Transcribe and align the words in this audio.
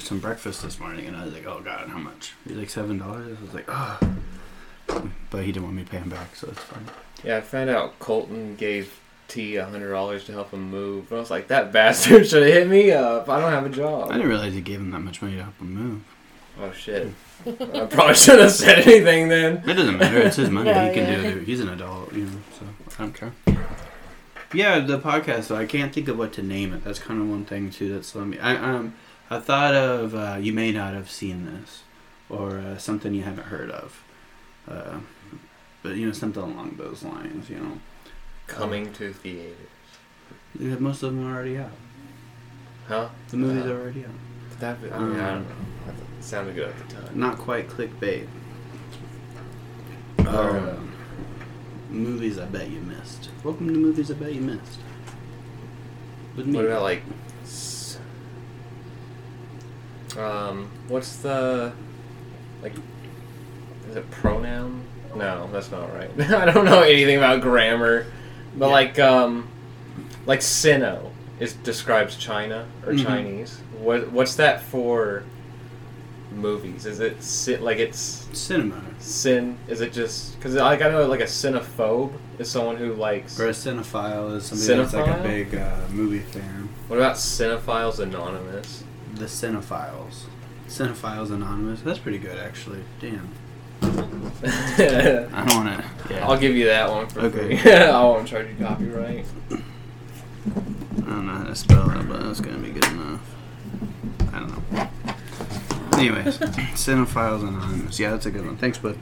some 0.00 0.18
breakfast 0.18 0.62
this 0.62 0.78
morning, 0.78 1.06
and 1.06 1.16
I 1.16 1.24
was 1.24 1.34
like, 1.34 1.46
"Oh 1.46 1.60
God, 1.64 1.88
how 1.88 1.98
much?" 1.98 2.34
He's 2.46 2.56
like 2.56 2.70
seven 2.70 2.98
dollars. 2.98 3.36
I 3.38 3.42
was 3.42 3.54
like, 3.54 3.66
"Oh," 3.68 3.98
but 5.30 5.44
he 5.44 5.52
didn't 5.52 5.64
want 5.64 5.76
me 5.76 5.84
to 5.84 5.90
pay 5.90 5.98
him 5.98 6.08
back, 6.10 6.34
so 6.36 6.48
it's 6.48 6.60
fine. 6.60 6.86
Yeah, 7.24 7.38
I 7.38 7.40
found 7.40 7.70
out 7.70 7.98
Colton 7.98 8.56
gave 8.56 9.00
T 9.28 9.56
a 9.56 9.64
hundred 9.64 9.90
dollars 9.90 10.24
to 10.26 10.32
help 10.32 10.52
him 10.52 10.70
move. 10.70 11.12
I 11.12 11.16
was 11.16 11.30
like, 11.30 11.48
that 11.48 11.72
bastard 11.72 12.26
should 12.28 12.42
have 12.44 12.52
hit 12.52 12.68
me 12.68 12.92
up. 12.92 13.28
I 13.28 13.40
don't 13.40 13.52
have 13.52 13.66
a 13.66 13.70
job. 13.70 14.10
I 14.10 14.14
didn't 14.14 14.28
realize 14.28 14.52
he 14.52 14.60
gave 14.60 14.80
him 14.80 14.90
that 14.92 15.00
much 15.00 15.20
money 15.22 15.36
to 15.36 15.42
help 15.42 15.58
him 15.58 15.74
move. 15.74 16.02
Oh 16.60 16.72
shit. 16.72 17.08
I 17.46 17.86
probably 17.86 18.14
shouldn't 18.14 18.44
have 18.44 18.52
said 18.52 18.78
anything 18.78 19.28
then. 19.28 19.62
It 19.68 19.74
doesn't 19.74 19.98
matter. 19.98 20.18
It's 20.18 20.36
his 20.36 20.50
money. 20.50 20.70
Yeah, 20.76 20.88
he 20.88 20.94
can 20.94 21.06
yeah. 21.06 21.30
do 21.30 21.38
it. 21.38 21.44
He's 21.44 21.60
an 21.60 21.68
adult, 21.68 22.12
you 22.12 22.24
know. 22.24 22.38
So 22.58 22.66
I 22.98 23.02
don't 23.02 23.14
care. 23.14 23.32
Yeah, 24.54 24.80
the 24.80 24.98
podcast. 24.98 25.44
So 25.44 25.56
I 25.56 25.66
can't 25.66 25.92
think 25.92 26.08
of 26.08 26.18
what 26.18 26.32
to 26.34 26.42
name 26.42 26.72
it. 26.72 26.82
That's 26.84 26.98
kind 26.98 27.20
of 27.20 27.28
one 27.28 27.44
thing 27.44 27.70
too. 27.70 27.92
That's 27.92 28.14
let 28.14 28.26
me. 28.26 28.38
I 28.38 28.56
um. 28.56 28.94
I 29.30 29.38
thought 29.40 29.74
of 29.74 30.14
uh, 30.14 30.36
you 30.40 30.52
may 30.52 30.72
not 30.72 30.94
have 30.94 31.10
seen 31.10 31.46
this, 31.46 31.82
or 32.28 32.58
uh, 32.58 32.78
something 32.78 33.12
you 33.14 33.22
haven't 33.22 33.46
heard 33.46 33.70
of, 33.70 34.02
uh, 34.68 34.98
but 35.82 35.96
you 35.96 36.06
know 36.06 36.12
something 36.12 36.42
along 36.42 36.76
those 36.78 37.02
lines. 37.02 37.50
You 37.50 37.58
know, 37.58 37.80
Coming 38.46 38.92
to 38.94 39.12
theaters. 39.12 39.56
Yeah, 40.58 40.76
most 40.76 41.02
of 41.02 41.12
them 41.14 41.26
are 41.26 41.34
already 41.34 41.58
out. 41.58 41.72
Huh? 42.88 43.08
The 43.30 43.36
movies 43.36 43.64
Uh, 43.66 43.74
are 43.74 43.80
already 43.80 44.04
out. 44.04 44.10
That, 44.60 44.78
I 44.92 44.98
mean, 45.00 45.20
I 45.20 45.34
don't 45.34 45.48
know. 45.48 45.54
Thought 45.86 45.94
sounded 46.24 46.54
good 46.54 46.68
at 46.70 46.88
the 46.88 46.94
time. 46.94 47.18
Not 47.18 47.36
quite 47.38 47.68
clickbait. 47.68 48.28
Um, 50.20 50.26
Or, 50.28 50.56
uh, 50.56 50.76
movies 51.90 52.38
I 52.38 52.46
bet 52.46 52.70
you 52.70 52.80
missed. 52.80 53.30
Welcome 53.44 53.68
to 53.68 53.74
movies 53.74 54.10
I 54.10 54.14
bet 54.14 54.32
you 54.32 54.40
missed. 54.40 54.78
With 56.36 56.46
me. 56.46 56.56
What 56.56 56.66
about 56.66 56.82
like, 56.82 57.02
um, 60.18 60.70
what's 60.88 61.16
the, 61.16 61.72
like, 62.62 62.72
is 63.88 63.96
it 63.96 64.10
pronoun? 64.10 64.82
No, 65.14 65.48
that's 65.52 65.70
not 65.70 65.92
right. 65.94 66.10
I 66.32 66.44
don't 66.50 66.64
know 66.64 66.82
anything 66.82 67.16
about 67.16 67.40
grammar, 67.40 68.06
but 68.56 68.66
Yeah. 68.66 68.72
like, 68.72 68.98
um, 68.98 69.48
like 70.26 70.42
Sino 70.42 71.10
is 71.40 71.52
describes 71.54 72.16
China 72.16 72.66
or 72.86 72.92
Mhm. 72.92 73.04
Chinese. 73.04 73.60
What 73.78 74.10
what's 74.12 74.34
that 74.36 74.62
for? 74.62 75.22
Movies? 76.32 76.84
Is 76.84 77.00
it 77.00 77.22
si- 77.22 77.56
like 77.56 77.78
it's 77.78 78.26
cinema 78.34 78.82
sin? 78.98 79.56
Is 79.68 79.80
it 79.80 79.92
just 79.92 80.34
because 80.36 80.54
like 80.54 80.82
I 80.82 80.90
know 80.90 81.06
like 81.06 81.20
a 81.20 81.24
cinephobe 81.24 82.12
is 82.38 82.50
someone 82.50 82.76
who 82.76 82.92
likes. 82.92 83.38
or 83.40 83.46
a 83.46 83.50
cinephile 83.52 84.34
is 84.36 84.44
somebody 84.44 84.82
that's 84.82 84.92
like 84.92 85.18
a 85.20 85.22
big 85.22 85.54
uh, 85.54 85.76
movie 85.90 86.18
fan. 86.18 86.68
What 86.88 86.96
about 86.96 87.16
Cinephiles 87.16 88.00
Anonymous? 88.00 88.82
The 89.16 89.24
cinephiles. 89.26 90.24
Cinephiles 90.68 91.30
Anonymous. 91.30 91.80
That's 91.80 91.98
pretty 91.98 92.18
good 92.18 92.38
actually. 92.38 92.82
Damn. 93.00 93.28
I 93.82 93.86
don't 95.48 95.64
want 95.64 95.82
to. 95.82 96.14
Yeah. 96.14 96.26
I'll 96.28 96.38
give 96.38 96.54
you 96.56 96.66
that 96.66 96.90
one 96.90 97.06
for 97.08 97.20
Okay. 97.20 97.56
free. 97.56 97.72
I 97.72 98.02
won't 98.02 98.26
charge 98.28 98.48
you 98.48 98.56
copyright. 98.64 99.24
I 99.50 99.56
don't 101.00 101.26
know 101.26 101.32
how 101.34 101.44
to 101.44 101.54
spell 101.54 101.90
it, 101.90 102.08
but 102.08 102.22
it's 102.26 102.40
gonna 102.40 102.58
be 102.58 102.70
good 102.70 102.84
enough. 102.86 103.20
I 104.32 104.38
don't 104.40 104.72
know. 104.72 104.88
Anyways, 105.98 106.38
Cinephiles 106.74 107.46
Anonymous. 107.46 107.98
Yeah, 107.98 108.10
that's 108.10 108.26
a 108.26 108.30
good 108.30 108.44
one. 108.44 108.56
Thanks, 108.56 108.78
bud. 108.78 108.98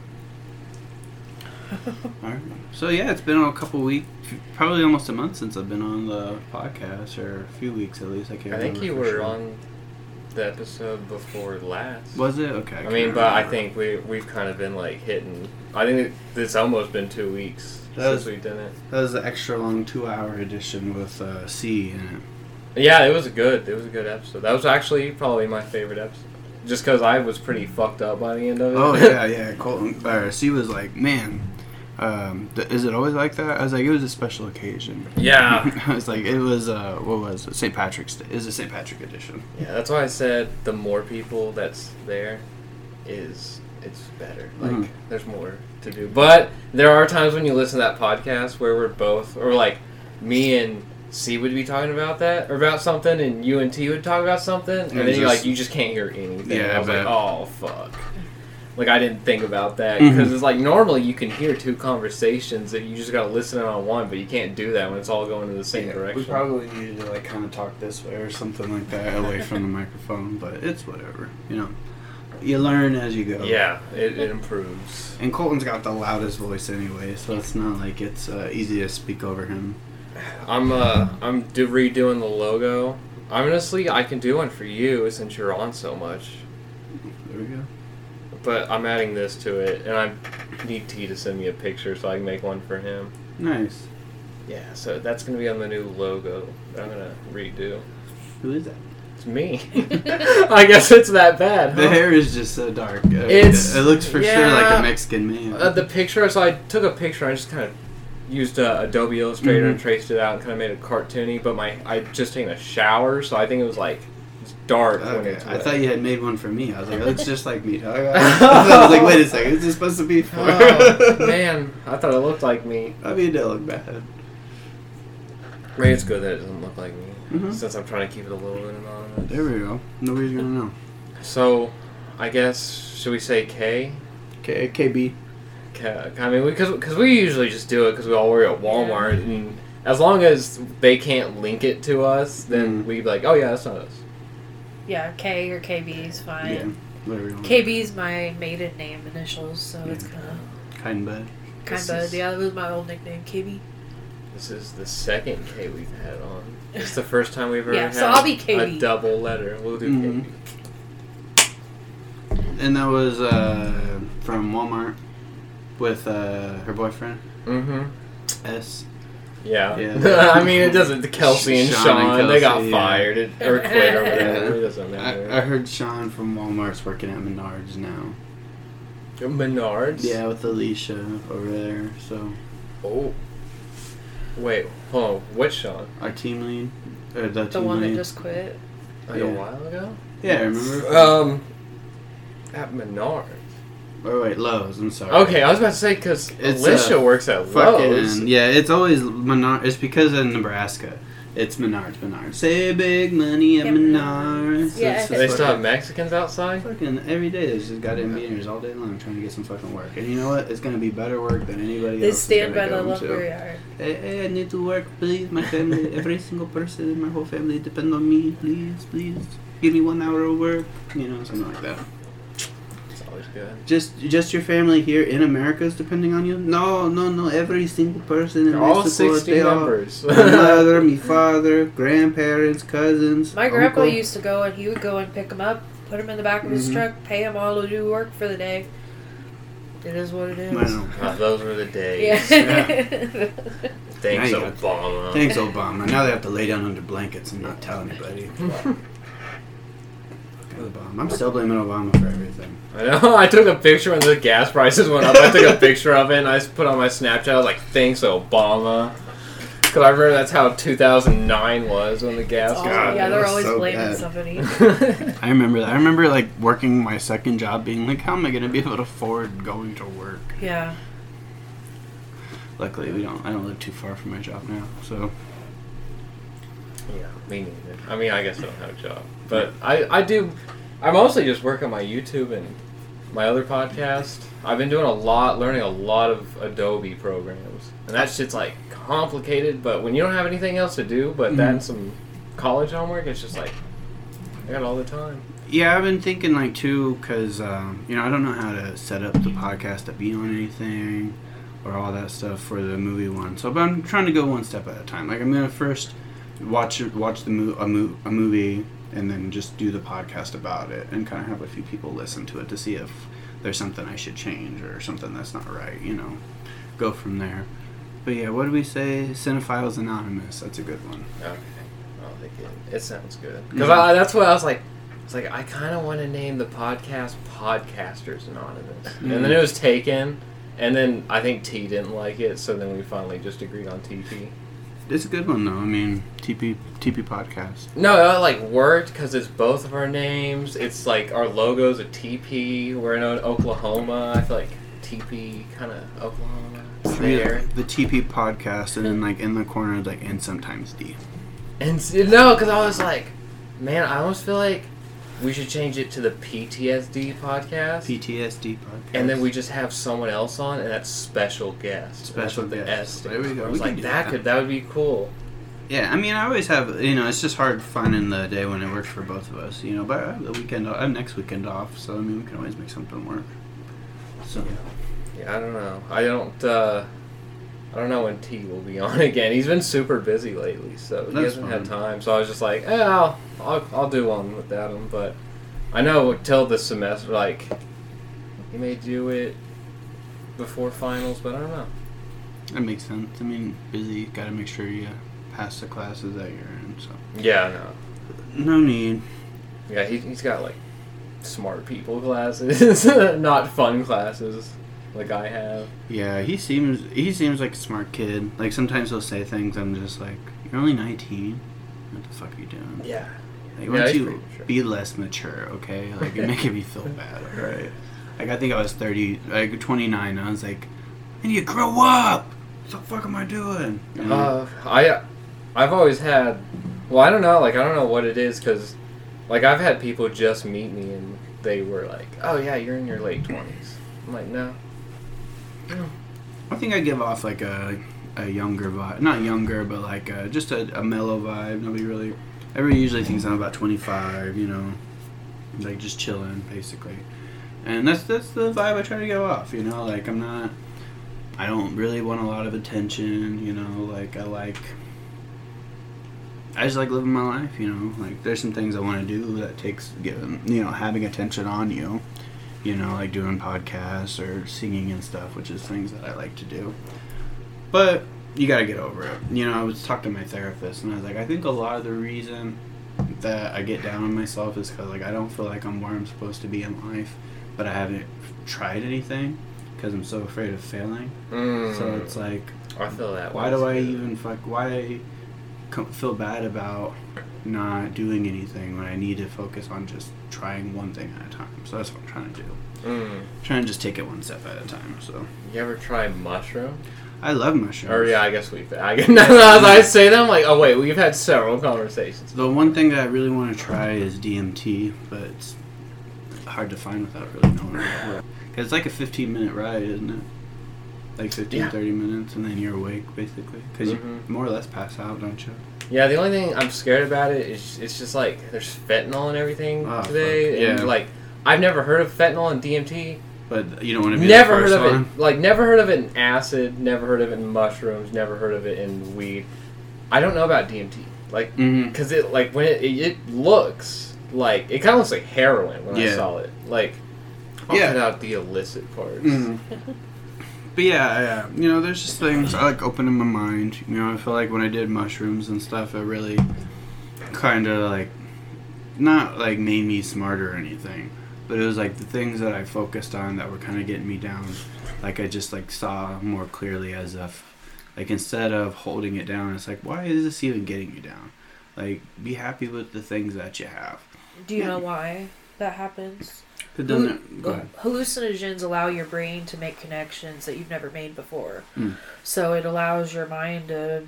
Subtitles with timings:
[2.23, 2.41] Alright.
[2.73, 4.07] So yeah, it's been a couple weeks,
[4.55, 8.09] probably almost a month since I've been on the podcast, or a few weeks at
[8.09, 8.31] least.
[8.31, 8.55] I can't.
[8.55, 9.23] I think remember you were sure.
[9.25, 9.57] on
[10.35, 12.17] the episode before last.
[12.17, 12.77] Was it okay?
[12.79, 15.49] I can't mean, but I think we we've kind of been like hitting.
[15.75, 18.73] I think it, it's almost been two weeks That was- since we did it.
[18.91, 22.23] that was the extra long two-hour edition with uh, C in
[22.77, 22.83] it.
[22.83, 23.69] Yeah, it was a good.
[23.69, 24.41] It was a good episode.
[24.43, 26.25] That was actually probably my favorite episode,
[26.67, 28.77] just because I was pretty fucked up by the end of it.
[28.77, 29.55] Oh yeah, yeah.
[29.55, 31.41] Colton, or C was like, man.
[31.99, 33.61] Um, th- is it always like that?
[33.61, 35.07] I was like, it was a special occasion.
[35.17, 35.83] yeah.
[35.87, 37.55] I was like, it was uh, what was it?
[37.55, 37.73] St.
[37.75, 38.27] Patrick's Day.
[38.35, 38.71] Is a St.
[38.71, 39.43] Patrick edition?
[39.61, 42.41] Yeah, that's why I said the more people that's there
[43.07, 44.51] is it's better.
[44.61, 44.89] Like Mhm.
[45.09, 46.09] there's more to do.
[46.09, 49.79] But there are times when you listen to that podcast where we're both or like
[50.21, 53.89] me and C would be talking about that or about something and you and T
[53.91, 56.51] would talk about something and, And then you just- like you just can't hear anything.
[56.59, 57.93] Yeah, I was I like, oh fuck.
[58.77, 62.73] Like I didn't think about that because it's like normally you can hear two conversations
[62.73, 65.09] that you just gotta listen in on one, but you can't do that when it's
[65.09, 66.23] all going in the same direction.
[66.23, 69.43] We probably needed to like kind of talk this way or something like that away
[69.43, 71.31] from the microphone, but it's whatever.
[71.49, 71.69] You know,
[72.43, 73.45] you learn as you go.
[73.45, 75.17] yeah, it, it improves.
[75.21, 78.89] And Colton's got the loudest voice anyway, so it's not like it's uh, easy to
[78.89, 79.77] speak over him.
[80.49, 82.99] I'm uh I'm do- redoing the logo.
[83.31, 86.33] Honestly, I can do one for you since you're on so much.
[87.29, 87.65] There we go.
[88.45, 90.13] But I'm adding this to it, and I
[90.67, 93.11] need T to send me a picture so I can make one for him.
[93.39, 93.87] Nice.
[94.47, 96.47] Yeah, so that's gonna be on the new logo
[96.79, 97.81] I'm gonna redo.
[98.43, 98.75] Who is that?
[99.17, 99.63] It's me.
[100.51, 101.75] I guess it's that bad.
[101.77, 103.05] The hair is just so dark.
[103.07, 105.55] Uh, It's- it looks for sure like a Mexican man.
[105.55, 107.27] Uh, the picture, so I took a picture.
[107.27, 107.71] I just kind of
[108.29, 109.83] used uh, Adobe Illustrator and Mhm.
[109.83, 111.43] traced it out and kind of made it cartoony.
[111.43, 114.01] But my I just taken a shower, so I think it was like
[114.45, 115.47] it's dark when Okay, it's.
[115.47, 116.73] I thought you had made one for me.
[116.73, 117.79] I was like, it looks just like me.
[117.79, 117.97] dog.
[117.97, 120.37] I was like, wait a second, is this supposed to be for?
[120.41, 122.95] Oh, man, I thought it looked like me.
[123.03, 124.03] I mean, it didn't look bad.
[125.77, 127.53] Maybe it's good that it doesn't look like me, Mhm.
[127.53, 129.31] since I'm trying to keep it a little bit anonymous.
[129.31, 129.81] There we go.
[130.01, 130.71] Nobody's gonna know.
[131.23, 131.71] So,
[132.19, 133.93] I guess should we say K?
[134.45, 135.13] K- KB.
[135.73, 138.63] K I mean, because because we usually just do it because we all work at
[138.63, 142.87] Walmart, and as long as they can't link it to us, then Mm.
[142.87, 143.89] we be like, oh yeah, that's not us.
[144.87, 146.25] Yeah, K or KB is Yeah.
[146.27, 146.77] fine.
[147.05, 147.47] Whatever you want.
[147.47, 151.27] KB is my maiden name initials, so it's kind of Kind bud.
[151.65, 152.31] kind This of is- yeah.
[152.31, 153.61] That was my old nickname, KB.
[154.35, 156.43] This is the second K we've had on.
[156.75, 159.57] It's the first time we've ever Yeah, had so I'll be a double letter.
[159.63, 160.25] We'll do Mhm.
[162.59, 164.95] And that was uh, from Walmart
[165.79, 167.83] with uh, her boyfriend Mm-hmm.
[168.47, 168.85] S.
[169.45, 169.79] Yeah.
[169.79, 170.33] Yeah.
[170.35, 171.03] I mean, it doesn't.
[171.13, 172.71] Kelsey and Sean Sean, and they got yeah.
[172.71, 174.49] fired it, or quit or whatever.
[174.49, 174.55] Yeah.
[174.55, 175.29] It doesn't matter.
[175.31, 178.15] I, I heard Sean from Walmart's working at Menards now.
[179.19, 180.03] Menards.
[180.03, 181.91] Yeah, with Alicia over there.
[182.09, 182.33] So
[182.83, 183.13] Oh.
[184.37, 184.67] Wait.
[184.91, 185.21] Hold on.
[185.37, 185.87] Which Sean?
[186.01, 186.71] our team lead,
[187.15, 187.97] or the, The team one that lead.
[187.97, 188.59] just quit.
[189.09, 189.25] Like Yeah.
[189.27, 189.97] a while ago.
[190.23, 190.97] Yeah, remember?
[190.97, 191.45] Um,
[192.55, 193.27] at Menards.
[194.05, 194.79] Or wait, Lowe's.
[194.79, 195.13] I'm sorry.
[195.13, 197.53] Okay, I was about to say because It's, Alicia works at Lowe's.
[198.15, 199.67] Fucking yeah, it's always Menard.
[199.67, 200.99] It's because of Nebraska.
[201.37, 202.35] It's Menards, Menards.
[202.37, 204.71] Say big money at Yeah, Menards.
[204.71, 204.79] Menards.
[204.79, 205.01] Yeah.
[205.01, 206.63] It's Do they still have Mexicans outside?
[206.63, 209.75] Fucking every day, there's just goddamn beaners all day long trying to get some fucking
[209.75, 209.97] work.
[209.97, 210.49] And you know what?
[210.49, 212.19] It's gonna be better work than anybody They else.
[212.19, 213.05] is stand by gonna the go to.
[213.09, 213.57] lumber.
[213.79, 215.29] Hey, hey, I need to work, please.
[215.33, 218.31] My family, every single person in my whole family depend on me.
[218.41, 219.19] Please, please,
[219.61, 220.67] give me one hour of work.
[220.95, 221.79] You know, something like that.
[223.25, 223.67] It's good.
[223.67, 226.39] Just, just your family here in America is depending on you.
[226.39, 227.29] No, no, no.
[227.29, 229.57] Every single person in All Mexico, 60 they all.
[229.61, 230.05] members.
[230.05, 233.35] My mother, my father, grandparents, cousins.
[233.35, 233.95] My grandpa uncle.
[233.95, 236.23] used to go and he would go and pick them up, put them in the
[236.23, 236.73] back of his Mhm.
[236.75, 238.67] truck, pay them all to do work for the day.
[239.85, 240.57] It is what it is.
[240.57, 240.89] I know.
[241.03, 242.31] Ah, those were the days.
[242.31, 243.29] Yeah.
[244.05, 245.13] Thanks, Now you Obama.
[245.13, 245.87] Thanks, Obama.
[245.87, 248.31] Now they have to lay down under blankets and not tell anybody.
[250.57, 250.99] Obama.
[251.01, 252.57] I'm still blaming Obama for everything.
[252.77, 253.17] I know.
[253.17, 255.17] I took a picture when the gas prices went up.
[255.17, 257.29] I took a picture of it and I just put on my Snapchat.
[257.29, 258.95] I was like, "Thanks, Obama."
[259.61, 262.69] Because I remember that's how 2009 was when the gas It's was.
[262.69, 263.97] God, yeah, they're always so blaming bad.
[263.97, 264.39] somebody.
[265.21, 265.69] I remember that.
[265.71, 268.77] I remember like working my second job, being like, "How am I gonna be able
[268.77, 270.75] to afford going to work?" Yeah.
[272.59, 273.25] Luckily, we don't.
[273.27, 275.11] I don't live too far from my job now, so
[276.97, 277.79] yeah, me neither.
[277.89, 280.31] I mean, I guess I don't have a job, but I I do.
[280.83, 282.47] I mostly just work on my YouTube and
[283.13, 284.23] my other podcast.
[284.45, 288.55] I've been doing a lot, learning a lot of Adobe programs, and that shit's like
[288.71, 289.63] complicated.
[289.63, 291.93] But when you don't have anything else to do, but that and some
[292.37, 293.53] college homework, it's just like
[294.49, 295.23] I got all the time.
[295.49, 295.77] yeah.
[295.77, 299.03] I've been thinking like too, cause um, you know I don't know how to set
[299.03, 301.15] up the podcast to be on anything
[301.65, 303.39] or all that stuff for the movie one.
[303.39, 305.09] So, but I'm trying to go one step at a time.
[305.09, 305.95] Like I'm gonna first
[306.49, 310.71] watch watch the mo- a, mo- a movie and then just do the podcast about
[310.71, 312.91] it and kind of have a few people listen to it to see if
[313.43, 315.81] there's something I should change or something that's not right.
[315.81, 316.17] You know,
[316.79, 317.45] go from there.
[318.05, 319.09] But yeah, what do we say?
[319.13, 320.41] Cinephiles Anonymous.
[320.41, 321.05] That's a good one.
[321.23, 321.37] Okay,
[322.05, 322.75] I'll it.
[322.75, 323.69] It sounds good because.
[323.71, 324.61] I that's what I was like.
[325.05, 329.31] It's like I kind of want to name the podcast Podcasters Anonymous, and then Mm.
[329.37, 330.19] it was taken,
[330.59, 333.81] and then I think T didn't like it, so then we finally just agreed on
[333.81, 334.29] TP.
[334.89, 335.53] It's a good one though.
[335.53, 337.75] I mean, TP TP podcast.
[337.75, 340.57] No, it uh, like worked because it's both of our names.
[340.57, 342.75] It's like our logo's a TP.
[342.75, 344.13] We're in Oklahoma.
[344.17, 344.51] I feel like
[344.83, 346.65] TP kind of Oklahoma.
[346.85, 347.43] It's there.
[347.55, 350.97] The TP podcast, and then like in the corner, like and sometimes D.
[351.61, 353.07] And no, because I was like,
[353.61, 354.65] man, I almost feel like
[355.25, 357.83] we should change it to the PTSD podcast.
[357.87, 358.59] PTSD podcast.
[358.95, 362.07] and then we just have someone else on, and that's special guest.
[362.07, 362.69] Special what the guest.
[362.71, 363.47] S stands There we go.
[363.47, 364.11] I was can like, that that.
[364.11, 365.11] could that would be cool.
[365.69, 366.81] Yeah, I mean, I always have.
[366.83, 369.65] You know, it's just hard finding the day when it works for both of us.
[369.65, 370.69] You know, but I have the weekend.
[370.69, 373.25] I have next weekend off, so I mean, we can always make something work.
[374.27, 374.45] So
[375.19, 375.83] Yeah, I don't know.
[375.91, 376.45] I don't.
[376.45, 376.85] uh
[377.75, 379.33] I don't know when T will be on again.
[379.33, 382.01] He's been super busy lately, so he That's hasn't had time.
[382.01, 384.89] So I was just like, eh, I'll, I'll I'll do one without him.
[384.89, 385.15] But
[385.73, 387.47] I know till the semester, like
[388.53, 389.35] he may do it
[390.37, 391.67] before finals, but I don't know.
[392.53, 393.21] that makes sense.
[393.21, 394.07] I mean, busy.
[394.07, 394.89] Got to make sure you
[395.33, 396.77] pass the classes that you're in.
[396.79, 397.73] So Yeah,
[398.37, 398.45] no.
[398.45, 399.03] no need.
[399.69, 400.55] Yeah, he, he's got like
[401.23, 402.85] smart people classes,
[403.19, 404.53] not fun classes
[404.95, 405.69] like I have.
[405.89, 408.31] Yeah, he seems he seems like a smart kid.
[408.39, 409.57] Like sometimes he'll say things.
[409.57, 410.17] I'm just like,
[410.51, 411.41] you're only 19.
[411.93, 412.81] What the fuck are you doing?
[412.85, 413.09] Yeah.
[413.59, 414.47] Like, Yeah, why don't you pretty mature.
[414.47, 415.95] be less mature, okay?
[415.95, 417.71] Like, you're making me feel bad, alright?
[418.19, 420.67] Like, I think I was 30, like 29, and I was like,
[421.23, 422.27] I need to grow up!
[422.27, 423.79] What the fuck am I doing?
[423.95, 424.15] You know?
[424.15, 425.03] Uh, I,
[425.55, 426.39] I've always had.
[426.91, 427.41] Well, I don't know.
[427.41, 428.75] Like I don't know what it is because,
[429.29, 432.87] like I've had people just meet me and they were like, "Oh yeah, you're in
[432.87, 433.75] your late 20s.
[434.07, 434.55] I'm like, "No."
[436.51, 437.79] I think I give off, like, a,
[438.17, 439.01] a younger vibe.
[439.01, 441.63] Not younger, but, like, a, just a, a mellow vibe.
[441.63, 442.15] Nobody really...
[442.55, 444.73] Everybody usually thinks I'm about 25, you know?
[445.59, 446.97] Like, just chilling, basically.
[447.65, 449.85] And that's that's the vibe I try to give off, you know?
[449.85, 450.51] Like, I'm not...
[451.37, 453.85] I don't really want a lot of attention, you know?
[453.85, 454.59] Like, I like...
[456.57, 457.95] I just like living my life, you know.
[457.99, 461.71] Like there's some things I want to do that takes you know, having attention on
[461.71, 462.01] you.
[462.65, 466.35] You know, like doing podcasts or singing and stuff, which is things that I like
[466.37, 466.75] to do.
[467.71, 468.03] But
[468.35, 469.19] you got to get over it.
[469.31, 471.51] You know, I was talking to my therapist and I was like, I think a
[471.51, 472.59] lot of the reason
[473.21, 475.93] that I get down on myself is because like I don't feel like I'm where
[475.93, 477.15] I'm supposed to be in life,
[477.57, 478.07] but I haven't
[478.47, 479.39] tried anything
[479.77, 481.11] because I'm so afraid of failing.
[481.31, 481.77] Mm.
[481.77, 482.43] So it's like
[482.79, 483.35] I feel that.
[483.35, 484.39] why do I even fuck?
[484.47, 485.01] Why
[485.71, 486.95] co- feel bad about
[487.45, 491.37] not doing anything when I need to focus on just trying one thing at a
[491.37, 491.49] time.
[491.65, 492.49] So that's what I'm trying to do.
[492.85, 493.23] Mm.
[493.43, 494.99] trying to just take it one step at a time.
[495.01, 496.79] So You ever try mushroom?
[497.23, 497.95] I love mushrooms.
[497.95, 498.71] Or yeah, I guess we've.
[498.75, 499.09] I, as
[499.65, 502.35] I say that, I'm like, oh wait, we've had several conversations.
[502.35, 505.57] The one thing that I really want to try is DMT, but it's
[506.47, 508.25] hard to find without really knowing what it is.
[508.55, 510.21] 'Cause it's like a 15 minute ride, isn't it?
[511.19, 511.71] Like 15, Yeah.
[511.71, 513.63] 30 minutes, and then you're awake, basically.
[513.73, 513.93] Because Mhm.
[513.93, 515.53] you more or less pass out, don't you?
[515.91, 519.37] Yeah, the only thing I'm scared about it is it's just like there's fentanyl and
[519.37, 520.69] everything Oh, today, fuck.
[520.71, 520.85] and Yeah.
[520.85, 521.07] like
[521.47, 523.19] I've never heard of fentanyl and DMT.
[523.51, 525.03] But you don't want to be Never the heard of one.
[525.15, 525.19] it.
[525.21, 526.79] Like never heard of it in acid.
[526.79, 528.13] Never heard of it in mushrooms.
[528.13, 529.45] Never heard of it in weed.
[530.11, 531.05] I don't know about DMT.
[531.31, 531.89] Like Mm-hmm.
[531.89, 535.85] because it like when it, it, it looks like it kind of looks like heroin
[535.87, 536.51] when I saw it.
[536.67, 536.95] Like
[537.69, 537.89] I'll Yeah.
[537.93, 539.19] cut out the illicit parts.
[539.21, 539.57] hmm
[540.75, 543.85] But yeah, yeah, you know, there's just things I like opening my mind.
[543.89, 546.39] You know, I feel like when I did mushrooms and stuff, it really
[547.33, 548.09] kind of like
[548.99, 551.11] not like made me smarter or anything,
[551.47, 554.09] but it was like the things that I focused on that were kind of getting
[554.09, 554.47] me down.
[555.03, 557.45] Like I just like saw more clearly as if
[557.97, 561.31] like instead of holding it down, it's like why is this even getting you down?
[561.77, 564.01] Like be happy with the things that you have.
[564.49, 564.69] Do you Yeah.
[564.69, 565.29] know why
[565.59, 566.43] that happens?
[566.77, 567.69] But then there- go ahead.
[567.79, 571.63] Hallucinogens allow your brain to make connections that you've never made before.
[571.77, 571.97] Mm.
[572.25, 574.03] So it allows your mind to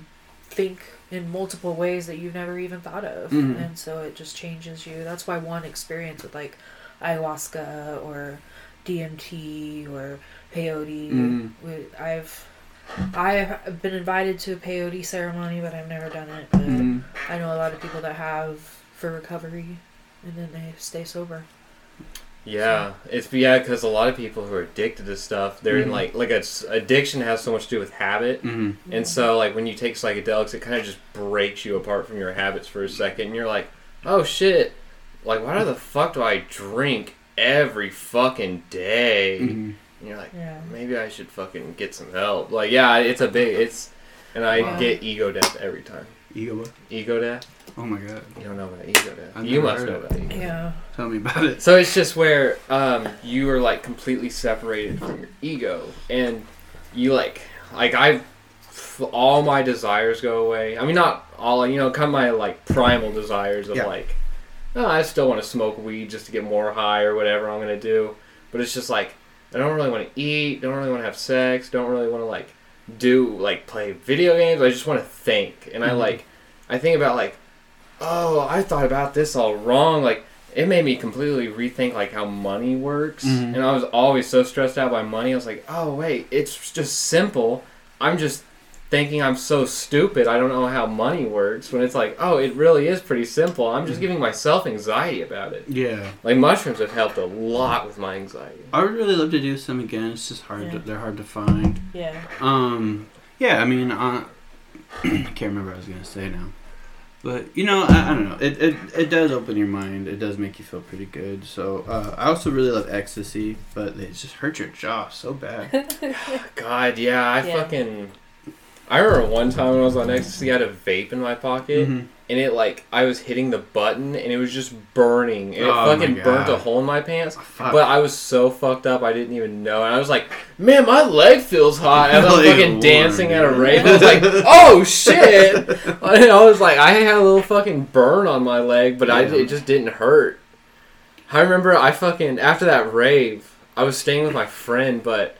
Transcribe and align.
think 0.49 0.79
in 1.09 1.31
multiple 1.31 1.73
ways 1.75 2.07
that 2.07 2.17
you've 2.17 2.33
never 2.33 2.59
even 2.59 2.81
thought 2.81 3.05
of. 3.05 3.31
Mhm. 3.31 3.61
And 3.63 3.79
so 3.79 3.99
it 4.03 4.15
just 4.15 4.35
changes 4.35 4.85
you. 4.85 5.03
That's 5.03 5.25
why 5.27 5.37
one 5.37 5.63
experience 5.63 6.23
with 6.23 6.35
like 6.35 6.57
ayahuasca 7.01 8.03
or 8.03 8.39
DMT 8.85 9.87
or 9.87 10.19
peyote. 10.53 11.51
We- 11.63 11.85
I've 11.99 12.45
I've 13.13 13.81
been 13.81 13.93
invited 13.93 14.39
to 14.39 14.53
a 14.53 14.55
peyote 14.55 15.05
ceremony, 15.05 15.59
but 15.59 15.73
I've 15.73 15.89
never 15.89 16.09
done 16.09 16.29
it. 16.29 16.47
But 16.51 16.61
Mhm. 16.61 17.03
I 17.29 17.37
know 17.37 17.53
a 17.53 17.57
lot 17.57 17.73
of 17.73 17.81
people 17.81 17.99
that 18.01 18.15
have 18.15 18.59
for 18.95 19.11
recovery, 19.11 19.77
and 20.23 20.35
then 20.37 20.49
they 20.53 20.73
stay 20.77 21.03
sober. 21.03 21.43
Yeah, 22.47 22.93
it's 23.09 23.31
yeah 23.33 23.59
because 23.59 23.83
a 23.83 23.87
lot 23.89 24.07
of 24.09 24.15
people 24.15 24.45
who 24.45 24.55
are 24.55 24.61
addicted 24.61 25.05
to 25.07 25.17
stuff, 25.17 25.59
they're 25.61 25.77
in 25.79 25.89
Mhm. 25.89 25.91
like 25.91 26.13
like 26.15 26.29
it's, 26.29 26.63
addiction 26.63 27.21
has 27.21 27.41
so 27.41 27.51
much 27.51 27.63
to 27.65 27.69
do 27.71 27.79
with 27.79 27.91
habit, 27.91 28.43
Mhm. 28.43 28.75
and 28.91 29.05
so 29.07 29.37
like 29.37 29.53
when 29.55 29.67
you 29.67 29.73
take 29.73 29.95
psychedelics, 29.95 30.53
it 30.53 30.61
kind 30.61 30.77
of 30.77 30.85
just 30.85 30.97
breaks 31.13 31.65
you 31.65 31.75
apart 31.75 32.07
from 32.07 32.17
your 32.17 32.33
habits 32.33 32.67
for 32.67 32.83
a 32.83 32.89
second, 32.89 33.27
and 33.27 33.35
you're 33.35 33.47
like, 33.47 33.67
oh 34.05 34.23
shit, 34.23 34.71
like 35.25 35.43
why 35.43 35.63
the 35.63 35.75
fuck 35.75 36.13
do 36.13 36.23
I 36.23 36.37
drink 36.49 37.15
every 37.37 37.89
fucking 37.89 38.63
day? 38.69 39.39
Mhm. 39.41 39.73
And 39.99 40.07
you're 40.07 40.17
like, 40.17 40.31
Yeah. 40.33 40.59
maybe 40.71 40.95
I 40.97 41.09
should 41.09 41.27
fucking 41.29 41.73
get 41.77 41.93
some 41.95 42.11
help. 42.13 42.51
Like 42.51 42.71
yeah, 42.71 42.97
it's 42.99 43.19
a 43.21 43.27
big 43.27 43.55
it's, 43.59 43.89
and 44.33 44.45
I 44.45 44.61
Wow. 44.61 44.79
get 44.79 45.03
ego 45.03 45.31
death 45.31 45.57
every 45.59 45.81
time. 45.81 46.05
Ego. 46.35 46.55
what? 46.55 46.69
Ego 46.89 47.19
death? 47.19 47.45
Oh 47.77 47.85
my 47.85 47.97
god. 47.99 48.23
You 48.37 48.43
don't 48.45 48.57
know 48.57 48.67
about 48.67 48.87
ego 48.87 49.01
death. 49.15 49.31
I've 49.35 49.45
you 49.45 49.61
never 49.61 49.73
must 49.73 49.85
know 49.85 49.95
about 49.97 50.11
ego. 50.17 50.27
death. 50.29 50.37
Yeah. 50.39 50.71
Tell 50.95 51.09
me 51.09 51.17
about 51.17 51.43
it. 51.45 51.61
So 51.61 51.77
it's 51.77 51.93
just 51.93 52.15
where 52.15 52.57
um, 52.69 53.07
you 53.23 53.49
are 53.49 53.59
like 53.59 53.83
completely 53.83 54.29
separated 54.29 54.99
from 54.99 55.19
your 55.19 55.29
ego, 55.41 55.87
and 56.09 56.45
you 56.93 57.13
like 57.13 57.41
like 57.73 57.93
I, 57.93 58.21
all 59.11 59.41
my 59.43 59.61
desires 59.61 60.21
go 60.21 60.45
away. 60.45 60.77
I 60.77 60.85
mean, 60.85 60.95
not 60.95 61.25
all. 61.37 61.67
You 61.67 61.77
know, 61.77 61.91
kind 61.91 62.05
of 62.05 62.11
my 62.11 62.31
like 62.31 62.65
primal 62.65 63.11
desires 63.11 63.69
of 63.69 63.77
Yeah. 63.77 63.85
like, 63.85 64.15
oh, 64.75 64.85
I 64.85 65.01
still 65.03 65.27
want 65.29 65.41
to 65.41 65.47
smoke 65.47 65.77
weed 65.77 66.09
just 66.09 66.25
to 66.27 66.31
get 66.31 66.43
more 66.43 66.71
high 66.71 67.03
or 67.03 67.15
whatever 67.15 67.49
I'm 67.49 67.59
gonna 67.59 67.79
do. 67.79 68.15
But 68.51 68.61
it's 68.61 68.73
just 68.73 68.89
like 68.89 69.13
I 69.53 69.59
don't 69.59 69.75
really 69.75 69.91
want 69.91 70.13
to 70.13 70.19
eat. 70.21 70.61
Don't 70.61 70.75
really 70.75 70.89
want 70.89 71.01
to 71.01 71.05
have 71.05 71.17
sex. 71.17 71.69
Don't 71.69 71.89
really 71.91 72.09
want 72.09 72.21
to 72.21 72.25
like 72.27 72.49
do 72.97 73.35
like 73.37 73.67
play 73.67 73.91
video 73.91 74.35
games. 74.37 74.61
I 74.61 74.69
just 74.69 74.87
want 74.87 74.99
to 74.99 75.05
think, 75.05 75.69
and 75.73 75.83
I 75.83 75.89
Mhm. 75.89 75.99
like 75.99 76.25
I 76.69 76.77
think 76.79 76.95
about 76.97 77.15
like, 77.15 77.35
oh, 78.01 78.45
I 78.49 78.61
thought 78.61 78.85
about 78.85 79.13
this 79.13 79.35
all 79.35 79.55
wrong. 79.55 80.03
Like 80.03 80.23
it 80.55 80.67
made 80.67 80.85
me 80.85 80.95
completely 80.95 81.47
rethink 81.47 81.93
like 81.93 82.11
how 82.13 82.25
money 82.25 82.75
works, 82.75 83.23
Mhm. 83.25 83.53
and 83.55 83.63
I 83.63 83.71
was 83.73 83.83
always 83.85 84.27
so 84.27 84.43
stressed 84.43 84.77
out 84.77 84.91
by 84.91 85.03
money. 85.03 85.31
I 85.31 85.35
was 85.35 85.45
like, 85.45 85.63
oh 85.69 85.93
wait, 85.93 86.27
it's 86.31 86.71
just 86.71 86.97
simple. 86.99 87.63
I'm 88.01 88.17
just 88.17 88.43
thinking 88.89 89.21
I'm 89.21 89.35
so 89.35 89.65
stupid. 89.65 90.27
I 90.27 90.37
don't 90.37 90.47
know 90.49 90.67
how 90.67 90.85
money 90.85 91.25
works. 91.25 91.73
When 91.73 91.81
it's 91.83 91.93
like, 91.93 92.15
oh, 92.19 92.37
it 92.37 92.53
really 92.53 92.87
is 92.87 93.01
pretty 93.01 93.25
simple. 93.25 93.67
I'm 93.67 93.85
just 93.85 93.97
Mhm. 93.97 94.01
giving 94.01 94.19
myself 94.19 94.65
anxiety 94.65 95.21
about 95.21 95.51
it. 95.51 95.65
Yeah. 95.67 95.99
Like 96.23 96.37
mushrooms 96.37 96.79
have 96.79 96.93
helped 96.93 97.17
a 97.17 97.25
lot 97.25 97.85
with 97.85 97.97
my 97.97 98.15
anxiety. 98.15 98.61
I 98.71 98.81
would 98.83 98.93
really 98.93 99.15
love 99.17 99.31
to 99.31 99.41
do 99.41 99.57
some 99.57 99.81
again. 99.81 100.11
It's 100.11 100.29
just 100.29 100.43
hard. 100.43 100.71
To, 100.71 100.79
they're 100.79 100.99
hard 100.99 101.17
to 101.17 101.23
find. 101.23 101.81
Yeah. 101.93 102.13
Um. 102.39 103.07
Yeah. 103.39 103.61
I 103.61 103.65
mean, 103.65 103.91
uh, 103.91 104.23
I 105.03 105.07
can't 105.35 105.41
remember 105.41 105.71
what 105.71 105.73
I 105.75 105.77
was 105.79 105.87
gonna 105.87 106.05
say 106.05 106.29
now. 106.29 106.45
But 107.23 107.55
you 107.57 107.63
know, 107.65 107.83
I, 107.83 108.11
I 108.11 108.13
don't 108.13 108.29
know. 108.29 108.37
It, 108.39 108.61
it 108.61 108.75
it 108.95 109.09
does 109.09 109.31
open 109.31 109.57
your 109.57 109.67
mind. 109.67 110.07
It 110.07 110.17
does 110.19 110.37
make 110.37 110.59
you 110.59 110.65
feel 110.65 110.81
pretty 110.81 111.05
good. 111.05 111.43
So 111.45 111.83
uh, 111.87 112.13
I 112.17 112.25
also 112.27 112.51
really 112.51 112.69
love 112.71 112.87
ecstasy, 112.89 113.57
but 113.73 113.97
it 113.97 114.13
just 114.13 114.35
hurts 114.35 114.59
your 114.59 114.67
jaw 114.69 115.09
so 115.09 115.33
bad. 115.33 115.93
God, 116.55 116.97
yeah, 116.97 117.23
I 117.27 117.45
Yeah. 117.45 117.53
fucking. 117.63 118.11
I 118.89 118.99
remember 118.99 119.27
one 119.27 119.49
time 119.49 119.71
when 119.71 119.79
I 119.79 119.83
was 119.83 119.97
on 119.97 120.09
ecstasy, 120.09 120.49
I 120.49 120.53
had 120.53 120.61
a 120.61 120.71
vape 120.71 121.11
in 121.11 121.19
my 121.19 121.35
pocket, 121.35 121.89
Mhm. 121.89 122.07
And 122.29 122.39
it 122.39 122.53
like 122.53 122.85
I 122.91 123.05
was 123.05 123.19
hitting 123.19 123.51
the 123.51 123.57
button, 123.57 124.15
and 124.15 124.31
it 124.31 124.37
was 124.37 124.53
just 124.53 124.73
burning, 124.93 125.55
and 125.55 125.65
it 125.65 125.69
Oh 125.69 125.85
fucking 125.85 126.15
burnt 126.23 126.49
a 126.49 126.57
hole 126.57 126.79
in 126.79 126.85
my 126.85 126.99
pants. 126.99 127.35
Fuck. 127.35 127.71
But 127.71 127.87
I 127.87 127.99
was 127.99 128.13
so 128.17 128.49
fucked 128.49 128.85
up, 128.85 129.01
I 129.01 129.13
didn't 129.13 129.35
even 129.35 129.63
know, 129.63 129.83
and 129.83 129.93
I 129.93 129.97
was 129.97 130.09
like, 130.09 130.29
"Man, 130.57 130.85
my 130.85 131.03
leg 131.03 131.41
feels 131.41 131.77
hot." 131.77 132.09
And 132.09 132.25
I 132.25 132.35
was 132.35 132.45
fucking 132.45 132.69
warm, 132.69 132.79
dancing 132.81 133.31
at 133.31 133.45
a 133.45 133.51
rave. 133.51 133.85
I 133.85 133.93
was 133.93 134.01
like, 134.01 134.21
"Oh 134.45 134.83
shit!" 134.83 135.69
And 136.07 136.31
I 136.31 136.43
was 136.43 136.59
like, 136.59 136.77
I 136.77 136.91
had 136.91 137.15
a 137.15 137.21
little 137.21 137.41
fucking 137.41 137.85
burn 137.85 138.27
on 138.27 138.43
my 138.43 138.59
leg, 138.59 138.97
but 138.97 139.09
I 139.09 139.23
it 139.23 139.47
just 139.47 139.65
didn't 139.65 139.93
hurt. 139.93 140.39
I 141.31 141.41
remember 141.41 141.77
I 141.77 141.91
fucking 141.91 142.39
after 142.39 142.65
that 142.65 142.93
rave, 142.93 143.55
I 143.75 143.83
was 143.83 143.97
staying 143.97 144.23
with 144.23 144.33
my 144.33 144.45
friend, 144.45 145.03
but 145.03 145.36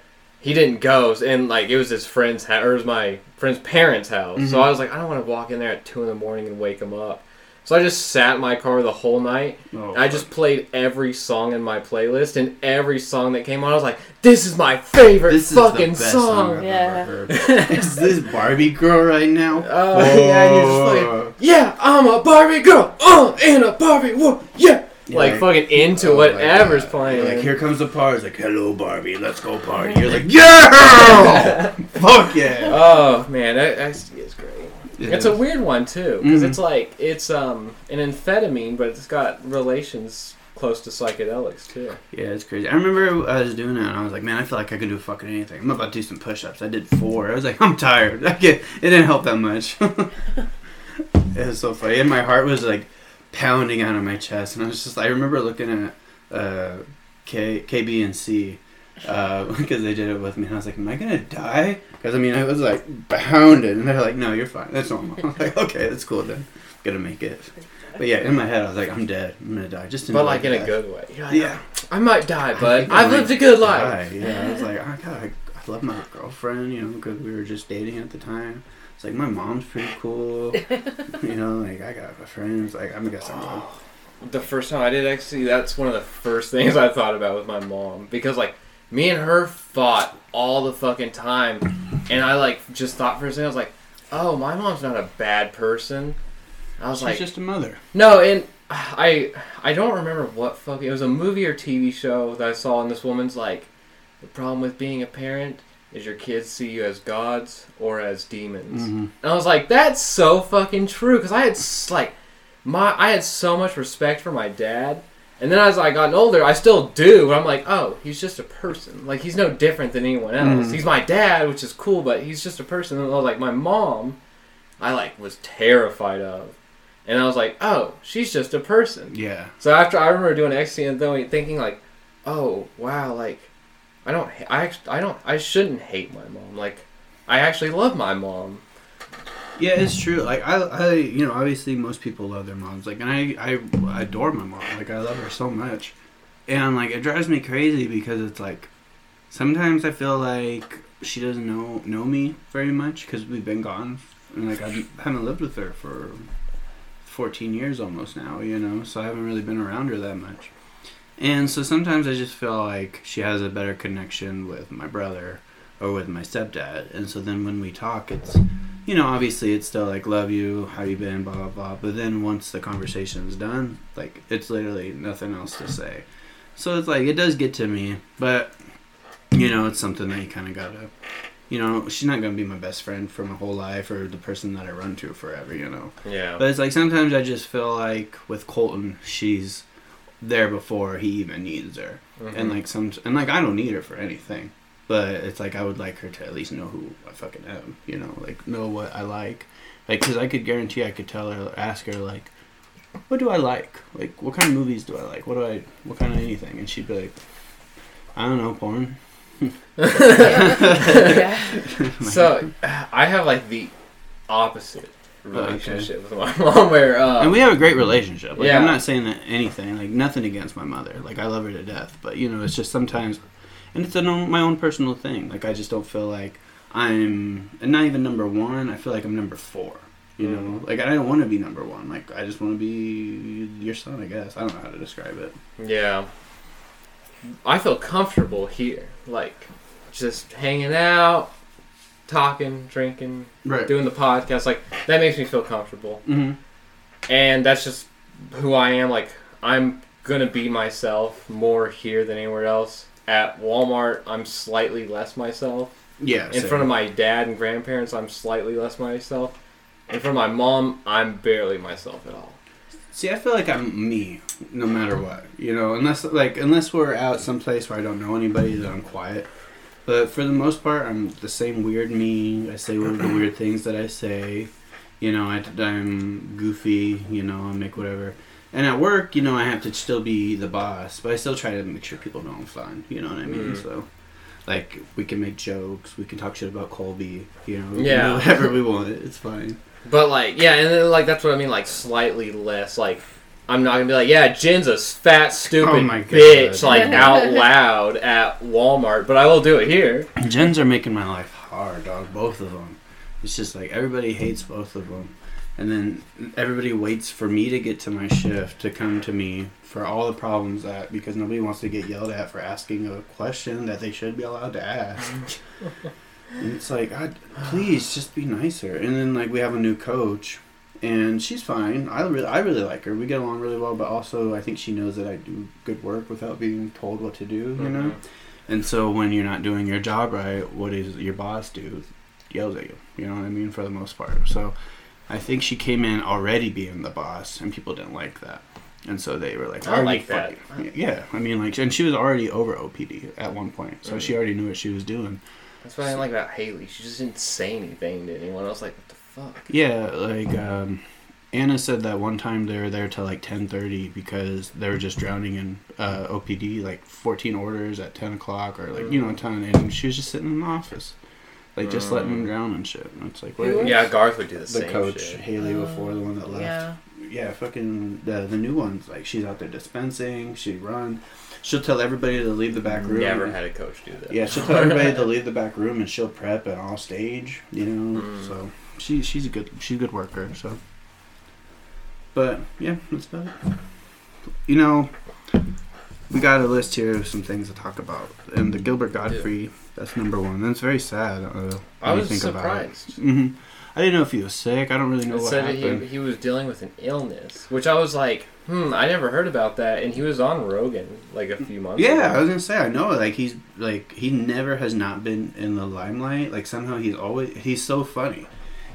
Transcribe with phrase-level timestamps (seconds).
[0.48, 3.60] he didn't go, and like it was his friend's house, or it was my friend's
[3.60, 4.40] parents' house.
[4.50, 4.64] So Mhm.
[4.64, 6.48] I was like, I don't want to walk in there at two in the morning
[6.48, 7.22] and wake him up.
[7.66, 9.60] So I just sat in my car the whole night.
[9.76, 13.72] Oh, I just played every song in my playlist, and every song that came on,
[13.74, 16.64] I was like, "This is my favorite this fucking is the best song." song I've
[16.64, 17.06] Yeah.
[17.10, 17.72] ever heard.
[17.78, 19.66] is this Barbie girl right now?
[19.70, 24.48] Oh yeah, and just fucking, yeah, I'm a Barbie girl, uh, in a Barbie world,
[24.56, 24.84] yeah.
[25.10, 27.26] Like fucking into Oh whatever's playing.
[27.26, 28.16] Like here comes the party.
[28.18, 30.00] It's like hello Barbie, let's go party.
[30.00, 32.70] You're like yeah, fuck yeah.
[32.74, 34.52] Oh man, that ecstasy is great.
[35.00, 36.50] It it's a weird one too, because Mhm.
[36.50, 41.96] it's like it's um an amphetamine, but it's got relations close to psychedelics too.
[42.12, 42.68] Yeah, it's crazy.
[42.68, 44.78] I remember I was doing it and I was like, man, I feel like I
[44.80, 45.60] could do fucking anything.
[45.62, 46.64] I'm about to do some push-ups.
[46.64, 47.30] I did four.
[47.30, 48.26] I was like, I'm tired.
[48.26, 49.78] I get, it didn't help that much.
[49.82, 52.00] it was so funny.
[52.00, 52.88] And my heart was like
[53.38, 54.56] pounding out of my chest.
[54.56, 55.70] And I was just, I remember looking
[56.32, 56.78] at uh,
[57.26, 58.58] K, KB and C
[58.96, 60.46] because they did it with me.
[60.48, 61.80] And I was like, am I going to die?
[61.92, 63.78] Because I mean, I was like pounded.
[63.78, 64.70] And they're like, no, you're fine.
[64.72, 65.18] That's normal.
[65.24, 66.46] I was like, okay, that's cool then.
[66.56, 67.42] I'm Gonna make it.
[67.98, 69.36] But yeah, in my head, I was like, I'm dead.
[69.42, 69.88] I'm gonna die.
[69.88, 71.06] Just but like in a good way.
[71.22, 71.60] Like, Yeah.
[71.92, 74.12] I might die, but I've lived a good life.
[74.12, 74.16] die.
[74.18, 75.26] Yeah, I was like, oh god, I,
[75.58, 78.64] I love my girlfriend, you know, because we were just dating at the time.
[78.98, 80.54] It's like my mom's pretty cool,
[81.22, 81.60] you know.
[81.60, 82.74] Like I got my friends.
[82.74, 84.32] Like I'm guess I'm good.
[84.32, 87.38] The first time I did ecstasy, that's one of the first things I thought about
[87.38, 88.56] with my mom because like
[88.90, 91.60] me and her fought all the fucking time,
[92.10, 93.72] and I like just thought for a second I was like,
[94.12, 96.16] oh, my mom's not a bad person.
[96.82, 97.78] I was She's like, just a mother.
[97.94, 102.34] no, and I I don't remember what fuck it was a movie or TV show
[102.34, 103.68] that I saw, and this woman's like,
[104.22, 105.60] the problem with being a parent
[105.94, 108.82] is your kids see you as gods or as demons.
[108.82, 109.10] Mhm.
[109.24, 111.18] And I was like, that's so fucking true.
[111.18, 111.58] Because I had
[111.90, 112.14] like,
[112.64, 115.02] my I had so much respect for my dad,
[115.40, 117.28] and then as I gotten older, I still do.
[117.28, 119.06] But I'm like, oh, he's just a person.
[119.08, 120.68] Like he's no different than anyone else.
[120.68, 120.74] Mhm.
[120.74, 122.98] He's my dad, which is cool, but he's just a person.
[122.98, 124.18] And I was like, my mom,
[124.82, 126.54] I like was terrified of,
[127.08, 129.12] and I was like, oh, she's just a person.
[129.16, 129.46] Yeah.
[129.60, 131.82] So after I remember doing ecstasy and then thinking like,
[132.26, 133.40] oh wow, like
[134.08, 136.56] I don't, I I don't, I shouldn't hate my mom.
[136.56, 136.86] Like
[137.28, 138.62] I actually love my mom.
[139.60, 140.22] Yeah, it's true.
[140.22, 142.88] Like I, I, you know, obviously most people love their moms.
[142.88, 144.64] Like, and I, I adore my mom.
[144.78, 145.94] Like, I love her so much,
[146.48, 148.70] and like it drives me crazy because it's like
[149.30, 154.00] sometimes I feel like she doesn't know know me very much because we've been gone,
[154.36, 156.12] and like I haven't lived with her for
[157.04, 158.40] fourteen years almost now.
[158.40, 160.52] You know, so I haven't really been around her that much,
[161.20, 165.40] and so sometimes I just feel like she has a better connection with my brother
[165.80, 168.36] or with my stepdad, and so then when we talk, it's
[168.86, 171.76] you know, obviously it's still like love you, how you been, blah blah blah.
[171.76, 176.04] But then once the conversation is done, like it's literally nothing else to say.
[176.56, 178.54] So it's like it does get to me, but
[179.32, 180.90] you know, it's something that you kind of gotta.
[181.50, 184.18] You know, she's not gonna be my best friend for my whole life or the
[184.18, 185.54] person that I run to forever.
[185.56, 186.38] You know, Yeah.
[186.38, 189.64] but it's like sometimes I just feel like with Colton, she's
[190.22, 192.00] there before he even needs her.
[192.20, 192.50] And mm-hmm.
[192.50, 194.52] like some and like I don't need her for anything,
[194.88, 197.78] but it's like I would like her to at least know who I fucking am,
[197.86, 199.46] you know, like know what I like,
[199.88, 202.32] like because I could guarantee I could tell her, ask her like,
[203.08, 205.64] what do I like, like what kind of movies do I like, what do I,
[205.84, 207.14] what kind of anything, and she'd be like,
[208.16, 208.96] I don't know, porn.
[209.78, 211.38] yeah.
[212.02, 213.70] so I have like the
[214.28, 214.90] opposite
[215.34, 215.72] Oh, okay.
[215.72, 218.38] relationship with my mom, where uh, and we have a great relationship.
[218.38, 218.60] Like Yeah.
[218.60, 221.00] I'm not saying that anything, like nothing against my mother.
[221.04, 223.20] Like I love her to death, but you know, it's just sometimes,
[223.76, 225.30] and it's an own, my own personal thing.
[225.30, 226.40] Like I just don't feel like
[226.74, 228.70] I'm, and not even number one.
[228.70, 229.78] I feel like I'm number four.
[230.18, 230.68] You know, Mhm.
[230.68, 231.90] like I don't want to be number one.
[231.90, 234.02] Like I just want to be your son.
[234.02, 235.34] I guess I don't know how to describe it.
[235.64, 236.06] yeah,
[237.46, 239.36] I feel comfortable here, like
[239.92, 241.32] just hanging out,
[242.08, 243.68] talking, drinking, Right.
[243.68, 244.46] doing the podcast.
[244.46, 246.02] Like that makes me feel comfortable.
[246.06, 246.32] hmm
[247.10, 247.86] and that's just
[248.32, 248.90] who I am.
[248.90, 249.10] Like
[249.44, 252.86] I'm gonna be myself more here than anywhere else.
[253.08, 255.70] At Walmart, I'm slightly less myself.
[256.02, 256.30] Yeah.
[256.32, 259.38] In front of my dad and grandparents, I'm slightly less myself.
[259.90, 262.34] In front of my mom, I'm barely myself at all.
[262.92, 265.26] See, I feel like I'm me, no matter what.
[265.38, 268.82] You know, unless like unless we're out someplace where I don't know anybody, then I'm
[268.82, 269.26] quiet.
[269.88, 272.52] But for the most part, I'm the same weird me.
[272.52, 272.84] I say the
[273.16, 274.50] weird things that I say.
[275.00, 277.06] You know, I, I'm goofy.
[277.10, 278.14] You know, I make whatever.
[278.54, 281.36] And at work, you know, I have to still be the boss, but I still
[281.36, 282.84] try to make sure people know I'm fun.
[282.90, 283.54] You know what I mean?
[283.54, 283.64] Mhm.
[283.64, 283.88] So,
[284.46, 285.98] like, we can make jokes.
[285.98, 287.26] We can talk shit about Colby.
[287.46, 288.14] You know, Yeah.
[288.16, 288.90] whatever we want.
[288.90, 289.58] It's fine.
[289.90, 291.50] But like, yeah, and then, like that's what I mean.
[291.50, 292.78] Like slightly less.
[292.78, 293.02] Like
[293.50, 297.32] I'm not gonna be like, yeah, Jin's a fat, stupid Oh my bitch, like out
[297.32, 299.08] loud at Walmart.
[299.08, 300.08] But I will do it here.
[300.28, 302.14] Gens are making my life hard, dog.
[302.14, 302.80] Both of them.
[303.24, 305.16] It's just like everybody hates both of them,
[305.58, 306.04] and then
[306.36, 310.08] everybody waits for me to get to my shift to come to me for all
[310.08, 313.80] the problems that because nobody wants to get yelled at for asking a question that
[313.80, 315.40] they should be allowed to ask.
[316.32, 318.76] and it's like, God, please just be nicer.
[318.76, 320.40] And then like we have a new coach,
[320.82, 321.88] and she's fine.
[321.90, 322.94] I really, I really like her.
[322.96, 325.84] We get along really well, but also I think she knows that I do good
[325.84, 327.36] work without being told what to do.
[327.62, 327.82] You know.
[327.92, 327.94] Mhm.
[328.50, 331.84] And so when you're not doing your job right, what does your boss do?
[332.32, 332.76] Yells at you.
[332.98, 333.52] You know what I mean?
[333.52, 334.28] For the most part.
[334.28, 334.54] So
[335.10, 338.42] I think she came in already being the boss, and people didn't like that.
[338.88, 340.38] And so they were like, I "Why are you like that.
[340.38, 343.96] fucking-" Yeah, I mean, like, and she was already over OPD at one point, so
[343.96, 344.02] Mhm.
[344.02, 345.20] she already knew what she was doing.
[345.64, 346.68] That's what I didn't like about Haley.
[346.68, 348.46] She just didn't say anything to anyone.
[348.46, 349.44] I was like, what the fuck?
[349.50, 350.82] Yeah, like um,
[351.34, 354.78] Anna said that one time they were there till like ten thirty because they were
[354.78, 359.10] just drowning in uh, OPD, like fourteen orders at ten o'clock or like you know
[359.10, 360.94] a ton, and she was just sitting in the office.
[361.56, 362.90] like just letting them drown and shit.
[363.00, 363.68] And it's like, Who what?
[363.68, 365.20] Yeah, Garth would do the, same the same coach shit.
[365.22, 366.42] Haley Oh, before the one that left.
[366.44, 366.76] Yeah.
[367.10, 368.88] yeah, fucking the the new ones.
[368.88, 370.36] Like she's out there dispensing.
[370.36, 371.02] She run.
[371.42, 373.00] She'll tell everybody to leave the back room.
[373.00, 374.12] Never had a coach do that.
[374.12, 377.42] Yeah, she'll tell everybody to leave the back room, and she'll prep and all stage.
[377.52, 378.28] You know, Mm.
[378.28, 380.30] so she she's a good she's a good worker.
[380.36, 380.58] So,
[382.14, 383.54] but yeah, that's about it.
[384.46, 384.90] You know,
[386.12, 389.52] we got a list here of some things to talk about, and the Gilbert Gottfried.
[389.76, 390.42] That's number one.
[390.42, 391.24] That's very sad.
[391.24, 392.76] Uh, I was think about it.
[392.76, 392.98] surprised.
[393.00, 393.28] hmm
[393.76, 394.72] I didn't know if he was sick.
[394.72, 395.84] I don't really know It what said happened.
[395.84, 399.28] he, he was dealing with an illness, which I was like, hmm, I never heard
[399.28, 399.84] about that.
[399.84, 402.70] And he was on Rogan like a few months Yeah, I was gonna say I
[402.70, 402.88] know.
[402.90, 406.32] Like he's like he never has not been in the limelight.
[406.32, 408.26] Like somehow he's always he's so funny,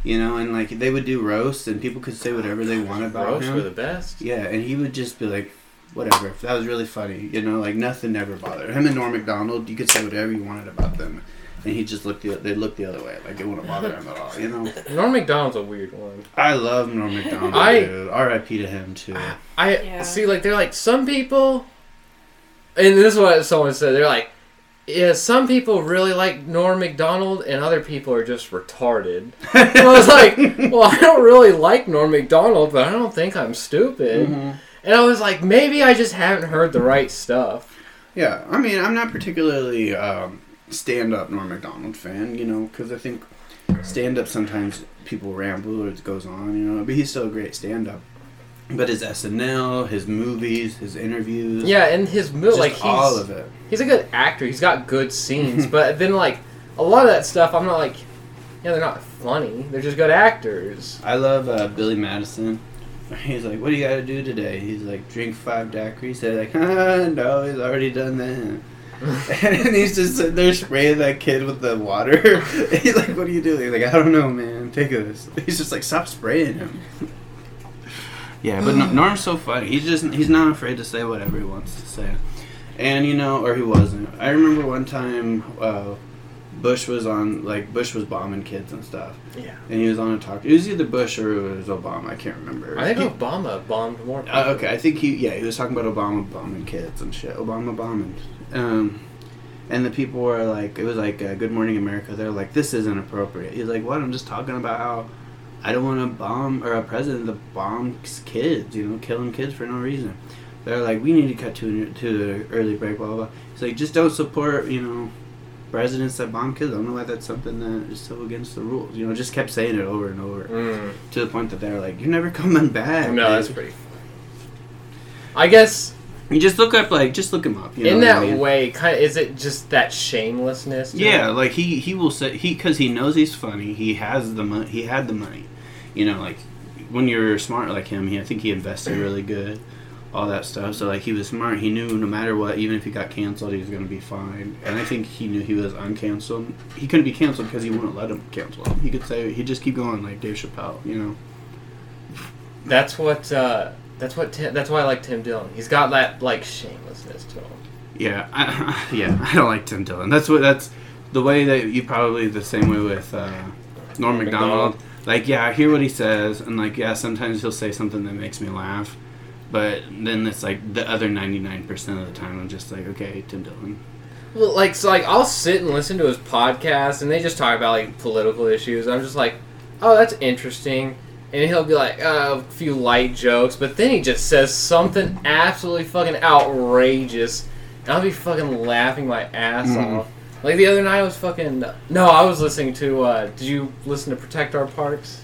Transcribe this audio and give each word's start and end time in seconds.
you 0.04 0.18
know. 0.18 0.36
And 0.36 0.52
like 0.52 0.70
they 0.70 0.90
would 0.90 1.04
do 1.04 1.20
roasts, 1.20 1.66
and 1.66 1.80
people 1.80 2.00
could 2.00 2.16
say 2.16 2.32
whatever 2.32 2.64
they 2.64 2.78
want 2.80 3.04
about 3.04 3.26
Roasts 3.26 3.48
him. 3.48 3.54
were 3.56 3.62
the 3.62 3.70
best. 3.70 4.20
yeah, 4.20 4.44
and 4.46 4.62
he 4.64 4.74
would 4.76 4.92
just 4.94 5.18
be 5.18 5.26
like, 5.26 5.50
whatever. 5.94 6.30
That 6.42 6.54
was 6.54 6.66
really 6.66 6.86
funny, 6.86 7.30
you 7.32 7.42
know. 7.42 7.58
Like 7.60 7.74
nothing 7.74 8.16
ever 8.16 8.36
bothered 8.36 8.70
him. 8.70 8.86
And 8.86 8.94
Norm 8.94 9.12
Macdonald, 9.12 9.68
you 9.68 9.76
could 9.76 9.90
say 9.90 10.04
whatever 10.04 10.32
you 10.32 10.42
wanted 10.44 10.68
about 10.68 10.98
them, 10.98 11.22
and 11.64 11.72
he 11.74 11.84
just 11.84 12.04
looked 12.04 12.22
the 12.22 12.34
they 12.36 12.54
looked 12.54 12.76
the 12.76 12.84
other 12.86 13.02
way. 13.04 13.18
Like 13.26 13.38
it 13.40 13.46
wouldn't 13.46 13.66
bother 13.66 13.94
him 13.94 14.08
at 14.08 14.16
all, 14.18 14.38
you 14.38 14.48
know. 14.48 14.64
Norm 14.90 15.12
Macdonald's 15.12 15.56
a 15.56 15.62
weird 15.62 15.92
one. 15.92 16.24
I 16.36 16.54
love 16.54 16.92
Norm 16.94 17.14
Macdonald. 17.14 17.54
I- 17.54 17.80
dude. 17.86 18.08
R.I.P. 18.08 18.58
to 18.58 18.66
him 18.66 18.94
too. 18.94 19.16
I 19.58 19.76
Yeah. 19.82 20.02
see, 20.02 20.26
like 20.26 20.42
they're 20.42 20.54
like 20.54 20.72
some 20.74 21.06
people, 21.06 21.66
and 22.76 22.96
this 22.96 23.14
is 23.14 23.20
what 23.20 23.44
someone 23.44 23.74
said. 23.74 23.94
They're 23.94 24.06
like, 24.06 24.30
yeah, 24.86 25.12
some 25.12 25.46
people 25.46 25.82
really 25.82 26.12
like 26.12 26.46
Norm 26.46 26.80
Macdonald, 26.80 27.42
and 27.44 27.62
other 27.62 27.80
people 27.80 28.12
are 28.14 28.24
just 28.24 28.50
retarded. 28.50 29.32
I 29.54 29.86
was 29.86 30.08
like, 30.08 30.36
well, 30.72 30.82
I 30.82 30.96
don't 30.98 31.22
really 31.22 31.52
like 31.52 31.86
Norm 31.88 32.10
Macdonald, 32.10 32.72
but 32.72 32.88
I 32.88 32.90
don't 32.90 33.14
think 33.14 33.36
I'm 33.36 33.54
stupid. 33.54 34.28
Mhm. 34.28 34.56
And 34.84 34.94
I 34.94 35.02
was 35.04 35.20
like, 35.20 35.42
maybe 35.42 35.82
I 35.82 35.94
just 35.94 36.12
haven't 36.14 36.48
heard 36.50 36.72
the 36.72 36.82
right 36.82 37.10
stuff. 37.10 37.78
Yeah, 38.16 38.44
I 38.50 38.58
mean, 38.58 38.78
I'm 38.84 38.94
not 38.94 39.12
particularly 39.12 39.94
um, 39.94 40.40
stand-up 40.70 41.30
Norm 41.30 41.48
Macdonald 41.48 41.96
fan, 41.96 42.36
you 42.36 42.44
know, 42.44 42.66
because 42.66 42.90
I 42.90 42.98
think 42.98 43.24
stand-up 43.82 44.26
sometimes 44.26 44.84
people 45.04 45.32
ramble 45.34 45.82
or 45.84 45.88
it 45.88 46.02
goes 46.02 46.26
on, 46.26 46.58
you 46.58 46.64
know. 46.64 46.84
But 46.84 46.96
he's 46.96 47.10
still 47.10 47.28
a 47.28 47.30
great 47.30 47.54
stand-up. 47.54 48.00
But 48.76 48.88
his 48.88 49.02
SNL, 49.02 49.88
his 49.88 50.06
movies, 50.06 50.76
his 50.78 50.96
interviews, 50.96 51.64
Yeah, 51.64 51.86
and 51.86 52.08
his 52.08 52.32
mo- 52.32 52.48
just 52.48 52.58
like 52.58 52.72
he's 52.72 52.82
all 52.82 53.16
of 53.18 53.30
it. 53.30 53.46
he's 53.70 53.80
a 53.80 53.84
good 53.84 54.06
actor. 54.12 54.46
He's 54.46 54.60
got 54.60 54.86
good 54.86 55.12
scenes, 55.12 55.66
but 55.76 55.98
then 55.98 56.14
like 56.14 56.38
a 56.78 56.82
lot 56.82 57.04
of 57.06 57.12
that 57.12 57.26
stuff, 57.26 57.54
I'm 57.54 57.66
not 57.66 57.78
like, 57.78 57.96
yeah, 58.64 58.72
they're 58.72 58.80
not 58.80 59.02
funny. 59.02 59.66
They're 59.70 59.82
just 59.82 59.96
good 59.96 60.10
actors. 60.10 61.00
I 61.04 61.16
love 61.16 61.48
uh, 61.48 61.68
Billy 61.68 61.96
Madison. 61.96 62.58
He's 63.24 63.44
like, 63.44 63.60
"What 63.60 63.68
do 63.70 63.74
you 63.74 63.86
got 63.86 63.96
to 63.96 64.02
do 64.02 64.22
today?" 64.22 64.58
He's 64.60 64.82
like, 64.82 65.06
"Drink 65.10 65.34
five 65.34 65.70
daiquiris." 65.70 66.20
They're 66.20 66.38
like, 66.38 66.54
ah, 66.54 67.08
"No, 67.12 67.42
he's 67.44 67.58
already 67.60 67.90
done 67.90 68.16
that." 68.18 68.60
and 69.42 69.74
he's 69.74 69.96
just 69.96 70.16
sitting 70.16 70.36
there 70.36 70.54
spraying 70.54 70.98
that 70.98 71.18
kid 71.18 71.42
with 71.44 71.60
the 71.60 71.76
water. 71.76 72.40
he's 72.76 72.94
like, 72.96 73.08
"What 73.16 73.26
are 73.26 73.30
you 73.30 73.42
doing?" 73.42 73.60
He's 73.62 73.72
like, 73.72 73.82
"I 73.82 73.90
don't 73.98 74.12
know, 74.12 74.30
man. 74.30 74.70
Take 74.70 74.90
this." 74.90 75.28
He's 75.44 75.58
just 75.58 75.72
like, 75.72 75.82
"Stop 75.82 76.06
spraying 76.08 76.54
him." 76.54 76.80
Yeah, 78.42 78.64
but 78.64 78.74
no, 78.74 78.86
Norm's 78.92 79.20
so 79.20 79.36
funny. 79.36 79.66
He's 79.68 79.84
just 79.84 80.04
he's 80.12 80.28
not 80.28 80.48
afraid 80.50 80.76
to 80.78 80.84
say 80.84 81.04
whatever 81.04 81.38
he 81.38 81.44
wants 81.44 81.80
to 81.80 81.86
say, 81.86 82.14
and 82.78 83.06
you 83.06 83.14
know, 83.14 83.44
or 83.44 83.54
he 83.54 83.62
wasn't. 83.62 84.08
I 84.20 84.30
remember 84.30 84.66
one 84.66 84.84
time. 84.84 85.42
Uh, 85.60 85.94
Bush 86.60 86.86
was 86.86 87.06
on 87.06 87.44
like 87.44 87.72
Bush 87.72 87.92
was 87.94 88.04
bombing 88.04 88.44
kids 88.44 88.72
and 88.72 88.84
stuff, 88.84 89.16
Yeah, 89.36 89.56
and 89.70 89.80
he 89.80 89.88
was 89.88 89.98
on 89.98 90.12
a 90.14 90.18
talk. 90.18 90.44
It 90.44 90.52
was 90.52 90.68
either 90.68 90.84
Bush 90.84 91.18
or 91.18 91.32
it 91.54 91.56
was 91.56 91.66
Obama. 91.66 92.10
I 92.10 92.14
can't 92.14 92.36
remember. 92.36 92.78
I 92.78 92.94
think 92.94 92.98
He- 93.00 93.18
Obama 93.18 93.66
bombed 93.66 94.04
more. 94.04 94.22
Uh, 94.30 94.50
okay, 94.54 94.68
I 94.68 94.76
think 94.76 94.98
he 94.98 95.16
yeah 95.16 95.30
he 95.32 95.44
was 95.44 95.56
talking 95.56 95.76
about 95.76 95.92
Obama 95.92 96.30
bombing 96.30 96.64
kids 96.66 97.00
and 97.00 97.12
shit. 97.12 97.34
Obama 97.36 97.74
bombing, 97.74 98.14
um, 98.52 99.00
and 99.70 99.84
the 99.84 99.90
people 99.90 100.20
were 100.20 100.44
like, 100.44 100.78
it 100.78 100.84
was 100.84 100.96
like 100.96 101.20
uh, 101.22 101.34
Good 101.34 101.50
Morning 101.52 101.78
America. 101.78 102.14
They're 102.14 102.30
like, 102.30 102.52
this 102.52 102.74
isn't 102.74 102.98
appropriate. 102.98 103.54
He's 103.54 103.66
like, 103.66 103.82
what? 103.82 103.96
I'm 104.02 104.12
just 104.12 104.26
talking 104.28 104.54
about 104.56 104.78
how 104.78 105.06
I 105.64 105.72
don't 105.72 105.84
want 105.84 106.00
to 106.00 106.06
bomb 106.06 106.64
or 106.64 106.72
a 106.74 106.82
president 106.82 107.26
that 107.26 107.54
bombs 107.54 108.22
kids. 108.24 108.74
You 108.74 108.88
know, 108.88 108.98
killing 108.98 109.32
kids 109.32 109.54
for 109.54 109.66
no 109.66 109.74
reason. 109.78 110.16
They're 110.64 110.78
like, 110.78 111.02
we 111.02 111.12
need 111.12 111.28
to 111.28 111.34
cut 111.34 111.54
to 111.56 111.86
to 111.92 112.18
the 112.18 112.54
early 112.54 112.76
break. 112.76 112.98
Blah 112.98 113.06
blah. 113.06 113.16
blah. 113.16 113.28
He's 113.52 113.62
like, 113.62 113.76
just 113.76 113.94
don't 113.94 114.10
support. 114.10 114.66
You 114.66 114.82
know. 114.82 115.10
Presidents 115.70 116.18
that 116.18 116.30
bomb 116.30 116.54
kids. 116.54 116.70
I 116.70 116.74
don't 116.74 116.86
know 116.88 116.92
why 116.92 117.04
that's 117.04 117.24
something 117.24 117.58
that 117.60 117.90
is 117.90 117.98
so 117.98 118.22
against 118.24 118.54
the 118.56 118.60
rules. 118.60 118.94
You 118.94 119.06
know, 119.06 119.14
just 119.14 119.32
kept 119.32 119.48
saying 119.48 119.78
it 119.78 119.80
over 119.86 120.08
and 120.10 120.20
over 120.20 120.44
Mm. 120.44 120.92
to 121.12 121.20
the 121.20 121.26
point 121.26 121.48
that 121.48 121.60
they're 121.60 121.80
like, 121.80 121.98
"You're 121.98 122.10
never 122.10 122.30
coming 122.30 122.68
back." 122.68 123.10
No, 123.10 123.30
that's 123.30 123.48
pretty. 123.48 123.72
I 125.34 125.46
guess 125.48 125.94
You 126.30 126.38
just 126.40 126.58
look 126.58 126.72
up, 126.74 126.90
like, 126.90 127.12
just 127.14 127.32
look 127.32 127.44
him 127.46 127.56
up. 127.62 127.76
You 127.76 127.84
know 127.84 127.90
in 127.90 127.98
what 128.00 128.08
I 128.08 128.12
that 128.20 128.26
mean? 128.26 128.38
way, 128.38 128.70
kind 128.70 128.96
of, 128.96 129.02
is 129.02 129.16
it 129.16 129.36
just 129.36 129.70
that 129.70 129.92
shamelessness? 129.94 130.94
Yeah, 130.94 131.30
it? 131.30 131.32
like 131.32 131.52
he 131.52 131.78
he 131.80 131.94
will 131.94 132.10
say 132.10 132.36
he 132.36 132.54
because 132.54 132.78
he 132.78 132.88
knows 132.88 133.14
he's 133.14 133.34
funny. 133.34 133.72
He 133.72 133.94
has 133.94 134.34
the 134.34 134.44
money. 134.44 134.66
He 134.66 134.82
had 134.82 135.08
the 135.08 135.14
money. 135.14 135.44
You 135.94 136.06
know, 136.06 136.20
like 136.20 136.38
when 136.90 137.08
you're 137.08 137.38
smart 137.38 137.70
like 137.70 137.88
him, 137.88 138.06
he 138.08 138.20
I 138.20 138.24
think 138.24 138.42
he 138.42 138.50
invested 138.50 138.98
really 138.98 139.22
good, 139.22 139.60
all 140.12 140.28
that 140.28 140.44
stuff. 140.44 140.74
So 140.74 140.86
like 140.86 141.02
he 141.02 141.12
was 141.12 141.28
smart. 141.28 141.58
He 141.58 141.70
knew 141.70 141.96
no 141.96 142.06
matter 142.06 142.36
what, 142.36 142.58
even 142.58 142.76
if 142.76 142.84
he 142.84 142.90
got 142.90 143.10
canceled, 143.10 143.52
he 143.52 143.58
was 143.58 143.68
gonna 143.68 143.86
be 143.86 144.00
fine. 144.00 144.56
And 144.64 144.78
I 144.78 144.84
think 144.84 145.06
he 145.06 145.26
knew 145.28 145.40
he 145.40 145.54
was 145.54 145.72
uncanceled. 145.74 146.52
He 146.76 146.86
couldn't 146.86 147.04
be 147.04 147.12
canceled 147.12 147.48
because 147.48 147.62
he 147.62 147.70
wouldn't 147.70 147.96
let 147.96 148.10
him 148.10 148.22
cancel 148.30 148.64
him. 148.64 148.80
He 148.80 148.90
could 148.90 149.04
say 149.04 149.32
he'd 149.32 149.46
just 149.46 149.62
keep 149.62 149.76
going 149.76 150.02
like 150.02 150.20
Dave 150.20 150.36
Chappelle. 150.36 150.84
You 150.84 150.94
know. 150.96 151.16
that's 152.66 152.98
what. 152.98 153.30
Uh, 153.32 153.72
that's 153.98 154.16
what. 154.16 154.32
Tim, 154.32 154.54
that's 154.54 154.70
why 154.70 154.80
I 154.80 154.84
like 154.84 155.02
Tim 155.02 155.22
Dillon. 155.22 155.50
He's 155.54 155.68
got 155.68 155.90
that 155.90 156.22
like 156.22 156.44
shamelessness 156.44 157.24
to 157.24 157.40
him. 157.40 157.50
Yeah, 157.96 158.28
I, 158.32 158.88
yeah, 158.92 159.18
I 159.20 159.34
don't 159.34 159.46
like 159.46 159.66
Tim 159.66 159.84
Dillon. 159.84 160.10
That's 160.10 160.28
what 160.28 160.40
that's 160.40 160.70
the 161.12 161.22
way 161.22 161.44
that 161.44 161.68
you 161.68 161.82
probably 161.84 162.28
the 162.28 162.42
same 162.42 162.68
way 162.68 162.80
with 162.80 163.12
uh, 163.14 163.30
Norm 163.98 164.16
Norm 164.16 164.18
Macdonald. 164.18 164.76
Macdonald. 165.04 165.06
Like, 165.20 165.28
yeah, 165.28 165.44
I 165.46 165.52
hear 165.52 165.70
what 165.70 165.80
he 165.80 165.88
says, 165.88 166.40
and 166.40 166.56
like, 166.56 166.76
yeah, 166.76 166.94
sometimes 166.94 167.40
he'll 167.42 167.52
say 167.52 167.72
something 167.72 168.04
that 168.04 168.12
makes 168.14 168.40
me 168.40 168.48
laugh, 168.48 168.96
but 169.50 169.82
then 169.90 170.26
it's 170.26 170.42
like 170.42 170.74
the 170.74 170.88
other 170.88 171.08
ninety 171.08 171.38
nine 171.38 171.64
percent 171.64 171.98
of 171.98 172.06
the 172.06 172.12
time, 172.12 172.40
I'm 172.40 172.48
just 172.48 172.70
like, 172.72 172.86
okay, 172.88 173.24
Tim 173.28 173.42
Dillon. 173.42 173.78
Well, 174.34 174.54
like 174.54 174.74
so, 174.74 174.88
like 174.88 175.04
I'll 175.04 175.24
sit 175.26 175.60
and 175.60 175.70
listen 175.70 175.98
to 175.98 176.06
his 176.06 176.16
podcast, 176.16 177.02
and 177.02 177.10
they 177.10 177.20
just 177.20 177.36
talk 177.36 177.56
about 177.56 177.72
like 177.72 177.98
political 177.98 178.46
issues. 178.46 178.88
I'm 178.88 179.00
just 179.02 179.16
like, 179.16 179.34
oh, 179.82 179.94
that's 179.96 180.14
interesting. 180.20 180.96
And 181.34 181.48
he'll 181.48 181.64
be 181.64 181.74
like 181.74 181.98
uh, 182.02 182.40
a 182.40 182.42
few 182.52 182.74
light 182.74 183.14
jokes, 183.14 183.56
but 183.56 183.76
then 183.78 183.90
he 183.90 184.00
just 184.02 184.28
says 184.28 184.52
something 184.54 185.18
absolutely 185.24 185.84
fucking 185.84 186.16
outrageous, 186.16 187.48
and 187.84 187.90
I'll 187.90 188.02
be 188.02 188.10
fucking 188.10 188.62
laughing 188.66 189.06
my 189.06 189.24
ass 189.24 189.68
Mhm. 189.68 189.98
off. 190.00 190.08
Like 190.42 190.56
the 190.56 190.66
other 190.66 190.82
night, 190.82 190.98
I 190.98 191.02
was 191.02 191.16
fucking 191.16 191.64
no, 191.90 192.06
I 192.06 192.24
was 192.24 192.40
listening 192.40 192.74
to. 192.74 193.02
Uh, 193.02 193.26
did 193.26 193.42
you 193.42 193.72
listen 193.86 194.10
to 194.10 194.16
Protect 194.20 194.54
Our 194.54 194.66
Parks 194.66 195.22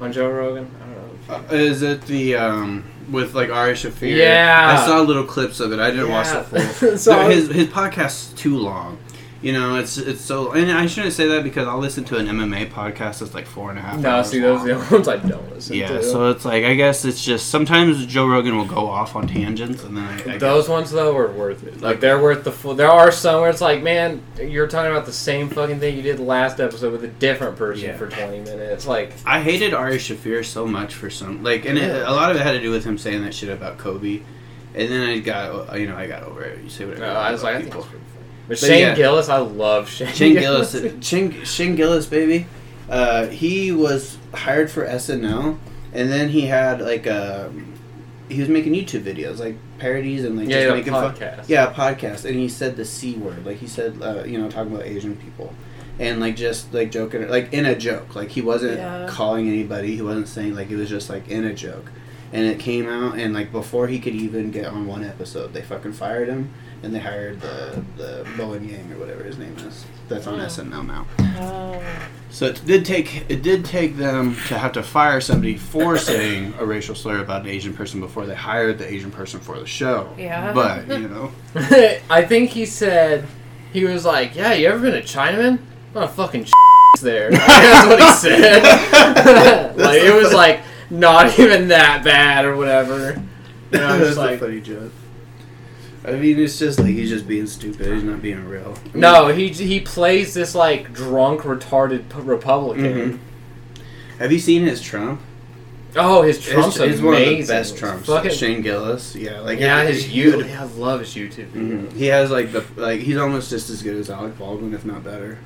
on 0.00 0.12
Joe 0.12 0.30
Rogan? 0.30 0.70
I 0.82 0.86
don't 0.86 1.28
know. 1.28 1.34
Uh, 1.34 1.54
is 1.60 1.82
it 1.82 2.02
the 2.02 2.36
um 2.36 2.84
with 3.10 3.34
like 3.34 3.50
Ari 3.50 3.74
Shaffir? 3.74 4.16
Yeah. 4.16 4.78
I 4.80 4.86
saw 4.86 5.00
little 5.02 5.24
clips 5.24 5.60
of 5.60 5.72
it. 5.72 5.78
I 5.78 5.90
didn't 5.90 6.10
watch 6.10 6.28
the 6.28 6.58
Yeah. 6.58 6.68
full. 6.68 6.96
So 6.98 7.12
No, 7.22 7.28
his 7.28 7.48
his 7.48 7.66
podcast's 7.68 8.32
too 8.32 8.56
long. 8.56 8.98
You 9.40 9.52
know, 9.52 9.76
it's 9.76 9.96
it's 9.98 10.20
so, 10.20 10.50
and 10.50 10.68
I 10.72 10.86
shouldn't 10.86 11.12
say 11.12 11.28
that 11.28 11.44
because 11.44 11.68
I'll 11.68 11.78
listen 11.78 12.02
to 12.06 12.16
an 12.16 12.26
MMA 12.26 12.70
podcast 12.72 13.20
that's 13.20 13.34
like 13.34 13.46
four 13.46 13.70
and 13.70 13.78
a 13.78 13.82
half. 13.82 14.00
No, 14.00 14.16
hours 14.16 14.30
see, 14.30 14.40
those 14.40 14.62
are 14.68 14.74
the 14.84 14.92
ones 14.94 15.06
I 15.06 15.16
don't 15.18 15.54
listen 15.54 15.76
Yeah, 15.76 15.86
to. 15.86 16.02
so 16.02 16.30
it's 16.30 16.44
like 16.44 16.64
I 16.64 16.74
guess 16.74 17.04
it's 17.04 17.24
just 17.24 17.48
sometimes 17.48 18.04
Joe 18.06 18.26
Rogan 18.26 18.56
will 18.56 18.64
go 18.64 18.88
off 18.88 19.14
on 19.14 19.28
tangents, 19.28 19.84
and 19.84 19.96
then 19.96 20.02
I, 20.04 20.34
I 20.34 20.38
Those 20.38 20.68
ones 20.68 20.90
though 20.90 21.16
are 21.16 21.30
worth 21.30 21.62
it. 21.64 21.80
Like 21.80 22.00
they're 22.00 22.20
worth 22.20 22.42
the 22.42 22.50
full. 22.50 22.74
There 22.74 22.90
are 22.90 23.12
some 23.12 23.40
where 23.42 23.48
it's 23.50 23.60
like, 23.60 23.80
man, 23.80 24.22
you're 24.40 24.66
talking 24.66 24.90
about 24.90 25.06
the 25.06 25.12
same 25.12 25.48
fucking 25.50 25.78
thing 25.78 25.94
you 25.94 26.02
did 26.02 26.18
last 26.18 26.58
episode 26.58 26.90
with 26.90 27.04
a 27.04 27.08
different 27.08 27.56
person 27.56 27.84
Yeah. 27.90 27.96
for 27.96 28.08
20 28.08 28.40
minutes. 28.40 28.88
Like, 28.88 29.12
I 29.24 29.40
hated 29.40 29.72
Ari 29.72 29.98
Shaffir 29.98 30.44
so 30.44 30.66
much 30.66 30.94
for 30.94 31.10
some 31.10 31.44
like, 31.44 31.64
and 31.64 31.78
it, 31.78 32.02
a 32.04 32.10
lot 32.10 32.32
of 32.32 32.36
it 32.38 32.42
had 32.42 32.52
to 32.54 32.60
do 32.60 32.72
with 32.72 32.84
him 32.84 32.98
saying 32.98 33.22
that 33.22 33.34
shit 33.34 33.50
about 33.50 33.78
Kobe, 33.78 34.20
and 34.74 34.90
then 34.90 35.08
I 35.08 35.20
got 35.20 35.78
you 35.78 35.86
know 35.86 35.96
I 35.96 36.08
got 36.08 36.24
over 36.24 36.42
it. 36.42 36.60
You 36.64 36.68
say 36.70 36.86
whatever. 36.86 37.06
no, 37.06 37.12
I 37.12 37.30
was 37.30 37.44
like, 37.44 37.54
I 37.54 37.60
about 37.60 37.84
think 37.84 37.86
people. 38.48 38.54
it's 38.54 38.60
pretty 38.60 38.60
funny. 38.60 38.60
But 38.60 38.60
But 38.60 38.66
Shane 38.66 38.80
yeah. 38.80 38.94
Gillis, 38.94 39.28
I 39.28 39.38
love 39.38 39.88
Shane. 39.90 40.08
Shane 40.14 40.34
Gillis, 40.34 40.76
Shane, 41.06 41.44
Shane 41.44 41.76
Gillis, 41.76 42.06
baby. 42.06 42.46
Uh, 42.88 43.26
he 43.26 43.70
was 43.72 44.16
hired 44.34 44.70
for 44.70 44.86
SNL, 44.86 45.58
and 45.92 46.10
then 46.10 46.30
he 46.30 46.42
had 46.46 46.80
like 46.80 47.06
a, 47.06 47.52
he 48.28 48.40
was 48.40 48.48
making 48.48 48.72
YouTube 48.74 49.02
videos, 49.02 49.38
like 49.38 49.56
parodies 49.78 50.24
and 50.24 50.36
like 50.36 50.48
yeah, 50.48 50.56
just 50.56 50.68
yeah, 50.68 50.74
making 50.74 50.92
fun. 50.92 51.14
podcast. 51.14 51.48
Yeah, 51.48 51.70
a 51.70 51.74
podcast, 51.74 52.24
and 52.24 52.34
he 52.36 52.48
said 52.48 52.76
the 52.76 52.84
c 52.84 53.14
word, 53.14 53.44
like 53.44 53.58
he 53.58 53.66
said, 53.66 54.00
uh, 54.02 54.24
you 54.24 54.38
know, 54.38 54.50
talking 54.50 54.72
about 54.74 54.86
Asian 54.86 55.16
people, 55.16 55.52
and 55.98 56.18
like 56.20 56.34
just 56.36 56.72
like 56.72 56.90
joking, 56.90 57.28
like 57.28 57.52
in 57.52 57.66
a 57.66 57.74
joke. 57.76 58.14
Like 58.14 58.30
he 58.30 58.40
wasn't 58.40 58.78
Yeah. 58.78 59.06
calling 59.10 59.48
anybody. 59.48 59.94
He 59.94 60.02
wasn't 60.02 60.28
saying 60.28 60.54
like 60.54 60.70
it 60.70 60.76
was 60.76 60.88
just 60.88 61.10
like 61.10 61.28
in 61.28 61.44
a 61.44 61.52
joke. 61.54 61.90
And 62.32 62.44
it 62.44 62.58
came 62.60 62.86
out, 62.88 63.18
and 63.18 63.32
like 63.34 63.50
before 63.52 63.86
he 63.88 63.98
could 63.98 64.14
even 64.14 64.50
get 64.50 64.66
on 64.66 64.86
one 64.86 65.02
episode, 65.04 65.52
they 65.54 65.62
fucking 65.62 65.92
fired 65.94 66.28
him, 66.28 66.52
and 66.82 66.94
they 66.94 66.98
hired 66.98 67.40
the 67.40 67.82
the 67.96 68.26
Bowen 68.36 68.68
Yang 68.68 68.92
or 68.92 68.98
whatever 68.98 69.24
his 69.24 69.38
name 69.38 69.56
is. 69.58 69.84
That's 70.08 70.26
on 70.26 70.34
hmm. 70.34 70.40
Oh. 70.40 70.46
SNL 70.46 70.86
now. 70.86 71.06
Oh. 71.40 71.82
So 72.30 72.46
it 72.46 72.62
did 72.64 72.84
take 72.84 73.24
it 73.28 73.42
did 73.42 73.64
take 73.64 73.96
them 73.96 74.36
to 74.48 74.58
have 74.58 74.72
to 74.72 74.82
fire 74.82 75.20
somebody 75.20 75.56
for 75.56 75.98
saying 75.98 76.54
a 76.58 76.66
racial 76.66 76.94
slur 76.94 77.20
about 77.20 77.42
an 77.42 77.48
Asian 77.48 77.74
person 77.74 78.00
before 78.00 78.26
they 78.26 78.34
hired 78.34 78.78
the 78.78 78.92
Asian 78.92 79.10
person 79.10 79.40
for 79.40 79.58
the 79.58 79.66
show. 79.66 80.12
Yeah. 80.18 80.52
But 80.52 80.88
you 80.88 81.08
know, 81.08 81.32
I 82.10 82.24
think 82.24 82.50
he 82.50 82.66
said 82.66 83.26
he 83.72 83.84
was 83.84 84.04
like, 84.04 84.34
"Yeah, 84.34 84.52
you 84.54 84.68
ever 84.68 84.78
been 84.78 84.94
a 84.94 85.02
Chinaman? 85.02 85.58
Not 85.94 86.04
a 86.04 86.08
fucking 86.08 86.46
there." 87.00 87.30
That's 87.30 87.86
what 87.86 88.00
he 88.00 88.12
said. 88.12 89.76
like 89.76 90.02
it 90.02 90.14
was 90.14 90.32
like 90.32 90.60
not 90.90 91.38
even 91.38 91.68
that 91.68 92.04
bad 92.04 92.44
or 92.44 92.56
whatever. 92.56 93.22
You 93.70 93.78
know, 93.78 93.86
I'm 93.86 93.98
that's 93.98 94.10
just 94.10 94.18
a 94.18 94.22
like, 94.22 94.40
funny 94.40 94.60
joke. 94.60 94.92
I 96.08 96.16
mean, 96.18 96.38
it's 96.38 96.58
just 96.58 96.78
like 96.78 96.88
he's 96.88 97.10
just 97.10 97.28
being 97.28 97.46
stupid. 97.46 97.92
He's 97.92 98.02
not 98.02 98.22
being 98.22 98.44
real. 98.44 98.74
I 98.76 98.88
mean, 98.88 99.00
no, 99.00 99.28
he 99.28 99.48
he 99.48 99.80
plays 99.80 100.34
this 100.34 100.54
like 100.54 100.92
drunk, 100.92 101.42
retarded 101.42 102.04
Republican. 102.14 102.84
Mhm. 103.14 103.18
Have 104.18 104.32
you 104.32 104.38
seen 104.38 104.62
his 104.62 104.80
Trump? 104.80 105.20
Oh, 105.96 106.22
his 106.22 106.40
Trump's 106.40 106.76
it's 106.76 107.00
amazing. 107.00 107.04
one 107.04 107.14
of 107.14 107.20
the 107.20 107.42
best 107.46 107.78
Trumps. 107.78 108.06
Fucking, 108.06 108.30
Shane 108.30 108.62
Gillis. 108.62 109.14
Yeah, 109.16 109.40
like 109.40 109.58
yeah, 109.58 109.84
his 109.84 110.04
YouTube. 110.04 110.48
Yeah, 110.48 110.62
I 110.62 110.64
love 110.64 111.00
his 111.00 111.14
YouTube. 111.14 111.50
Mhm. 111.52 111.92
He 111.92 112.06
has 112.06 112.30
like 112.30 112.52
the 112.52 112.64
like 112.76 113.00
he's 113.00 113.16
almost 113.16 113.50
just 113.50 113.70
as 113.70 113.82
good 113.82 113.96
as 113.96 114.10
Alec 114.10 114.38
Baldwin, 114.38 114.74
if 114.74 114.84
not 114.84 115.02
better. 115.02 115.38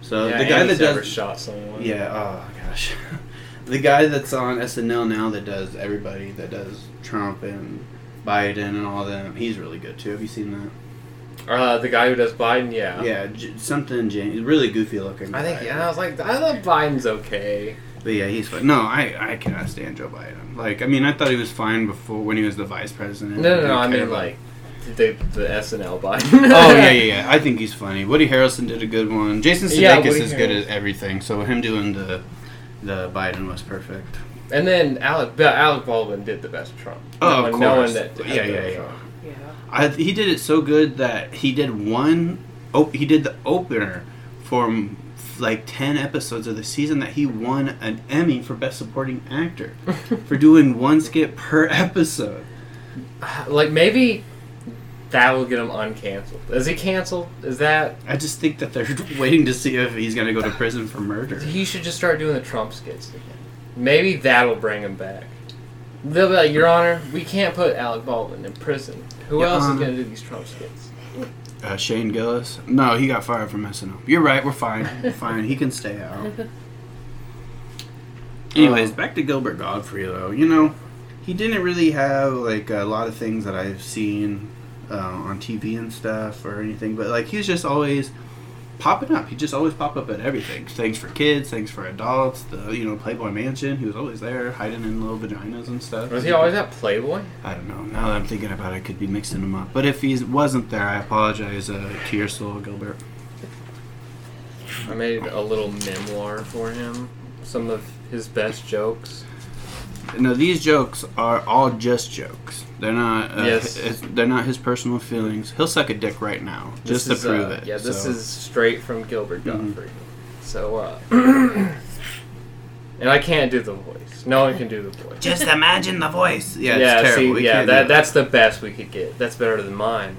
So 0.00 0.28
yeah, 0.28 0.38
the 0.38 0.44
guy 0.44 0.64
that 0.64 0.78
does 0.78 1.06
shot 1.06 1.38
someone. 1.38 1.82
Yeah, 1.82 2.10
oh 2.12 2.50
gosh. 2.66 2.94
the 3.66 3.78
guy 3.78 4.06
that's 4.06 4.32
on 4.32 4.58
SNL 4.58 5.08
now 5.08 5.30
that 5.30 5.44
does 5.44 5.76
everybody, 5.76 6.32
that 6.32 6.50
does 6.50 6.84
Trump 7.02 7.42
and 7.42 7.84
Biden 8.26 8.58
and 8.70 8.86
all 8.86 9.04
them, 9.04 9.34
he's 9.36 9.58
really 9.58 9.78
good 9.78 9.98
too. 9.98 10.10
Have 10.10 10.22
you 10.22 10.28
seen 10.28 10.52
that? 10.52 11.50
Uh, 11.50 11.78
the 11.78 11.88
guy 11.88 12.08
who 12.08 12.14
does 12.14 12.32
Biden. 12.32 12.72
Yeah. 12.72 13.02
Yeah, 13.02 13.26
J- 13.28 13.56
something 13.56 14.08
James, 14.10 14.40
really 14.42 14.70
goofy 14.70 15.00
looking. 15.00 15.34
I 15.34 15.42
think 15.42 15.60
guy. 15.60 15.66
yeah. 15.66 15.84
I 15.84 15.88
was 15.88 15.96
like, 15.96 16.20
I 16.20 16.38
thought 16.38 16.56
Biden's 16.62 17.06
okay. 17.06 17.76
But 18.04 18.12
yeah, 18.14 18.26
he's 18.28 18.48
fine. 18.48 18.66
No, 18.66 18.80
I 18.82 19.14
I 19.32 19.36
cannot 19.36 19.68
stand 19.68 19.96
Joe 19.96 20.08
Biden. 20.08 20.56
Like, 20.56 20.80
I 20.82 20.86
mean, 20.86 21.04
I 21.04 21.12
thought 21.12 21.28
he 21.28 21.36
was 21.36 21.50
fine 21.50 21.86
before 21.86 22.22
when 22.22 22.36
he 22.36 22.42
was 22.44 22.56
the 22.56 22.64
vice 22.64 22.92
president. 22.92 23.40
No, 23.40 23.60
no, 23.60 23.66
no. 23.68 23.74
I 23.76 23.88
mean 23.88 24.00
about- 24.02 24.12
like 24.12 24.36
the 24.96 25.12
the 25.34 25.46
SNL 25.46 26.00
Biden. 26.00 26.50
oh 26.52 26.74
yeah, 26.76 26.90
yeah, 26.90 27.02
yeah. 27.14 27.26
I 27.30 27.38
think 27.38 27.58
he's 27.58 27.74
funny. 27.74 28.04
Woody 28.04 28.28
Harrelson 28.28 28.66
did 28.68 28.82
a 28.82 28.86
good 28.86 29.10
one. 29.12 29.42
Jason 29.42 29.68
Sudeikis 29.68 29.78
Yeah, 29.80 29.98
is 30.24 30.32
good 30.32 30.50
at 30.50 30.66
everything. 30.68 31.20
So 31.20 31.40
him 31.42 31.60
doing 31.60 31.92
the 31.94 32.22
the 32.82 33.10
Biden 33.10 33.48
was 33.48 33.60
perfect. 33.62 34.16
And 34.52 34.66
then 34.66 34.98
Alec 34.98 35.32
but 35.36 35.54
Alec 35.54 35.86
Baldwin 35.86 36.24
did 36.24 36.42
the 36.42 36.48
best 36.48 36.76
Trump. 36.78 37.00
Oh, 37.22 37.28
no, 37.28 37.36
of 37.46 37.52
one- 37.52 37.60
no 37.60 37.68
one 37.68 37.76
course. 37.78 37.92
that 37.94 38.26
Yeah, 38.26 38.34
yeah, 38.44 38.66
yeah. 38.68 38.74
Trump. 38.76 38.98
Yeah. 39.24 39.32
I, 39.70 39.88
he 39.88 40.12
did 40.12 40.28
it 40.28 40.40
so 40.40 40.60
good 40.60 40.96
that 40.98 41.32
he 41.34 41.52
did 41.52 41.86
one. 41.88 42.42
Op- 42.74 42.94
he 42.94 43.04
did 43.06 43.24
the 43.24 43.36
opener 43.46 44.04
for 44.44 44.88
like 45.38 45.62
ten 45.66 45.96
episodes 45.96 46.46
of 46.46 46.56
the 46.56 46.64
season 46.64 46.98
that 46.98 47.10
he 47.10 47.24
won 47.26 47.70
an 47.80 48.00
Emmy 48.10 48.42
for 48.42 48.54
Best 48.54 48.78
Supporting 48.78 49.22
Actor 49.30 49.74
for 50.26 50.36
doing 50.36 50.78
one 50.78 51.00
skit 51.00 51.36
per 51.36 51.66
episode. 51.68 52.44
Like 53.48 53.70
maybe 53.70 54.24
that 55.10 55.32
will 55.32 55.44
get 55.44 55.58
him 55.58 55.68
uncanceled. 55.68 56.50
Is 56.50 56.66
he 56.66 56.74
canceled? 56.74 57.28
Is 57.42 57.58
that 57.58 57.96
I 58.08 58.16
just 58.16 58.40
think 58.40 58.58
that 58.58 58.72
they're 58.72 58.86
waiting 59.18 59.44
to 59.46 59.54
see 59.54 59.76
if 59.76 59.94
he's 59.94 60.14
gonna 60.14 60.32
go 60.32 60.40
to 60.42 60.50
prison 60.50 60.86
for 60.88 61.00
murder. 61.00 61.38
he 61.38 61.64
should 61.64 61.82
just 61.82 61.96
start 61.96 62.18
doing 62.18 62.34
the 62.34 62.40
Trump 62.40 62.72
skits 62.72 63.10
again? 63.10 63.22
Maybe 63.76 64.16
that'll 64.16 64.56
bring 64.56 64.82
him 64.82 64.96
back. 64.96 65.24
They'll 66.04 66.28
be 66.28 66.34
like, 66.34 66.52
Your 66.52 66.66
Honor, 66.66 67.00
we 67.12 67.24
can't 67.24 67.54
put 67.54 67.76
Alec 67.76 68.06
Baldwin 68.06 68.44
in 68.44 68.52
prison. 68.54 69.04
Who 69.28 69.40
Your 69.40 69.48
else 69.48 69.64
Honor. 69.64 69.74
is 69.74 69.80
going 69.80 69.96
to 69.96 70.02
do 70.02 70.08
these 70.08 70.22
Trump 70.22 70.46
skits? 70.46 70.90
Uh, 71.62 71.76
Shane 71.76 72.08
Gillis? 72.08 72.58
No, 72.66 72.96
he 72.96 73.06
got 73.06 73.22
fired 73.22 73.50
from 73.50 73.66
SNL. 73.66 74.00
You're 74.06 74.22
right. 74.22 74.42
We're 74.44 74.52
fine. 74.52 74.88
We're 75.02 75.12
fine. 75.12 75.44
He 75.44 75.56
can 75.56 75.70
stay 75.70 76.00
out. 76.00 76.32
Anyways, 78.56 78.92
back 78.92 79.14
to 79.14 79.22
Gilbert 79.22 79.58
Gottfried 79.58 80.08
though. 80.08 80.30
You 80.30 80.46
know, 80.46 80.74
he 81.24 81.34
didn't 81.34 81.62
really 81.62 81.92
have 81.92 82.32
like 82.32 82.70
a 82.70 82.84
lot 82.84 83.06
of 83.06 83.14
things 83.14 83.44
that 83.44 83.54
I've 83.54 83.82
seen 83.82 84.50
uh, 84.90 84.96
on 84.96 85.38
TV 85.38 85.78
and 85.78 85.92
stuff 85.92 86.44
or 86.44 86.60
anything, 86.60 86.96
but 86.96 87.08
like 87.08 87.26
he 87.26 87.36
was 87.36 87.46
just 87.46 87.64
always 87.64 88.10
popping 88.80 89.14
up. 89.14 89.28
He 89.28 89.36
just 89.36 89.54
always 89.54 89.74
pop 89.74 89.96
up 89.96 90.10
at 90.10 90.20
everything. 90.20 90.66
Things 90.66 90.98
for 90.98 91.08
kids, 91.08 91.50
things 91.50 91.70
for 91.70 91.86
adults. 91.86 92.42
The 92.42 92.72
you 92.72 92.84
know 92.84 92.96
Playboy 92.96 93.30
Mansion. 93.30 93.76
He 93.76 93.86
was 93.86 93.94
always 93.94 94.20
there, 94.20 94.52
hiding 94.52 94.82
in 94.82 95.00
little 95.00 95.18
vaginas 95.18 95.68
and 95.68 95.82
stuff. 95.82 96.10
Was 96.10 96.24
he 96.24 96.32
always 96.32 96.54
at 96.54 96.70
Playboy? 96.72 97.22
I 97.44 97.54
don't 97.54 97.68
know. 97.68 97.82
Now 97.82 98.08
that 98.08 98.16
I'm 98.16 98.26
thinking 98.26 98.50
about 98.50 98.72
it, 98.72 98.76
I 98.76 98.80
could 98.80 98.98
be 98.98 99.06
mixing 99.06 99.40
them 99.40 99.54
up. 99.54 99.72
But 99.72 99.86
if 99.86 100.00
he 100.00 100.22
wasn't 100.24 100.70
there, 100.70 100.82
I 100.82 100.98
apologize 101.00 101.70
uh, 101.70 101.94
to 102.08 102.16
your 102.16 102.28
soul, 102.28 102.60
Gilbert. 102.60 102.96
I 104.88 104.94
made 104.94 105.26
a 105.26 105.40
little 105.40 105.70
memoir 105.72 106.40
for 106.44 106.70
him. 106.70 107.08
Some 107.42 107.70
of 107.70 107.88
his 108.10 108.28
best 108.28 108.66
jokes. 108.66 109.24
No, 110.18 110.34
these 110.34 110.62
jokes 110.62 111.04
are 111.16 111.40
all 111.46 111.70
just 111.70 112.10
jokes. 112.10 112.64
They're 112.80 112.92
not. 112.92 113.38
Uh, 113.38 113.42
Yes. 113.44 113.76
it's- 113.76 114.02
they're 114.14 114.26
not 114.26 114.44
his 114.44 114.58
personal 114.58 114.98
feelings. 114.98 115.52
He'll 115.56 115.66
suck 115.66 115.90
a 115.90 115.94
dick 115.94 116.20
right 116.20 116.42
now 116.42 116.72
just 116.84 117.06
This 117.08 117.20
to 117.22 117.30
is, 117.30 117.38
prove 117.38 117.50
uh, 117.50 117.54
it. 117.54 117.66
Yeah, 117.66 117.76
this 117.78 118.02
so. 118.04 118.10
is 118.10 118.24
straight 118.24 118.82
from 118.82 119.04
Gilbert. 119.04 119.44
Gottfried. 119.44 119.90
So, 120.42 120.76
uh. 120.76 120.98
and 123.00 123.08
I 123.08 123.18
can't 123.18 123.50
do 123.50 123.60
the 123.60 123.74
voice. 123.74 124.26
No 124.26 124.44
one 124.44 124.56
can 124.56 124.68
do 124.68 124.82
the 124.82 124.90
voice. 124.90 125.18
Just 125.20 125.42
imagine 125.44 126.00
the 126.00 126.08
voice. 126.08 126.56
Yeah, 126.56 126.72
it's 126.72 126.80
yeah, 126.80 127.02
terrible. 127.02 127.34
We 127.34 127.40
see, 127.40 127.44
yeah, 127.44 127.52
can't 127.52 127.66
that, 127.68 127.88
that's 127.88 128.10
the 128.12 128.22
best 128.24 128.62
we 128.62 128.72
could 128.72 128.90
get. 128.90 129.18
That's 129.18 129.36
better 129.36 129.62
than 129.62 129.74
mine. 129.74 130.16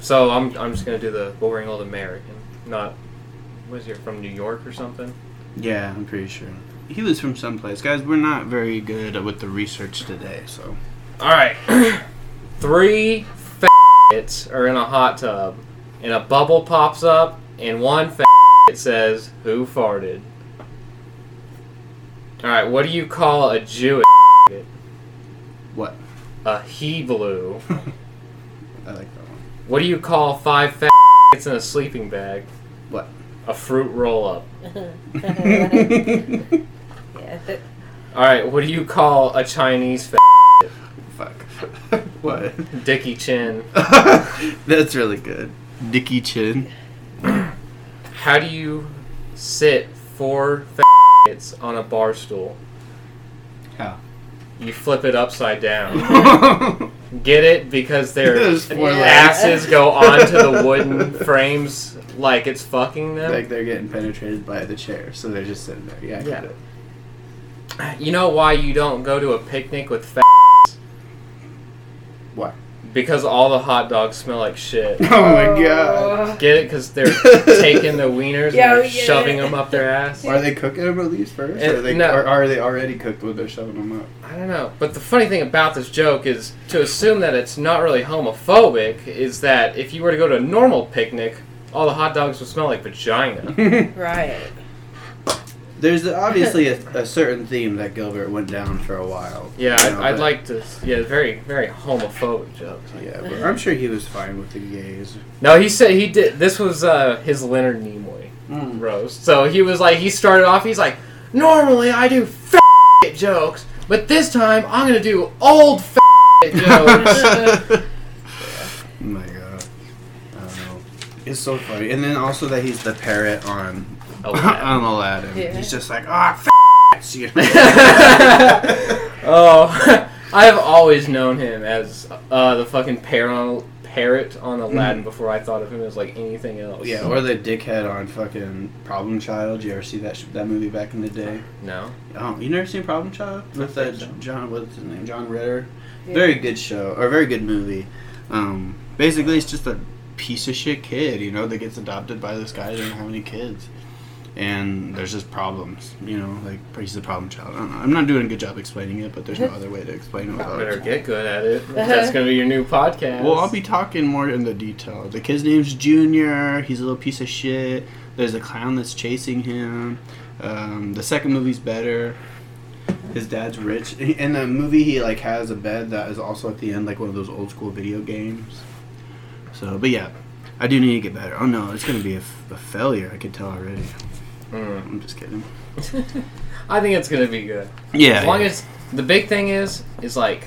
So 0.00 0.30
I'm, 0.30 0.56
I'm 0.56 0.72
just 0.72 0.84
gonna 0.84 0.98
do 0.98 1.10
the 1.10 1.32
boring 1.38 1.68
old 1.68 1.82
American, 1.82 2.34
not 2.66 2.94
was 3.70 3.86
he 3.86 3.94
from 3.94 4.20
New 4.20 4.28
York 4.28 4.66
or 4.66 4.72
something? 4.72 5.12
Yeah, 5.56 5.90
I'm 5.90 6.04
pretty 6.04 6.28
sure. 6.28 6.48
He 6.88 7.02
was 7.02 7.20
from 7.20 7.36
someplace. 7.36 7.80
Guys, 7.80 8.02
we're 8.02 8.16
not 8.16 8.46
very 8.46 8.80
good 8.80 9.16
with 9.24 9.40
the 9.40 9.48
research 9.48 10.04
today, 10.04 10.42
so. 10.46 10.76
All 11.22 11.28
right, 11.28 11.54
three 12.58 13.20
f***its 13.20 14.48
are 14.48 14.66
in 14.66 14.74
a 14.74 14.84
hot 14.84 15.18
tub, 15.18 15.54
and 16.02 16.10
a 16.12 16.18
bubble 16.18 16.62
pops 16.62 17.04
up, 17.04 17.38
and 17.60 17.80
one 17.80 18.08
f***it 18.08 18.76
says, 18.76 19.30
"Who 19.44 19.64
farted?" 19.64 20.20
All 22.42 22.50
right, 22.50 22.64
what 22.64 22.84
do 22.84 22.88
you 22.90 23.06
call 23.06 23.50
a 23.50 23.60
Jewish? 23.60 24.04
What? 25.76 25.94
A 26.44 26.60
he 26.62 27.04
blue. 27.04 27.60
I 27.70 27.74
like 28.90 29.14
that 29.14 29.28
one. 29.28 29.38
What 29.68 29.78
do 29.78 29.84
you 29.84 30.00
call 30.00 30.38
five 30.38 30.82
f***its 30.82 31.46
in 31.46 31.54
a 31.54 31.60
sleeping 31.60 32.10
bag? 32.10 32.42
What? 32.90 33.06
A 33.46 33.54
fruit 33.54 33.92
roll 33.92 34.26
up. 34.26 34.44
Yeah. 37.20 37.56
All 38.16 38.22
right, 38.24 38.50
what 38.50 38.64
do 38.64 38.72
you 38.72 38.84
call 38.84 39.36
a 39.36 39.44
Chinese 39.44 40.12
f- 40.12 40.18
Fuck. 40.18 40.31
what? 42.22 42.84
Dicky 42.84 43.16
Chin? 43.16 43.64
That's 44.66 44.94
really 44.94 45.16
good. 45.16 45.50
Dicky 45.90 46.20
Chin. 46.20 46.70
How 47.22 48.38
do 48.38 48.46
you 48.46 48.86
sit 49.34 49.88
four 50.16 50.64
f- 50.78 51.54
on 51.60 51.76
a 51.76 51.82
bar 51.82 52.14
stool? 52.14 52.56
How? 53.78 53.98
You 54.60 54.72
flip 54.72 55.04
it 55.04 55.14
upside 55.16 55.60
down. 55.60 56.92
Get 57.24 57.44
it 57.44 57.68
because 57.70 58.14
their 58.14 58.36
asses 58.38 59.66
go 59.66 59.90
onto 59.90 60.32
the 60.32 60.62
wooden 60.64 61.12
frames 61.12 61.96
like 62.16 62.46
it's 62.46 62.62
fucking 62.62 63.16
them. 63.16 63.32
like 63.32 63.48
they're 63.48 63.64
getting 63.64 63.88
penetrated 63.88 64.46
by 64.46 64.64
the 64.64 64.76
chair, 64.76 65.12
so 65.12 65.28
they're 65.28 65.44
just 65.44 65.66
sitting 65.66 65.86
there. 65.86 65.98
Yeah, 66.04 66.18
I 66.20 66.22
get 66.22 66.44
it. 66.44 68.00
You 68.00 68.12
know 68.12 68.28
why 68.28 68.52
you 68.52 68.72
don't 68.72 69.02
go 69.02 69.18
to 69.18 69.32
a 69.32 69.38
picnic 69.38 69.90
with 69.90 70.04
f- 70.16 70.22
Why? 70.24 70.41
Because 72.92 73.24
all 73.24 73.48
the 73.50 73.58
hot 73.58 73.88
dogs 73.88 74.16
smell 74.16 74.38
like 74.38 74.56
shit. 74.56 75.00
Oh 75.10 75.22
my 75.32 75.44
god. 75.62 76.38
Get 76.38 76.56
it? 76.58 76.62
Because 76.64 76.92
they're 76.92 77.06
taking 77.60 77.96
the 77.96 78.04
wieners 78.04 78.52
Yeah, 78.52 78.72
and 78.74 78.78
they're 78.78 78.84
yeah. 78.84 79.04
shoving 79.04 79.36
them 79.38 79.54
up 79.54 79.70
their 79.70 79.88
ass. 79.90 80.24
Are 80.24 80.40
they 80.40 80.54
cooking 80.54 80.84
them 80.84 81.00
at 81.00 81.10
least 81.10 81.34
first, 81.34 81.62
Uh, 81.64 81.70
or, 81.72 81.76
are 81.76 81.80
they, 81.82 81.94
no. 81.94 82.12
or 82.12 82.26
are 82.26 82.46
they 82.48 82.58
already 82.60 82.94
cooked 82.96 83.22
when 83.22 83.34
they're 83.36 83.48
shoving 83.48 83.74
them 83.74 84.00
up? 84.00 84.06
I 84.24 84.36
don't 84.36 84.48
know. 84.48 84.72
But 84.78 84.94
the 84.94 85.00
funny 85.00 85.26
thing 85.26 85.42
about 85.42 85.74
this 85.74 85.90
joke 85.90 86.26
is 86.26 86.52
to 86.68 86.82
assume 86.82 87.20
that 87.20 87.34
it's 87.34 87.56
not 87.58 87.80
really 87.82 88.02
homophobic 88.02 89.06
is 89.06 89.40
that 89.42 89.76
if 89.76 89.92
you 89.94 90.02
were 90.02 90.10
to 90.10 90.16
go 90.16 90.28
to 90.28 90.36
a 90.36 90.40
normal 90.40 90.86
picnic, 90.86 91.36
all 91.72 91.86
the 91.86 91.94
hot 91.94 92.14
dogs 92.14 92.38
would 92.40 92.48
smell 92.48 92.66
like 92.66 92.82
vagina. 92.82 93.52
Right. 93.96 94.36
There's 95.82 96.06
obviously 96.26 96.68
a, 96.68 96.78
a 96.94 97.04
certain 97.04 97.46
theme 97.46 97.76
that 97.76 97.94
Gilbert 97.94 98.30
went 98.30 98.50
down 98.50 98.78
for 98.78 98.96
a 98.96 99.06
while. 99.06 99.52
Yeah, 99.58 99.76
you 99.84 99.90
know, 99.90 100.02
I'd, 100.02 100.14
I'd 100.14 100.20
like 100.20 100.44
to. 100.46 100.64
Yeah, 100.84 101.02
very, 101.02 101.40
very 101.40 101.66
homophobic 101.66 102.54
jokes. 102.54 102.90
Yeah, 103.02 103.20
but 103.20 103.42
I'm 103.42 103.58
sure 103.58 103.74
he 103.74 103.88
was 103.88 104.06
fine 104.08 104.38
with 104.38 104.52
the 104.52 104.60
gays. 104.60 105.18
No, 105.40 105.60
he 105.60 105.68
said 105.68 105.90
he 105.90 106.06
did. 106.06 106.38
This 106.38 106.58
was 106.58 106.84
uh, 106.84 107.16
his 107.16 107.42
Leonard 107.42 107.82
Nimoy. 107.82 108.22
Mm. 108.48 108.80
roast. 108.80 109.24
So 109.24 109.44
he 109.44 109.62
was 109.62 109.80
like, 109.80 109.98
he 109.98 110.10
started 110.10 110.46
off. 110.46 110.64
He's 110.64 110.78
like, 110.78 110.96
normally 111.32 111.90
I 111.90 112.06
do 112.08 112.26
fat 112.26 112.60
jokes, 113.14 113.64
but 113.88 114.08
this 114.08 114.32
time 114.32 114.64
I'm 114.68 114.86
gonna 114.86 115.00
do 115.00 115.32
old 115.40 115.82
fat 115.82 116.00
jokes. 116.42 116.62
Oh 116.64 117.82
my 119.00 119.26
god. 119.26 119.64
I 120.36 120.40
don't 120.40 120.56
know. 120.56 120.80
It's 121.24 121.40
so 121.40 121.56
funny. 121.56 121.90
And 121.90 122.04
then 122.04 122.16
also 122.16 122.46
that 122.48 122.62
he's 122.62 122.82
the 122.82 122.92
parrot 122.94 123.46
on 123.46 123.86
Aladdin. 124.24 124.62
on 124.62 124.84
Aladdin. 124.84 125.36
Yeah. 125.36 125.56
He's 125.56 125.70
just 125.70 125.90
like, 125.90 126.04
ah, 126.08 126.32
f- 126.34 126.48
you 127.14 127.30
oh, 129.24 130.08
I 130.32 130.44
have 130.46 130.58
always 130.58 131.08
known 131.08 131.38
him 131.38 131.62
as 131.62 132.08
uh, 132.30 132.54
the 132.56 132.64
fucking 132.66 132.98
parrot 132.98 133.32
on, 133.34 133.64
parrot 133.82 134.36
on 134.40 134.60
Aladdin 134.60 135.02
Mhm. 135.02 135.04
before 135.04 135.28
I 135.28 135.40
thought 135.40 135.62
of 135.62 135.72
him 135.72 135.82
as 135.82 135.96
like 135.96 136.16
anything 136.16 136.60
else. 136.60 136.86
Yeah, 136.86 137.06
or 137.06 137.20
the 137.20 137.36
dickhead 137.36 137.88
on 137.90 138.06
fucking 138.06 138.72
Problem 138.84 139.18
Child. 139.20 139.62
You 139.64 139.72
ever 139.72 139.82
see 139.82 139.98
that 139.98 140.16
sh- 140.16 140.24
that 140.32 140.46
movie 140.48 140.70
back 140.70 140.94
in 140.94 141.00
the 141.02 141.10
day? 141.10 141.42
no. 141.62 141.90
Oh, 142.16 142.38
you 142.38 142.48
never 142.48 142.66
seen 142.66 142.82
Problem 142.84 143.10
Child 143.12 143.56
with 143.56 143.74
that 143.74 143.96
so. 143.96 144.06
John? 144.20 144.50
What's 144.50 144.74
his 144.76 144.84
name? 144.84 145.04
John 145.06 145.28
Ritter. 145.28 145.66
Yeah. 146.06 146.14
Very 146.14 146.34
good 146.34 146.58
show 146.58 146.94
or 146.96 147.08
very 147.08 147.26
good 147.26 147.42
movie. 147.42 147.86
Um, 148.30 148.74
basically, 148.96 149.36
it's 149.38 149.50
just 149.50 149.66
a 149.66 149.78
piece 150.16 150.46
of 150.48 150.54
shit 150.56 150.82
kid, 150.82 151.20
you 151.20 151.30
know, 151.30 151.46
that 151.46 151.58
gets 151.58 151.76
adopted 151.78 152.20
by 152.20 152.34
this 152.36 152.52
guy 152.52 152.70
that 152.70 152.76
doesn't 152.78 152.92
have 152.92 153.08
any 153.08 153.22
kids, 153.22 153.68
and 154.34 154.94
there's 154.96 155.12
just 155.12 155.30
problems, 155.30 155.94
you 156.02 156.18
know, 156.18 156.38
like 156.44 156.58
he's 156.78 156.96
a 156.96 157.00
problem 157.02 157.28
child. 157.28 157.54
I 157.54 157.58
don't 157.58 157.70
know. 157.70 157.76
I'm 157.78 157.92
not 157.92 158.06
doing 158.06 158.24
a 158.26 158.28
good 158.28 158.40
job 158.40 158.56
explaining 158.56 159.00
it, 159.00 159.14
but 159.14 159.26
there's 159.26 159.38
no 159.38 159.46
other 159.54 159.68
way 159.68 159.84
to 159.84 159.92
explain 159.92 160.30
it 160.30 160.32
without. 160.32 160.58
Better 160.58 160.78
get 160.78 161.04
good 161.04 161.26
at 161.26 161.44
it. 161.44 161.68
That's 161.74 162.10
gonna 162.10 162.26
be 162.26 162.34
your 162.36 162.46
new 162.46 162.64
podcast. 162.64 163.22
Well, 163.22 163.38
I'll 163.38 163.50
be 163.50 163.60
talking 163.60 164.06
more 164.06 164.30
in 164.30 164.44
the 164.44 164.54
detail. 164.54 165.08
The 165.08 165.20
kid's 165.20 165.44
name's 165.44 165.74
Junior. 165.74 166.62
He's 166.62 166.80
a 166.80 166.84
little 166.84 166.96
piece 166.96 167.20
of 167.20 167.28
shit. 167.28 167.84
There's 168.16 168.34
a 168.34 168.40
clown 168.40 168.76
that's 168.76 168.94
chasing 168.94 169.42
him. 169.42 169.98
Um, 170.40 170.94
the 170.94 171.02
second 171.02 171.32
movie's 171.34 171.58
better. 171.58 172.14
His 173.14 173.26
dad's 173.28 173.58
rich. 173.58 173.98
In 173.98 174.32
the 174.32 174.46
movie, 174.46 174.82
he 174.82 175.02
like 175.02 175.20
has 175.20 175.50
a 175.50 175.54
bed 175.54 175.90
that 175.90 176.10
is 176.10 176.18
also 176.18 176.48
at 176.48 176.58
the 176.58 176.72
end 176.72 176.86
like 176.86 176.98
one 176.98 177.08
of 177.10 177.14
those 177.14 177.28
old 177.28 177.50
school 177.50 177.70
video 177.70 178.00
games. 178.00 178.62
So, 179.52 179.76
but 179.78 179.90
yeah, 179.90 180.10
I 180.58 180.66
do 180.66 180.80
need 180.80 180.94
to 180.94 181.00
get 181.00 181.12
better. 181.14 181.36
Oh 181.38 181.44
no, 181.46 181.72
it's 181.72 181.84
gonna 181.84 182.02
be 182.02 182.14
a, 182.14 182.18
f- 182.18 182.50
a 182.50 182.56
failure. 182.56 183.10
I 183.12 183.18
can 183.18 183.30
tell 183.32 183.48
already. 183.48 183.82
Mm. 184.52 184.82
I'm 184.82 185.00
just 185.00 185.16
kidding. 185.16 185.42
I 186.68 186.80
think 186.80 186.96
it's 186.96 187.08
gonna 187.08 187.26
be 187.26 187.44
good. 187.44 187.68
Yeah. 187.92 188.20
As 188.20 188.26
long 188.26 188.42
as 188.42 188.64
the 188.92 189.02
big 189.02 189.26
thing 189.28 189.48
is 189.48 189.82
is 190.02 190.16
like 190.16 190.44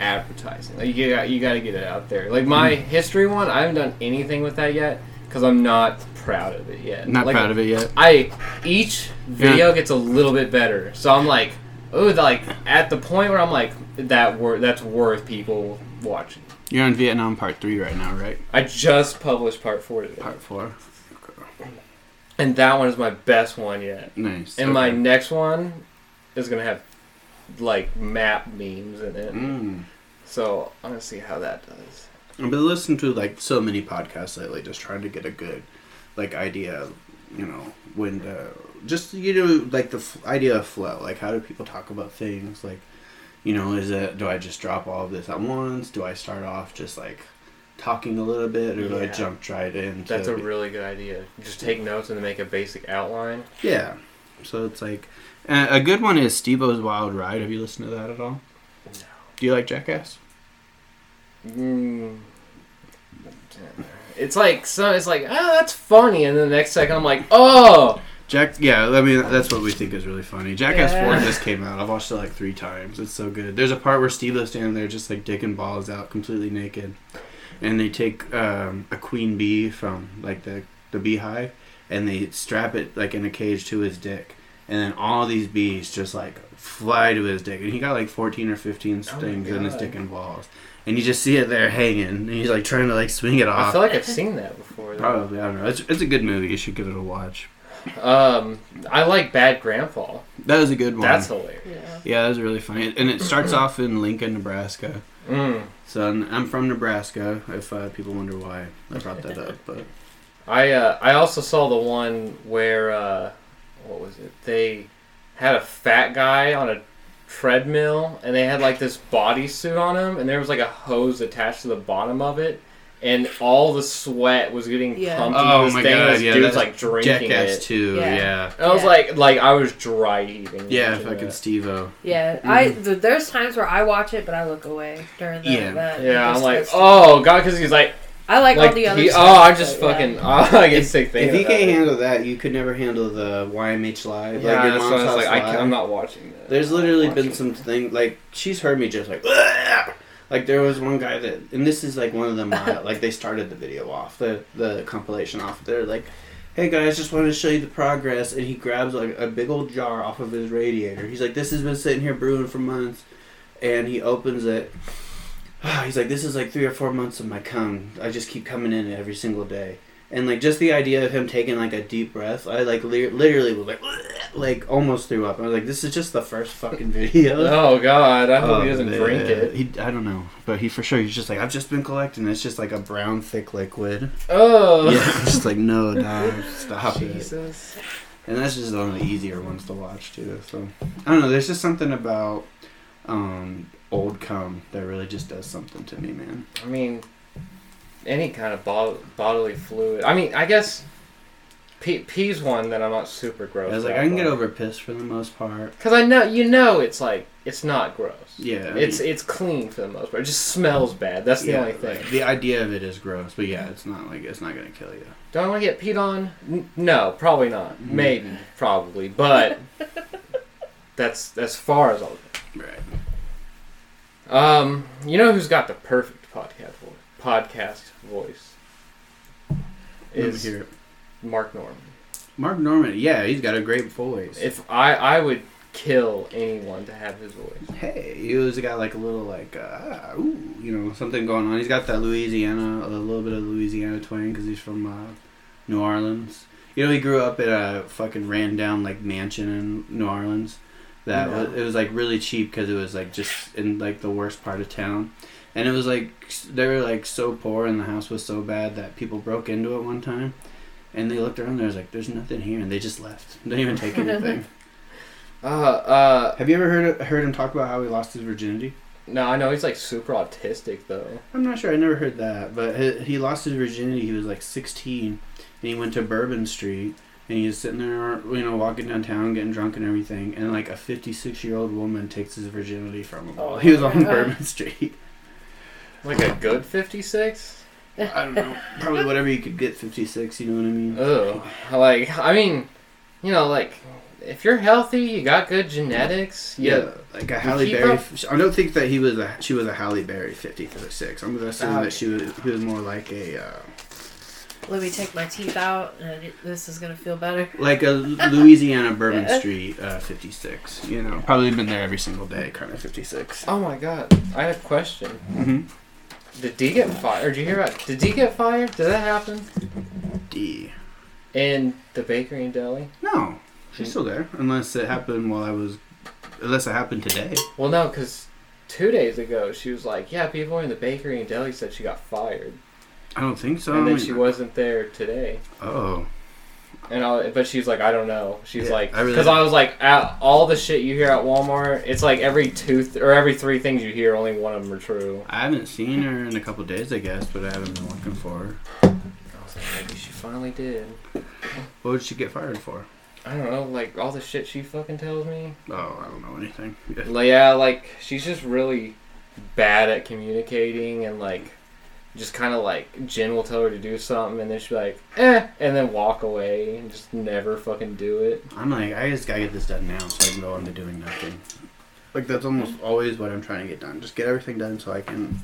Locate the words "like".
0.76-0.94, 2.30-2.46, 7.26-7.34, 11.26-11.52, 12.08-12.42, 13.50-13.72, 27.58-27.94, 33.12-33.40, 36.16-36.34, 39.70-39.90, 41.00-41.18, 42.64-42.80, 46.98-47.20, 54.82-55.08, 59.52-59.66, 64.36-64.66, 65.06-65.22, 67.04-67.24, 72.16-72.32, 75.10-75.24, 80.22-80.42, 82.96-83.14, 86.14-86.38, 87.92-88.08, 92.50-92.64, 92.94-93.10, 93.80-93.92, 99.04-99.32, 118.60-118.78, 120.48-120.58, 126.56-126.76, 128.88-129.16, 129.16-129.38, 136.42-136.66, 137.70-137.92, 138.40-138.56, 138.56-138.70, 144.54-144.62, 145.16-145.26, 147.92-148.16, 149.10-149.22, 150.34-150.46, 151.96-152.12, 152.90-153.00, 155.86-156.04, 158.94-159.16, 161.20-161.34, 165.96-166.08, 166.34-166.50, 170.26-170.40, 171.56-171.72, 172.62-172.84, 173.66-173.82, 174.34-174.70, 175.52-175.66, 181.28-181.38, 182.58-182.72, 185.44-185.56, 203.84-203.96, 207.00-207.26, 211.96-212.10, 214.08-214.24, 238.78-238.94, 239.24-239.56, 248.82-249.00, 251.74-251.90, 252.94-253.12, 253.78-254.00, 255.86-256.10, 256.80-257.06, 261.76-261.90, 269.62-269.76, 274.24-274.40, 280.50-280.70, 286.04-286.20, 291.78-292.18, 293.46-293.72, 297.12-297.30, 302.80-303.12, 307.58-307.82, 329.84-330.12, 337.66-337.80, 338.74-338.94, 339.52-339.82, 342.02-342.20, 349.56-349.64, 353.62-353.96, 357.54-357.86, 361.18-361.50, 362.62-363.06, 364.84-365.02, 368.70-368.94, 372.12-372.28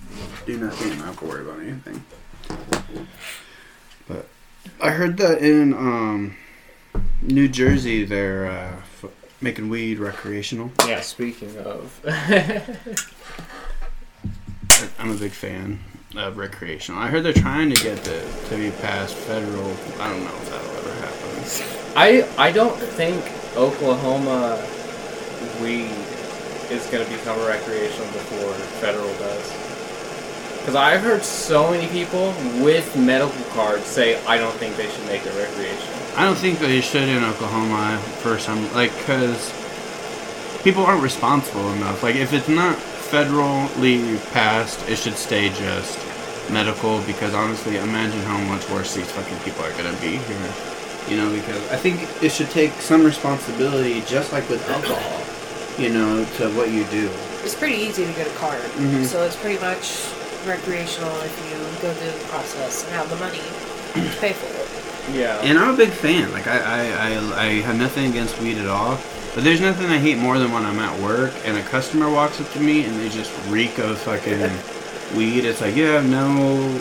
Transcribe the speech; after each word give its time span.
do 0.46 0.56
nothing 0.58 0.90
and 0.90 0.98
not 1.00 1.08
have 1.08 1.18
to 1.18 1.24
worry 1.24 1.42
about 1.42 1.60
anything. 1.60 2.04
But 4.06 4.28
I 4.80 4.90
heard 4.90 5.16
that 5.16 5.38
in 5.38 5.74
um, 5.74 6.36
New 7.22 7.48
Jersey 7.48 8.04
they're 8.04 8.46
uh, 8.46 8.76
f- 9.02 9.10
making 9.40 9.68
weed 9.68 9.98
recreational. 9.98 10.70
Yeah, 10.86 11.00
speaking 11.00 11.56
of. 11.58 12.00
I'm 14.98 15.10
a 15.10 15.14
big 15.14 15.32
fan 15.32 15.80
of 16.16 16.36
recreational. 16.36 17.00
I 17.00 17.08
heard 17.08 17.22
they're 17.22 17.32
trying 17.32 17.70
to 17.70 17.82
get 17.82 17.98
the 18.04 18.20
to 18.48 18.56
be 18.56 18.70
passed 18.82 19.14
federal. 19.14 19.70
I 20.00 20.08
don't 20.10 20.24
know 20.24 20.34
if 20.34 20.50
that'll 20.50 20.76
ever 20.76 20.92
happen. 21.00 21.96
I 21.96 22.48
I 22.48 22.52
don't 22.52 22.76
think 22.76 23.24
Oklahoma 23.56 24.64
weed 25.62 25.90
is 26.70 26.86
going 26.86 27.04
to 27.04 27.10
become 27.10 27.38
recreational 27.46 28.06
before 28.12 28.52
federal 28.80 29.12
does. 29.18 29.70
Because 30.58 30.74
I've 30.74 31.00
heard 31.00 31.22
so 31.22 31.70
many 31.70 31.88
people 31.88 32.34
with 32.62 32.96
medical 32.96 33.42
cards 33.52 33.86
say 33.86 34.22
I 34.26 34.36
don't 34.36 34.54
think 34.54 34.76
they 34.76 34.88
should 34.88 35.06
make 35.06 35.24
it 35.24 35.34
recreational. 35.34 35.96
I 36.16 36.24
don't 36.24 36.36
think 36.36 36.58
they 36.58 36.80
should 36.80 37.08
in 37.08 37.24
Oklahoma 37.24 37.98
for 38.18 38.38
some 38.38 38.72
like 38.74 38.96
because 38.98 39.52
people 40.62 40.84
aren't 40.84 41.02
responsible 41.02 41.72
enough. 41.72 42.02
Like 42.02 42.16
if 42.16 42.32
it's 42.32 42.48
not 42.48 42.76
federally 43.10 44.18
passed, 44.32 44.78
it 44.88 44.96
should 44.96 45.16
stay 45.16 45.48
just 45.50 45.98
medical. 46.50 47.00
Because 47.02 47.34
honestly, 47.34 47.76
imagine 47.76 48.20
how 48.22 48.38
much 48.38 48.68
worse 48.70 48.94
these 48.94 49.10
fucking 49.10 49.38
people 49.40 49.64
are 49.64 49.72
gonna 49.72 49.96
be 50.00 50.16
here. 50.16 50.52
You 51.08 51.16
know, 51.16 51.32
because 51.32 51.62
I 51.70 51.76
think 51.76 52.00
it 52.22 52.30
should 52.30 52.50
take 52.50 52.72
some 52.80 53.02
responsibility, 53.04 54.02
just 54.06 54.32
like 54.32 54.48
with 54.48 54.62
alcohol. 54.70 55.20
You 55.78 55.90
know, 55.90 56.24
to 56.36 56.50
what 56.56 56.70
you 56.70 56.84
do. 56.84 57.08
It's 57.42 57.54
pretty 57.54 57.76
easy 57.76 58.04
to 58.04 58.12
get 58.12 58.26
a 58.26 58.34
card, 58.38 58.60
Mhm. 58.76 59.06
so 59.06 59.22
it's 59.22 59.36
pretty 59.36 59.58
much 59.60 60.04
recreational 60.46 61.14
if 61.22 61.32
you 61.48 61.56
go 61.80 61.92
through 61.94 62.10
the 62.12 62.24
process 62.28 62.84
and 62.84 62.92
have 62.94 63.08
the 63.08 63.16
money 63.16 63.40
to 63.94 64.16
pay 64.20 64.32
for 64.34 64.46
it. 64.46 64.68
Yeah. 65.16 65.38
And 65.40 65.58
I'm 65.58 65.70
a 65.74 65.76
big 65.76 65.90
fan. 65.90 66.30
Like 66.32 66.46
I, 66.46 66.58
I, 66.58 66.80
I, 67.08 67.44
I 67.44 67.46
have 67.62 67.76
nothing 67.78 68.10
against 68.10 68.38
weed 68.40 68.58
at 68.58 68.66
all. 68.68 68.98
But 69.34 69.44
there's 69.44 69.60
nothing 69.60 69.86
I 69.86 69.98
hate 69.98 70.18
more 70.18 70.38
than 70.38 70.50
when 70.52 70.64
I'm 70.64 70.78
at 70.80 71.00
work 71.00 71.32
and 71.44 71.56
a 71.56 71.62
customer 71.62 72.10
walks 72.10 72.40
up 72.40 72.50
to 72.52 72.60
me 72.60 72.84
and 72.84 72.98
they 72.98 73.08
just 73.08 73.30
reek 73.48 73.78
of 73.78 73.98
fucking 73.98 74.40
weed. 75.16 75.44
It's 75.44 75.60
like 75.60 75.76
you 75.76 75.84
have 75.84 76.08
no 76.08 76.78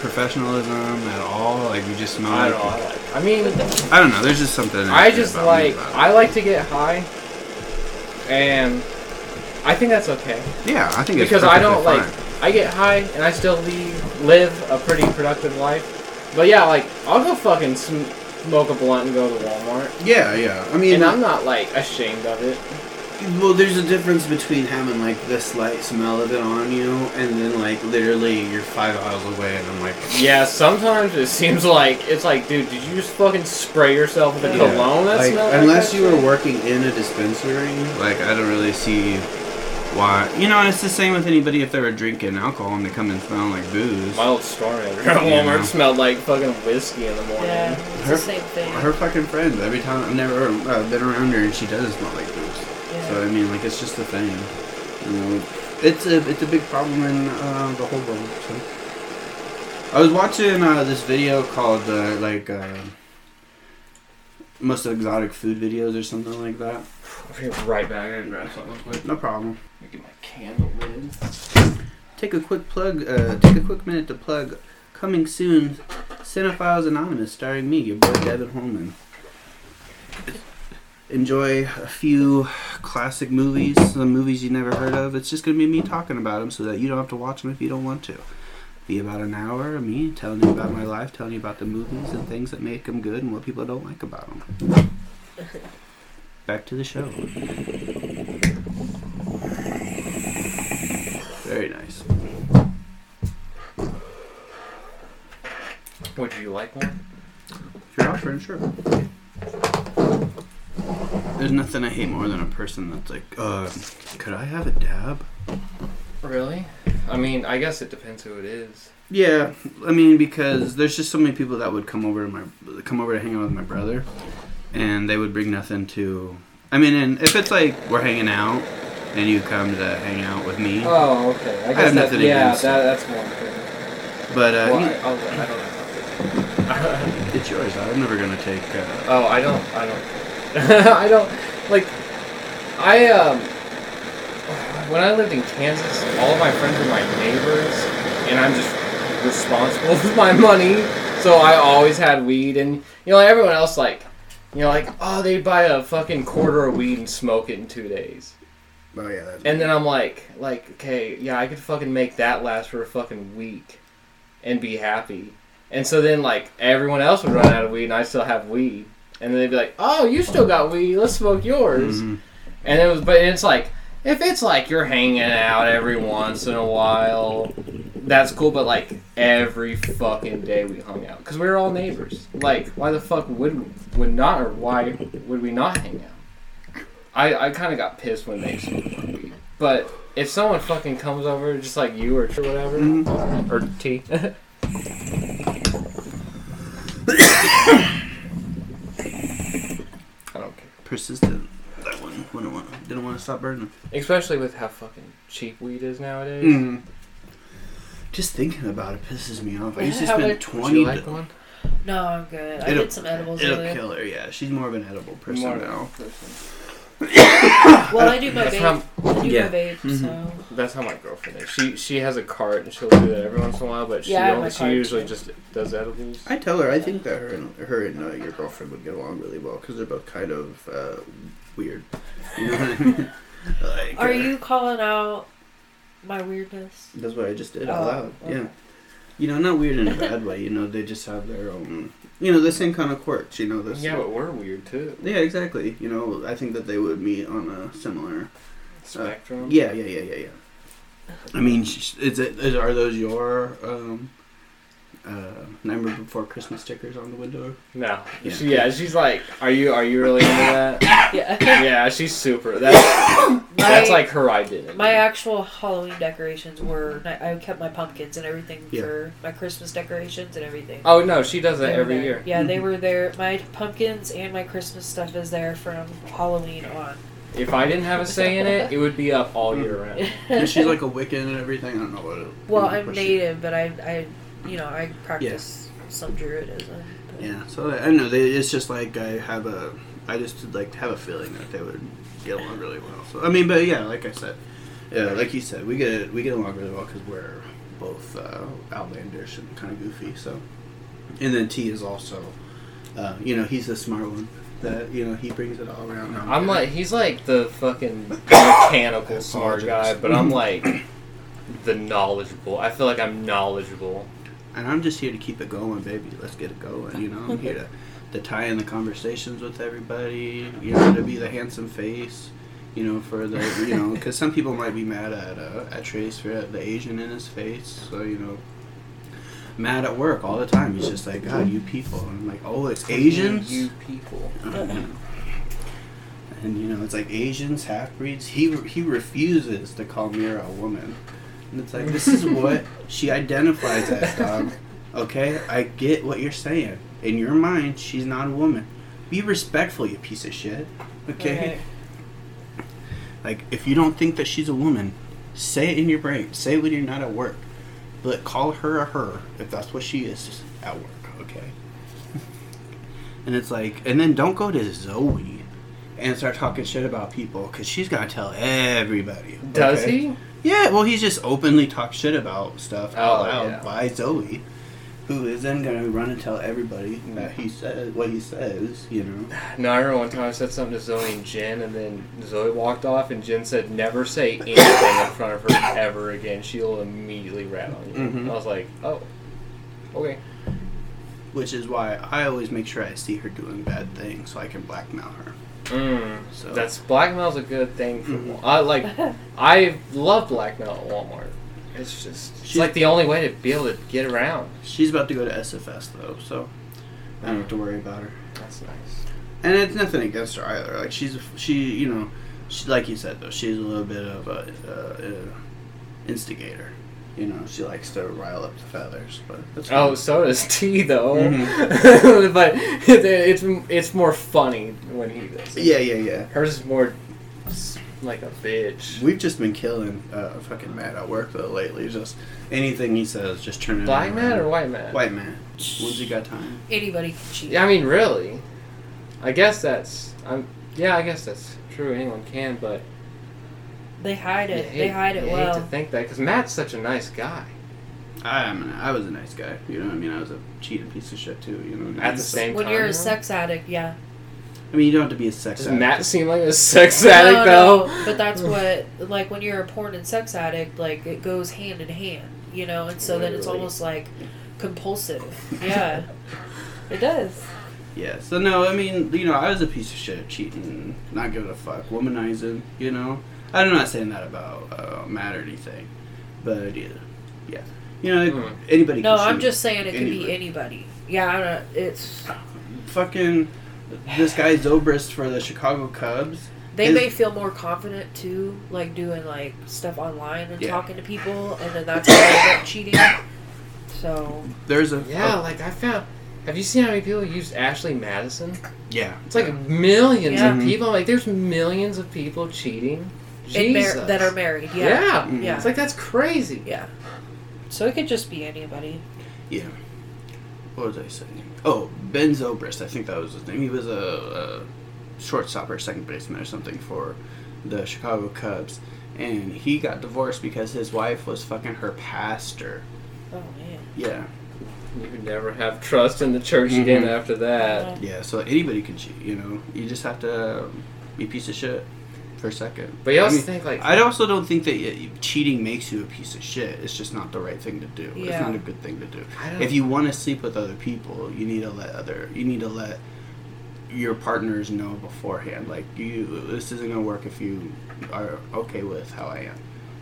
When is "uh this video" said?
60.62-61.42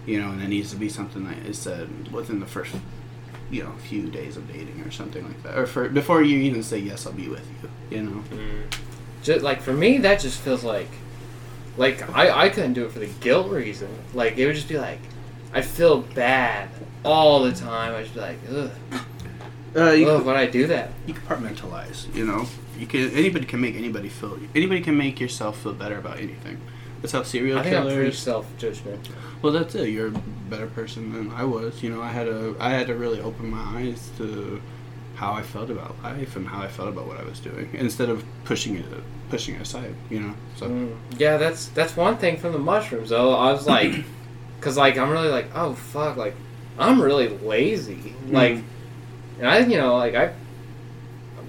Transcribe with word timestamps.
you 0.06 0.20
know. 0.20 0.30
And 0.30 0.42
it 0.42 0.48
needs 0.48 0.70
to 0.70 0.76
be 0.76 0.88
something 0.88 1.24
that 1.26 1.38
is 1.46 1.58
said 1.58 2.12
within 2.12 2.40
the 2.40 2.46
first, 2.46 2.74
you 3.50 3.62
know, 3.62 3.72
few 3.88 4.10
days 4.10 4.36
of 4.36 4.46
dating 4.52 4.82
or 4.82 4.90
something 4.90 5.24
like 5.26 5.42
that, 5.44 5.56
or 5.56 5.66
for 5.66 5.88
before 5.88 6.22
you 6.22 6.38
even 6.38 6.62
say 6.62 6.78
yes, 6.78 7.06
I'll 7.06 7.12
be 7.12 7.28
with 7.28 7.46
you. 7.62 7.70
You 7.96 8.02
know. 8.02 8.24
Mm. 8.30 8.74
Just, 9.22 9.42
like 9.42 9.62
for 9.62 9.72
me, 9.72 9.96
that 9.98 10.20
just 10.20 10.38
feels 10.40 10.64
like, 10.64 10.90
like 11.76 12.08
I 12.16 12.44
I 12.44 12.48
couldn't 12.48 12.74
do 12.74 12.84
it 12.86 12.92
for 12.92 12.98
the 13.00 13.06
guilt 13.20 13.50
reason. 13.50 13.88
Like 14.12 14.36
it 14.38 14.46
would 14.46 14.54
just 14.54 14.68
be 14.68 14.78
like, 14.78 15.00
I 15.52 15.62
feel 15.62 16.02
bad 16.02 16.68
all 17.04 17.42
the 17.42 17.52
time. 17.52 17.94
I 17.94 18.02
just 18.02 18.14
be 18.14 18.20
like, 18.20 18.38
ugh, 18.50 18.70
Uh, 19.76 19.90
you, 19.90 20.08
ugh, 20.08 20.24
why'd 20.24 20.36
I 20.36 20.46
do 20.46 20.66
that? 20.68 20.90
you 21.06 21.14
compartmentalize. 21.14 22.14
You 22.14 22.26
know, 22.26 22.46
you 22.78 22.86
can 22.86 23.10
anybody 23.10 23.44
can 23.44 23.60
make 23.60 23.74
anybody 23.74 24.08
feel 24.08 24.38
anybody 24.54 24.80
can 24.80 24.96
make 24.96 25.20
yourself 25.20 25.60
feel 25.62 25.72
better 25.74 25.98
about 25.98 26.18
anything. 26.18 26.60
That's 27.02 27.12
how 27.12 27.22
serial 27.22 27.58
I 27.58 27.62
think 27.64 27.76
I'm 27.76 27.86
pretty 27.86 28.12
self 28.12 28.46
judgmental. 28.58 29.10
Well, 29.42 29.52
that's 29.52 29.74
it. 29.74 29.90
You're 29.90 30.08
a 30.08 30.22
better 30.48 30.68
person 30.68 31.12
than 31.12 31.30
I 31.32 31.44
was. 31.44 31.82
You 31.82 31.90
know, 31.90 32.00
I 32.00 32.08
had 32.08 32.24
to 32.26 32.56
I 32.58 32.70
had 32.70 32.86
to 32.86 32.94
really 32.94 33.20
open 33.20 33.50
my 33.50 33.78
eyes 33.80 34.10
to 34.18 34.60
how 35.16 35.32
I 35.32 35.42
felt 35.42 35.70
about 35.70 36.02
life 36.02 36.34
and 36.36 36.48
how 36.48 36.62
I 36.62 36.68
felt 36.68 36.88
about 36.88 37.06
what 37.06 37.20
I 37.20 37.24
was 37.24 37.38
doing 37.40 37.68
instead 37.74 38.08
of 38.08 38.24
pushing 38.44 38.76
it 38.76 38.86
pushing 39.34 39.56
it 39.56 39.62
aside. 39.62 39.92
You 40.10 40.20
know, 40.20 40.34
so 40.56 40.68
Mm. 40.68 40.94
Yeah, 41.18 41.36
that's 41.38 41.66
that's 41.78 41.96
one 41.96 42.16
thing 42.18 42.36
from 42.36 42.52
the 42.52 42.58
mushrooms 42.58 43.08
though. 43.10 43.34
I 43.34 43.52
was 43.52 43.66
like, 43.66 43.92
cause 44.60 44.76
like 44.76 44.96
I'm 44.96 45.10
really 45.10 45.28
like, 45.28 45.46
oh 45.54 45.74
fuck, 45.74 46.16
like 46.16 46.34
I'm 46.78 47.00
really 47.02 47.28
lazy. 47.28 48.14
Like, 48.30 48.58
and 49.40 49.48
I 49.48 49.58
you 49.58 49.76
know 49.76 49.96
like 49.96 50.14
I, 50.14 50.32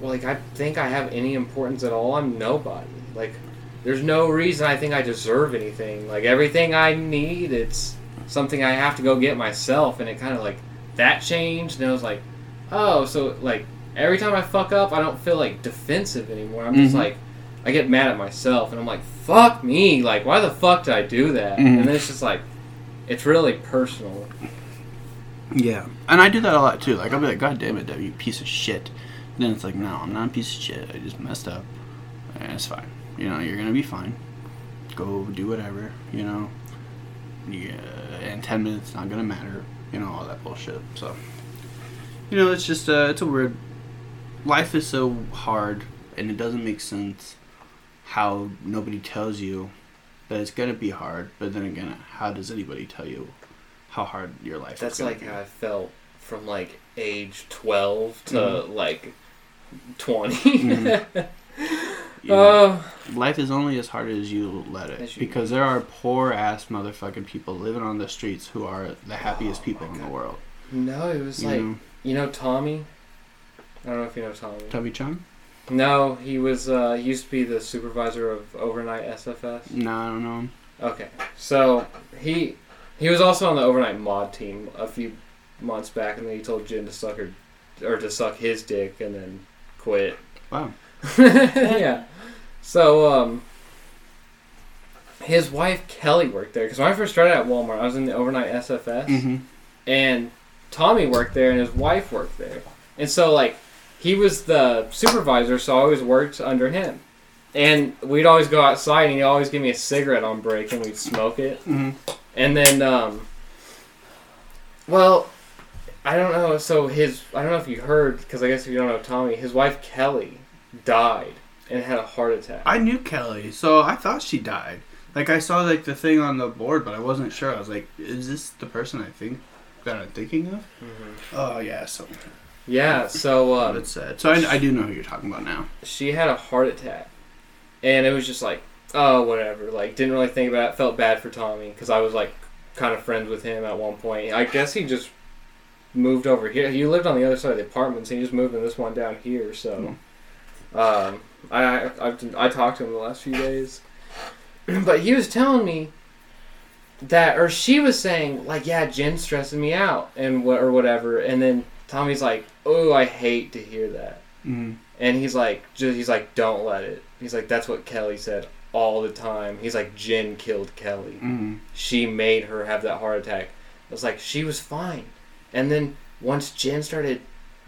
well, 0.02 0.10
like 0.12 0.24
I 0.26 0.36
think 0.56 0.78
I 0.80 0.88
have 0.88 1.12
any 1.14 1.36
importance 1.36 1.84
at 1.84 1.94
all. 1.94 2.16
I'm 2.16 2.40
nobody. 2.40 2.88
Like, 3.14 3.34
there's 3.84 4.02
no 4.02 4.28
reason 4.30 4.66
I 4.68 4.76
think 4.78 4.94
I 4.94 5.02
deserve 5.04 5.54
anything. 5.54 6.08
Like 6.08 6.24
everything 6.26 6.74
I 6.74 6.96
need, 6.96 7.52
it's 7.52 7.96
something 8.28 8.64
I 8.64 8.72
have 8.72 8.96
to 8.98 9.04
go 9.04 9.20
get 9.20 9.38
myself. 9.38 10.00
And 10.00 10.10
it 10.10 10.20
kind 10.20 10.34
of 10.36 10.42
like 10.42 10.58
that 10.96 11.20
changed, 11.22 11.80
and 11.80 11.90
I 11.90 11.94
was 11.94 12.04
like, 12.04 12.22
oh, 12.72 13.06
so 13.06 13.36
like 13.42 13.66
every 13.96 14.18
time 14.18 14.34
I 14.34 14.42
fuck 14.42 14.72
up, 14.74 14.92
I 14.92 15.00
don't 15.00 15.20
feel 15.20 15.38
like 15.38 15.62
defensive 15.62 16.30
anymore. 16.32 16.66
I'm 16.66 16.74
just 16.76 16.96
Mhm. 16.96 17.00
like. 17.00 17.18
I 17.66 17.72
get 17.72 17.90
mad 17.90 18.08
at 18.12 18.18
myself 18.18 18.72
and 18.72 18.80
I'm 18.80 18.86
like, 18.86 19.04
fuck 19.04 19.64
me, 19.64 20.04
like 20.04 20.26
why 20.26 20.40
the 20.40 20.52
fuck 20.52 20.84
did 20.84 20.94
I 20.94 21.02
do 21.02 21.34
that? 21.34 21.58
Mhm. 21.58 21.66
And 21.80 21.86
then 21.88 21.96
it's 21.96 22.08
just 22.08 22.22
like 22.22 22.42
it's 23.08 23.26
really 23.26 23.54
personal. 23.54 24.28
yeah. 25.54 25.86
And 26.08 26.22
I 26.22 26.30
do 26.30 26.40
that 26.42 26.54
a 26.54 26.60
lot 26.62 26.82
too. 26.82 26.96
Like 26.96 27.14
I'll 27.14 27.20
be 27.20 27.28
like, 27.28 27.40
God 27.40 27.60
damn 27.60 27.78
it, 27.78 27.88
W, 27.88 28.06
you 28.08 28.12
piece 28.14 28.42
of 28.42 28.48
shit. 28.48 28.90
And 29.36 29.44
then 29.44 29.52
it's 29.52 29.64
like, 29.64 29.76
no, 29.76 29.88
I'm 29.88 30.14
not 30.14 30.28
a 30.30 30.32
piece 30.32 30.56
of 30.56 30.62
shit. 30.62 30.90
I 30.94 30.98
just 31.00 31.20
messed 31.20 31.48
up, 31.48 31.64
and 32.40 32.54
it's 32.54 32.66
fine. 32.68 32.88
You 33.18 33.30
know, 33.30 33.40
you're 33.40 33.58
gonna 33.58 33.72
be 33.74 33.84
fine. 33.84 34.16
Go 34.96 35.26
do 35.26 35.48
whatever. 35.48 35.92
You 36.14 36.24
know. 36.24 36.50
Yeah, 37.50 37.74
and 38.24 38.44
ten 38.44 38.64
minutes 38.64 38.96
not 38.96 39.10
gonna 39.10 39.24
matter. 39.24 39.64
You 39.92 40.00
know 40.00 40.08
all 40.12 40.26
that 40.26 40.44
bullshit. 40.44 40.80
So, 40.96 41.16
you 42.32 42.38
know, 42.38 42.52
it's 42.52 42.66
just 42.66 42.88
uh, 42.90 43.08
it's 43.10 43.22
a 43.22 43.26
weird. 43.26 43.56
Life 44.46 44.74
is 44.74 44.88
so 44.88 45.16
hard, 45.34 45.84
and 46.18 46.32
it 46.32 46.38
doesn't 46.38 46.64
make 46.64 46.80
sense 46.80 47.36
how 48.06 48.50
nobody 48.64 49.00
tells 49.00 49.40
you 49.40 49.70
that 50.30 50.40
it's 50.40 50.52
gonna 50.52 50.74
be 50.74 50.90
hard. 50.92 51.30
But 51.40 51.54
then 51.54 51.66
again, 51.66 51.98
how 52.18 52.32
does 52.32 52.52
anybody 52.52 52.86
tell 52.86 53.08
you 53.08 53.30
how 53.90 54.04
hard 54.06 54.34
your 54.44 54.58
life? 54.58 54.80
That's 54.80 54.96
is 54.96 55.00
gonna 55.00 55.12
like 55.12 55.20
be? 55.22 55.26
how 55.28 55.40
I 55.40 55.44
felt 55.46 55.92
from 56.20 56.46
like 56.48 56.80
age 56.98 57.46
twelve 57.50 58.22
to 58.26 58.36
Mhm. 58.36 58.74
like 58.74 59.14
20 59.98 60.36
Mhm. 60.60 61.28
You 62.24 62.30
know, 62.30 62.82
Oh, 62.82 62.86
life 63.14 63.38
is 63.38 63.52
only 63.52 63.78
as 63.78 63.90
hard 63.90 64.10
as 64.10 64.32
you 64.32 64.66
let 64.72 64.90
it. 64.90 65.16
You- 65.16 65.20
because 65.20 65.52
there 65.52 65.64
are 65.64 65.80
poor 65.82 66.34
ass 66.34 66.66
motherfucking 66.72 67.28
people 67.28 67.56
living 67.56 67.84
on 67.84 68.00
the 68.00 68.10
streets 68.10 68.48
who 68.48 68.66
are 68.66 68.96
the 69.06 69.18
happiest 69.18 69.64
people 69.64 69.86
in 69.94 70.02
the 70.02 70.08
world. 70.08 70.38
no, 70.72 71.10
it 71.12 71.22
was 71.22 71.44
You 71.44 71.50
like 71.50 71.62
know, 71.62 71.76
you 72.04 72.14
know 72.16 72.30
Tommy. 72.32 72.86
I 73.84 73.90
don't 73.90 73.98
know 73.98 74.04
if 74.06 74.16
you 74.18 74.24
know 74.24 74.32
Tommy. 74.34 74.58
Tommy 74.72 74.90
Chung? 74.92 75.24
No, 75.70 76.16
he 76.16 76.38
was. 76.38 76.70
Uh, 76.70 76.94
he 76.94 77.04
used 77.04 77.26
to 77.26 77.32
be 77.32 77.44
the 77.44 77.60
supervisor 77.60 78.30
of 78.32 78.56
overnight 78.56 79.04
SFS. 79.08 79.72
No, 79.72 79.92
I 79.92 80.06
don't 80.08 80.24
know. 80.24 80.40
him. 80.40 80.52
Okay, 80.82 81.08
so 81.38 81.88
he 82.20 82.56
he 83.00 83.10
was 83.10 83.20
also 83.22 83.50
on 83.50 83.56
the 83.56 83.62
overnight 83.64 84.00
mod 84.00 84.34
team 84.34 84.70
a 84.78 84.88
few 84.88 85.14
months 85.62 85.90
back, 85.90 86.18
and 86.18 86.28
then 86.28 86.38
he 86.38 86.44
told 86.44 86.68
Jen 86.68 86.86
to 86.86 86.92
suck 86.92 87.18
her 87.18 87.32
or 87.84 87.98
to 87.98 88.12
suck 88.12 88.36
his 88.38 88.62
dick, 88.64 89.00
and 89.02 89.16
then 89.16 89.46
quit. 89.80 90.18
Wow. 90.52 90.72
yeah. 91.18 92.04
So 92.62 93.12
um, 93.12 93.42
his 95.24 95.50
wife 95.50 95.88
Kelly 95.88 96.28
worked 96.28 96.54
there 96.54 96.66
because 96.66 96.80
when 96.80 96.92
I 96.92 96.94
first 96.94 97.12
started 97.14 97.34
at 97.36 97.46
Walmart, 97.46 97.80
I 97.80 97.86
was 97.86 97.96
in 97.96 98.06
the 98.06 98.14
overnight 98.14 98.52
SFS, 98.52 99.08
Mm-hmm. 99.08 99.36
and 99.88 100.32
Tommy 100.72 101.06
worked 101.08 101.34
there, 101.34 101.52
and 101.52 101.60
his 101.60 101.72
wife 101.72 102.12
worked 102.12 102.38
there, 102.38 102.62
and 102.98 103.10
so 103.10 103.34
like 103.34 103.56
he 104.00 104.16
was 104.16 104.44
the 104.44 104.90
supervisor, 104.92 105.58
so 105.60 105.78
I 105.78 105.82
always 105.82 106.02
worked 106.02 106.40
under 106.42 106.70
him. 106.70 107.00
And 107.54 107.96
we'd 108.02 108.26
always 108.26 108.48
go 108.48 108.62
outside, 108.62 109.06
and 109.06 109.14
he'd 109.14 109.22
always 109.22 109.50
give 109.50 109.62
me 109.62 109.70
a 109.70 109.76
cigarette 109.76 110.24
on 110.24 110.42
break, 110.42 110.72
and 110.74 110.84
we'd 110.84 110.98
smoke 110.98 111.40
it. 111.40 111.60
Mm-hmm. 111.62 111.92
And 112.36 112.58
then, 112.58 112.82
um, 112.82 113.26
well, 114.88 115.30
I 116.04 116.18
don't 116.18 116.34
know. 116.34 116.58
So 116.58 116.88
his, 116.88 117.24
I 117.34 117.42
don't 117.42 117.52
know 117.52 117.58
if 117.58 117.68
you 117.68 117.82
heard, 117.82 118.18
because 118.20 118.44
I 118.44 118.50
guess 118.50 118.66
if 118.66 118.74
you 118.74 118.78
don't 118.78 118.90
know 118.90 119.00
Tommy, 119.00 119.36
his 119.36 119.54
wife 119.54 119.82
Kelly 119.82 120.40
died 120.84 121.34
and 121.70 121.84
had 121.84 121.98
a 121.98 122.06
heart 122.06 122.34
attack. 122.34 122.62
I 122.66 122.78
knew 122.78 123.00
Kelly, 123.00 123.52
so 123.52 123.82
I 123.82 123.96
thought 123.96 124.22
she 124.22 124.38
died. 124.38 124.82
Like 125.16 125.30
I 125.30 125.40
saw 125.40 125.62
like 125.62 125.86
the 125.86 125.96
thing 125.96 126.20
on 126.20 126.38
the 126.38 126.48
board, 126.48 126.84
but 126.84 126.94
I 126.94 127.00
wasn't 127.00 127.32
sure. 127.32 127.56
I 127.56 127.58
was 127.58 127.70
like, 127.70 127.88
"Is 127.98 128.28
this 128.28 128.50
the 128.50 128.66
person 128.66 129.02
I 129.02 129.10
think 129.10 129.40
that 129.86 129.96
I'm 129.96 130.10
thinking 130.10 130.48
of?" 130.48 130.66
Mhm. 130.84 131.14
Oh 131.34 131.60
yeah, 131.60 131.86
so 131.86 132.06
Yeah. 132.68 133.08
So 133.08 133.54
um, 133.60 133.76
that's 133.76 133.92
sad. 133.92 134.20
So 134.20 134.32
I, 134.32 134.54
I 134.54 134.58
do 134.58 134.72
know 134.72 134.84
who 134.84 134.94
you're 134.94 135.04
talking 135.04 135.30
about 135.30 135.44
now. 135.44 135.68
she 135.84 136.12
had 136.12 136.30
a 136.30 136.36
heart 136.36 136.68
attack, 136.68 137.10
and 137.84 138.06
it 138.06 138.12
was 138.12 138.26
just 138.26 138.42
like, 138.42 138.62
oh, 138.94 139.22
whatever. 139.24 139.72
Like, 139.72 139.96
didn't 139.96 140.14
really 140.14 140.28
think 140.28 140.50
about 140.50 140.72
it. 140.72 140.78
Felt 140.78 140.98
bad 140.98 141.20
for 141.20 141.30
Tommy 141.30 141.70
because 141.70 141.90
I 141.90 142.00
was 142.00 142.14
like, 142.14 142.34
kind 142.76 142.94
of 142.94 143.04
friends 143.04 143.30
with 143.30 143.44
him 143.44 143.64
at 143.66 143.78
one 143.78 143.98
point. 143.98 144.34
I 144.34 144.46
guess 144.46 144.74
he 144.74 144.84
just 144.84 145.10
moved 145.94 146.28
over 146.28 146.50
here. 146.50 146.70
He 146.70 146.86
lived 146.86 147.08
on 147.08 147.16
the 147.16 147.24
other 147.26 147.38
side 147.38 147.52
of 147.52 147.58
the 147.58 147.64
apartment, 147.64 148.08
so 148.08 148.16
he 148.16 148.22
just 148.22 148.34
moved 148.34 148.54
in 148.54 148.62
this 148.62 148.78
one 148.78 148.94
down 148.94 149.18
here. 149.24 149.54
So, 149.54 149.96
um, 150.74 151.22
I 151.52 151.64
I 151.64 152.08
I've, 152.08 152.36
I 152.36 152.50
talked 152.50 152.78
to 152.78 152.86
him 152.86 152.92
the 152.92 153.00
last 153.00 153.22
few 153.24 153.34
days, 153.34 153.82
but 154.66 155.02
he 155.02 155.14
was 155.14 155.28
telling 155.28 155.66
me 155.66 155.92
that, 157.02 157.38
or 157.38 157.50
she 157.50 157.80
was 157.80 158.00
saying 158.00 158.46
like, 158.46 158.66
yeah, 158.66 158.86
Jen's 158.86 159.22
stressing 159.22 159.60
me 159.62 159.74
out 159.74 160.12
and 160.16 160.44
what 160.44 160.62
or 160.62 160.72
whatever, 160.72 161.20
and 161.20 161.42
then 161.42 161.66
Tommy's 161.88 162.22
like, 162.22 162.46
oh, 162.66 162.92
I 162.94 163.06
hate 163.06 163.52
to 163.54 163.60
hear 163.62 163.90
that. 163.92 164.22
Mm-hmm. 164.46 164.74
And 165.00 165.18
he's 165.18 165.36
like, 165.36 165.64
just, 165.74 165.96
he's 165.96 166.10
like, 166.10 166.34
don't 166.36 166.66
let 166.66 166.84
it. 166.84 167.04
He's 167.20 167.34
like, 167.34 167.48
that's 167.48 167.68
what 167.68 167.86
Kelly 167.86 168.18
said 168.18 168.48
all 168.74 169.02
the 169.02 169.12
time. 169.12 169.58
He's 169.62 169.76
like, 169.76 169.96
Jen 169.96 170.36
killed 170.36 170.76
Kelly. 170.76 171.14
Mm-hmm. 171.14 171.56
She 171.74 172.06
made 172.06 172.46
her 172.46 172.66
have 172.66 172.82
that 172.84 173.00
heart 173.00 173.20
attack. 173.20 173.50
I 173.90 173.94
was 173.94 174.04
like, 174.04 174.20
she 174.20 174.44
was 174.44 174.60
fine. 174.60 175.06
And 175.54 175.72
then 175.72 175.96
once 176.22 176.52
Jen 176.52 176.82
started 176.84 177.22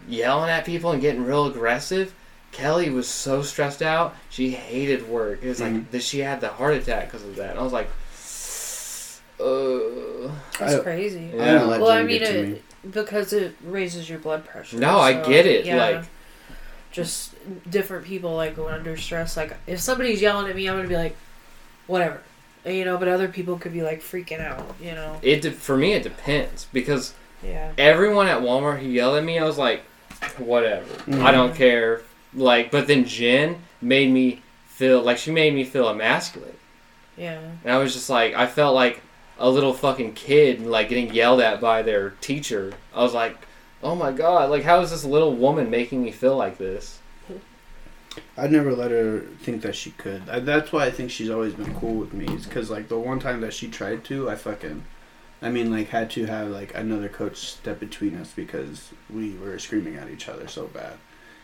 yelling 0.08 0.50
at 0.50 0.64
people 0.64 0.90
and 0.92 1.00
getting 1.00 1.24
real 1.24 1.46
aggressive, 1.46 2.14
Kelly 2.52 2.88
was 2.90 3.06
so 3.08 3.42
stressed 3.42 3.82
out. 3.82 4.14
She 4.30 4.50
hated 4.50 5.08
work. 5.08 5.42
It 5.42 5.48
was 5.48 5.60
like 5.60 5.72
Mhm. 5.72 5.90
that 5.90 6.02
she 6.02 6.20
had 6.20 6.40
the 6.40 6.48
heart 6.48 6.74
attack 6.74 7.06
because 7.06 7.22
of 7.24 7.36
that. 7.36 7.50
And 7.50 7.58
I 7.58 7.62
was 7.62 7.72
like, 7.74 7.88
uh, 9.40 10.32
That's 10.58 10.74
I- 10.74 10.80
crazy. 10.82 11.30
Yeah. 11.34 11.42
I 11.42 11.52
don't 11.58 11.68
let 11.68 11.80
Well, 11.80 11.90
I 11.90 11.98
Jen 11.98 12.06
mean, 12.06 12.18
get 12.20 12.26
to 12.32 12.38
it, 12.38 12.48
me. 12.48 12.62
Because 12.90 13.32
it 13.32 13.54
raises 13.64 14.08
your 14.08 14.18
blood 14.18 14.44
pressure. 14.44 14.78
no, 14.78 14.98
I 14.98 15.12
get 15.14 15.46
it. 15.46 15.66
yeah. 15.66 15.76
Like, 15.76 16.04
just 16.90 17.34
different 17.70 18.06
people 18.06 18.34
like 18.34 18.56
when 18.56 18.72
under 18.72 18.96
stress. 18.96 19.36
Like 19.36 19.56
if 19.66 19.78
somebody's 19.80 20.20
yelling 20.22 20.48
at 20.48 20.56
me, 20.56 20.68
I'm 20.68 20.76
gonna 20.76 20.88
be 20.88 20.96
like, 20.96 21.16
whatever, 21.86 22.20
you 22.64 22.84
know. 22.84 22.96
But 22.96 23.08
other 23.08 23.28
people 23.28 23.58
could 23.58 23.72
be 23.72 23.82
like 23.82 24.00
freaking 24.02 24.40
out, 24.40 24.74
you 24.80 24.92
know. 24.92 25.18
it 25.22 25.42
de- 25.42 25.50
for 25.50 25.76
me, 25.76 25.92
it 25.92 26.02
depends 26.02 26.66
because 26.72 27.14
Yeah. 27.42 27.72
everyone 27.78 28.26
at 28.26 28.40
Walmart 28.40 28.78
who 28.80 28.88
yelled 28.88 29.16
at 29.18 29.24
me, 29.24 29.38
I 29.38 29.44
was 29.44 29.58
like, 29.58 29.82
whatever. 30.38 30.86
I 31.06 31.10
Mhm. 31.10 31.32
don't 31.32 31.54
care. 31.54 32.00
Like, 32.34 32.70
but 32.70 32.86
then 32.86 33.04
Jen 33.04 33.56
made 33.82 34.10
me 34.10 34.42
feel 34.66 35.02
like 35.02 35.18
she 35.18 35.30
made 35.30 35.54
me 35.54 35.64
feel 35.64 35.88
emasculated, 35.88 36.54
Yeah. 37.16 37.38
and 37.64 37.72
I 37.72 37.78
was 37.78 37.92
just 37.94 38.08
like, 38.10 38.34
I 38.34 38.46
felt 38.46 38.74
like 38.74 39.00
a 39.38 39.48
little 39.48 39.72
fucking 39.72 40.14
kid, 40.14 40.60
like 40.60 40.88
getting 40.88 41.12
yelled 41.14 41.40
at 41.40 41.60
by 41.60 41.82
their 41.82 42.10
teacher. 42.20 42.72
I 42.94 43.02
was 43.02 43.14
like, 43.14 43.36
oh 43.82 43.94
my 43.94 44.12
god, 44.12 44.50
like 44.50 44.64
how 44.64 44.80
is 44.80 44.90
this 44.90 45.04
little 45.04 45.34
woman 45.34 45.70
making 45.70 46.02
me 46.02 46.10
feel 46.10 46.36
like 46.36 46.58
this? 46.58 47.00
I'd 48.36 48.52
never 48.52 48.74
let 48.74 48.90
her 48.90 49.20
think 49.40 49.62
that 49.62 49.76
she 49.76 49.92
could. 49.92 50.28
I, 50.28 50.40
that's 50.40 50.72
why 50.72 50.86
I 50.86 50.90
think 50.90 51.10
she's 51.10 51.30
always 51.30 51.54
been 51.54 51.74
cool 51.74 51.94
with 51.94 52.12
me. 52.12 52.26
Is 52.26 52.46
because 52.46 52.70
like 52.70 52.88
the 52.88 52.98
one 52.98 53.20
time 53.20 53.40
that 53.42 53.54
she 53.54 53.68
tried 53.68 54.04
to, 54.06 54.28
I 54.28 54.34
fucking, 54.34 54.84
I 55.40 55.50
mean, 55.50 55.70
like 55.70 55.88
had 55.88 56.10
to 56.10 56.26
have 56.26 56.48
like 56.48 56.74
another 56.74 57.08
coach 57.08 57.36
step 57.36 57.78
between 57.78 58.16
us 58.16 58.32
because 58.32 58.90
we 59.08 59.34
were 59.36 59.58
screaming 59.58 59.96
at 59.96 60.10
each 60.10 60.28
other 60.28 60.48
so 60.48 60.66
bad. 60.66 60.94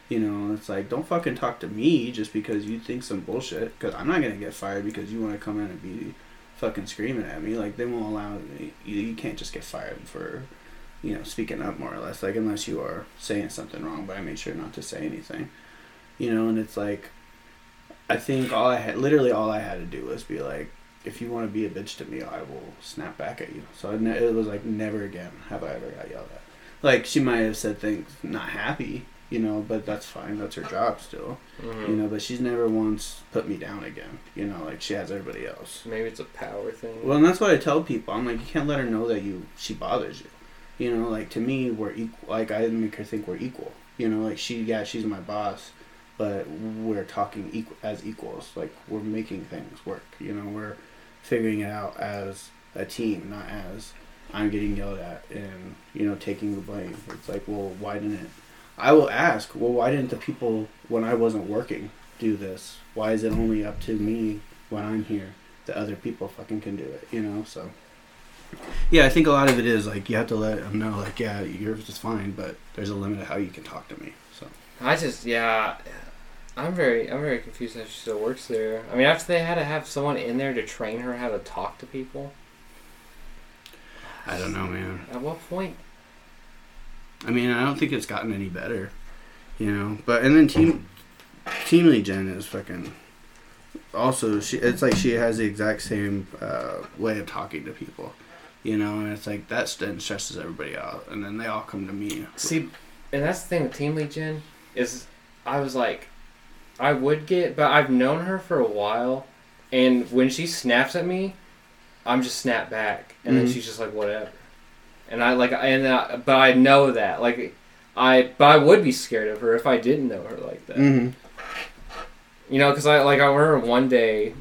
You 0.09 0.19
know, 0.21 0.55
it's 0.55 0.69
like 0.69 0.89
don't 0.89 1.07
fucking 1.07 1.37
talk 1.37 1.61
to 1.61 1.69
me 1.69 2.11
just 2.11 2.33
because 2.33 2.67
you 2.67 2.79
think 2.79 3.03
some 3.03 3.21
bullshit. 3.21 3.79
Because 3.79 3.95
I'm 3.95 4.09
not 4.09 4.23
gonna 4.23 4.37
get 4.37 4.55
fired 4.55 4.85
because 4.85 5.13
you 5.13 5.21
want 5.21 5.35
to 5.35 5.39
come 5.39 5.61
in 5.61 5.67
and 5.67 5.83
be 5.83 6.15
fucking 6.57 6.87
screaming 6.87 7.27
at 7.27 7.43
me. 7.43 7.57
Like 7.57 7.77
they 7.77 7.87
won't 7.87 8.07
allow 8.07 8.39
you. 8.59 8.73
You 8.85 9.15
can't 9.15 9.39
just 9.39 9.53
get 9.53 9.65
fired 9.65 10.01
for, 10.07 10.43
you 11.03 11.15
know, 11.15 11.23
speaking 11.23 11.63
up 11.63 11.79
more 11.79 11.95
or 11.95 11.99
less. 11.99 12.23
Like 12.23 12.37
unless 12.37 12.69
you 12.69 12.81
are 12.81 13.07
saying 13.19 13.51
something 13.51 13.85
wrong. 13.85 14.07
But 14.07 14.17
I 14.17 14.21
made 14.21 14.39
sure 14.39 14.55
not 14.55 14.73
to 14.75 14.83
say 14.83 15.07
anything 15.07 15.51
you 16.19 16.33
know 16.33 16.49
and 16.49 16.59
it's 16.59 16.77
like 16.77 17.11
i 18.09 18.17
think 18.17 18.53
all 18.53 18.69
i 18.69 18.77
had 18.77 18.97
literally 18.97 19.31
all 19.31 19.51
i 19.51 19.59
had 19.59 19.79
to 19.79 19.87
do 19.87 20.07
was 20.07 20.23
be 20.23 20.41
like 20.41 20.71
if 21.05 21.21
you 21.21 21.31
want 21.31 21.47
to 21.47 21.53
be 21.53 21.67
a 21.67 21.71
bitch 21.71 21.97
to 21.97 22.05
me 22.05 22.23
i 22.23 22.39
will 22.43 22.73
snap 22.81 23.17
back 23.19 23.41
at 23.41 23.55
you 23.55 23.63
so 23.77 23.97
ne- 23.97 24.17
it 24.17 24.35
was 24.35 24.47
like 24.47 24.65
never 24.65 25.03
again 25.03 25.33
have 25.49 25.65
i 25.65 25.69
ever 25.69 25.91
got 25.91 26.11
yelled 26.11 26.29
at 26.33 26.43
like 26.83 27.05
she 27.05 27.21
might 27.21 27.39
have 27.39 27.57
said 27.57 27.79
things 27.79 28.09
not 28.23 28.51
happy 28.51 29.05
you 29.35 29.41
know 29.47 29.57
but 29.67 29.85
that's 29.85 30.07
fine 30.07 30.39
that's 30.39 30.55
her 30.61 30.63
job 30.77 31.01
still 31.01 31.39
Mhm. 31.63 31.89
you 31.89 31.97
know 31.97 32.09
but 32.09 32.21
she's 32.27 32.41
never 32.41 32.67
once 32.69 33.05
put 33.33 33.45
me 33.49 33.57
down 33.57 33.83
again 33.93 34.15
you 34.39 34.45
know 34.47 34.61
like 34.65 34.81
she 34.87 34.95
has 34.95 35.11
everybody 35.11 35.45
else 35.55 35.83
Maybe 35.85 36.07
it's 36.13 36.21
a 36.21 36.25
power 36.45 36.71
thing. 36.73 36.97
well, 37.07 37.17
and 37.19 37.27
that's 37.27 37.41
what 37.41 37.51
I 37.51 37.57
tell 37.57 37.83
people. 37.83 38.15
I'm 38.15 38.27
like, 38.27 38.39
you 38.41 38.47
can't 38.55 38.69
let 38.69 38.79
her 38.79 38.89
know 38.95 39.07
that 39.09 39.23
you 39.29 39.35
she 39.65 39.73
bothers 39.75 40.21
you. 40.25 40.31
You 40.83 40.89
know, 40.97 41.09
like 41.09 41.29
to 41.31 41.41
me, 41.41 41.71
we're 41.81 41.93
equal. 42.03 42.29
Like 42.37 42.51
I 42.51 42.67
make 42.69 42.95
her 42.97 43.05
think 43.05 43.27
we're 43.29 43.37
equal. 43.49 43.73
You 44.01 44.09
know, 44.09 44.21
like 44.29 44.39
she, 44.39 44.55
yeah, 44.63 44.83
she's 44.85 45.05
my 45.17 45.21
boss, 45.21 45.71
but 46.19 46.49
we're 46.51 47.05
talking 47.05 47.49
equal 47.53 47.77
as 47.83 48.05
equals. 48.05 48.51
Like 48.57 48.73
we're 48.89 49.01
making 49.19 49.43
things 49.55 49.85
work. 49.87 50.05
You 50.19 50.33
know, 50.35 50.49
we're 50.59 50.77
figuring 51.23 51.61
it 51.61 51.71
out 51.71 51.97
as 51.99 52.51
a 52.75 52.85
team, 52.85 53.19
not 53.31 53.47
as 53.49 53.93
I'm 54.33 54.51
getting 54.51 54.77
yelled 54.77 54.99
at 54.99 55.25
and 55.31 55.77
you 55.95 56.05
know 56.09 56.17
taking 56.17 56.55
the 56.57 56.61
blame. 56.61 56.97
It's 57.11 57.29
like, 57.29 57.45
well, 57.47 57.69
why 57.79 57.95
didn't 57.95 58.15
it? 58.27 58.31
I 58.77 58.93
will 58.93 59.11
ask, 59.11 59.55
well, 59.55 59.73
why 59.73 59.91
didn't 59.91 60.11
the 60.11 60.17
people 60.17 60.69
when 60.89 61.05
I 61.05 61.15
wasn't 61.15 61.49
working 61.49 61.91
do 62.19 62.37
this? 62.37 62.79
Why 62.95 63.13
is 63.13 63.23
it 63.23 63.33
only 63.33 63.65
up 63.65 63.81
to 63.83 63.97
me 63.97 64.41
when 64.71 64.85
I'm 64.85 65.05
here? 65.05 65.35
that 65.67 65.77
other 65.77 65.97
people 65.97 66.29
fucking 66.29 66.61
can 66.61 66.77
do 66.77 66.85
it, 66.85 67.09
you 67.11 67.21
know. 67.21 67.45
So, 67.45 67.71
yeah, 68.91 69.05
I 69.05 69.09
think 69.09 69.27
a 69.27 69.31
lot 69.31 69.49
of 69.49 69.59
it 69.59 69.67
is 69.67 69.87
like 69.87 70.09
you 70.11 70.17
have 70.17 70.27
to 70.29 70.37
let 70.37 70.61
them 70.61 70.79
know, 70.79 70.99
like, 70.99 71.19
yeah, 71.19 71.41
yours 71.43 71.89
is 71.89 71.99
fine, 71.99 72.33
but 72.33 72.57
there's 72.75 72.91
a 72.91 72.95
limit 72.95 73.21
of 73.21 73.29
how 73.29 73.37
you 73.37 73.49
can 73.51 73.65
talk 73.65 73.89
to 73.89 74.01
me. 74.01 74.13
So, 74.39 74.47
I 74.81 74.97
just 74.97 75.25
yeah, 75.25 75.77
I'm 76.57 76.75
very 76.75 77.11
I'm 77.11 77.21
very 77.21 77.39
confused 77.39 77.77
how 77.77 77.85
she 77.85 78.01
still 78.01 78.19
works 78.19 78.47
there. 78.47 78.85
I 78.93 78.97
mean, 78.97 79.07
after 79.07 79.27
they 79.27 79.41
had 79.41 79.57
to 79.57 79.65
have 79.65 79.87
someone 79.87 80.17
in 80.17 80.39
there 80.39 80.53
to 80.53 80.65
train 80.65 81.01
her 81.01 81.17
how 81.17 81.31
to 81.31 81.39
talk 81.39 81.79
to 81.79 81.87
people. 81.87 82.33
I 84.27 84.39
don't 84.39 84.55
know, 84.55 84.67
man. 84.67 85.05
At 85.13 85.21
what 85.21 85.39
point? 85.51 85.77
I 87.27 87.31
mean, 87.31 87.51
I 87.51 87.65
don't 87.65 87.79
think 87.79 87.93
it's 87.93 88.07
gotten 88.07 88.33
any 88.33 88.49
better, 88.49 88.91
you 89.59 89.71
know. 89.73 89.99
But 90.07 90.25
and 90.25 90.37
then 90.37 90.47
team 90.49 90.87
Team 91.67 91.87
Lee 91.89 92.03
Jen 92.03 92.29
is 92.29 92.47
fucking. 92.47 92.93
Also, 93.93 94.41
she 94.41 94.59
it's 94.59 94.83
like 94.83 94.97
she 94.97 95.13
has 95.13 95.39
the 95.39 95.45
exact 95.45 95.83
same 95.83 96.27
uh, 96.41 96.79
way 96.99 97.19
of 97.19 97.27
talking 97.27 97.65
to 97.65 97.71
people, 97.71 98.13
you 98.63 98.77
know, 98.77 99.01
and 99.01 99.13
it's 99.13 99.27
like 99.27 99.49
that 99.49 99.75
then 99.79 100.01
stresses 100.01 100.37
everybody 100.37 100.77
out, 100.77 101.07
and 101.11 101.25
then 101.25 101.39
they 101.39 101.47
all 101.47 101.63
come 101.63 101.87
to 101.87 101.93
me. 101.93 102.27
See, 102.37 102.69
and 103.13 103.23
that's 103.23 103.43
the 103.43 103.49
thing 103.49 103.63
with 103.65 103.75
Team 103.75 103.95
Lead 103.95 104.11
Jen 104.11 104.43
is 104.75 105.07
I 105.47 105.61
was 105.61 105.75
like, 105.77 106.09
I 106.81 106.93
would 106.93 107.27
get, 107.27 107.55
but 107.55 107.71
I've 107.71 107.89
known 107.91 108.25
her 108.25 108.39
for 108.39 108.59
a 108.59 108.67
while, 108.67 109.27
and 109.73 110.11
when 110.11 110.29
she 110.29 110.47
snaps 110.49 110.97
at 110.97 111.07
me, 111.07 111.35
I'm 112.05 112.23
just 112.23 112.41
snap 112.41 112.71
back, 112.71 113.15
and 113.25 113.37
then 113.37 113.47
Mhm. 113.47 113.53
she's 113.53 113.65
just 113.65 113.79
like 113.79 113.93
whatever, 113.93 114.29
and 115.15 115.23
I 115.23 115.35
like 115.35 115.53
and 115.53 115.87
I, 115.87 116.17
but 116.17 116.37
I 116.37 116.53
know 116.53 116.91
that 116.91 117.23
like 117.23 117.55
I 117.97 118.31
but 118.37 118.47
I 118.47 118.57
would 118.59 118.83
be 118.83 118.93
scared 118.93 119.29
of 119.29 119.41
her 119.41 119.55
if 119.55 119.67
I 119.67 119.79
didn't 119.79 120.09
know 120.09 120.23
her 120.23 120.37
like 120.39 120.67
that. 120.67 120.77
Mm-hmm. 120.77 121.11
You 122.53 122.59
know, 122.59 122.71
because 122.71 122.87
I 122.87 123.01
like 123.03 123.21
I 123.21 123.27
remember 123.27 123.67
one 123.67 123.89
day, 123.89 124.35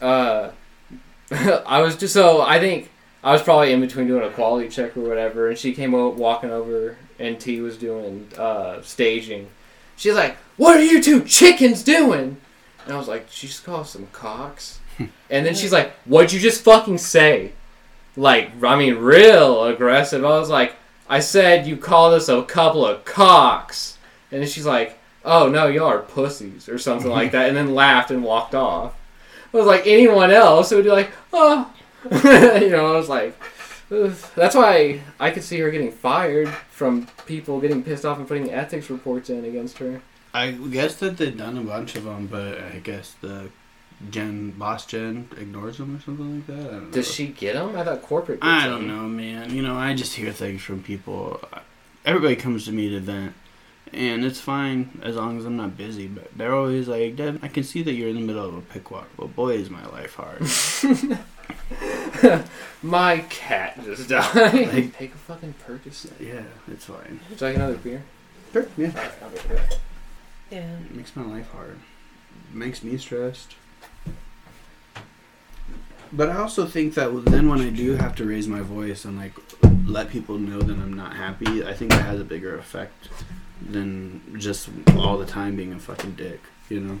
uh, 0.00 0.50
I 1.30 1.80
was 1.80 1.96
just 1.96 2.12
so 2.12 2.42
I 2.42 2.60
think 2.60 2.90
I 3.24 3.32
was 3.32 3.42
probably 3.42 3.72
in 3.72 3.80
between 3.80 4.06
doing 4.06 4.22
a 4.22 4.30
quality 4.30 4.68
check 4.68 4.96
or 4.96 5.00
whatever, 5.00 5.48
and 5.48 5.58
she 5.58 5.72
came 5.72 5.94
over 5.94 6.14
walking 6.16 6.50
over, 6.50 6.98
and 7.18 7.40
T 7.40 7.60
was 7.60 7.78
doing 7.78 8.28
uh, 8.36 8.82
staging. 8.82 9.48
She's 9.96 10.14
like, 10.14 10.36
"What 10.58 10.76
are 10.76 10.84
you 10.84 11.02
two 11.02 11.24
chickens 11.24 11.82
doing?" 11.82 12.36
And 12.84 12.94
I 12.94 12.98
was 12.98 13.08
like, 13.08 13.26
"She 13.30 13.46
just 13.46 13.64
called 13.64 13.86
some 13.86 14.08
cocks." 14.12 14.78
and 15.30 15.46
then 15.46 15.54
she's 15.54 15.72
like, 15.72 15.92
"What'd 16.04 16.32
you 16.32 16.38
just 16.38 16.62
fucking 16.62 16.98
say?" 16.98 17.52
Like, 18.16 18.62
I 18.62 18.76
mean, 18.76 18.96
real 18.96 19.64
aggressive. 19.64 20.24
I 20.24 20.38
was 20.38 20.50
like, 20.50 20.76
"I 21.08 21.20
said 21.20 21.66
you 21.66 21.76
called 21.76 22.14
us 22.14 22.28
a 22.28 22.42
couple 22.42 22.84
of 22.84 23.04
cocks," 23.04 23.98
and 24.30 24.46
she's 24.48 24.66
like 24.66 24.98
oh 25.24 25.48
no, 25.48 25.66
y'all 25.66 25.86
are 25.86 26.00
pussies 26.00 26.68
or 26.68 26.78
something 26.78 27.10
like 27.10 27.32
that, 27.32 27.48
and 27.48 27.56
then 27.56 27.74
laughed 27.74 28.10
and 28.10 28.22
walked 28.22 28.54
off. 28.54 28.94
I 29.52 29.56
was 29.56 29.66
like 29.66 29.86
anyone 29.86 30.30
else, 30.30 30.72
it 30.72 30.76
would 30.76 30.84
be 30.84 30.90
like, 30.90 31.10
oh, 31.32 31.72
you 32.10 32.70
know. 32.70 32.94
I 32.94 32.96
was 32.96 33.08
like, 33.08 33.38
that's 34.34 34.54
why 34.54 35.00
I 35.20 35.30
could 35.30 35.42
see 35.42 35.58
her 35.60 35.70
getting 35.70 35.92
fired 35.92 36.48
from 36.48 37.06
people 37.26 37.60
getting 37.60 37.82
pissed 37.82 38.04
off 38.04 38.18
and 38.18 38.26
putting 38.26 38.50
ethics 38.50 38.88
reports 38.88 39.30
in 39.30 39.44
against 39.44 39.78
her. 39.78 40.00
I 40.34 40.52
guess 40.52 40.96
that 40.96 41.18
they've 41.18 41.36
done 41.36 41.58
a 41.58 41.62
bunch 41.62 41.94
of 41.94 42.04
them, 42.04 42.26
but 42.26 42.58
I 42.58 42.80
guess 42.82 43.14
the 43.20 43.50
Jen, 44.10 44.50
boss 44.52 44.84
Jen, 44.86 45.28
ignores 45.38 45.78
him 45.78 45.96
or 45.96 46.00
something 46.00 46.36
like 46.36 46.46
that. 46.48 46.58
I 46.68 46.72
don't 46.72 46.84
know. 46.86 46.90
Does 46.90 47.12
she 47.12 47.28
get 47.28 47.54
him? 47.56 47.76
I 47.76 47.84
thought 47.84 48.02
corporate. 48.02 48.40
Gets 48.40 48.46
I 48.50 48.64
'em. 48.66 48.70
don't 48.70 48.88
know, 48.88 49.02
man. 49.08 49.54
You 49.54 49.62
know, 49.62 49.76
I 49.76 49.94
just 49.94 50.14
hear 50.14 50.32
things 50.32 50.60
from 50.62 50.82
people. 50.82 51.40
Everybody 52.04 52.34
comes 52.36 52.64
to 52.64 52.72
me 52.72 52.88
to 52.90 53.00
vent, 53.00 53.32
and 53.92 54.24
it's 54.24 54.40
fine 54.40 55.00
as 55.04 55.14
long 55.16 55.38
as 55.38 55.44
I'm 55.44 55.56
not 55.56 55.76
busy. 55.76 56.08
But 56.08 56.36
they're 56.36 56.54
always 56.54 56.88
like, 56.88 57.14
"Deb, 57.16 57.38
I 57.42 57.48
can 57.48 57.62
see 57.62 57.82
that 57.84 57.92
you're 57.92 58.08
in 58.08 58.16
the 58.16 58.20
middle 58.22 58.44
of 58.44 58.54
a 58.56 58.60
pick 58.60 58.90
walk, 58.90 59.08
but 59.16 59.34
boy, 59.36 59.54
is 59.54 59.70
my 59.70 59.86
life 59.86 60.14
hard." 60.16 60.42
My 62.82 63.18
cat 63.30 63.82
just 63.84 64.08
died. 64.08 64.34
Like- 64.72 64.96
Take 64.96 65.14
a 65.14 65.18
fucking 65.18 65.54
Percocet. 65.66 66.10
yeah, 66.20 66.42
it's 66.70 66.84
fine. 66.86 67.20
Would 67.30 67.40
you 67.40 67.46
like 67.46 67.56
another 67.56 67.76
beer? 67.76 68.02
Sure, 68.52 68.66
yeah. 68.76 68.88
All 68.88 68.94
right, 68.94 69.12
I'll 69.22 69.30
get. 69.30 69.78
Yeah. 70.50 70.76
It 70.78 70.94
makes 70.94 71.14
my 71.16 71.24
life 71.24 71.50
hard. 71.52 71.78
makes 72.52 72.82
me 72.82 72.96
stressed. 72.98 73.54
But 76.12 76.28
I 76.28 76.36
also 76.36 76.66
think 76.66 76.94
that 76.94 77.24
then 77.24 77.48
when 77.48 77.60
I 77.62 77.70
do 77.70 77.94
have 77.94 78.14
to 78.16 78.26
raise 78.26 78.46
my 78.46 78.60
voice 78.60 79.06
and 79.06 79.16
like 79.16 79.32
let 79.86 80.10
people 80.10 80.38
know 80.38 80.60
that 80.60 80.72
I'm 80.72 80.92
not 80.92 81.16
happy, 81.16 81.64
I 81.64 81.72
think 81.72 81.90
that 81.92 82.04
has 82.04 82.20
a 82.20 82.24
bigger 82.24 82.56
effect 82.58 83.08
than 83.60 84.36
just 84.38 84.68
all 84.96 85.16
the 85.16 85.24
time 85.24 85.56
being 85.56 85.72
a 85.72 85.78
fucking 85.78 86.14
dick, 86.14 86.40
you 86.68 87.00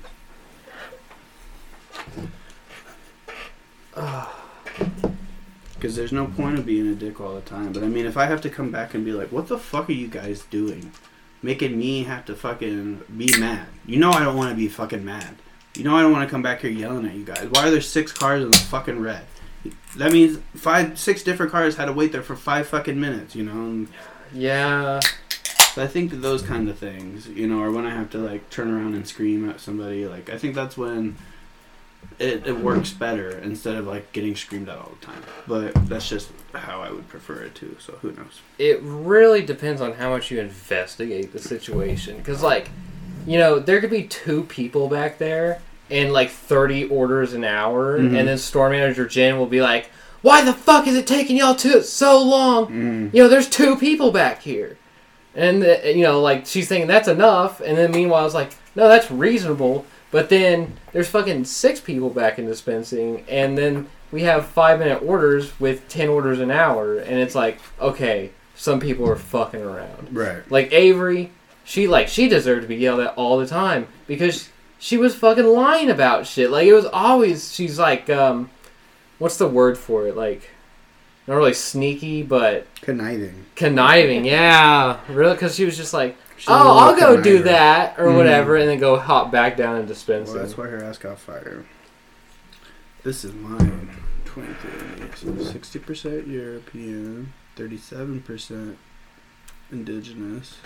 know? 3.96 4.28
Because 5.74 5.96
there's 5.96 6.12
no 6.12 6.26
point 6.26 6.60
of 6.60 6.64
being 6.64 6.86
a 6.86 6.94
dick 6.94 7.20
all 7.20 7.34
the 7.34 7.40
time. 7.40 7.72
But 7.72 7.82
I 7.82 7.88
mean, 7.88 8.06
if 8.06 8.16
I 8.16 8.26
have 8.26 8.40
to 8.42 8.48
come 8.48 8.70
back 8.70 8.94
and 8.94 9.04
be 9.04 9.10
like, 9.10 9.32
what 9.32 9.48
the 9.48 9.58
fuck 9.58 9.88
are 9.88 9.92
you 9.92 10.06
guys 10.06 10.42
doing? 10.44 10.92
Making 11.42 11.76
me 11.76 12.04
have 12.04 12.24
to 12.26 12.36
fucking 12.36 13.02
be 13.16 13.36
mad. 13.40 13.66
You 13.84 13.96
know 13.96 14.12
I 14.12 14.22
don't 14.22 14.36
want 14.36 14.50
to 14.50 14.56
be 14.56 14.68
fucking 14.68 15.04
mad. 15.04 15.34
You 15.74 15.84
know 15.84 15.96
I 15.96 16.02
don't 16.02 16.12
want 16.12 16.28
to 16.28 16.30
come 16.30 16.42
back 16.42 16.60
here 16.60 16.70
yelling 16.70 17.06
at 17.06 17.14
you 17.14 17.24
guys. 17.24 17.46
Why 17.50 17.66
are 17.66 17.70
there 17.70 17.80
six 17.80 18.12
cars 18.12 18.42
in 18.42 18.50
the 18.50 18.58
fucking 18.58 19.00
red? 19.00 19.24
That 19.96 20.12
means 20.12 20.38
five, 20.54 20.98
six 20.98 21.22
different 21.22 21.52
cars 21.52 21.76
had 21.76 21.86
to 21.86 21.92
wait 21.92 22.12
there 22.12 22.22
for 22.22 22.36
five 22.36 22.66
fucking 22.66 22.98
minutes, 23.00 23.34
you 23.34 23.44
know? 23.44 23.52
And 23.52 23.88
Yeah. 24.32 25.00
so 25.74 25.82
I 25.82 25.86
think 25.86 26.10
those 26.20 26.42
kind 26.42 26.68
of 26.68 26.78
things, 26.78 27.28
you 27.28 27.46
know, 27.46 27.60
or 27.60 27.70
when 27.70 27.86
I 27.86 27.90
have 27.90 28.10
to 28.10 28.18
like 28.18 28.50
turn 28.50 28.70
around 28.70 28.94
and 28.94 29.06
scream 29.06 29.48
at 29.48 29.60
somebody, 29.60 30.06
like 30.06 30.28
I 30.30 30.36
think 30.38 30.54
that's 30.54 30.76
when 30.76 31.16
it, 32.18 32.46
it 32.46 32.58
works 32.58 32.90
better 32.90 33.30
instead 33.38 33.76
of 33.76 33.86
like 33.86 34.12
getting 34.12 34.34
screamed 34.36 34.68
at 34.68 34.76
all 34.76 34.92
the 35.00 35.06
time. 35.06 35.22
But 35.46 35.72
that's 35.88 36.08
just 36.08 36.28
how 36.52 36.82
I 36.82 36.90
would 36.90 37.08
prefer 37.08 37.42
it 37.44 37.54
too. 37.54 37.76
So 37.78 37.94
who 38.02 38.12
knows? 38.12 38.40
it 38.58 38.80
really 38.82 39.42
depends 39.42 39.80
on 39.80 39.94
how 39.94 40.10
much 40.10 40.30
you 40.30 40.40
investigate 40.40 41.32
the 41.32 41.38
situation. 41.38 42.18
Because, 42.18 42.42
like, 42.42 42.68
you 43.26 43.38
know, 43.38 43.58
there 43.58 43.80
could 43.80 43.90
be 43.90 44.04
two 44.04 44.44
people 44.44 44.88
back 44.88 45.18
there 45.18 45.60
and 45.90 46.12
like 46.12 46.30
30 46.30 46.84
orders 46.84 47.32
an 47.34 47.44
hour, 47.44 47.98
Mhm. 47.98 48.18
and 48.18 48.28
then 48.28 48.38
store 48.38 48.70
manager 48.70 49.06
Jen 49.06 49.38
will 49.38 49.46
be 49.46 49.60
like, 49.60 49.90
Why 50.22 50.44
the 50.44 50.52
fuck 50.52 50.86
is 50.86 50.94
it 50.96 51.06
taking 51.06 51.36
y'all 51.36 51.56
to 51.56 51.82
so 51.82 52.22
long? 52.22 52.66
Mm. 52.68 53.10
You 53.14 53.24
know, 53.24 53.28
there's 53.28 53.48
two 53.48 53.74
people 53.76 54.12
back 54.12 54.42
here. 54.42 54.76
And, 55.34 55.64
uh, 55.64 55.78
you 55.84 56.02
know, 56.02 56.20
like, 56.20 56.46
she's 56.46 56.68
thinking 56.68 56.86
that's 56.86 57.08
enough, 57.08 57.60
and 57.60 57.76
then 57.76 57.90
meanwhile, 57.90 58.24
it's 58.24 58.34
like, 58.34 58.50
No, 58.76 58.86
that's 58.88 59.10
reasonable. 59.10 59.84
But 60.12 60.28
then 60.28 60.74
there's 60.92 61.08
fucking 61.08 61.44
six 61.46 61.80
people 61.80 62.08
back 62.10 62.38
in 62.38 62.46
dispensing, 62.46 63.24
and 63.28 63.58
then 63.58 63.86
we 64.12 64.22
have 64.22 64.46
five 64.46 64.78
minute 64.78 65.02
orders 65.04 65.58
with 65.58 65.88
10 65.88 66.08
orders 66.08 66.38
an 66.38 66.50
hour, 66.50 66.98
and 66.98 67.18
it's 67.18 67.34
like, 67.34 67.58
okay, 67.80 68.30
some 68.54 68.78
people 68.78 69.08
are 69.10 69.16
fucking 69.16 69.60
around. 69.62 70.08
Right. 70.12 70.48
Like 70.50 70.72
Avery, 70.72 71.30
she 71.64 71.86
like 71.86 72.08
she 72.08 72.28
deserved 72.28 72.62
to 72.62 72.68
be 72.68 72.76
yelled 72.76 73.00
at 73.00 73.14
all 73.14 73.38
the 73.38 73.46
time 73.46 73.86
because 74.06 74.48
she 74.78 74.96
was 74.96 75.14
fucking 75.14 75.46
lying 75.46 75.90
about 75.90 76.26
shit. 76.26 76.50
Like 76.50 76.66
it 76.66 76.74
was 76.74 76.86
always 76.86 77.54
she's 77.54 77.78
like 77.78 78.10
um 78.10 78.50
what's 79.18 79.36
the 79.36 79.48
word 79.48 79.78
for 79.78 80.06
it? 80.06 80.16
Like 80.16 80.50
not 81.26 81.36
really 81.36 81.54
sneaky, 81.54 82.22
but 82.24 82.66
Conniving. 82.80 83.44
conniving. 83.54 84.24
Yeah, 84.26 84.98
really 85.08 85.36
cause 85.36 85.54
she 85.54 85.64
was 85.64 85.76
just 85.76 85.94
like, 85.94 86.16
She's 86.36 86.48
"Oh, 86.48 86.76
I'll 86.78 86.96
go 86.98 87.20
do 87.22 87.44
that 87.44 87.96
or 87.98 88.06
Mhm. 88.06 88.16
whatever," 88.16 88.56
and 88.56 88.68
then 88.68 88.80
go 88.80 88.96
hop 88.98 89.30
back 89.30 89.56
down 89.56 89.76
and 89.76 89.86
dispense. 89.86 90.30
Well, 90.30 90.38
that's 90.40 90.56
why 90.56 90.66
her 90.66 90.82
ass 90.82 90.98
got 90.98 91.20
fired. 91.20 91.64
This 93.04 93.24
is 93.24 93.32
mine. 93.34 93.90
23. 94.24 94.70
So 95.14 95.26
60% 95.52 96.26
European, 96.26 97.32
37% 97.56 98.76
indigenous, 99.70 100.56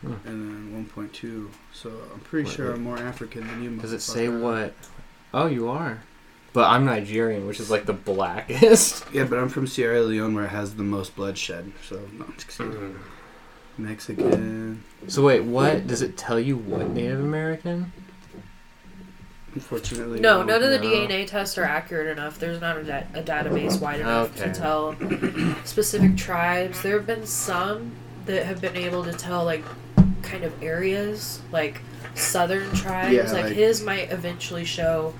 Hmm. 0.00 0.12
and 0.24 0.72
then 0.72 0.86
1.2. 0.96 1.48
So 1.74 1.90
I'm 2.12 2.20
pretty 2.20 2.48
Wait, 2.48 2.54
sure 2.56 2.68
wait. 2.68 2.74
I'm 2.74 2.82
more 2.82 2.98
African 2.98 3.46
than 3.46 3.62
you. 3.62 3.70
Does 3.76 3.92
it 3.92 4.00
say 4.00 4.28
what? 4.28 4.72
Oh, 5.34 5.46
you 5.46 5.68
are. 5.68 6.02
But 6.52 6.68
I'm 6.68 6.84
Nigerian, 6.84 7.46
which 7.46 7.60
is 7.60 7.70
like 7.70 7.86
the 7.86 7.92
blackest. 7.92 9.04
Yeah, 9.12 9.24
but 9.24 9.38
I'm 9.38 9.48
from 9.48 9.66
Sierra 9.66 10.00
Leone 10.02 10.34
where 10.34 10.44
it 10.46 10.48
has 10.48 10.74
the 10.74 10.82
most 10.82 11.14
bloodshed. 11.14 11.72
So, 11.88 12.00
no, 12.18 12.24
I'm 12.24 12.34
just. 12.36 12.60
Mexican. 13.78 14.82
So 15.08 15.22
wait, 15.24 15.40
what 15.40 15.86
does 15.86 16.02
it 16.02 16.16
tell 16.18 16.38
you? 16.40 16.56
What 16.56 16.90
Native 16.90 17.20
American? 17.20 17.92
Unfortunately. 19.54 20.20
No, 20.20 20.42
none 20.42 20.62
of 20.62 20.70
the 20.70 20.78
No. 20.78 20.84
DNA 20.84 21.26
tests 21.26 21.56
are 21.58 21.64
accurate 21.64 22.06
enough. 22.06 22.38
There's 22.38 22.60
not 22.60 22.76
a, 22.76 22.84
da- 22.84 23.06
a 23.14 23.22
database 23.22 23.80
wide 23.80 24.00
enough 24.00 24.38
Okay. 24.40 24.52
to 24.52 24.58
tell 24.58 24.94
specific 25.64 26.16
tribes. 26.16 26.82
There 26.82 26.96
have 26.96 27.06
been 27.06 27.26
some 27.26 27.92
that 28.26 28.44
have 28.46 28.60
been 28.60 28.76
able 28.76 29.04
to 29.04 29.12
tell 29.12 29.44
like 29.44 29.64
kind 30.22 30.44
of 30.44 30.62
areas, 30.62 31.40
like 31.52 31.80
southern 32.14 32.70
tribes. 32.74 33.12
Yeah, 33.14 33.22
like, 33.32 33.44
like- 33.44 33.52
his 33.54 33.82
might 33.82 34.10
eventually 34.12 34.64
show 34.64 35.14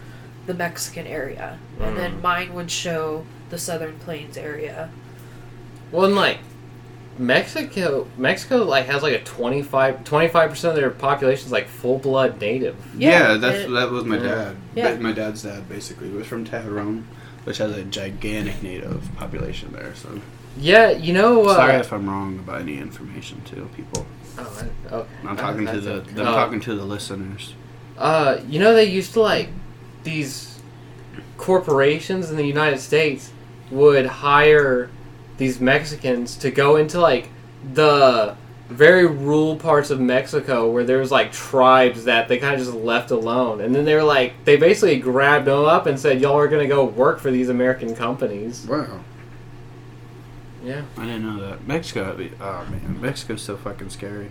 the 0.46 0.54
Mexican 0.54 1.06
area, 1.06 1.58
and 1.80 1.96
then 1.96 2.12
Mm. 2.18 2.22
mine 2.22 2.54
would 2.54 2.70
show 2.70 3.24
the 3.50 3.58
Southern 3.58 3.98
Plains 3.98 4.36
area. 4.36 4.88
Well, 5.92 6.06
and 6.06 6.14
like 6.16 6.38
Mexico, 7.18 8.06
Mexico 8.16 8.58
like 8.64 8.86
has 8.86 9.02
like 9.02 9.12
a 9.14 9.22
25 9.22 10.04
percent 10.50 10.70
of 10.76 10.80
their 10.80 10.90
population 10.90 11.46
is 11.46 11.52
like 11.52 11.68
full 11.68 11.98
blood 11.98 12.40
native. 12.40 12.76
Yeah, 12.96 13.32
Yeah, 13.32 13.34
that's 13.36 13.58
it- 13.58 13.70
that 13.72 13.90
was 13.90 14.04
my 14.04 14.16
Yeah. 14.16 14.22
dad. 14.22 14.56
Yeah. 14.74 14.94
My 14.96 15.12
dad's 15.12 15.42
dad 15.42 15.68
basically 15.68 16.08
was 16.08 16.26
from 16.26 16.44
Tehran, 16.44 17.06
which 17.44 17.58
has 17.58 17.76
a 17.76 17.82
gigantic 17.82 18.62
native 18.62 19.02
population 19.16 19.72
there. 19.72 19.92
So 19.94 20.08
Yeah, 20.58 20.90
you 20.90 21.12
know. 21.12 21.44
Uh, 21.46 21.54
sorry 21.56 21.74
if 21.76 21.92
I'm 21.92 22.08
wrong 22.08 22.38
about 22.38 22.60
any 22.60 22.78
information 22.78 23.40
too, 23.42 23.68
people. 23.76 24.06
Oh, 24.38 24.64
I- 24.90 24.94
okay. 24.94 25.08
I'm 25.26 25.36
talking 25.36 25.66
to 25.66 25.80
the 25.80 25.92
okay. 25.94 26.10
I'm 26.20 26.26
Uh, 26.26 26.32
talking 26.34 26.60
to 26.60 26.74
the 26.74 26.84
listeners. 26.84 27.54
Uh, 27.98 28.38
you 28.48 28.58
know 28.58 28.74
they 28.74 28.84
used 28.84 29.12
to 29.14 29.20
like 29.20 29.48
these 30.04 30.58
corporations 31.36 32.30
in 32.30 32.36
the 32.36 32.46
United 32.46 32.78
States 32.80 33.32
would 33.70 34.06
hire 34.06 34.90
these 35.38 35.60
Mexicans 35.60 36.36
to 36.36 36.50
go 36.50 36.76
into 36.76 37.00
like 37.00 37.28
the 37.74 38.34
very 38.68 39.04
rural 39.06 39.56
parts 39.56 39.90
of 39.90 40.00
Mexico 40.00 40.70
where 40.70 40.84
there 40.84 40.98
was 40.98 41.10
like 41.10 41.32
tribes 41.32 42.04
that 42.04 42.28
they 42.28 42.38
kind 42.38 42.54
of 42.54 42.60
just 42.60 42.72
left 42.74 43.10
alone, 43.10 43.60
and 43.60 43.74
then 43.74 43.84
they 43.84 43.94
were 43.94 44.02
like 44.04 44.32
they 44.44 44.56
basically 44.56 44.98
grabbed 44.98 45.46
them 45.46 45.64
up 45.64 45.86
and 45.86 45.98
said 45.98 46.20
y'all 46.20 46.38
are 46.38 46.48
gonna 46.48 46.66
go 46.68 46.84
work 46.84 47.18
for 47.20 47.30
these 47.30 47.48
American 47.48 47.94
companies. 47.96 48.66
Wow, 48.68 48.86
Yeah. 50.62 50.82
I 50.96 51.06
didn't 51.06 51.22
know 51.24 51.40
that. 51.48 51.66
Mexico, 51.66 52.16
oh 52.40 52.66
man, 52.70 52.98
Mexico's 53.00 53.42
so 53.42 53.56
fucking 53.56 53.90
scary. 53.90 54.30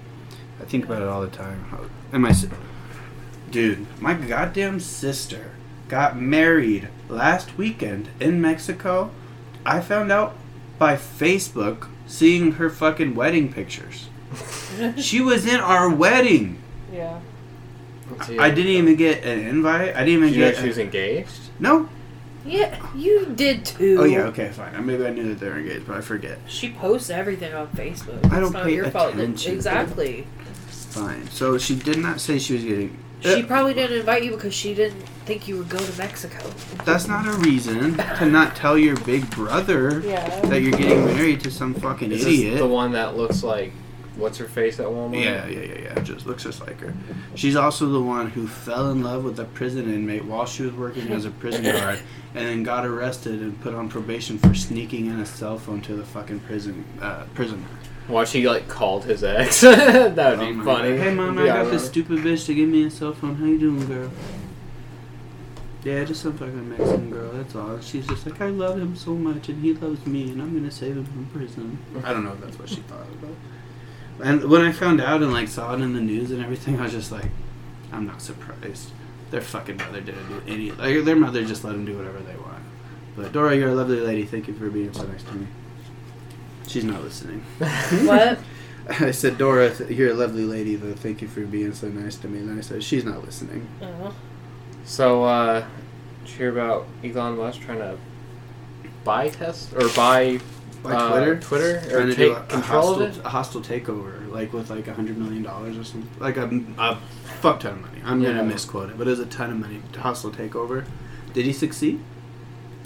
I 0.62 0.66
think 0.66 0.86
about 0.86 1.02
it 1.02 1.08
all 1.08 1.22
the 1.22 1.28
time. 1.30 1.66
How- 1.72 1.86
And 2.12 2.22
my, 2.24 2.34
dude, 3.52 3.88
my 4.02 4.14
goddamn 4.14 4.80
sister 4.80 5.52
got 5.88 6.20
married 6.20 6.88
last 7.08 7.58
weekend 7.58 8.10
in 8.20 8.40
Mexico. 8.42 9.12
I 9.66 9.80
found 9.82 10.12
out 10.12 10.36
by 10.78 10.96
Facebook 10.96 11.88
seeing 12.06 12.54
her 12.54 12.70
fucking 12.70 13.16
wedding 13.16 13.52
pictures. 13.52 14.08
she 14.98 15.20
was 15.22 15.48
in 15.48 15.60
our 15.60 15.90
wedding. 15.90 16.62
Yeah. 16.94 17.20
I 18.40 18.50
didn't 18.50 18.72
even 18.72 18.96
get 18.96 19.24
an 19.24 19.40
invite. 19.40 19.96
I 19.96 20.04
didn't 20.04 20.10
even 20.24 20.28
Did 20.30 20.36
you 20.36 20.42
know 20.46 20.52
get 20.52 20.62
she 20.62 20.68
was 20.68 20.78
engaged? 20.78 21.40
no. 21.60 21.90
Yeah, 22.50 22.96
you 22.96 23.26
did 23.28 23.66
too. 23.66 23.98
Oh 24.00 24.04
yeah, 24.06 24.24
okay, 24.26 24.50
fine. 24.50 24.86
Maybe 24.86 25.06
I 25.06 25.12
knew 25.12 25.28
that 25.30 25.40
they 25.40 25.48
were 25.50 25.60
engaged, 25.60 25.86
but 25.88 25.98
I 25.98 26.02
forget. 26.02 26.40
She 26.48 26.72
posts 26.72 27.10
everything 27.10 27.54
on 27.54 27.68
Facebook. 27.70 28.26
I 28.32 28.36
don't 28.40 28.46
it's 28.46 28.54
not 28.54 28.64
pay 28.66 28.74
your 28.76 28.90
fault. 28.92 29.14
attention. 29.14 29.54
Exactly. 29.54 30.26
Fine. 30.68 31.28
So 31.30 31.58
she 31.58 31.76
did 31.76 31.98
not 32.00 32.20
say 32.20 32.40
she 32.40 32.54
was 32.54 32.64
getting. 32.64 32.98
She 33.22 33.44
Uh, 33.44 33.46
probably 33.48 33.74
didn't 33.74 34.00
invite 34.00 34.24
you 34.24 34.32
because 34.32 34.54
she 34.54 34.74
didn't 34.74 35.02
think 35.26 35.48
you 35.48 35.58
would 35.58 35.70
go 35.70 35.78
to 35.78 35.98
Mexico. 35.98 36.40
That's 36.86 37.08
not 37.08 37.28
a 37.28 37.34
reason 37.40 37.98
to 37.98 38.26
not 38.26 38.56
tell 38.56 38.78
your 38.78 38.96
big 39.02 39.30
brother 39.30 40.00
Yeah. 40.06 40.40
that 40.48 40.62
you're 40.62 40.72
getting 40.78 41.04
married 41.06 41.42
to 41.42 41.52
some 41.52 41.74
fucking 41.74 42.12
Is 42.14 42.26
idiot. 42.26 42.52
this 42.54 42.60
the 42.62 42.68
one 42.68 42.94
that 42.94 43.18
looks 43.18 43.44
like 43.44 43.74
what's 44.20 44.38
her 44.38 44.46
face 44.46 44.80
at 44.80 44.86
Walmart? 44.88 45.24
Yeah, 45.24 45.48
yeah, 45.48 45.60
yeah, 45.62 45.82
yeah. 45.96 46.00
Just 46.02 46.26
looks 46.26 46.44
just 46.44 46.60
like 46.62 46.80
her. 46.82 46.94
She's 47.36 47.56
also 47.56 47.88
the 47.88 48.02
one 48.02 48.30
who 48.30 48.48
fell 48.48 48.92
in 48.92 49.02
love 49.04 49.24
with 49.24 49.40
a 49.40 49.46
prison 49.46 49.92
inmate 49.94 50.26
while 50.26 50.46
she 50.46 50.64
was 50.64 50.74
working 50.74 51.10
as 51.12 51.26
a 51.26 51.32
prison 51.32 51.64
guard, 51.78 52.00
and 52.36 52.46
then 52.48 52.64
got 52.64 52.86
arrested 52.86 53.42
and 53.42 53.60
put 53.62 53.74
on 53.74 53.90
probation 53.90 54.38
for 54.38 54.54
sneaking 54.54 55.06
in 55.08 55.20
a 55.20 55.26
cell 55.26 55.58
phone 55.58 55.82
to 55.82 55.96
the 55.96 56.06
fucking 56.06 56.40
prison 56.42 56.86
uh, 57.02 57.24
prisoner. 57.34 57.64
Watch 58.08 58.32
he 58.32 58.48
like 58.50 58.68
called 58.68 59.06
his 59.06 59.24
ex. 59.24 59.62
that 59.62 60.16
would 60.16 60.40
Oh 60.48 60.54
be 60.54 60.60
funny. 60.64 60.98
God. 60.98 61.00
Hey 61.00 61.14
mom, 61.14 61.38
I 61.38 61.46
got 61.46 61.70
this 61.70 61.86
stupid 61.86 62.20
bitch 62.20 62.46
to 62.48 62.56
give 62.56 62.68
me 62.68 62.84
a 62.86 62.90
cell 62.90 63.14
phone. 63.14 63.36
How 63.36 63.46
you 63.46 63.60
doing, 63.60 63.86
girl? 63.86 64.10
Yeah, 65.84 66.04
just 66.04 66.22
some 66.24 66.34
fucking 66.34 66.70
Mexican 66.70 67.10
girl. 67.10 67.32
That's 67.32 67.56
all. 67.56 67.80
She's 67.80 68.06
just 68.06 68.26
like, 68.26 68.42
I 68.42 68.48
love 68.50 68.78
him 68.78 68.96
so 68.98 69.12
much, 69.14 69.48
and 69.48 69.64
he 69.64 69.74
loves 69.74 70.06
me, 70.06 70.32
and 70.32 70.42
I'm 70.42 70.54
gonna 70.54 70.72
save 70.72 70.98
him 70.98 71.06
from 71.06 71.26
prison. 71.28 71.78
I 72.04 72.12
don't 72.12 72.26
know 72.26 72.34
if 72.34 72.42
that's 72.42 72.60
what 72.60 72.68
she 72.68 72.78
thought 72.82 73.08
about. 73.08 73.34
And 74.24 74.50
when 74.50 74.62
I 74.62 74.72
found 74.72 75.02
out 75.02 75.22
and 75.22 75.32
like 75.32 75.48
saw 75.48 75.74
it 75.74 75.82
in 75.82 75.94
the 75.94 76.02
news 76.02 76.32
and 76.32 76.44
everything, 76.44 76.80
I 76.80 76.84
was 76.84 76.92
just 76.92 77.12
like, 77.12 77.32
I'm 77.92 78.06
not 78.06 78.22
surprised. 78.22 78.92
Their 79.32 79.42
fucking 79.42 79.78
mother 79.78 80.02
didn't 80.02 80.28
do 80.28 80.42
any. 80.48 80.72
Like 80.72 81.06
their 81.06 81.16
mother 81.16 81.46
just 81.46 81.64
let 81.64 81.74
them 81.74 81.86
do 81.86 81.98
whatever 81.98 82.20
they 82.20 82.36
want. 82.36 82.64
But 83.16 83.32
Dora, 83.32 83.56
you're 83.56 83.70
a 83.70 83.76
lovely 83.76 84.00
lady. 84.00 84.26
Thank 84.26 84.48
you 84.48 84.54
for 84.54 84.70
being 84.70 84.94
so 84.94 85.04
nice 85.04 85.24
to 85.24 85.34
me. 85.34 85.48
She's 86.68 86.84
not 86.84 87.02
listening. 87.02 87.44
What? 87.60 88.40
I 88.90 89.12
said, 89.12 89.38
Dora, 89.38 89.70
th- 89.76 89.90
you're 89.92 90.12
a 90.12 90.14
lovely 90.16 90.46
lady, 90.46 90.76
though. 90.76 90.94
Thank 90.96 91.22
you 91.22 91.28
for 91.28 91.42
being 91.42 91.74
so 91.74 91.90
nice 91.90 92.16
to 92.18 92.28
me. 92.28 92.40
And 92.40 92.58
I 92.58 92.62
said, 92.62 92.84
she's 92.84 93.06
not 93.06 93.24
listening. 93.24 93.68
Oh. 93.82 94.16
So, 94.84 95.24
uh, 95.26 95.66
did 96.24 96.32
you 96.32 96.38
hear 96.38 96.50
about 96.52 96.88
Elon 97.04 97.38
Musk 97.38 97.62
trying 97.62 97.80
to 97.80 97.98
buy 99.04 99.30
test 99.30 99.74
or 99.74 99.88
buy 99.90 100.40
Like 100.84 100.96
uh, 100.96 101.10
Twitter? 101.10 101.40
Twitter 101.40 101.82
Trying 101.90 101.94
or 101.96 102.06
to 102.08 102.16
do 102.16 102.32
a, 102.34 102.36
a 102.56 102.60
hostile, 102.60 103.02
of 103.02 103.18
it? 103.18 103.26
a 103.26 103.30
hostile 103.30 103.62
takeover, 103.62 104.32
like 104.32 104.54
with 104.54 104.70
like 104.70 104.88
a 104.88 104.94
hundred 104.94 105.18
million 105.18 105.44
dollars 105.44 105.78
or 105.78 105.84
something, 105.84 106.10
like 106.20 106.38
a, 106.38 106.46
a 106.78 106.98
fuck 107.42 107.60
ton 107.60 107.74
of 107.74 107.82
money. 107.82 108.02
I'm 108.06 108.22
Yeah. 108.22 108.30
gonna 108.30 108.44
misquote 108.46 108.90
it, 108.90 108.98
but 108.98 109.06
it 109.08 109.10
was 109.12 109.20
a 109.20 109.26
ton 109.26 109.52
of 109.52 109.58
money. 109.60 109.82
to 109.94 110.00
Hostile 110.00 110.32
takeover. 110.32 110.86
Did 111.34 111.46
he 111.46 111.52
succeed? 111.54 112.00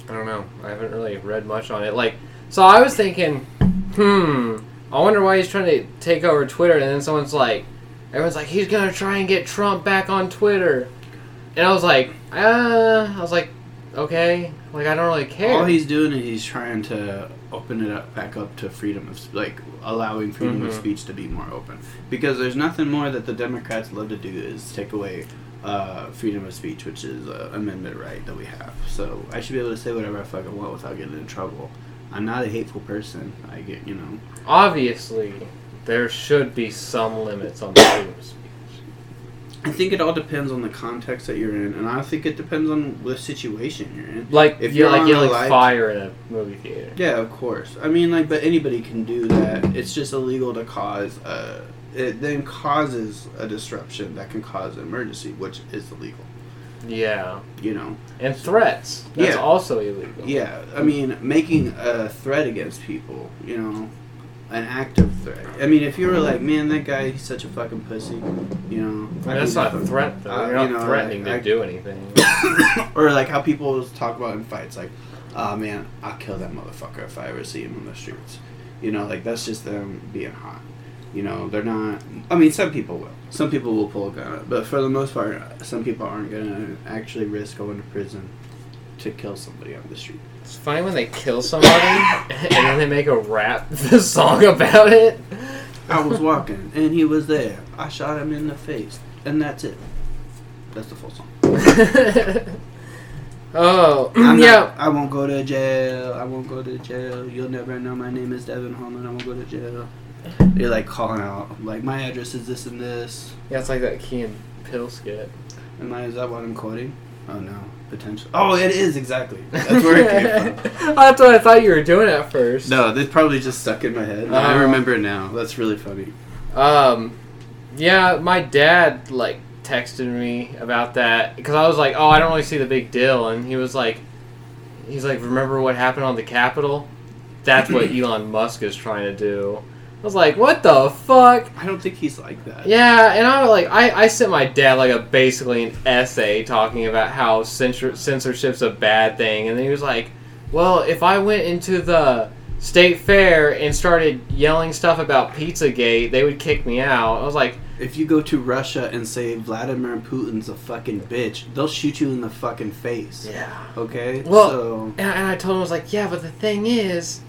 I 0.10 0.14
don't 0.14 0.26
know. 0.26 0.46
I 0.64 0.70
haven't 0.70 0.92
really 0.92 1.18
read 1.18 1.46
much 1.46 1.70
on 1.72 1.84
it. 1.84 1.94
Like, 1.94 2.16
so 2.50 2.64
I 2.64 2.82
was 2.82 2.96
thinking, 2.96 3.46
hmm, 3.96 4.58
I 4.92 5.00
wonder 5.00 5.22
why 5.22 5.38
he's 5.38 5.48
trying 5.48 5.66
to 5.66 5.86
take 6.00 6.24
over 6.24 6.46
Twitter. 6.46 6.74
And 6.74 6.82
then 6.84 7.02
someone's 7.02 7.34
like, 7.34 7.64
everyone's 8.10 8.36
like, 8.36 8.48
he's 8.48 8.68
gonna 8.68 8.92
try 8.92 9.20
and 9.20 9.28
get 9.28 9.46
Trump 9.46 9.86
back 9.86 10.10
on 10.10 10.30
Twitter. 10.30 10.88
And 11.56 11.66
I 11.66 11.72
was 11.72 11.84
like, 11.84 12.10
uh, 12.32 13.14
I 13.16 13.22
was 13.22 13.32
like, 13.32 13.50
okay, 13.96 14.52
like 14.74 14.88
I 14.88 14.96
don't 14.96 15.06
really 15.06 15.26
care. 15.26 15.58
All 15.60 15.66
he's 15.66 15.86
doing 15.86 16.12
is 16.12 16.24
he's 16.24 16.44
trying 16.46 16.82
to 16.84 17.30
open 17.54 17.86
it 17.86 17.92
up 17.92 18.14
back 18.16 18.36
up 18.36 18.56
to 18.58 18.70
freedom 18.70 19.08
of 19.08 19.34
like 19.34 19.62
allowing 19.84 20.32
freedom 20.32 20.64
of 20.66 20.74
Mhm. 20.74 20.80
speech 20.80 21.06
to 21.06 21.14
be 21.14 21.28
more 21.28 21.48
open 21.52 21.78
because 22.10 22.38
there's 22.40 22.56
nothing 22.56 22.90
more 22.90 23.10
that 23.12 23.26
the 23.26 23.34
Democrats 23.34 23.92
love 23.92 24.10
to 24.10 24.18
do 24.18 24.30
is 24.30 24.72
take 24.74 24.92
away 24.94 25.26
uh, 25.64 26.08
freedom 26.08 26.46
of 26.46 26.54
speech, 26.54 26.84
which 26.84 27.06
is 27.06 27.26
an 27.30 27.54
amendment 27.54 27.96
right 27.96 28.26
that 28.26 28.36
we 28.36 28.44
have. 28.44 28.74
So 28.90 29.24
I 29.32 29.40
should 29.40 29.54
be 29.54 29.60
able 29.60 29.70
to 29.70 29.78
say 29.78 29.94
whatever 29.94 30.20
I 30.20 30.24
fucking 30.24 30.54
want 30.58 30.74
without 30.74 30.98
getting 30.98 31.14
in 31.14 31.26
trouble. 31.26 31.72
I'm 32.12 32.26
not 32.26 32.44
a 32.44 32.50
hateful 32.50 32.82
person. 32.82 33.32
I 33.50 33.62
get 33.62 33.88
you 33.88 33.96
know. 33.96 34.20
Obviously, 34.46 35.32
there 35.86 36.10
should 36.10 36.54
be 36.54 36.70
some 36.70 37.18
limits 37.24 37.62
on 37.62 37.74
freedom 37.76 38.14
of 38.20 38.26
speech. 38.26 38.43
I 39.66 39.72
think 39.72 39.94
it 39.94 40.02
all 40.02 40.12
depends 40.14 40.52
on 40.52 40.62
the 40.62 40.70
context 40.70 41.28
that 41.28 41.38
you're 41.38 41.56
in, 41.56 41.74
and 41.74 41.88
I 41.88 42.02
think 42.02 42.26
it 42.26 42.36
depends 42.36 42.70
on 42.70 43.00
the 43.04 43.18
situation 43.18 43.94
you're 43.96 44.08
in. 44.08 44.28
Like 44.30 44.58
If 44.60 44.74
you're 44.74 44.90
you're 44.90 45.00
like 45.00 45.08
yelling 45.08 45.30
a 45.30 45.34
live- 45.34 45.50
fire 45.50 45.90
in 45.92 45.98
a 46.02 46.12
movie 46.30 46.56
theater. 46.56 46.92
Yeah, 46.98 47.18
of 47.18 47.32
course. 47.32 47.76
I 47.82 47.88
mean, 47.88 48.12
like, 48.12 48.28
but 48.28 48.44
anybody 48.44 48.82
can 48.82 49.04
do 49.06 49.28
that. 49.30 49.76
It's 49.76 49.94
just 49.94 50.12
illegal 50.14 50.54
to 50.54 50.66
cause. 50.66 51.18
Uh, 51.24 51.62
it 51.96 52.20
then 52.22 52.42
causes 52.44 53.28
a 53.38 53.48
disruption 53.48 54.16
that 54.16 54.30
can 54.32 54.42
cause 54.42 54.76
an 54.78 54.84
emergency, 54.84 55.32
which 55.34 55.62
is 55.72 55.90
illegal. 55.92 56.26
Yeah, 56.88 57.40
You 57.62 57.74
know. 57.76 57.96
and 58.20 58.36
threats. 58.36 59.06
That's 59.16 59.36
Yeah. 59.36 59.42
also 59.42 59.80
illegal. 59.80 60.28
Yeah, 60.28 60.64
I 60.76 60.82
mean, 60.82 61.18
making 61.22 61.74
a 61.78 62.10
threat 62.10 62.48
against 62.48 62.82
people. 62.82 63.30
You 63.46 63.58
know, 63.58 63.90
an 64.54 64.66
active 64.66 65.12
threat. 65.24 65.46
I 65.60 65.66
mean, 65.66 65.84
if 65.84 65.98
you 65.98 66.08
were 66.08 66.20
like, 66.20 66.40
man, 66.40 66.68
that 66.70 66.86
guy, 66.86 67.10
he's 67.10 67.24
such 67.24 67.44
a 67.44 67.48
fucking 67.48 67.82
pussy. 67.82 68.16
You 68.70 68.82
know. 68.82 69.10
I 69.24 69.28
mean, 69.28 69.36
that's 69.38 69.56
not 69.56 69.74
a 69.74 69.80
threat 69.80 70.24
though. 70.24 70.32
Uh, 70.32 70.46
You're 70.46 70.56
not 70.56 70.70
you 70.70 70.78
know, 70.78 70.86
threatening 70.86 71.24
like, 71.24 71.44
to 71.44 71.52
I- 71.52 71.54
do 71.56 71.64
anything. 71.64 72.14
or 72.96 73.12
like 73.12 73.28
how 73.28 73.42
people 73.42 73.84
talk 73.90 74.18
about 74.18 74.36
in 74.36 74.44
fights, 74.46 74.78
like, 74.78 74.92
oh 75.36 75.56
man, 75.56 75.88
I'll 76.04 76.18
kill 76.18 76.38
that 76.38 76.52
motherfucker 76.52 77.04
if 77.04 77.18
I 77.18 77.28
ever 77.28 77.44
see 77.44 77.64
him 77.64 77.76
on 77.78 77.86
the 77.86 77.96
streets. 77.96 78.40
You 78.82 78.92
know, 78.92 79.06
like 79.08 79.24
that's 79.24 79.46
just 79.46 79.66
them 79.66 80.02
being 80.14 80.32
hot. 80.32 80.62
You 81.14 81.24
know, 81.24 81.48
they're 81.48 81.64
not. 81.64 82.02
I 82.30 82.36
mean, 82.36 82.52
some 82.52 82.72
people 82.72 82.98
will. 82.98 83.10
Some 83.32 83.50
people 83.50 83.74
will 83.74 83.88
pull 83.88 84.10
a 84.10 84.12
gun, 84.12 84.46
but 84.48 84.66
for 84.68 84.82
the 84.82 84.90
most 84.90 85.14
part, 85.16 85.66
some 85.66 85.84
people 85.84 86.06
aren't 86.06 86.32
gonna 86.32 86.78
actually 86.86 87.26
risk 87.26 87.58
going 87.58 87.82
to 87.82 87.88
prison 87.90 88.30
to 89.00 89.10
kill 89.12 89.36
somebody 89.36 89.76
on 89.76 89.84
the 89.90 89.96
street. 89.96 90.20
It's 90.54 90.62
funny 90.62 90.84
when 90.84 90.94
they 90.94 91.08
kill 91.08 91.42
somebody 91.42 91.74
and 91.74 92.52
then 92.52 92.78
they 92.78 92.86
make 92.86 93.08
a 93.08 93.18
rap 93.18 93.74
song 93.76 94.46
about 94.46 94.94
it. 94.94 95.20
I 95.90 96.00
was 96.06 96.20
walking 96.20 96.72
and 96.76 96.94
he 96.94 97.06
was 97.06 97.26
there. 97.26 97.60
I 97.76 97.90
shot 97.90 98.22
him 98.22 98.32
in 98.32 98.46
the 98.46 98.54
face, 98.54 99.00
and 99.26 99.42
that's 99.42 99.64
it. 99.64 99.76
That's 100.76 100.90
the 100.90 100.96
full 100.96 101.10
song. 101.10 101.28
oh, 103.56 104.12
I'm 104.16 104.38
yeah. 104.38 104.52
not- 104.52 104.76
I 104.78 104.90
won't 104.90 105.10
go 105.10 105.26
to 105.26 105.44
jail. 105.44 106.14
I 106.14 106.24
won't 106.24 106.48
go 106.48 106.62
to 106.62 106.78
jail. 106.78 107.28
You'll 107.28 107.50
never 107.50 107.80
know 107.80 107.96
my 107.96 108.12
name 108.12 108.32
is 108.32 108.46
Devin 108.46 108.76
Holman. 108.76 109.08
I 109.08 109.10
won't 109.10 109.26
go 109.26 109.34
to 109.34 109.46
jail. 109.46 109.88
They're 110.40 110.70
like 110.70 110.86
calling 110.86 111.20
out, 111.20 111.66
like 111.66 111.84
my 111.84 112.04
address 112.04 112.36
is 112.36 112.46
this 112.46 112.68
and 112.68 112.80
this. 112.80 113.34
Yeah, 113.50 113.60
it's 113.60 113.70
like 113.70 113.82
that 113.82 114.00
Key 114.00 114.22
and 114.22 114.36
Peele 114.66 114.92
skit. 114.92 115.32
Am 115.82 115.92
I? 115.92 116.04
Is 116.04 116.14
that 116.14 116.30
what 116.30 116.44
I'm 116.44 116.54
quoting? 116.54 116.96
Oh 117.30 117.40
no, 117.40 117.58
potential. 117.90 118.30
Oh, 118.34 118.56
it 118.56 118.72
is 118.72 118.98
exactly. 118.98 119.44
That's 119.52 119.72
where 119.84 119.98
it 119.98 120.10
came 120.10 120.56
from. 120.72 120.96
That's 120.96 121.20
what 121.22 121.34
I 121.36 121.40
thought 121.40 121.64
you 121.64 121.70
were 121.70 121.84
doing 121.84 122.10
at 122.10 122.32
first. 122.32 122.70
No, 122.70 122.94
this 122.94 123.08
probably 123.08 123.40
just 123.40 123.60
stuck 123.62 123.84
in 123.84 123.96
my 123.96 124.04
head. 124.04 124.32
I 124.32 124.54
Oh. 124.56 124.60
remember 124.62 124.98
now. 124.98 125.30
That's 125.30 125.58
really 125.58 125.78
funny. 125.78 126.12
Um, 126.56 127.14
yeah, 127.78 128.18
my 128.22 128.42
dad 128.42 129.10
like 129.10 129.40
texted 129.64 130.06
me 130.08 130.56
about 130.60 130.96
that 130.96 131.36
because 131.36 131.56
I 131.56 131.68
was 131.68 131.78
like, 131.78 131.96
"Oh, 131.98 132.10
I 132.10 132.20
don't 132.20 132.30
really 132.30 132.44
see 132.44 132.58
the 132.58 132.66
big 132.66 132.92
deal," 132.92 133.30
and 133.30 133.46
he 133.46 133.56
was 133.56 133.74
like, 133.74 134.00
"He's 134.88 135.06
like, 135.06 135.22
remember 135.22 135.62
what 135.62 135.76
happened 135.76 136.06
on 136.06 136.16
the 136.16 136.24
Capitol? 136.24 136.88
That's 137.46 137.72
what 137.72 137.90
Elon 137.96 138.30
Musk 138.32 138.62
is 138.64 138.76
trying 138.76 139.06
to 139.06 139.16
do." 139.16 139.64
I 140.04 140.06
was 140.06 140.16
like, 140.16 140.36
"What 140.36 140.64
the 140.64 140.90
fuck?" 140.90 141.50
I 141.58 141.66
don't 141.66 141.82
think 141.82 141.96
he's 141.96 142.20
like 142.20 142.44
that. 142.44 142.68
Yeah, 142.68 143.14
and 143.14 143.26
I 143.26 143.40
was 143.42 143.50
like, 143.50 143.68
I, 143.72 144.04
I 144.04 144.08
sent 144.08 144.30
my 144.32 144.46
dad 144.46 144.74
like 144.74 144.92
a 144.92 145.00
basically 145.00 145.64
an 145.64 145.78
essay 145.86 146.44
talking 146.44 146.88
about 146.88 147.10
how 147.12 147.44
censor, 147.44 147.96
censorship's 147.96 148.62
a 148.62 148.70
bad 148.70 149.16
thing, 149.18 149.48
and 149.48 149.58
then 149.58 149.64
he 149.64 149.72
was 149.72 149.82
like, 149.82 150.12
"Well, 150.52 150.80
if 150.82 151.04
I 151.04 151.20
went 151.20 151.44
into 151.44 151.82
the 151.82 152.30
state 152.60 153.00
fair 153.00 153.58
and 153.58 153.74
started 153.74 154.20
yelling 154.30 154.74
stuff 154.74 155.00
about 155.00 155.34
Pizzagate, 155.36 156.12
they 156.12 156.26
would 156.26 156.38
kick 156.38 156.66
me 156.66 156.82
out." 156.82 157.22
I 157.22 157.26
was 157.26 157.36
like, 157.36 157.58
If 157.80 157.98
you 157.98 158.06
go 158.06 158.22
to 158.22 158.38
Russia 158.40 158.90
and 158.94 159.08
say 159.08 159.36
Vladimir 159.36 159.98
Putin's 159.98 160.48
a 160.50 160.54
fucking 160.56 161.02
bitch, 161.02 161.46
they'll 161.56 161.68
shoot 161.68 162.00
you 162.02 162.10
in 162.10 162.20
the 162.20 162.30
fucking 162.30 162.72
face. 162.72 163.26
"Yeah." 163.32 163.50
Okay. 163.78 164.22
Well- 164.22 164.50
so 164.50 164.84
And, 164.98 165.00
and 165.00 165.28
I 165.28 165.36
told 165.38 165.54
him 165.54 165.58
I 165.60 165.62
was 165.62 165.72
like, 165.72 165.94
"Yeah, 165.94 166.08
but 166.10 166.22
the 166.22 166.30
thing 166.32 166.66
is." 166.68 167.22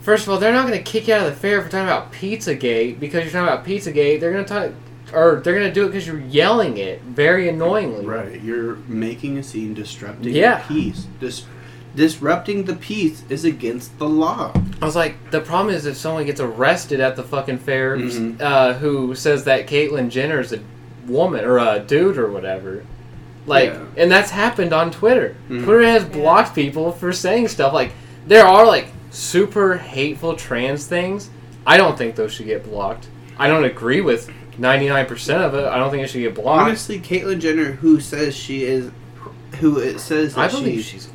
First 0.00 0.24
of 0.26 0.30
all, 0.32 0.38
they're 0.38 0.52
not 0.52 0.66
going 0.66 0.78
to 0.78 0.84
kick 0.84 1.08
you 1.08 1.14
out 1.14 1.26
of 1.26 1.34
the 1.34 1.38
fair 1.40 1.60
for 1.62 1.68
talking 1.68 1.86
about 1.86 2.12
Pizzagate 2.12 2.98
because 2.98 3.24
you're 3.24 3.32
talking 3.32 3.52
about 3.52 3.64
Pizzagate. 3.66 4.18
They're 4.20 4.32
going 4.32 4.44
to 4.44 4.48
talk, 4.48 4.70
or 5.12 5.40
they're 5.44 5.54
going 5.54 5.68
to 5.68 5.72
do 5.74 5.84
it 5.84 5.88
because 5.88 6.06
you're 6.06 6.20
yelling 6.20 6.78
it 6.78 7.02
very 7.02 7.48
annoyingly. 7.48 8.06
right, 8.06 8.40
you're 8.40 8.76
making 8.88 9.36
a 9.38 9.42
scene, 9.42 9.74
disrupting 9.74 10.32
Yeah. 10.34 10.62
the 10.66 10.74
peace. 10.74 11.06
Dis- 11.20 11.44
disrupting 11.94 12.64
the 12.64 12.76
peace 12.76 13.24
is 13.28 13.44
against 13.44 13.98
the 13.98 14.08
law. 14.08 14.52
I 14.80 14.84
was 14.86 14.94
like, 14.96 15.30
the 15.32 15.40
problem 15.40 15.74
is 15.74 15.86
if 15.86 15.96
someone 15.96 16.24
gets 16.24 16.40
arrested 16.40 17.00
at 17.00 17.16
the 17.16 17.22
fucking 17.24 17.58
fair 17.58 17.96
Mhm. 17.96 18.40
uh, 18.40 18.74
who 18.74 19.14
says 19.14 19.44
that 19.44 19.66
Caitlyn 19.66 20.08
Jenner's 20.08 20.52
a 20.52 20.60
woman 21.08 21.44
or 21.44 21.58
a 21.58 21.80
dude 21.80 22.16
or 22.16 22.30
whatever, 22.30 22.84
Like, 23.46 23.72
Yeah. 23.72 23.80
and 24.02 24.10
that's 24.12 24.30
happened 24.30 24.72
on 24.74 24.90
Twitter. 24.92 25.34
Mhm. 25.48 25.64
Twitter 25.64 25.82
has 25.84 26.04
blocked 26.04 26.54
people 26.54 26.92
for 26.92 27.10
saying 27.12 27.48
stuff 27.48 27.72
like 27.72 27.90
there 28.28 28.46
are 28.46 28.66
like 28.66 28.88
super 29.10 29.76
hateful 29.76 30.36
trans 30.36 30.86
things. 30.86 31.30
I 31.66 31.76
don't 31.76 31.98
think 31.98 32.16
those 32.16 32.32
should 32.32 32.46
get 32.46 32.64
blocked. 32.64 33.08
I 33.38 33.48
don't 33.48 33.64
agree 33.64 34.00
with 34.00 34.30
99% 34.58 35.40
of 35.40 35.54
it. 35.54 35.64
I 35.64 35.78
don't 35.78 35.90
think 35.90 36.04
it 36.04 36.08
should 36.08 36.20
get 36.20 36.34
blocked. 36.34 36.62
Honestly, 36.62 37.00
Caitlyn 37.00 37.40
Jenner, 37.40 37.72
who 37.72 38.00
says 38.00 38.36
she 38.36 38.64
is, 38.64 38.90
who 39.58 39.78
it 39.78 39.98
says 39.98 40.34
that 40.34 40.40
I 40.40 40.48
believe 40.48 40.84
she, 40.84 40.92
she's. 40.92 41.08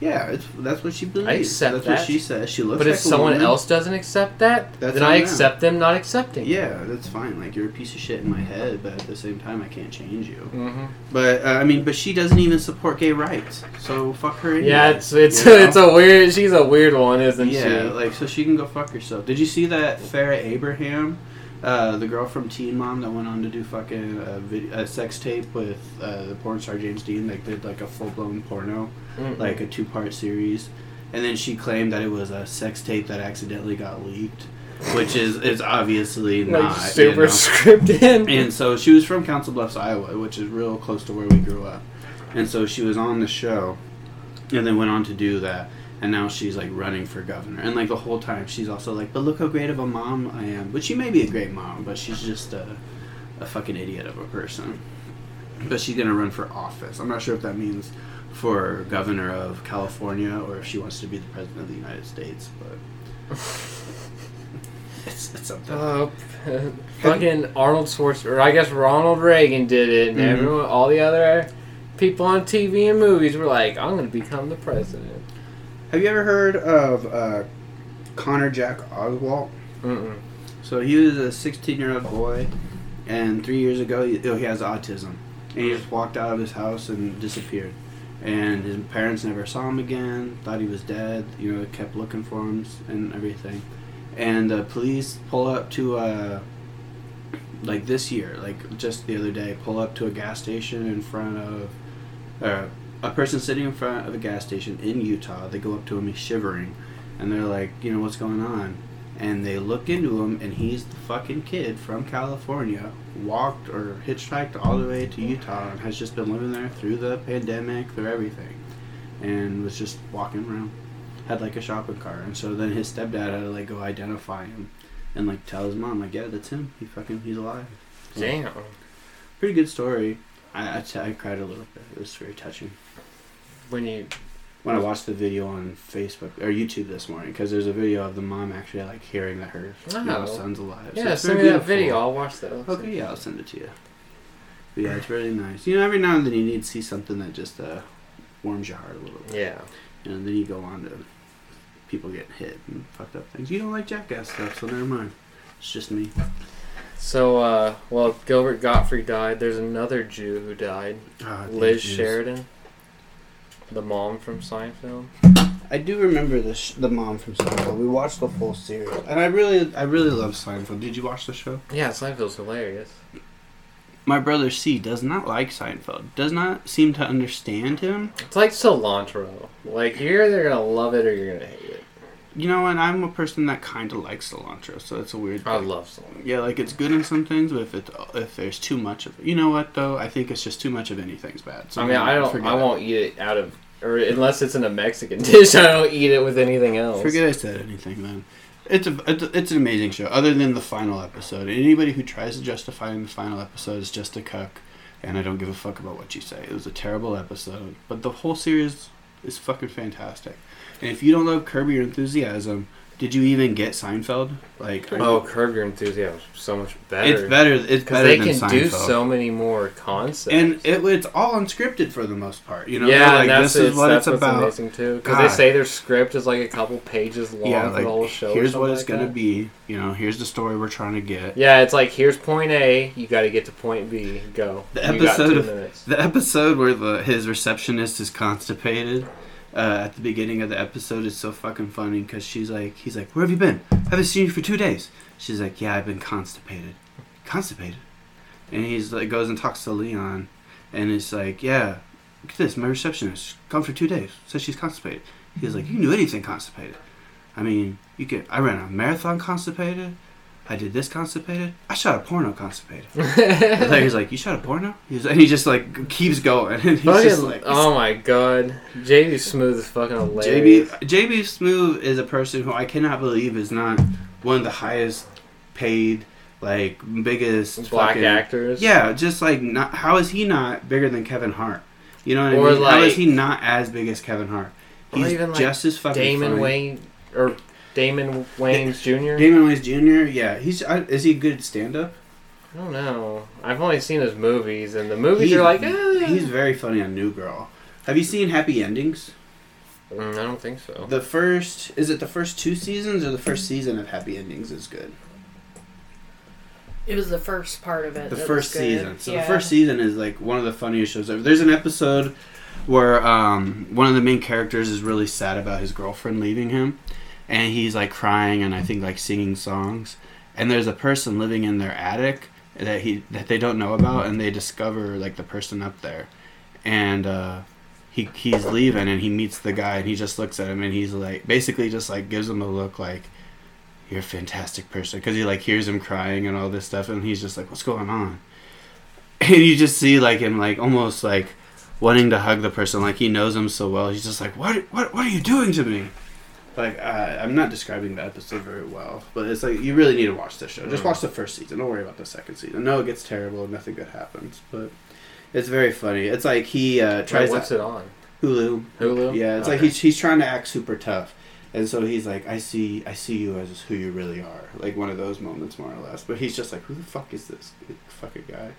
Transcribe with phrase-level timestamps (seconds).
[0.00, 1.48] Yeah, it's, that's what she believes.
[1.48, 1.98] accept that's that.
[1.98, 2.48] what she says.
[2.48, 3.46] She looks But like if someone woman.
[3.46, 5.22] else doesn't accept that, That's then I them.
[5.22, 6.46] accept them not accepting.
[6.46, 7.38] Yeah, that's fine.
[7.38, 9.68] Like you're a piece of shit in my head, but at the same time, I
[9.68, 10.36] can't change you.
[10.36, 14.52] hmm But uh, I mean, but she doesn't even support gay rights, so fuck her.
[14.52, 15.58] Anyway, Yeah, it's it's you know?
[15.66, 16.32] it's a weird.
[16.32, 17.68] She's a weird one, isn't yeah, she?
[17.68, 19.26] Yeah, like so she can go fuck herself.
[19.26, 21.18] Did you see that Farrah Abraham,
[21.62, 24.86] uh, the girl from Teen Mom that went on to do fucking a, vid- a
[24.86, 27.28] sex tape with uh, the porn star James Deen?
[27.28, 28.88] Like did like a full blown porno,
[29.18, 29.38] Mm-mm.
[29.38, 30.68] like a two part series,
[31.12, 34.44] and then she claimed that it was a sex tape that accidentally got leaked,
[34.94, 37.26] which is is obviously like not super You know?
[37.26, 38.30] scripted.
[38.42, 41.38] And so she was from Council Bluffs, Iowa, which is real close to where we
[41.38, 41.82] grew up.
[42.34, 43.76] And so she was on the show,
[44.52, 45.68] and then went on to do that.
[46.02, 47.60] And now she's like running for governor.
[47.60, 50.30] And like the whole time, she's also like, "But look how great of a mom
[50.34, 52.76] I am." But she may be a great mom, but she's just a,
[53.38, 54.78] a fucking idiot of a person.
[55.68, 57.00] But she's gonna run for office.
[57.00, 57.90] I'm not sure if that means
[58.32, 62.06] for governor of California or if she wants to be the president of the United
[62.06, 62.48] States.
[62.58, 63.36] But
[65.06, 65.74] it's, it's something.
[65.74, 66.08] Uh,
[67.02, 70.22] fucking Arnold Schwarzenegger, or I guess Ronald Reagan did it, and Mhm.
[70.32, 71.48] everyone, all the other
[71.96, 75.19] people on TV and movies were like, "I'm gonna become the president."
[75.90, 77.42] Have you ever heard of uh,
[78.14, 79.50] Connor Jack Oswalt?
[79.82, 80.20] Mm-mm.
[80.62, 82.46] So he was a 16 year old boy,
[83.08, 85.16] and three years ago, he, oh, he has autism.
[85.56, 87.72] And he just walked out of his house and disappeared.
[88.22, 92.22] And his parents never saw him again, thought he was dead, you know, kept looking
[92.22, 93.60] for him and everything.
[94.16, 96.40] And the police pull up to, uh,
[97.64, 101.02] like this year, like just the other day, pull up to a gas station in
[101.02, 101.70] front of,
[102.40, 102.66] uh,
[103.02, 105.48] a person sitting in front of a gas station in Utah.
[105.48, 106.74] They go up to him, he's shivering,
[107.18, 108.76] and they're like, you know, what's going on?
[109.20, 112.90] and they look into him, and he's the fucking kid from California,
[113.22, 116.96] walked or hitchhiked all the way to Utah, and has just been living there through
[116.96, 118.58] the pandemic, through everything,
[119.20, 120.70] and was just walking around,
[121.28, 124.46] had like a shopping cart, and so then his stepdad had to like go identify
[124.46, 124.70] him,
[125.14, 126.72] and like tell his mom like, yeah, that's him.
[126.80, 127.66] He fucking he's alive.
[128.16, 128.50] Damn.
[129.38, 130.16] Pretty good story.
[130.54, 131.82] I I, t- I cried a little bit.
[131.92, 132.70] It was very touching
[133.70, 134.06] When you
[134.62, 138.04] when I watched the video on Facebook or YouTube this morning because there's a video
[138.06, 140.26] of the mom actually like hearing that her you know, Oh.
[140.26, 140.92] son's alive.
[140.94, 141.98] So yeah, it's send me that video.
[141.98, 142.52] I'll watch that.
[142.52, 143.70] Okay, yeah, I'll send it to you.
[144.74, 145.66] But yeah, it's really nice.
[145.66, 147.80] You know, every now and then you need to see something that just uh,
[148.42, 149.34] warms your heart a little bit.
[149.34, 149.60] Yeah.
[150.04, 151.04] You know, then you go on to
[151.88, 153.50] people getting hit and fucked up things.
[153.50, 155.12] You don't like jackass stuff, so never mind.
[155.58, 156.10] It's just me.
[156.98, 159.40] So, uh, well, Gilbert Gottfried died.
[159.40, 160.96] There's another Jew who died.
[161.24, 161.82] Ah, Liz.
[161.82, 162.46] Sheridan,
[163.72, 165.06] the mom from Seinfeld.
[165.70, 167.76] I do remember the sh- the mom from Seinfeld.
[167.78, 170.80] We watched the full series, and I really I really love Seinfeld.
[170.80, 171.60] Did you watch the show?
[171.72, 172.92] Yeah, Seinfeld's hilarious.
[174.06, 176.06] My brother C does not like Seinfeld.
[176.16, 178.12] Does not seem to understand him.
[178.18, 179.48] It's like cilantro.
[179.64, 181.79] Like you're either gonna love it or you're gonna hate it.
[182.40, 185.46] You know, and I'm a person that kind of likes cilantro, so it's a weird.
[185.46, 185.68] I thing.
[185.68, 186.24] love cilantro.
[186.24, 189.18] Yeah, like it's good in some things, but if it if there's too much of
[189.20, 189.98] it, you know what though?
[189.98, 191.70] I think it's just too much of anything's bad.
[191.70, 192.46] So I mean, I don't.
[192.46, 195.54] I won't eat it out of, or unless it's in a Mexican dish.
[195.54, 197.02] I don't eat it with anything else.
[197.02, 198.24] Forget I said anything then.
[198.64, 200.06] It's a it's, it's an amazing show.
[200.06, 203.90] Other than the final episode, anybody who tries to justify in the final episode is
[203.90, 204.62] just a cuck,
[205.02, 206.42] and I don't give a fuck about what you say.
[206.44, 208.88] It was a terrible episode, but the whole series
[209.22, 210.36] is fucking fantastic.
[210.80, 212.66] And if you don't love Curb Your Enthusiasm,
[212.98, 214.30] did you even get Seinfeld?
[214.58, 217.10] Like, Oh, you- Curb Your Enthusiasm is so much better.
[217.14, 217.54] it's better.
[217.54, 218.50] It's because better they than can Seinfeld.
[218.50, 220.26] do so many more concepts.
[220.34, 222.68] and it, it's all unscripted for the most part.
[222.68, 224.42] You know, yeah, like and that's, this is it's, what that's it's what's about.
[224.42, 224.96] amazing too.
[224.96, 228.06] Because they say their script is like a couple pages long Yeah, like the whole
[228.06, 228.34] show.
[228.34, 229.14] here's what it's like gonna that.
[229.14, 229.48] be.
[229.66, 231.38] You know, here's the story we're trying to get.
[231.38, 234.20] Yeah, it's like here's point A, you got to get to point B.
[234.34, 234.64] Go.
[234.74, 239.06] The You got episode two of- The episode where the his receptionist is constipated
[239.54, 242.96] uh, at the beginning of the episode is so fucking funny because she's like, he's
[242.96, 243.60] like, where have you been?
[243.72, 244.90] I haven't seen you for two days.
[245.18, 246.74] She's like, yeah, I've been constipated.
[247.24, 247.76] Constipated?
[248.52, 250.28] And he's like, goes and talks to Leon,
[250.72, 251.78] and it's like, yeah,
[252.22, 254.10] look at this, my receptionist gone for two days.
[254.26, 255.02] Says she's constipated.
[255.40, 256.76] He's like, you can do anything constipated.
[257.36, 258.26] I mean, you could.
[258.28, 259.96] I ran a marathon constipated.
[260.50, 261.54] I did this constipated.
[261.70, 262.86] I shot a porno constipated.
[263.70, 264.74] Like, he's like, you shot a porno?
[264.88, 266.54] He's, and he just like keeps going.
[266.54, 270.70] And he's Fucking, just like, oh my god, JB Smoove is fucking JB hilarious.
[270.72, 273.78] JB Smoove is a person who I cannot believe is not
[274.22, 275.06] one of the highest
[275.54, 276.04] paid
[276.40, 278.60] like biggest Black fucking- actors.
[278.60, 279.72] Yeah, just like not.
[279.74, 281.62] How is he not bigger than Kevin Hart?
[282.04, 282.62] You know what Or I mean?
[282.64, 284.50] how is like- he not as big as Kevin Hart?
[284.92, 286.42] He's even, like, just as fucking Damon funny.
[286.42, 286.80] Wayne
[287.14, 287.36] or
[287.74, 289.16] Damon Wayans Jr.
[289.16, 290.10] Damon Wayans Jr.
[290.10, 291.92] Yeah, he's I, is he a good stand up?
[292.54, 293.28] I don't know.
[293.44, 296.06] I've only seen his movies, and the movies are like, eh.
[296.06, 297.48] he's very funny on New Girl.
[297.84, 299.12] Have you seen Happy Endings?
[299.92, 300.86] Mm, I don't think so.
[300.88, 304.50] The first is it the first two seasons or the first season of Happy Endings
[304.50, 304.92] is good.
[306.86, 308.10] It was the first part of it.
[308.10, 308.78] The that first was good.
[308.78, 308.98] season.
[308.98, 309.20] So Yeah.
[309.20, 311.22] the first season is like one of the funniest shows ever.
[311.22, 312.14] There's an episode
[312.66, 316.78] where um, one of the main characters is really sad about his girlfriend leaving him,
[317.30, 319.96] and he's like crying and I think like singing songs.
[320.36, 324.06] And there's a person living in their attic that he that they don't know about,
[324.06, 326.08] and they discover like the person up there,
[326.64, 327.42] and uh,
[327.90, 330.74] he he's leaving and he meets the guy and he just looks at him and
[330.74, 333.02] he's like basically just like gives him a look like
[333.88, 335.00] you're a fantastic person.
[335.00, 337.62] Because he like hears him crying and all this stuff and he's just like what's
[337.62, 338.20] going on?
[339.22, 341.34] And you just see like him like almost like
[341.78, 342.80] wanting to hug the person.
[342.80, 343.90] Like he knows him so well.
[343.90, 345.88] He's just like what what what are you doing to me
[346.56, 350.06] like uh, i'm not describing the episode very well but it's like you really need
[350.06, 350.86] to watch this show just Mm.
[350.86, 353.74] watch the first season don't worry about the second season no it gets terrible nothing
[353.74, 354.70] good happens but
[355.32, 357.84] it's very funny it's like he uh, Wait, tries what's to, it on?
[358.22, 359.14] hulu Hulu.
[359.16, 361.14] yeah, it's like he's he's trying to act super tough,
[361.54, 364.76] and so he's like, I see I see you as who you really are, like
[364.76, 366.04] one of those moments more or less.
[366.04, 367.52] But he's just like, who the fuck is this
[367.88, 368.50] fucking guy?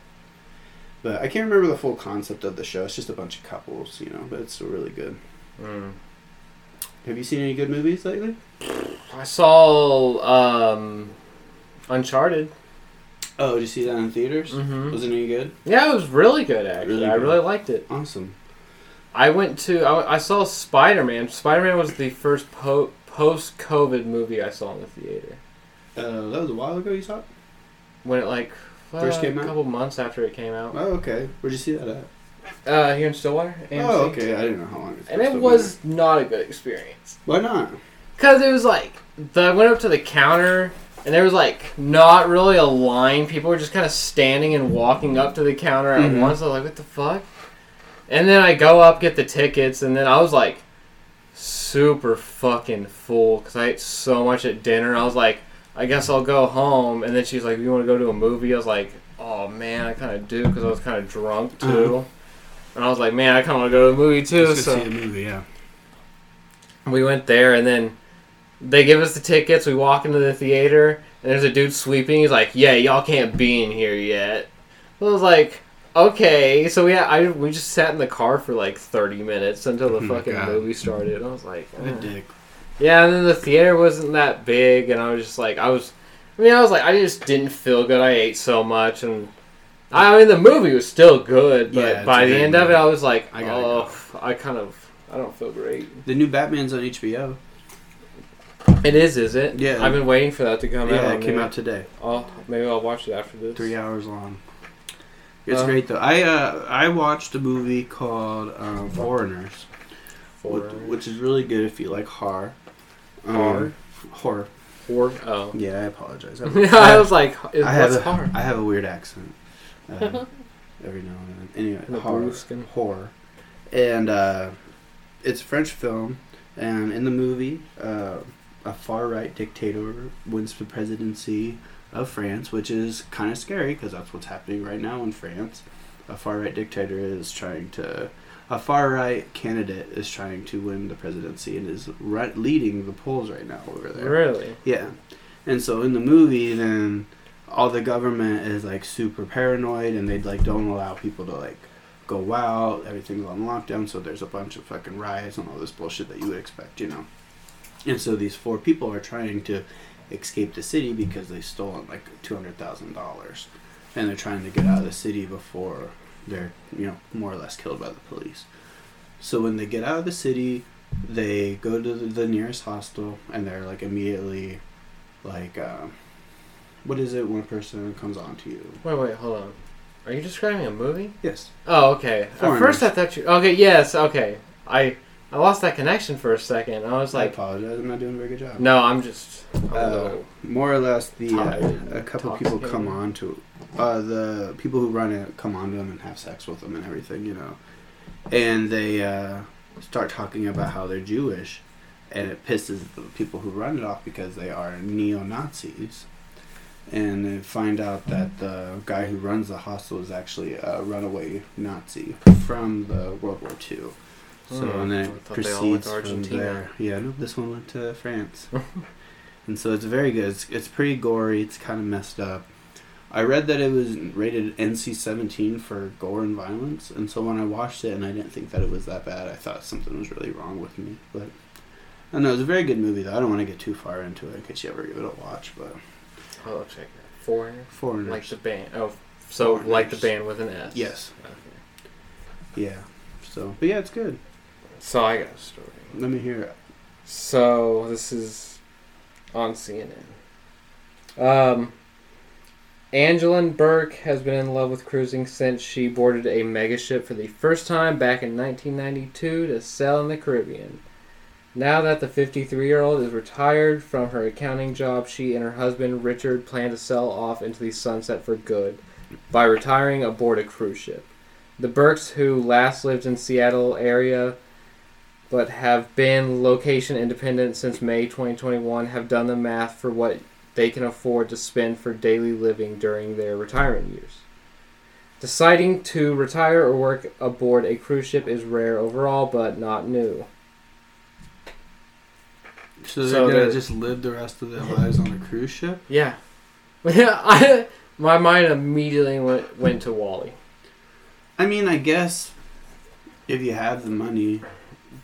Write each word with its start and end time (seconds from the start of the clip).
But 1.04 1.22
I 1.22 1.28
can't 1.28 1.48
remember 1.48 1.68
the 1.68 1.78
full 1.78 1.96
concept 1.96 2.44
of 2.44 2.56
the 2.56 2.64
show. 2.64 2.86
It's 2.86 2.96
just 2.96 3.10
a 3.10 3.14
bunch 3.14 3.38
of 3.38 3.44
couples, 3.44 4.02
you 4.02 4.10
know. 4.10 4.26
But 4.28 4.40
it's 4.40 4.54
still 4.54 4.68
really 4.68 4.90
good. 4.90 5.16
Mm. 5.62 5.92
Have 7.06 7.18
you 7.18 7.24
seen 7.24 7.40
any 7.42 7.54
good 7.54 7.70
movies 7.70 8.06
lately? 8.06 8.36
I 9.14 9.24
saw 9.24 10.20
um, 10.74 11.10
Uncharted. 11.90 12.52
Oh, 13.40 13.56
did 13.56 13.62
you 13.62 13.68
see 13.68 13.86
that 13.86 13.96
in 13.98 14.12
theaters? 14.12 14.54
Mm-hmm. 14.54 14.92
Was 14.92 15.04
it 15.04 15.08
any 15.08 15.28
good? 15.28 15.52
Yeah, 15.66 15.92
it 15.92 15.96
was 15.96 16.08
really 16.10 16.46
good. 16.46 16.66
Actually, 16.68 16.96
Really 16.96 17.06
I 17.08 17.14
really 17.16 17.40
liked 17.40 17.70
it. 17.70 17.88
Awesome. 17.90 18.36
I 19.16 19.30
went 19.32 19.58
to 19.60 19.82
I, 19.84 20.14
I 20.14 20.18
saw 20.20 20.44
Spider 20.44 21.04
Man. 21.04 21.28
Spider 21.30 21.64
Man 21.64 21.78
was 21.78 21.96
the 21.96 22.10
first 22.12 22.52
po- 22.52 22.92
post 23.08 23.58
COVID 23.58 24.06
movie 24.06 24.42
I 24.42 24.50
saw 24.52 24.74
in 24.76 24.82
the 24.82 24.88
theater. 24.88 25.38
Uh, 25.98 26.30
that 26.30 26.42
was 26.42 26.50
a 26.50 26.54
while 26.54 26.78
ago. 26.78 26.92
You 26.92 27.02
saw 27.02 27.18
it? 27.20 27.26
When 28.04 28.20
it 28.22 28.26
like 28.28 28.52
First 28.92 29.22
came 29.22 29.38
a 29.38 29.42
out? 29.42 29.48
couple 29.48 29.64
months 29.64 29.98
after 30.00 30.24
it 30.24 30.34
came 30.34 30.54
out. 30.54 30.74
Oh, 30.76 30.94
okay. 30.96 31.30
Where'd 31.42 31.52
you 31.54 31.58
see 31.58 31.74
that 31.76 31.88
at? 31.88 32.04
Uh, 32.66 32.96
here 32.96 33.08
in 33.08 33.14
Stillwater. 33.14 33.56
AMC. 33.72 33.84
Oh, 33.90 34.02
okay. 34.10 34.36
I 34.36 34.42
didn't 34.42 34.60
know 34.60 34.66
how 34.68 34.78
long. 34.80 34.98
It's 35.00 35.10
And 35.10 35.22
it 35.22 35.34
was 35.34 35.84
not 35.84 36.20
a 36.22 36.26
good 36.26 36.46
experience. 36.48 37.18
Why 37.26 37.40
not? 37.40 37.72
Cause 38.18 38.42
it 38.42 38.52
was 38.52 38.64
like 38.64 38.94
the, 39.34 39.42
I 39.42 39.52
went 39.52 39.72
up 39.74 39.80
to 39.80 39.90
the 39.90 39.98
counter 39.98 40.72
and 41.06 41.14
there 41.14 41.24
was 41.24 41.34
like 41.34 41.76
not 41.78 42.30
really 42.30 42.58
a 42.58 42.64
line. 42.64 43.26
People 43.26 43.50
were 43.50 43.58
just 43.58 43.74
kind 43.74 43.86
of 43.86 43.92
standing 43.92 44.54
and 44.54 44.72
walking 44.72 45.18
up 45.18 45.34
to 45.36 45.44
the 45.44 45.56
counter 45.56 45.92
at 45.94 46.12
Mhm. 46.12 46.22
once. 46.22 46.42
I 46.42 46.46
was 46.46 46.54
like, 46.54 46.64
what 46.66 46.76
the 46.76 46.84
fuck? 46.84 47.24
And 48.10 48.28
then 48.28 48.44
I 48.44 48.54
go 48.54 48.80
up, 48.82 49.00
get 49.00 49.16
the 49.16 49.26
tickets, 49.26 49.82
and 49.82 49.98
then 49.98 50.06
I 50.06 50.22
was 50.22 50.32
like 50.32 50.60
super 51.34 52.16
fucking 52.16 52.86
full 52.86 53.38
because 53.40 53.56
I 53.56 53.68
ate 53.70 53.80
so 53.80 54.24
much 54.26 54.46
at 54.46 54.62
dinner. 54.64 54.96
I 54.96 55.04
was 55.04 55.16
like, 55.16 55.40
I 55.76 55.86
guess 55.86 56.10
I'll 56.10 56.22
go 56.24 56.46
home. 56.46 57.04
And 57.04 57.16
then 57.16 57.26
she's 57.26 57.44
like, 57.44 57.58
you 57.58 57.72
want 57.72 57.84
to 57.84 57.88
go 57.88 57.98
to 57.98 58.10
a 58.10 58.14
movie? 58.14 58.54
I 58.54 58.58
was 58.58 58.66
like, 58.66 58.92
oh 59.18 59.48
man, 59.48 59.88
I 59.88 59.94
kind 59.94 60.12
of 60.16 60.28
do 60.28 60.46
because 60.46 60.64
I 60.64 60.68
was 60.70 60.80
kind 60.80 60.98
of 60.98 61.10
drunk 61.10 61.58
too. 61.60 61.68
Uh-huh. 61.98 62.04
And 62.76 62.84
I 62.84 62.90
was 62.90 63.00
like, 63.00 63.14
man, 63.14 63.36
I 63.36 63.42
kind 63.42 63.52
of 63.52 63.58
want 63.62 63.72
to 63.72 63.78
go 63.78 63.86
to 63.90 63.92
the 63.96 63.98
movie 63.98 64.26
too. 64.26 64.48
Let's 64.48 64.64
So 64.64 64.76
see 64.80 64.86
a 64.86 64.90
movie. 64.90 65.24
Yeah. 65.24 65.44
we 66.86 67.04
went 67.04 67.26
there 67.28 67.54
and 67.56 67.66
then 67.68 67.98
they 68.60 68.84
give 68.86 69.02
us 69.02 69.14
the 69.14 69.20
tickets 69.20 69.66
we 69.66 69.74
walk 69.76 70.06
into 70.06 70.20
the 70.20 70.34
theater 70.34 71.04
and 71.24 71.32
there's 71.32 71.44
a 71.44 71.52
dude 71.52 71.74
sweeping 71.74 72.22
he's 72.22 72.30
like 72.32 72.52
yeah 72.54 72.74
y'all 72.74 73.02
can't 73.04 73.36
be 73.36 73.64
in 73.64 73.72
here 73.72 73.96
yet 73.96 74.48
i 75.00 75.04
was 75.04 75.22
like 75.22 75.62
okay 75.96 76.70
so 76.70 76.86
yeah 76.86 77.06
I, 77.06 77.30
we 77.32 77.50
just 77.52 77.70
sat 77.70 77.90
in 77.92 77.98
the 77.98 78.06
car 78.08 78.38
for 78.38 78.54
like 78.54 78.78
30 78.78 79.24
minutes 79.24 79.66
until 79.66 79.90
the 79.90 79.96
Oh 80.06 80.08
fucking 80.16 80.34
God. 80.34 80.48
movie 80.50 80.74
started 80.74 81.24
i 81.24 81.28
was 81.28 81.44
like 81.44 81.68
What 81.70 81.90
a 81.90 81.94
"Uh." 81.96 82.00
dick. 82.00 82.26
yeah 82.80 83.04
and 83.06 83.14
then 83.14 83.26
the 83.26 83.34
theater 83.34 83.76
wasn't 83.76 84.14
that 84.14 84.46
big 84.46 84.92
and 84.92 85.02
i 85.02 85.12
was 85.12 85.26
just 85.26 85.40
like 85.40 85.58
i 85.58 85.70
was 85.70 85.92
i 86.38 86.42
mean 86.44 86.54
i 86.54 86.62
was 86.62 86.70
like 86.70 86.84
i 86.84 86.92
just 87.00 87.26
didn't 87.26 87.50
feel 87.50 87.86
good 87.88 88.00
i 88.02 88.12
ate 88.12 88.38
so 88.38 88.64
much 88.64 89.02
and 89.04 89.28
i 89.92 90.18
mean 90.18 90.28
the 90.28 90.38
movie 90.38 90.74
was 90.74 90.88
still 90.88 91.20
good 91.24 91.74
but 91.74 91.82
Yeah, 91.96 92.06
by 92.06 92.26
the 92.26 92.36
end 92.36 92.56
of 92.56 92.70
it 92.70 92.74
i 92.74 92.86
was 92.86 93.04
like 93.04 93.28
I 93.34 93.44
oh 93.50 93.90
i 94.22 94.34
kind 94.34 94.58
of 94.58 94.76
i 95.12 95.18
don't 95.18 95.36
feel 95.36 95.52
great 95.52 96.06
The 96.06 96.16
new 96.16 96.28
Batman's 96.28 96.74
on 96.74 96.80
HBO. 96.82 97.36
It 98.84 98.96
is, 98.96 99.18
is 99.18 99.36
it? 99.36 99.60
Yeah. 99.60 99.84
I've 99.84 99.92
been 99.92 100.06
waiting 100.06 100.32
for 100.32 100.44
that 100.44 100.60
to 100.62 100.68
come 100.68 100.88
out. 100.90 100.94
yeah, 100.94 101.12
it 101.14 101.22
came 101.22 101.32
Maybe- 101.36 101.40
out 101.44 101.52
today. 101.52 101.86
Oh, 102.02 102.26
maybe 102.48 102.66
I'll 102.68 102.82
watch 102.82 103.08
it 103.08 103.12
after 103.14 103.38
this. 103.38 103.56
Three 103.58 103.76
hours 103.76 104.06
long. 104.06 104.38
It's 105.48 105.62
Uh, 105.62 105.66
great 105.66 105.88
though. 105.88 105.96
I 105.98 106.22
uh, 106.22 106.66
I 106.70 106.88
watched 106.90 107.34
a 107.36 107.40
movie 107.40 107.84
called 107.84 108.54
um, 108.58 108.90
Foreigners, 108.92 109.66
For 110.38 110.60
which, 110.62 110.72
which 110.88 111.08
is 111.08 111.18
really 111.18 111.44
good 111.44 111.66
if 111.66 111.80
you 111.80 111.90
like 111.90 112.06
horror. 112.08 112.54
Um, 113.28 113.36
Horror? 113.36 113.74
Horror. 114.12 114.48
for 114.88 115.12
oh. 115.26 115.52
Yeah, 115.56 115.80
I 115.80 115.84
apologize. 115.84 116.42
I, 116.42 116.46
I 116.94 116.98
was 117.00 117.12
like, 117.12 117.36
I 117.56 117.72
have 117.74 117.94
a, 117.94 118.02
hard? 118.02 118.30
I 118.36 118.42
have 118.42 118.60
a 118.60 118.64
weird 118.64 118.86
accent. 118.86 119.34
Uh, 119.92 120.26
every 120.86 121.02
now 121.02 121.12
and 121.28 121.36
then. 121.38 121.50
Anyway, 121.56 121.86
The 121.88 122.00
horror. 122.00 122.24
Bruskin. 122.30 122.66
horror. 122.68 123.10
And 123.72 124.10
uh, 124.10 124.50
it's 125.24 125.42
a 125.42 125.44
French 125.46 125.72
film, 125.72 126.18
and 126.58 126.92
in 126.92 127.04
the 127.06 127.12
movie, 127.12 127.62
uh, 127.82 128.18
a 128.66 128.74
far 128.74 129.08
right 129.08 129.34
dictator 129.34 129.94
wins 130.26 130.54
the 130.54 130.66
presidency 130.66 131.58
of 131.94 132.10
France, 132.10 132.52
which 132.52 132.70
is 132.70 133.04
kind 133.12 133.32
of 133.32 133.38
scary 133.38 133.74
because 133.74 133.92
that's 133.94 134.14
what's 134.14 134.26
happening 134.28 134.64
right 134.64 134.80
now 134.80 135.04
in 135.04 135.12
France. 135.12 135.64
A 136.10 136.18
far 136.18 136.40
right 136.40 136.54
dictator 136.54 136.98
is 137.00 137.32
trying 137.32 137.70
to. 137.72 138.10
A 138.50 138.60
far 138.60 138.90
right 138.90 139.34
candidate 139.34 139.88
is 139.94 140.10
trying 140.12 140.44
to 140.46 140.60
win 140.60 140.90
the 140.90 140.96
presidency 140.96 141.56
and 141.58 141.70
is 141.70 141.88
right, 142.02 142.38
leading 142.38 142.86
the 142.86 142.92
polls 142.92 143.30
right 143.32 143.48
now 143.48 143.62
over 143.70 143.88
there. 143.90 144.10
Really? 144.10 144.58
Yeah. 144.66 144.90
And 145.46 145.62
so 145.64 145.82
in 145.84 145.94
the 145.94 146.02
movie, 146.02 146.54
then 146.54 147.08
all 147.52 147.70
the 147.70 147.82
government 147.82 148.48
is 148.48 148.64
like 148.64 148.86
super 148.86 149.26
paranoid 149.26 149.94
and 149.94 150.08
they 150.08 150.20
like 150.20 150.44
don't 150.44 150.70
allow 150.70 150.94
people 150.94 151.26
to 151.26 151.36
like 151.36 151.58
go 152.08 152.34
out. 152.34 152.86
Everything's 152.86 153.26
on 153.26 153.42
lockdown. 153.42 153.88
So 153.88 154.00
there's 154.00 154.22
a 154.22 154.28
bunch 154.28 154.56
of 154.56 154.64
fucking 154.64 154.98
riots 154.98 155.38
and 155.38 155.48
all 155.50 155.58
this 155.58 155.72
bullshit 155.72 156.10
that 156.10 156.20
you 156.20 156.28
would 156.28 156.38
expect, 156.38 156.80
you 156.80 156.88
know. 156.88 157.06
And 157.86 158.00
so 158.00 158.16
these 158.16 158.36
four 158.36 158.58
people 158.58 158.94
are 158.94 159.00
trying 159.00 159.44
to 159.44 159.64
escape 160.12 160.54
the 160.54 160.64
city 160.64 160.94
because 160.94 161.30
they 161.30 161.42
stole 161.42 161.86
like 161.90 162.04
two 162.22 162.36
hundred 162.36 162.58
thousand 162.58 162.94
dollars, 162.94 163.48
and 163.96 164.08
they're 164.08 164.16
trying 164.16 164.44
to 164.44 164.50
get 164.50 164.66
out 164.66 164.80
of 164.80 164.86
the 164.86 164.92
city 164.92 165.26
before 165.26 165.90
they're 166.28 166.52
you 166.78 166.86
know 166.86 166.98
more 167.14 167.32
or 167.32 167.38
less 167.38 167.58
killed 167.58 167.80
by 167.80 167.90
the 167.90 168.00
police. 168.10 168.46
So 169.20 169.42
when 169.42 169.58
they 169.58 169.66
get 169.66 169.84
out 169.84 170.00
of 170.00 170.06
the 170.06 170.12
city, 170.12 170.64
they 171.08 171.56
go 171.56 171.82
to 171.82 171.94
the, 171.94 172.28
nearest 172.28 172.64
hostel 172.64 173.20
and 173.32 173.46
they're 173.46 173.66
like 173.66 173.84
immediately 173.84 174.60
like 175.24 175.58
uh, 175.58 175.88
what 176.86 177.00
is 177.00 177.14
it 177.14 177.28
when 177.28 177.42
a 177.42 177.46
person 177.46 177.94
comes 177.96 178.18
on 178.18 178.36
to 178.38 178.50
you 178.50 178.72
Wait, 178.84 178.96
wait, 178.96 179.16
hold 179.16 179.42
on. 179.44 179.54
Are 180.06 180.14
you 180.14 180.22
describing 180.22 180.66
a 180.66 180.72
movie? 180.72 181.14
yes 181.22 181.50
Oh, 181.68 181.92
okay. 181.92 182.24
At 182.24 182.60
first, 182.60 182.82
I 182.82 182.90
thought 182.90 183.16
you. 183.16 183.26
Okay, 183.26 183.54
yes, 183.54 183.94
okay. 183.94 184.38
I 184.68 184.98
I 185.34 185.38
lost 185.38 185.62
that 185.62 185.76
connection 185.76 186.18
for 186.18 186.34
a 186.34 186.40
second. 186.40 186.84
I 186.86 186.98
was 186.98 187.14
like, 187.14 187.30
i 187.30 187.34
apologize 187.34 187.80
i'm 187.80 187.88
not 187.88 188.00
doing 188.00 188.16
a 188.16 188.18
very 188.18 188.30
good 188.30 188.40
job 188.40 188.60
no, 188.60 188.80
I'm 188.80 189.02
just. 189.02 189.46
I'm 189.54 189.72
uh, 189.74 190.12
more 190.44 190.74
or 190.74 190.80
less 190.80 191.10
the 191.10 191.34
uh, 191.34 191.98
a 192.00 192.02
couple 192.02 192.36
people 192.36 192.60
come 192.60 192.88
on 192.88 193.14
to 193.14 193.42
uh, 193.78 194.02
the 194.02 194.56
people 194.58 194.80
who 194.82 194.90
run 194.90 195.14
it 195.14 195.38
come 195.38 195.56
on 195.56 195.72
to 195.72 195.78
them 195.78 195.92
and 195.92 196.02
have 196.02 196.18
sex 196.20 196.48
with 196.48 196.60
them 196.62 196.76
and 196.76 196.86
everything 196.86 197.26
you 197.26 197.34
know 197.34 197.58
and 198.32 198.70
they 198.70 199.04
uh, 199.04 199.42
start 199.80 200.10
talking 200.10 200.48
about 200.48 200.72
how 200.74 200.86
they're 200.88 201.00
jewish 201.00 201.62
and 202.12 202.30
it 202.30 202.46
pisses 202.46 202.82
the 202.96 203.02
people 203.16 203.40
who 203.40 203.50
run 203.50 203.78
it 203.78 203.84
off 203.86 204.04
because 204.04 204.36
they 204.36 204.50
are 204.50 204.78
neo-nazis 204.80 206.06
and 206.92 207.46
find 207.46 207.80
out 207.80 208.06
that 208.08 208.38
the 208.40 208.80
guy 208.86 209.06
who 209.06 209.18
runs 209.18 209.48
the 209.48 209.58
hostel 209.58 210.02
is 210.02 210.12
actually 210.12 210.56
a 210.56 210.82
runaway 210.82 211.42
Nazi 211.58 212.16
from 212.46 212.88
the 212.88 213.16
World 213.22 213.42
War 213.42 213.52
II. 213.52 213.80
So 214.50 214.66
Hmm, 214.66 214.80
and 214.82 214.92
then 214.92 215.06
it 215.06 215.22
thought 215.22 215.38
they 215.38 215.52
all 215.52 215.72
went 215.72 215.84
proceeds 215.84 216.24
to 216.26 216.30
from 216.30 216.38
there. 216.38 216.72
Yeah, 216.78 217.00
no, 217.00 217.14
this 217.18 217.38
one 217.38 217.52
went 217.52 217.68
to 217.70 217.94
France, 217.94 218.48
and 219.48 219.58
so 219.58 219.74
it's 219.74 219.86
very 219.86 220.12
good. 220.12 220.26
It's, 220.26 220.50
it's 220.50 220.68
pretty 220.68 220.98
gory. 220.98 221.42
It's 221.42 221.58
kind 221.58 221.80
of 221.80 221.86
messed 221.86 222.20
up. 222.20 222.46
I 223.14 223.24
read 223.24 223.48
that 223.48 223.60
it 223.60 223.72
was 223.72 223.98
rated 223.98 224.58
NC-17 224.58 225.60
for 225.60 225.92
gore 226.00 226.24
and 226.24 226.36
violence, 226.36 226.92
and 226.92 227.10
so 227.10 227.22
when 227.22 227.40
I 227.40 227.46
watched 227.46 227.84
it 227.84 227.94
and 227.94 228.06
I 228.06 228.12
didn't 228.12 228.32
think 228.32 228.52
that 228.52 228.62
it 228.62 228.70
was 228.70 228.86
that 228.86 229.06
bad, 229.06 229.28
I 229.28 229.36
thought 229.36 229.64
something 229.64 229.98
was 229.98 230.12
really 230.12 230.32
wrong 230.32 230.62
with 230.62 230.78
me. 230.78 230.98
But 231.12 231.24
I 231.24 231.28
don't 232.14 232.24
know. 232.24 232.30
It 232.30 232.34
was 232.34 232.42
a 232.42 232.46
very 232.46 232.64
good 232.64 232.78
movie, 232.78 233.04
though. 233.04 233.16
I 233.16 233.20
don't 233.20 233.30
want 233.30 233.40
to 233.40 233.46
get 233.46 233.60
too 233.60 233.76
far 233.76 234.02
into 234.02 234.30
it 234.30 234.36
in 234.36 234.42
case 234.44 234.64
you 234.64 234.70
ever 234.70 234.84
give 234.84 234.98
it 234.98 235.04
a 235.04 235.22
watch. 235.22 235.52
But 235.58 235.76
Oh, 236.46 236.64
check 236.64 236.88
that. 236.88 237.24
Foreigner? 237.24 237.64
Foreigners, 237.70 238.10
Like 238.10 238.28
the 238.28 238.36
band. 238.38 238.70
Oh, 238.76 238.92
so 239.30 239.54
like 239.54 239.90
the 239.90 239.98
band 239.98 240.26
with 240.26 240.42
an 240.42 240.50
S. 240.50 240.76
Yes. 240.76 241.12
Okay. 241.24 241.34
yeah. 242.56 242.78
So, 243.24 243.56
but 243.60 243.70
yeah, 243.70 243.80
it's 243.80 243.90
good. 243.90 244.18
So 244.80 245.06
I 245.06 245.18
got 245.18 245.34
a 245.34 245.38
story. 245.38 245.68
Let 245.96 246.10
me 246.10 246.20
hear 246.20 246.42
it. 246.42 246.56
So 247.06 247.88
this 247.90 248.12
is 248.12 248.60
on 249.34 249.54
CNN. 249.54 249.92
Um, 251.18 251.72
Angelin 252.94 253.56
Burke 253.56 253.94
has 253.96 254.22
been 254.22 254.34
in 254.34 254.54
love 254.54 254.70
with 254.70 254.86
cruising 254.86 255.26
since 255.26 255.62
she 255.62 255.88
boarded 255.88 256.26
a 256.26 256.42
megaship 256.42 257.06
for 257.06 257.14
the 257.14 257.28
first 257.28 257.68
time 257.68 257.98
back 257.98 258.22
in 258.22 258.36
1992 258.36 259.48
to 259.48 259.62
sail 259.62 260.02
in 260.02 260.10
the 260.10 260.18
Caribbean. 260.18 260.80
Now 261.54 261.82
that 261.82 262.00
the 262.00 262.08
53 262.08 262.66
year 262.66 262.82
old 262.82 263.02
is 263.02 263.12
retired 263.12 263.84
from 263.84 264.12
her 264.12 264.26
accounting 264.26 264.74
job, 264.74 265.08
she 265.08 265.36
and 265.36 265.44
her 265.44 265.54
husband 265.54 266.04
Richard 266.04 266.46
plan 266.46 266.70
to 266.70 266.78
sail 266.78 267.10
off 267.10 267.42
into 267.42 267.60
the 267.60 267.72
sunset 267.72 268.24
for 268.24 268.38
good 268.38 268.80
by 269.32 269.44
retiring 269.44 270.04
aboard 270.04 270.40
a 270.40 270.46
cruise 270.46 270.78
ship. 270.78 271.06
The 271.60 271.68
Burks, 271.68 272.12
who 272.12 272.42
last 272.42 272.86
lived 272.86 273.06
in 273.06 273.18
Seattle 273.18 273.76
area 273.76 274.36
but 275.30 275.50
have 275.50 275.96
been 275.96 276.44
location 276.44 276.98
independent 276.98 277.56
since 277.56 277.82
May 277.82 278.06
2021, 278.06 278.88
have 278.88 279.08
done 279.08 279.28
the 279.28 279.36
math 279.36 279.76
for 279.76 279.90
what 279.90 280.20
they 280.56 280.70
can 280.70 280.84
afford 280.84 281.30
to 281.30 281.38
spend 281.38 281.78
for 281.78 281.94
daily 281.94 282.34
living 282.34 282.78
during 282.78 283.16
their 283.16 283.38
retirement 283.38 283.94
years. 283.94 284.20
Deciding 285.22 285.84
to 285.84 286.14
retire 286.16 286.64
or 286.64 286.76
work 286.76 287.14
aboard 287.22 287.64
a 287.64 287.76
cruise 287.76 288.06
ship 288.06 288.28
is 288.28 288.44
rare 288.44 288.78
overall, 288.78 289.26
but 289.26 289.58
not 289.58 289.88
new. 289.88 290.26
So 292.88 293.02
they're 293.04 293.12
So 293.12 293.28
gonna 293.32 293.46
the- 293.48 293.52
just 293.52 293.70
live 293.72 294.02
the 294.02 294.12
rest 294.12 294.42
of 294.42 294.52
their 294.52 294.62
lives 294.64 295.00
on 295.00 295.12
a 295.12 295.18
cruise 295.26 295.50
ship? 295.52 295.82
Yeah. 295.90 296.16
I, 296.86 297.68
my 297.98 298.18
mind 298.18 298.48
immediately 298.48 299.20
went, 299.20 299.60
went 299.60 299.82
to 299.84 299.94
WALL-E. 299.94 300.32
I 301.38 301.46
mean, 301.46 301.68
I 301.68 301.78
guess 301.78 302.32
if 303.28 303.42
you 303.42 303.54
have 303.54 303.84
the 303.84 303.92
money, 303.92 304.42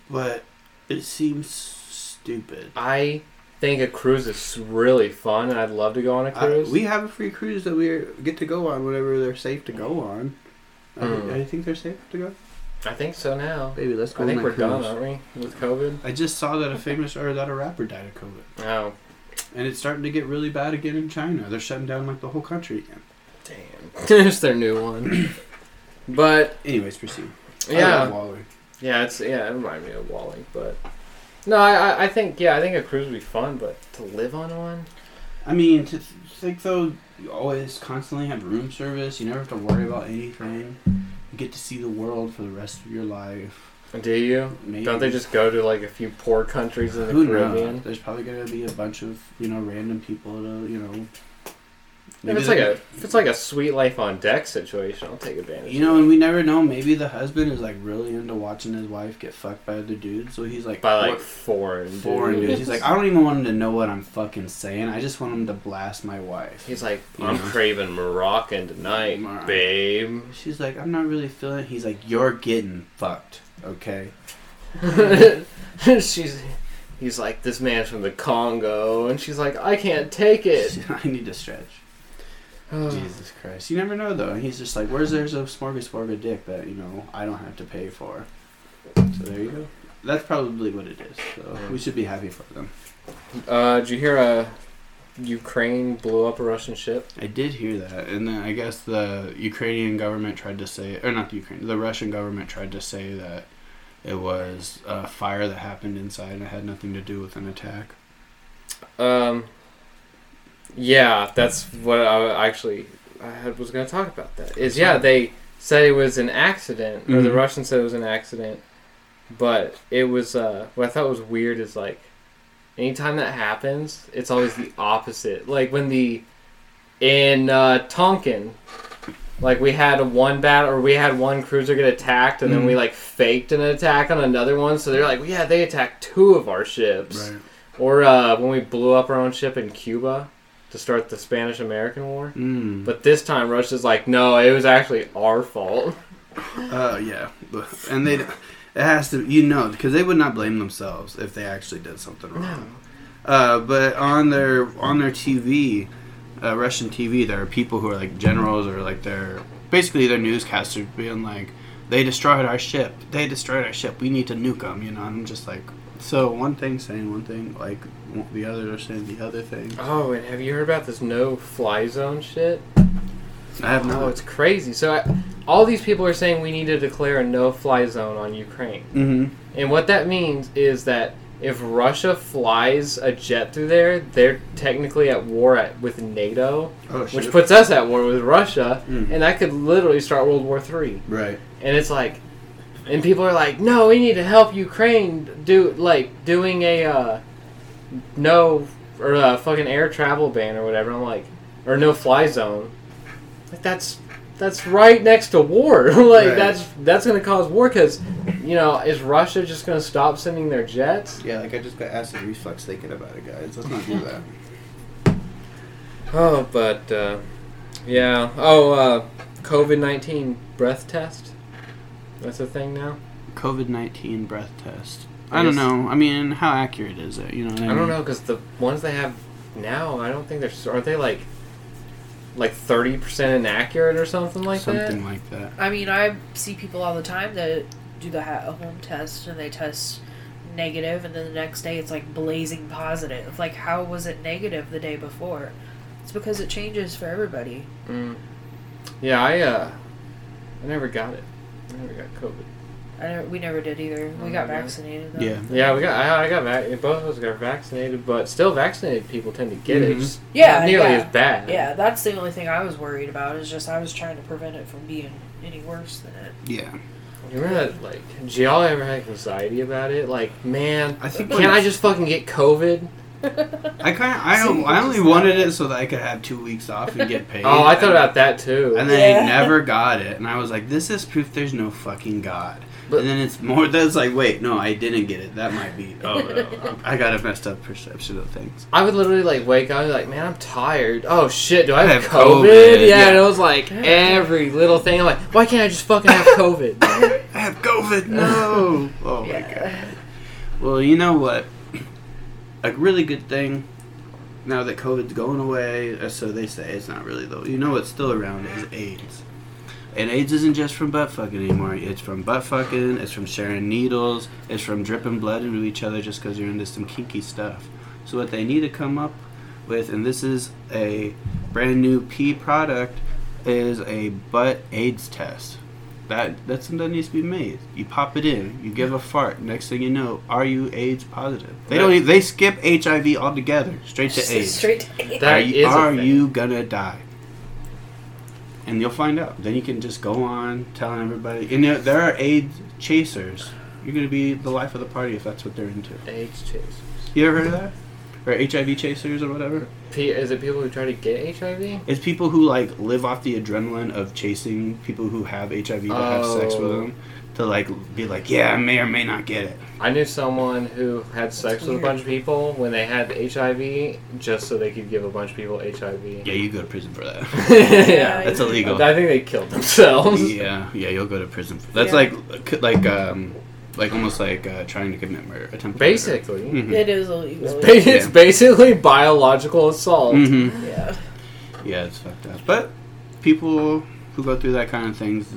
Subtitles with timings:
[0.09, 0.43] but
[0.89, 2.71] it seems stupid.
[2.75, 3.21] I
[3.59, 6.69] think a cruise is really fun, and I'd love to go on a cruise.
[6.69, 9.71] we have a free cruise that we get to go on whenever they're safe to
[9.71, 10.35] go on.
[10.99, 11.31] I, Mm.
[11.33, 12.31] I think they're safe to go.
[12.85, 13.69] I think so now.
[13.69, 15.97] Baby, let's go I think we're that done, aren't we, with COVID?
[16.03, 18.93] I just saw that a famous or that a rapper died of COVID, Oh,
[19.55, 21.45] and it's starting to get really bad again in China.
[21.49, 23.01] They're shutting down like the whole country again.
[23.45, 23.57] damn.
[24.27, 25.29] it's their new one.
[26.07, 27.29] But Anyways, proceed.
[27.69, 28.39] I yeah, love WALL-E.
[28.79, 29.47] yeah, it's yeah.
[29.49, 30.77] It reminded me of WALL-E, but
[31.45, 34.03] no, I, I- I think yeah, I think a cruise would be fun, but to
[34.03, 34.85] live on one,
[35.45, 39.19] I mean, to th- think though, you always constantly have room service.
[39.19, 40.77] You never have to worry about anything.
[41.31, 43.71] You get to see the world for the rest of your life.
[44.01, 44.57] do you?
[44.63, 44.85] Maybe.
[44.85, 47.75] Don't they just go to like a few poor countries in the Who Caribbean?
[47.75, 47.83] knows?
[47.83, 51.07] There's probably gonna be a bunch of you know random people to you know.
[52.23, 55.37] If it's like a if it's like a Suite Life on Deck situation, I'll take
[55.37, 55.71] advantage.
[55.71, 56.61] You know, and we never know.
[56.63, 60.33] Maybe the husband is like really into watching his wife get fucked by other dudes,
[60.33, 62.47] so he's like by like foreign foreign dudes.
[62.47, 62.59] dudes.
[62.59, 64.89] He's like, I don't even want him to know what I'm fucking saying.
[64.89, 66.65] I just want him to blast my wife.
[66.65, 67.41] He's like, You I'm know?
[67.43, 70.23] craving Moroccan tonight, babe.
[70.33, 71.59] She's like, I'm not really feeling.
[71.59, 71.65] it.
[71.67, 73.41] He's like, you're getting fucked.
[73.63, 74.09] Okay.
[75.99, 76.41] she's
[76.99, 80.79] he's like this man's from the Congo and she's like I can't take it.
[80.89, 81.67] I need to stretch.
[82.71, 83.69] Jesus Christ.
[83.69, 84.35] You never know though.
[84.35, 87.55] He's just like, where's there's a smorgasbord of dick that, you know, I don't have
[87.57, 88.25] to pay for.
[88.95, 89.67] So there you go.
[90.03, 91.17] That's probably what it is.
[91.35, 92.69] So we should be happy for them.
[93.47, 94.45] Uh, did you hear uh
[95.19, 97.09] Ukraine blew up a Russian ship?
[97.19, 98.07] I did hear that.
[98.07, 101.77] And then I guess the Ukrainian government tried to say, or not the Ukraine, the
[101.77, 103.45] Russian government tried to say that
[104.03, 107.47] it was a fire that happened inside and it had nothing to do with an
[107.47, 107.95] attack.
[108.99, 109.45] Um,
[110.75, 112.85] yeah, that's what I actually
[113.21, 114.35] I was going to talk about.
[114.35, 117.35] That is, yeah, they said it was an accident, or the Mhm.
[117.35, 118.59] Russians said it was an accident,
[119.37, 120.35] but it was.
[120.35, 121.99] Uh, what I thought was weird is like,
[122.77, 125.47] anytime that happens, it's always the opposite.
[125.49, 126.21] Like when the
[126.99, 128.53] in uh, Tonkin.
[129.39, 132.65] Like we had a one battle, or we had one cruiser get attacked, and then
[132.65, 132.77] we Mhm.
[132.77, 134.79] like faked an attack on another one.
[134.79, 137.31] So they're like, yeah, they attacked two of our ships.
[137.77, 140.29] Or uh, when we blew up our own ship in Cuba
[140.77, 142.33] to start the Spanish American War.
[142.35, 142.85] Mm.
[142.85, 145.95] But this time, Russia's like, no, it was actually our fault.
[146.55, 147.31] Uh, yeah,
[147.89, 148.27] and they, it
[148.75, 152.31] has to, you know, because they would not blame themselves if they actually did something
[152.31, 152.75] wrong.
[153.25, 155.87] Uh, but on their on their TV,
[156.43, 159.41] uh, Russian TV, there are people who are like generals or like they're
[159.71, 161.49] basically their newscasters being like,
[161.89, 165.03] they destroyed our ship, they destroyed our ship, we need to nuke them, you know.
[165.03, 165.63] And I'm just like,
[165.99, 167.79] so one thing saying one thing, like
[168.33, 169.73] the other are saying the other thing.
[169.79, 172.61] Oh, and have you heard about this no fly zone shit?
[173.63, 173.95] I have not.
[173.97, 174.07] Oh, no.
[174.07, 174.73] it's crazy.
[174.73, 175.15] So I,
[175.47, 178.83] all these people are saying we need to declare a no fly zone on Ukraine.
[178.93, 179.33] Mm-hmm.
[179.55, 185.09] And what that means is that if Russia flies a jet through there, they're technically
[185.09, 189.11] at war at, with NATO, Oh which puts us at war with Russia, Mm.
[189.11, 191.01] and that could literally start World War Three.
[191.07, 191.39] right.
[191.61, 192.21] and it's like
[192.89, 197.19] and people are like no we need to help ukraine do like doing a uh
[198.15, 198.67] no
[198.99, 201.25] or a fucking air travel ban or whatever i'm like
[201.65, 202.71] or no fly zone.
[203.51, 203.99] Like that's
[204.37, 205.91] that's right next to war.
[205.91, 206.35] like Right.
[206.35, 207.99] that's that's gonna cause war because
[208.41, 211.21] you know is Russia just gonna stop sending their jets?
[211.25, 213.57] Yeah, like I just got acid reflux thinking about it, guys.
[213.57, 213.99] Let's not do
[215.05, 215.15] that.
[216.13, 217.17] Oh, but uh,
[217.85, 218.29] yeah.
[218.37, 219.05] Oh, uh,
[219.41, 221.31] COVID nineteen breath test.
[222.21, 222.97] That's a thing now.
[223.35, 225.05] COVID nineteen breath test.
[225.31, 225.87] I I don't guess- know.
[225.89, 227.33] I mean, how accurate is it?
[227.33, 227.77] You know what I I mean?
[227.77, 229.13] don't know because the ones they have
[229.55, 231.19] now, I don't think they're aren't they like
[232.35, 234.89] like thirty percent inaccurate or something like that?
[234.89, 235.09] Something that.
[235.11, 235.51] like that.
[235.57, 237.65] I mean, I see people all the time that
[237.99, 240.01] do the ha- home test and they test
[240.55, 243.37] negative, and then the next day it's like blazing positive.
[243.37, 245.51] Like, how was it negative the day before?
[246.03, 247.65] It's because it changes for everybody.
[247.87, 248.15] Mm.
[249.01, 249.71] Yeah, I uh,
[250.63, 251.23] I never got it.
[251.73, 252.33] I never got COVID.
[252.99, 254.07] I never, we never did either.
[254.21, 255.13] We Oh, got vaccinated.
[255.13, 255.21] Though.
[255.23, 255.39] Yeah.
[255.51, 256.03] Yeah, we got.
[256.03, 259.55] I, I got vac- Both of us got vaccinated, but still, vaccinated people tend to
[259.57, 259.95] get it.
[259.97, 259.99] Mhm.
[259.99, 260.97] Just Yeah, not nearly yeah.
[260.97, 261.47] as bad.
[261.49, 263.35] Yeah, that's the only thing I was worried about.
[263.35, 265.11] Is just I was trying to prevent it from being
[265.45, 266.31] any worse than it.
[266.47, 266.71] Yeah.
[267.31, 267.83] You remember that?
[267.83, 270.07] Like, did y'all ever have anxiety about it?
[270.09, 272.87] Like, man, I think can't I just fucking get COVID?
[273.23, 276.21] I kind of I See, don't I only wanted it so that I could have
[276.21, 277.43] two weeks off and get paid.
[277.45, 278.75] Oh, I thought about that too.
[278.77, 279.21] And then Yeah.
[279.21, 282.63] I never got it, and I was like, "This is proof there's no fucking God."
[282.89, 283.67] But- and then it's more.
[283.67, 285.35] That's like, wait, no, I didn't get it.
[285.35, 285.97] That might be.
[286.05, 288.65] Oh, no, I got a messed up perception of things.
[288.71, 291.05] I would literally like wake up and be like, man, I'm tired.
[291.07, 292.45] Oh shit, do I have, I have COVID?
[292.45, 293.07] COVID, Yeah, yeah.
[293.09, 294.99] and it was like every little thing.
[295.01, 296.77] I'm like, why can't I just fucking have COVID?
[297.33, 298.07] I have COVID.
[298.07, 298.89] No.
[299.03, 299.87] Oh my god.
[300.61, 301.45] Well, you know what?
[302.63, 303.67] A really good thing
[304.45, 306.71] now that COVID's going away, uh, so they say.
[306.71, 307.43] It's not really though.
[307.43, 309.21] You know what's still around is AIDS.
[309.95, 311.75] And AIDS isn't just from butt fucking anymore.
[311.75, 312.97] It's from butt fucking.
[312.97, 314.27] It's from sharing needles.
[314.47, 317.67] It's from dripping blood into each other just because you're into some kinky stuff.
[318.05, 319.13] So what they need to come up
[319.67, 321.13] with, and this is a
[321.51, 322.97] brand new P product,
[323.45, 325.57] is a butt AIDS test.
[326.07, 327.59] That that's something that needs to be made.
[327.75, 328.59] You pop it in.
[328.63, 329.41] You give a fart.
[329.41, 331.53] Next thing you know, are you AIDS positive?
[331.67, 331.91] They don't.
[331.91, 334.53] e- They skip HIV altogether, straight to AIDS.
[334.55, 335.19] Straight to AIDS.
[335.21, 336.99] That are you, is are you gonna die?
[338.65, 339.41] And you'll find out.
[339.41, 341.53] Then you can just go on telling everybody.
[341.53, 343.49] And there, there are AIDS chasers.
[343.85, 345.91] You're gonna be the life of the party if that's what they're into.
[346.07, 346.75] AIDS chasers.
[347.13, 347.71] You ever heard of that?
[348.27, 349.65] Or HIV chasers or whatever?
[349.91, 351.79] P- is it people who try to get HIV?
[351.87, 355.93] It's people who like live off the adrenaline of chasing people who have HIV to
[355.95, 356.81] have sex with Oh.
[356.81, 356.95] them.
[357.35, 359.55] To like be like, yeah, I may or may not get it.
[359.79, 363.97] I knew someone who had sex with a bunch of people when they had HIV,
[364.17, 366.25] just so they could give a bunch of people HIV.
[366.25, 367.21] Yeah, you go to prison for that.
[367.87, 368.81] yeah, That's illegal.
[368.81, 370.19] I think they killed themselves.
[370.33, 371.59] yeah, yeah, you'll go to prison.
[371.59, 372.09] For, that's Yeah.
[372.31, 373.35] like like um
[373.77, 376.71] like almost like uh, trying to commit murder, attempt Basically, Mhm.
[376.73, 377.45] It is illegal.
[377.45, 380.15] it's, ba- it's basically biological assault.
[380.15, 380.95] hmm yeah.
[381.65, 382.39] Yeah, it's fucked up.
[382.45, 382.69] But
[383.21, 383.81] people
[384.15, 385.27] who go through that kind of things,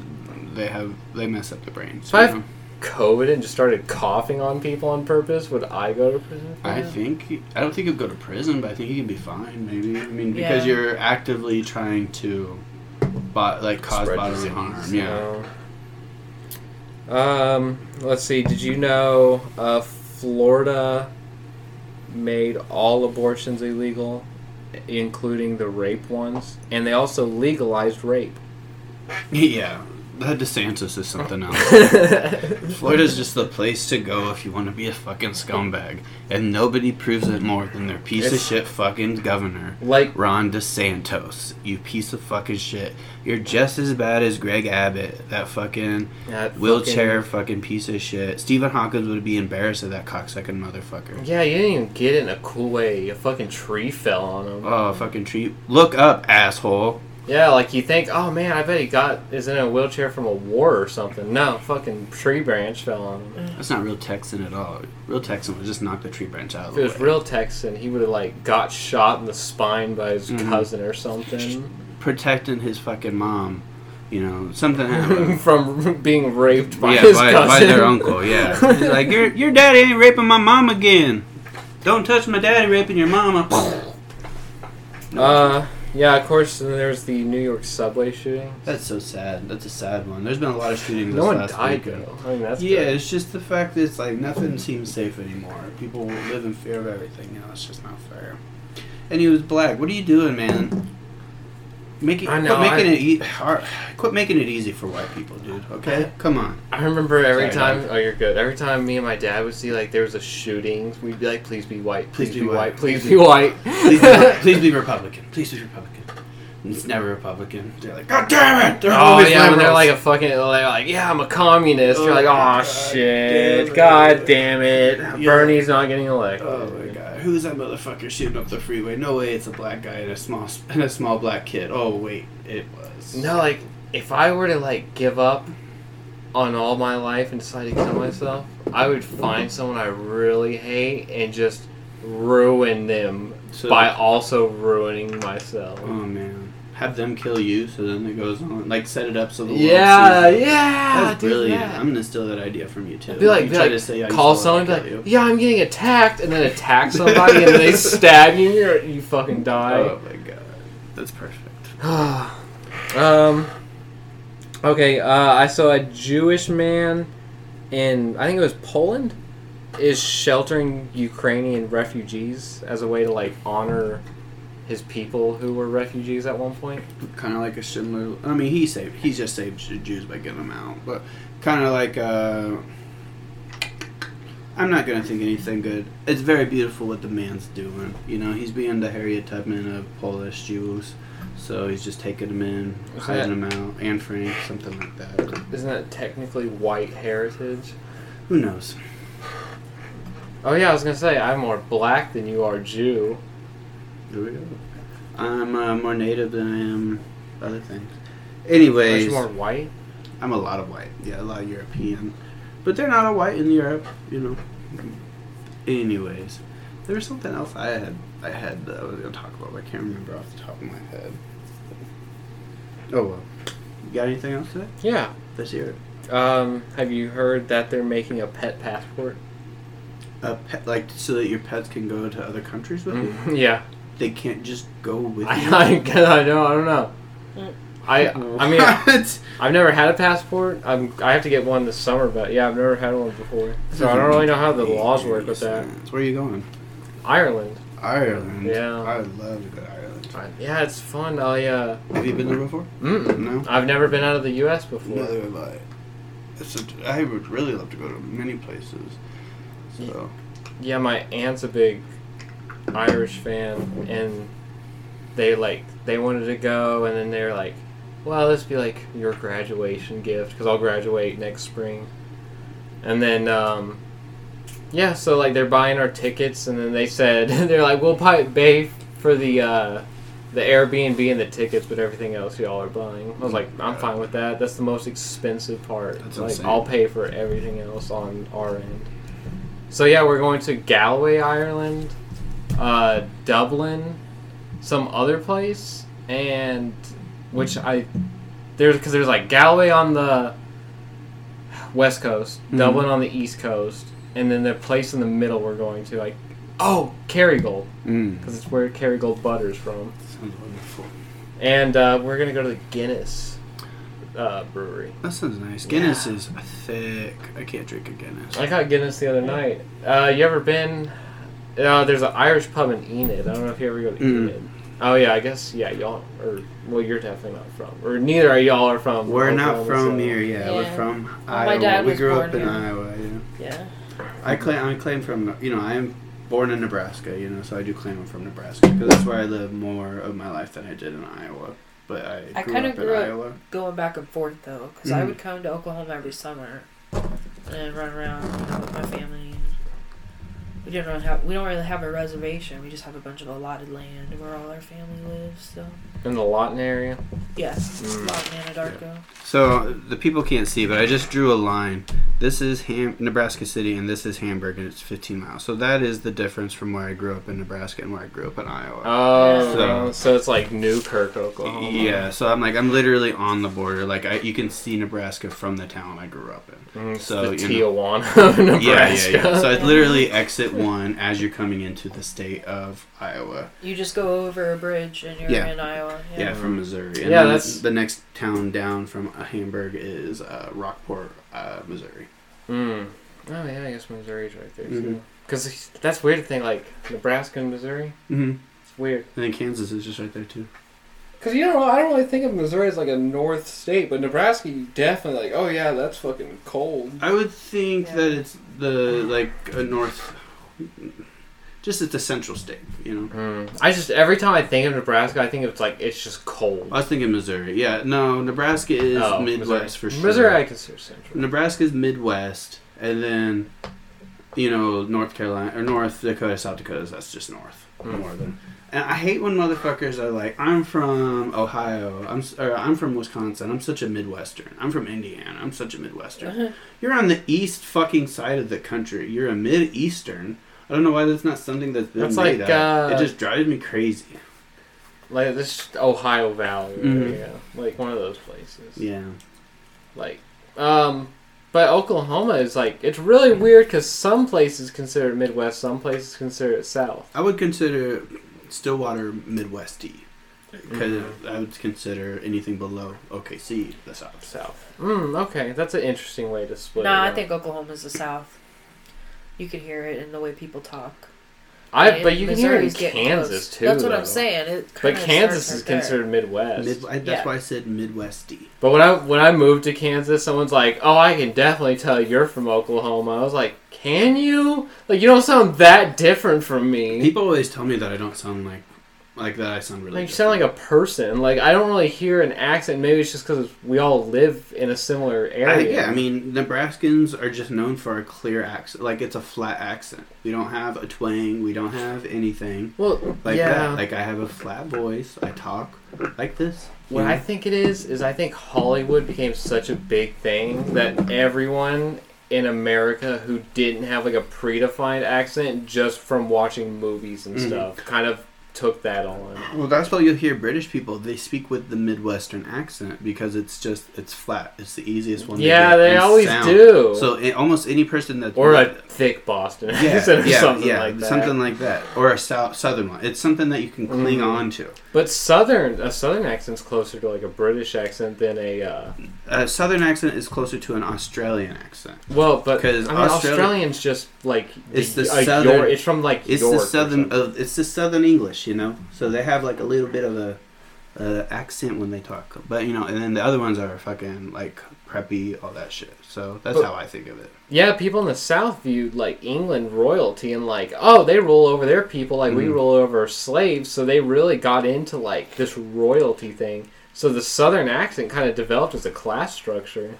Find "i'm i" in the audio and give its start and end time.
240.64-241.12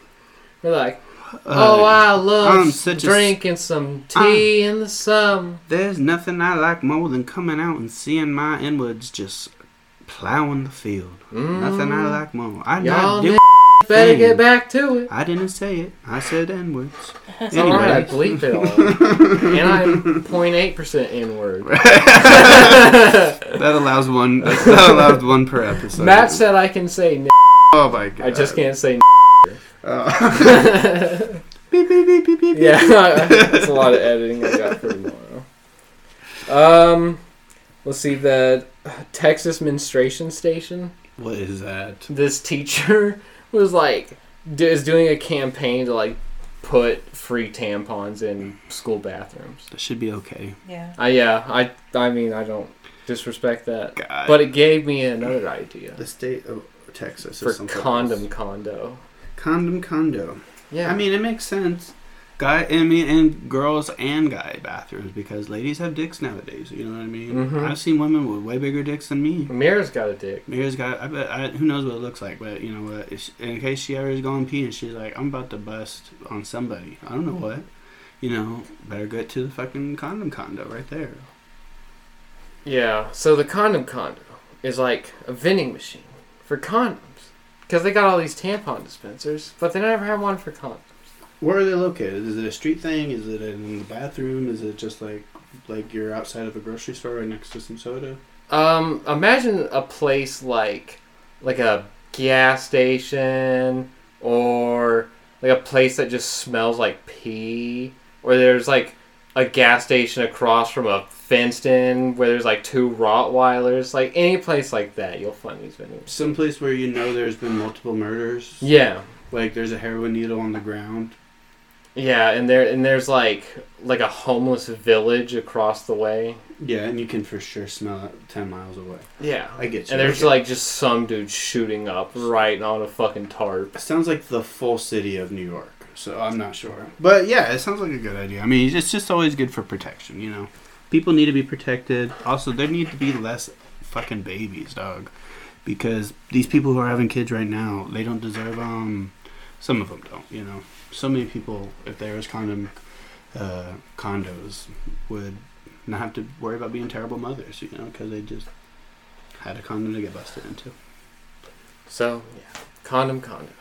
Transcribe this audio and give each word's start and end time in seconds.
They're 0.62 0.72
like, 0.72 1.00
oh, 1.46 1.84
I 1.84 2.12
love 2.12 2.54
I'm 2.54 2.70
such 2.70 2.94
a 3.04 3.06
s- 3.06 3.12
drinking 3.14 3.56
some 3.56 4.04
tea 4.08 4.62
in 4.62 4.80
the 4.80 4.88
sun. 4.88 5.60
There's 5.68 5.98
nothing 5.98 6.40
I 6.40 6.54
like 6.54 6.82
more 6.82 7.08
than 7.08 7.24
coming 7.24 7.60
out 7.60 7.78
and 7.78 7.90
seeing 7.90 8.32
my 8.32 8.58
inwards 8.60 9.10
just 9.10 9.50
plowing 10.06 10.64
the 10.64 10.70
field. 10.70 11.12
Nothing 11.30 11.92
I 11.92 12.08
like 12.08 12.34
more. 12.34 12.62
I 12.66 12.80
Mm. 12.80 12.84
Y'all 12.86 12.96
not 13.16 13.22
do. 13.22 13.32
n- 13.34 13.38
better 13.88 14.10
thing. 14.10 14.18
get 14.18 14.36
back 14.36 14.68
to 14.70 14.98
it. 14.98 15.08
I 15.10 15.22
didn't 15.24 15.48
say 15.50 15.76
it. 15.80 15.92
I 16.06 16.18
said 16.20 16.50
inwards. 16.50 17.12
It's 17.40 17.56
alright, 17.56 17.80
I 17.90 18.00
Anyway. 18.00 18.28
bleep 18.36 18.42
it 18.42 18.54
all. 18.54 18.64
and 19.58 19.68
I'm 19.68 20.22
0.8% 20.24 21.12
inward. 21.12 21.64
That 22.40 23.72
allows 23.74 24.08
one. 24.08 24.40
That 24.40 24.86
allows 24.90 25.22
one 25.24 25.46
per 25.46 25.62
episode. 25.64 26.04
Matt 26.04 26.30
said 26.30 26.54
I 26.54 26.68
can 26.68 26.88
say 26.88 27.16
n- 27.16 27.28
"Oh 27.74 27.88
my 27.92 28.08
god." 28.10 28.26
I 28.26 28.30
just 28.30 28.54
can't 28.56 28.76
say 28.76 28.94
n- 28.94 29.00
Uh, 29.82 31.18
beep 31.70 31.88
beep 31.88 32.06
beep 32.06 32.26
beep 32.26 32.40
beep. 32.40 32.58
Yeah, 32.58 32.84
that's 33.26 33.68
a 33.68 33.72
lot 33.72 33.94
of 33.94 34.00
editing 34.00 34.44
I 34.44 34.56
got 34.56 34.78
for 34.78 34.92
tomorrow. 34.92 35.44
Um, 36.50 37.18
let's 37.84 37.98
see 37.98 38.14
the 38.14 38.66
Texas 39.12 39.60
menstruation 39.60 40.30
station. 40.30 40.92
What 41.16 41.34
is 41.34 41.60
that? 41.60 42.00
This 42.08 42.40
teacher 42.40 43.20
was 43.52 43.72
like 43.72 44.16
is 44.58 44.84
doing 44.84 45.08
a 45.08 45.16
campaign 45.16 45.86
to 45.86 45.94
like 45.94 46.16
put 46.62 47.02
free 47.16 47.50
tampons 47.50 48.22
in 48.22 48.58
school 48.68 48.98
bathrooms. 48.98 49.66
That 49.70 49.80
should 49.80 50.00
be 50.00 50.12
okay. 50.12 50.54
Yeah. 50.68 50.94
I 50.98 51.08
yeah, 51.08 51.44
I 51.46 51.70
I 51.94 52.10
mean 52.10 52.32
I 52.32 52.44
don't 52.44 52.70
disrespect 53.06 53.66
that, 53.66 53.96
God. 53.96 54.26
but 54.26 54.40
it 54.40 54.52
gave 54.52 54.86
me 54.86 55.04
another 55.04 55.48
idea 55.48 55.94
the 55.94 56.06
state 56.06 56.46
of 56.46 56.64
Texas 56.92 57.40
for 57.40 57.50
is 57.50 57.58
condom 57.58 58.24
else. 58.24 58.32
condo. 58.32 58.98
Condom 59.40 59.80
condo. 59.80 60.40
Yeah, 60.70 60.92
I 60.92 60.94
mean, 60.94 61.12
it 61.12 61.20
makes 61.22 61.44
sense. 61.44 61.94
Guy, 62.36 62.66
I 62.70 62.84
mean, 62.84 63.08
and 63.08 63.50
girls 63.50 63.90
and 63.98 64.30
guy 64.30 64.58
bathrooms 64.62 65.12
because 65.12 65.48
ladies 65.48 65.78
have 65.78 65.94
dicks 65.94 66.22
nowadays. 66.22 66.70
You 66.70 66.84
know 66.84 66.96
what 66.98 67.02
I 67.02 67.06
mean? 67.06 67.50
Mhm. 67.50 67.68
I've 67.68 67.78
seen 67.78 67.98
women 67.98 68.26
with 68.30 68.42
way 68.44 68.56
bigger 68.58 68.82
dicks 68.82 69.08
than 69.08 69.22
me. 69.22 69.46
Mira's 69.50 69.90
got 69.90 70.08
a 70.08 70.14
dick. 70.14 70.46
Mira's 70.48 70.76
got. 70.76 71.00
I 71.00 71.06
bet. 71.08 71.30
I, 71.30 71.48
who 71.48 71.64
knows 71.66 71.84
what 71.84 71.94
it 71.94 72.00
looks 72.00 72.22
like? 72.22 72.38
But 72.38 72.60
you 72.60 72.72
know 72.72 72.90
what? 72.96 73.12
If, 73.12 73.38
in 73.40 73.60
case 73.60 73.78
she 73.80 73.96
ever 73.96 74.08
is 74.10 74.20
going 74.20 74.46
pee 74.46 74.64
and 74.64 74.74
she's 74.74 74.92
like, 74.92 75.18
"I'm 75.18 75.28
about 75.28 75.50
to 75.50 75.58
bust 75.58 76.10
on 76.30 76.44
somebody," 76.44 76.98
I 77.06 77.10
don't 77.10 77.26
know 77.26 77.32
what. 77.48 77.60
You 78.22 78.30
know, 78.30 78.62
better 78.88 79.06
get 79.06 79.28
to 79.30 79.44
the 79.46 79.50
fucking 79.50 79.96
condom 79.96 80.30
condo 80.30 80.64
right 80.66 80.88
there. 80.88 81.12
Yeah, 82.64 83.10
so 83.12 83.36
the 83.36 83.44
condom 83.44 83.84
condo 83.84 84.20
is 84.62 84.78
like 84.78 85.12
a 85.26 85.32
vending 85.32 85.72
machine 85.72 86.02
for 86.44 86.56
condoms. 86.58 86.98
Because 87.70 87.84
they 87.84 87.92
got 87.92 88.06
all 88.06 88.18
these 88.18 88.34
tampon 88.34 88.82
dispensers, 88.82 89.54
but 89.60 89.72
they 89.72 89.80
never 89.80 90.04
have 90.04 90.20
one 90.20 90.38
for 90.38 90.50
condoms. 90.50 90.78
Where 91.38 91.58
are 91.58 91.64
they 91.64 91.74
located? 91.74 92.26
Is 92.26 92.36
it 92.36 92.44
a 92.44 92.50
street 92.50 92.80
thing? 92.80 93.12
Is 93.12 93.28
it 93.28 93.40
in 93.40 93.78
the 93.78 93.84
bathroom? 93.84 94.50
Is 94.50 94.62
it 94.62 94.76
just 94.76 95.00
like 95.00 95.24
like 95.68 95.94
you're 95.94 96.12
outside 96.12 96.48
of 96.48 96.56
a 96.56 96.58
grocery 96.58 96.96
store 96.96 97.14
right 97.14 97.28
next 97.28 97.50
to 97.50 97.60
some 97.60 97.78
soda? 97.78 98.16
Um, 98.50 99.04
imagine 99.06 99.68
a 99.70 99.82
place 99.82 100.42
like 100.42 101.00
like 101.42 101.60
a 101.60 101.86
gas 102.10 102.66
station 102.66 103.92
or 104.20 105.08
like 105.40 105.52
a 105.52 105.62
place 105.62 105.96
that 105.98 106.10
just 106.10 106.28
smells 106.28 106.76
like 106.76 107.06
pee, 107.06 107.94
or 108.24 108.36
there's 108.36 108.66
like 108.66 108.96
a 109.40 109.48
gas 109.48 109.84
station 109.84 110.22
across 110.22 110.70
from 110.70 110.86
a 110.86 111.06
fenced 111.08 111.66
in 111.66 112.16
where 112.16 112.28
there's 112.28 112.44
like 112.44 112.62
two 112.64 112.90
Rottweilers. 112.90 113.94
Like 113.94 114.12
any 114.14 114.36
place 114.38 114.72
like 114.72 114.94
that, 114.96 115.20
you'll 115.20 115.32
find 115.32 115.60
these 115.62 115.76
vending. 115.76 115.96
machines. 115.96 116.12
Someplace 116.12 116.60
where 116.60 116.72
you 116.72 116.92
know 116.92 117.12
there's 117.12 117.36
been 117.36 117.58
multiple 117.58 117.94
murders. 117.94 118.56
Yeah, 118.60 119.02
Like 119.32 119.54
there's 119.54 119.72
a 119.72 119.78
heroin 119.78 120.12
needle 120.12 120.40
on 120.40 120.52
the 120.52 120.60
ground. 120.60 121.12
Yeah, 121.94 122.30
and 122.30 122.48
there 122.48 122.68
and 122.72 122.84
there's 122.84 123.08
like 123.08 123.44
like 123.82 124.00
a 124.00 124.06
homeless 124.08 124.68
village 124.68 125.34
across 125.34 125.86
the 125.86 125.94
way. 125.94 126.36
Yeah, 126.64 126.84
and 126.84 127.00
you 127.00 127.06
can 127.06 127.24
for 127.24 127.40
sure 127.40 127.66
smell 127.66 128.04
it 128.06 128.28
ten 128.28 128.48
miles 128.48 128.76
away. 128.76 128.98
Yeah. 129.20 129.48
I 129.58 129.66
get 129.66 129.88
you. 129.88 129.92
And 129.92 130.00
there's 130.00 130.22
like 130.22 130.44
just 130.44 130.66
some 130.68 131.06
dude 131.06 131.30
shooting 131.30 131.88
up 131.88 132.12
right 132.14 132.60
on 132.62 132.82
a 132.82 132.86
fucking 132.86 133.28
tarp. 133.28 133.74
It 133.74 133.80
sounds 133.80 134.06
like 134.06 134.28
the 134.28 134.42
full 134.44 134.78
city 134.78 135.16
of 135.16 135.32
New 135.32 135.44
York. 135.44 135.72
So 136.00 136.18
I'm 136.18 136.38
not 136.38 136.56
sure. 136.56 136.86
But 136.98 137.26
yeah, 137.26 137.52
it 137.52 137.58
sounds 137.58 137.78
like 137.82 137.92
a 137.92 137.98
good 137.98 138.16
idea. 138.16 138.40
I 138.40 138.46
mean, 138.46 138.74
it's 138.74 138.90
just 138.90 139.10
always 139.10 139.34
good 139.34 139.52
for 139.52 139.62
protection, 139.62 140.18
you 140.18 140.30
know. 140.30 140.48
people 140.88 141.12
need 141.12 141.26
to 141.26 141.32
be 141.32 141.42
protected. 141.42 142.10
Also, 142.24 142.52
there 142.52 142.66
need 142.66 142.90
to 142.90 142.96
be 142.96 143.12
less 143.12 143.50
fucking 143.82 144.22
babies, 144.22 144.72
dog, 144.72 145.10
because 145.66 146.14
these 146.30 146.46
people 146.46 146.72
who 146.72 146.78
are 146.78 146.88
having 146.88 147.10
kids 147.10 147.30
right 147.30 147.46
now, 147.46 147.86
they 147.92 148.02
don't 148.02 148.22
deserve 148.22 148.58
um. 148.58 149.12
Some 149.60 149.82
of 149.82 149.90
them 149.90 150.02
don't, 150.10 150.24
you 150.30 150.42
know. 150.42 150.62
So 150.90 151.06
many 151.06 151.26
people, 151.26 151.68
if 151.84 151.98
there 151.98 152.16
was 152.16 152.26
condom 152.26 152.70
uh, 153.34 153.74
condos, 153.98 154.68
would 155.10 155.36
not 155.86 156.00
have 156.00 156.14
to 156.14 156.26
worry 156.40 156.56
about 156.56 156.72
being 156.72 156.88
terrible 156.88 157.18
mothers, 157.18 157.60
you 157.60 157.68
know, 157.76 157.84
because 157.84 158.10
they 158.10 158.22
just 158.22 158.46
had 159.40 159.58
a 159.58 159.60
condom 159.60 159.92
to 159.92 160.00
get 160.00 160.14
busted 160.14 160.46
into. 160.46 160.72
So 161.88 162.22
yeah, 162.34 162.62
condom, 162.84 163.20
condom. 163.20 163.52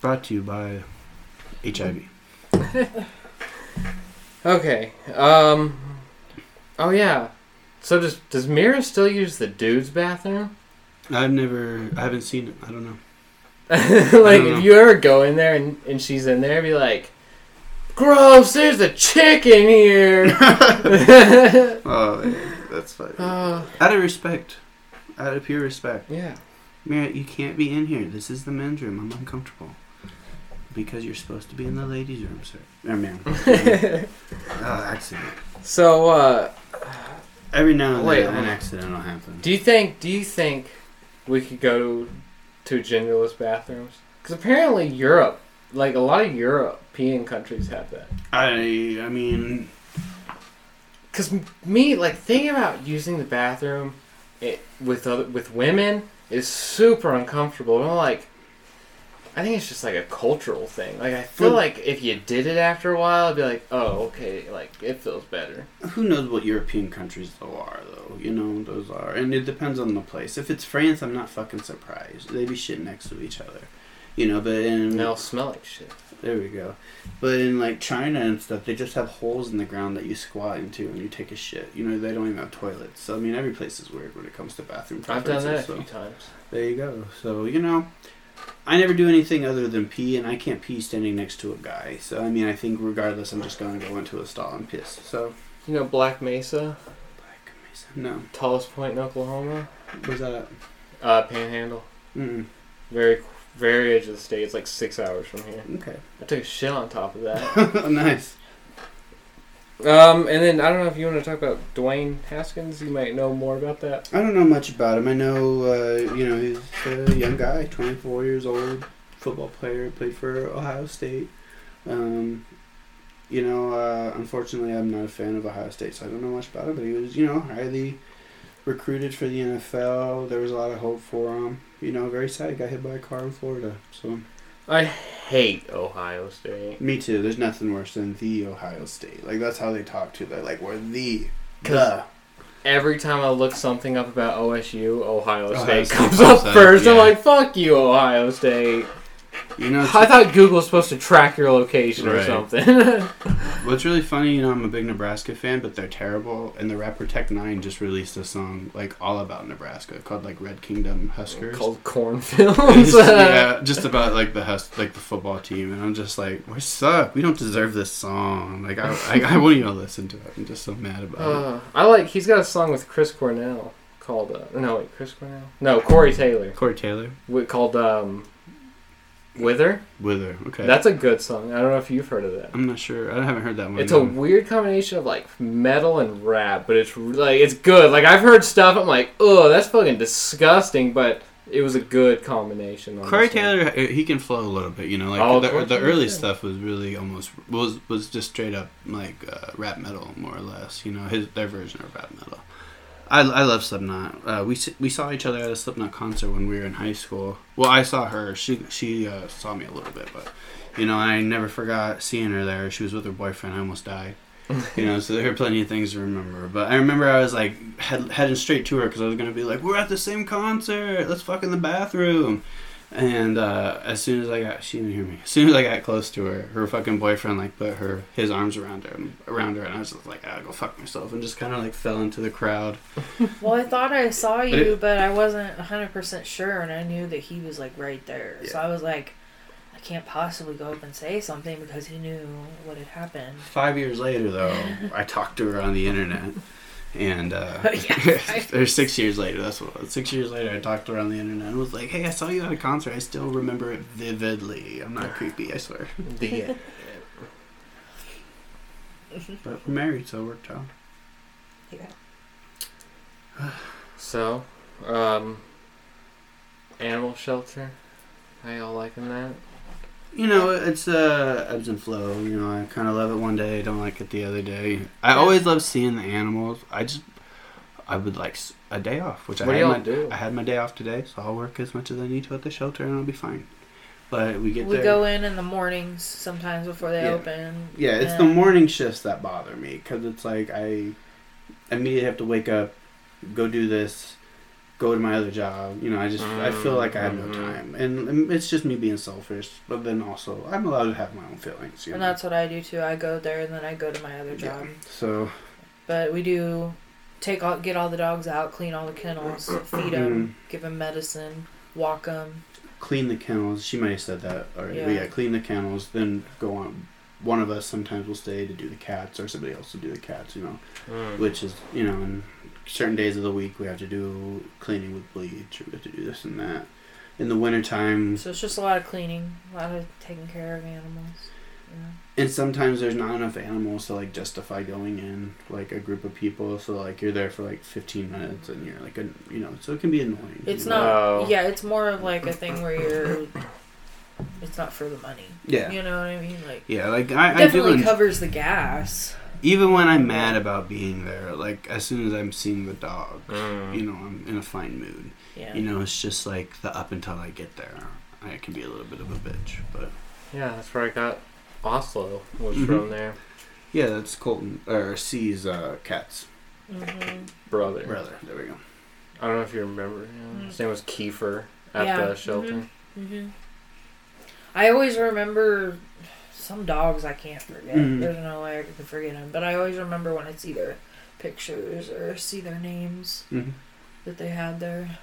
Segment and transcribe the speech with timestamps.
[0.00, 0.84] Brought to you by
[1.64, 2.02] HIV.
[4.46, 4.92] Okay.
[5.14, 5.76] Um.
[6.78, 7.28] Oh yeah.
[7.80, 10.56] So does does Mira still use the dude's bathroom?
[11.10, 12.54] I've never, I haven't seen it.
[12.62, 12.98] I don't know.
[13.70, 14.58] like don't know.
[14.58, 17.10] if you ever go in there and, and she's in there, be like,
[17.94, 18.52] "Gross!
[18.52, 20.36] There's a chick in here."
[21.84, 22.20] Oh,
[22.70, 23.14] that's funny.
[23.18, 24.58] uh, Out of respect,
[25.18, 26.36] out of pure respect, yeah.
[26.84, 28.04] Merritt, you can't be in here.
[28.04, 29.00] This is the men's room.
[29.00, 29.70] I'm uncomfortable
[30.84, 32.58] because you're supposed to be in the ladies' room, sir.
[32.88, 33.18] Or ma'am.
[33.26, 35.26] oh, accident.
[35.62, 36.50] so, uh,
[37.52, 38.44] Every now and Wait, then, an on.
[38.44, 39.38] accident will happen.
[39.40, 40.70] do you think do you think
[41.26, 42.06] we could go
[42.66, 43.94] to genderless bathrooms?
[44.22, 45.40] Because apparently Europe,
[45.72, 48.06] like a lot of European countries, have that.
[48.32, 49.68] I, I mean,
[51.12, 51.32] Cause
[51.64, 53.94] me, like thinking about using the bathroom
[54.40, 57.82] it, with other, with women is super uncomfortable.
[57.82, 58.27] I'm like,
[59.38, 60.98] I think it's just like a cultural thing.
[60.98, 63.64] Like I feel Well- like if you did it after a while, I'd be like,
[63.70, 65.64] oh, okay, like it feels better.
[65.90, 68.18] who knows what European countries though are though?
[68.18, 70.36] You know, those are, and it depends on the place.
[70.38, 72.30] If it's France, I'm not fucking surprised.
[72.30, 73.60] They be shit next to each other.
[74.16, 75.92] You know, but in they'll smell like shit.
[76.20, 76.74] There we go.
[77.20, 80.16] But in like China and stuff, they just have holes in the ground that you
[80.16, 81.68] squat into and you take a shit.
[81.76, 83.00] You know, they don't even have toilets.
[83.00, 85.54] So I mean, every place is weird when it comes to bathroom I've done that
[85.54, 86.24] a so few times.
[86.50, 87.04] There you go.
[87.22, 87.86] So you know,
[88.66, 91.56] I never do anything other than pee, and I can't pee standing next to a
[91.56, 91.98] guy.
[92.00, 95.00] So I mean, I think regardless, I'm just gonna go into a stall and piss.
[95.04, 95.34] So
[95.66, 96.76] You know, Black Mesa,
[97.16, 97.86] Black Mesa.
[97.96, 99.68] No, tallest point in Oklahoma,
[100.04, 100.48] where's that at?
[101.02, 101.84] uh, Panhandle,
[102.16, 102.46] Mm.
[102.90, 103.22] very
[103.56, 104.42] very edge of the state.
[104.44, 105.62] It's like six hours from here.
[105.76, 105.96] Okay.
[106.20, 107.90] I took a shit on top of that.
[107.90, 108.36] nice.
[109.80, 112.82] Um, and then I don't know if you want to talk about Dwayne Haskins.
[112.82, 114.08] You might know more about that.
[114.12, 115.06] I don't know much about him.
[115.06, 118.84] I know, uh, you know, he's a young guy, 24 years old,
[119.16, 121.28] football player, played for Ohio State.
[121.88, 122.44] Um,
[123.30, 126.34] you know, uh, unfortunately, I'm not a fan of Ohio State, so I don't know
[126.34, 126.74] much about him.
[126.74, 127.98] But he was, you know, highly
[128.64, 130.28] recruited for the NFL.
[130.28, 131.60] There was a lot of hope for him.
[131.80, 132.50] You know, very sad.
[132.50, 133.76] He got hit by a car in Florida.
[133.92, 134.20] So
[134.68, 136.80] I hate Ohio State.
[136.80, 137.22] me too.
[137.22, 139.26] There's nothing worse than the Ohio State.
[139.26, 140.26] Like that's how they talk to.
[140.26, 141.28] They're like, we're the.
[141.64, 142.04] 'Cause The.
[142.64, 146.52] Every time I look something up about OSU, Ohio Ohio State State comes up up,
[146.52, 146.86] first.
[146.86, 148.84] I'm like, fuck you, Ohio State.
[149.58, 152.26] You know, I thought Google was supposed to track your location or Right.
[152.26, 152.64] something.
[153.64, 156.54] What's really funny, you know, I'm a big Nebraska fan, but they're terrible.
[156.58, 160.40] And the rapper Tech N9ne just released a song like all about Nebraska called like
[160.40, 161.56] Red Kingdom Huskers.
[161.56, 162.94] Called cornfields.
[162.94, 166.60] yeah, just about like the hus- like the football team, and I'm just like, we
[166.60, 167.14] suck.
[167.14, 168.62] We don't deserve this song.
[168.62, 170.32] Like I, I, I won't even listen to it.
[170.36, 171.36] I'm just so mad about it.
[171.46, 172.06] Uh, I like.
[172.06, 174.30] He's got a song with Chris Cornell called.
[174.32, 175.42] Uh, no, wait, Chris Cornell.
[175.60, 176.52] No, Corey Taylor.
[176.52, 178.24] Corey Taylor, wi- Called um,
[179.38, 179.80] Wither.
[180.00, 180.36] Wither.
[180.48, 181.52] Okay, That's a good song.
[181.52, 182.50] I don't know if you've heard of that.
[182.54, 183.12] I'm not sure.
[183.12, 183.78] I haven't heard that one.
[183.80, 187.90] It's a weird combination of like metal and rap, but it's like it's good.
[187.90, 192.22] Like I've heard stuff, I'm like, oh, that's fucking disgusting, but it was a good
[192.24, 193.02] combination.
[193.04, 193.28] Corey.
[193.28, 195.10] Taylor, he can flow a little bit, you know.
[195.10, 196.10] Like Oh, the, the early yeah.
[196.10, 200.40] stuff was really almost was was just straight up like uh, rap metal, more or
[200.40, 200.84] less.
[200.84, 202.38] You know, his their version of rap metal.
[203.10, 204.20] I, I love Slipknot.
[204.26, 206.92] Uh, we we saw each other at a Slipknot concert when we were in high
[206.92, 207.38] school.
[207.56, 208.34] Well, I saw her.
[208.34, 210.32] She she uh, saw me a little bit, but
[210.76, 212.70] you know, I never forgot seeing her there.
[212.70, 213.56] She was with her boyfriend.
[213.56, 214.14] I almost died.
[214.76, 216.48] You know, so there are plenty of things to remember.
[216.48, 219.32] But I remember I was like head, heading straight to her because I was gonna
[219.32, 221.06] be like, "We're at the same concert.
[221.08, 222.42] Let's fuck in the bathroom."
[222.90, 225.18] And uh, as soon as I got, she didn't hear me.
[225.22, 228.30] As soon as I got close to her, her fucking boyfriend like put her his
[228.30, 231.20] arms around her, around her, and I was just like, "Ah, go fuck myself," and
[231.20, 232.78] just kind of like fell into the crowd.
[233.42, 237.18] Well, I thought I saw you, but I wasn't 100% sure, and I knew that
[237.18, 238.38] he was like right there.
[238.46, 239.12] So I was like,
[239.74, 242.26] I can't possibly go up and say something because he knew
[242.64, 243.38] what had happened.
[243.38, 244.56] Five years later, though,
[244.94, 246.32] I talked to her on the internet,
[246.94, 247.58] and uh,
[247.88, 248.54] Yeah, right.
[248.54, 249.90] or six years later, that's what it was.
[249.92, 252.42] Six years later, I talked around the internet and was like, "Hey, I saw you
[252.42, 252.94] at a concert.
[252.94, 254.80] I still remember it vividly.
[254.80, 255.88] I'm not creepy, I swear."
[256.18, 256.58] The end.
[259.42, 260.64] But we're married, so it worked out.
[261.70, 261.86] Yeah.
[264.00, 264.44] So,
[264.86, 265.38] um,
[266.78, 267.72] animal shelter.
[268.44, 269.32] How y'all liking that?
[270.18, 272.20] You know, it's uh, ebbs and flow.
[272.20, 274.80] You know, I kind of love it one day, don't like it the other day.
[275.00, 276.58] I always love seeing the animals.
[276.72, 277.02] I just,
[277.86, 278.36] I would like
[278.70, 280.08] a day off, which What I do had y'all my, do?
[280.10, 282.34] I had my day off today, so I'll work as much as I need to
[282.34, 283.46] at the shelter, and I'll be fine.
[284.10, 284.84] But we get We there.
[284.84, 287.10] go in in the mornings sometimes before they Yeah.
[287.10, 287.68] open.
[287.76, 290.92] Yeah, it's the and- morning shifts that bother me because it's like I
[291.70, 292.74] immediately have to wake up,
[293.34, 294.16] go do this,
[294.78, 295.82] go to my other job.
[295.82, 297.34] You know, I just I feel like I have no Mhm.
[297.34, 299.50] time, and, and it's just me being selfish.
[299.68, 301.86] But then also, I'm allowed to have my own feelings.
[301.86, 302.08] You And know?
[302.08, 302.80] that's what I do too.
[302.80, 304.36] I go there and then I go to my other Yeah.
[304.60, 304.66] job.
[304.88, 305.30] So
[305.86, 306.74] But we do
[307.20, 310.32] take all, get all the dogs out, clean all the kennels, feed them, Mm-hmm.
[310.50, 312.44] give them medicine, walk them.
[312.80, 313.64] clean the kennels.
[313.64, 314.80] She might have said that already.
[314.84, 315.00] But Yeah.
[315.02, 315.88] yeah, clean the kennels.
[315.92, 316.86] Then go on.
[317.20, 319.90] One of us sometimes will stay to do the cats, or somebody else will do
[319.90, 320.36] the cats.
[320.36, 320.58] You know.
[320.88, 321.18] Mm.
[321.18, 322.22] which is you know in
[322.68, 325.82] certain days of the week we have to do cleaning with bleach or we have
[325.82, 326.66] to do this and that
[327.18, 330.56] in the wintertime So it's just a lot of cleaning, a lot of taking care
[330.56, 331.30] of animals.
[331.70, 331.88] You know?
[332.16, 336.14] and sometimes there's not enough animals to like justify going in like a group of
[336.14, 339.54] people so like you're there for like 15 minutes and you're like a, you know
[339.60, 340.76] so it can be annoying It's you know?
[340.76, 340.86] not.
[340.86, 341.26] Oh.
[341.28, 343.26] Yeah, it's more of like a thing where you're.
[344.42, 345.26] It's not for the money.
[345.46, 346.38] yeah You know what I mean?
[346.46, 349.14] Like yeah like i, I do definitely en- covers the gas.
[349.42, 353.20] Even when i'm mad about being there like as soon as i'm seeing the dog
[353.28, 353.74] Mm.
[353.76, 355.54] you know i'm in a fine mood Yeah.
[355.54, 357.86] you know it's just like the up until i get there
[358.22, 359.90] i can be a little bit of a bitch but
[360.32, 361.18] Yeah, that's where I got
[361.64, 362.66] Oslo was Mhm.
[362.66, 363.14] from there.
[363.72, 366.26] Yeah, that's Colton or C's uh, cat's
[366.70, 367.84] hmm Brother.
[367.86, 368.12] brother.
[368.22, 368.56] There we go.
[369.20, 370.06] I don't know if you remember.
[370.06, 370.46] Yeah.
[370.46, 371.44] His name was Kiefer
[371.74, 372.66] at Yeah, the shelter.
[372.94, 373.28] hmm
[374.54, 375.78] I always remember
[376.48, 377.76] some dogs I can't forget.
[377.76, 378.00] Mhm.
[378.00, 380.76] There's no way I can forget them, but I always remember when I see their
[381.18, 383.52] pictures or see their names Mhm.
[384.04, 384.98] that they had there.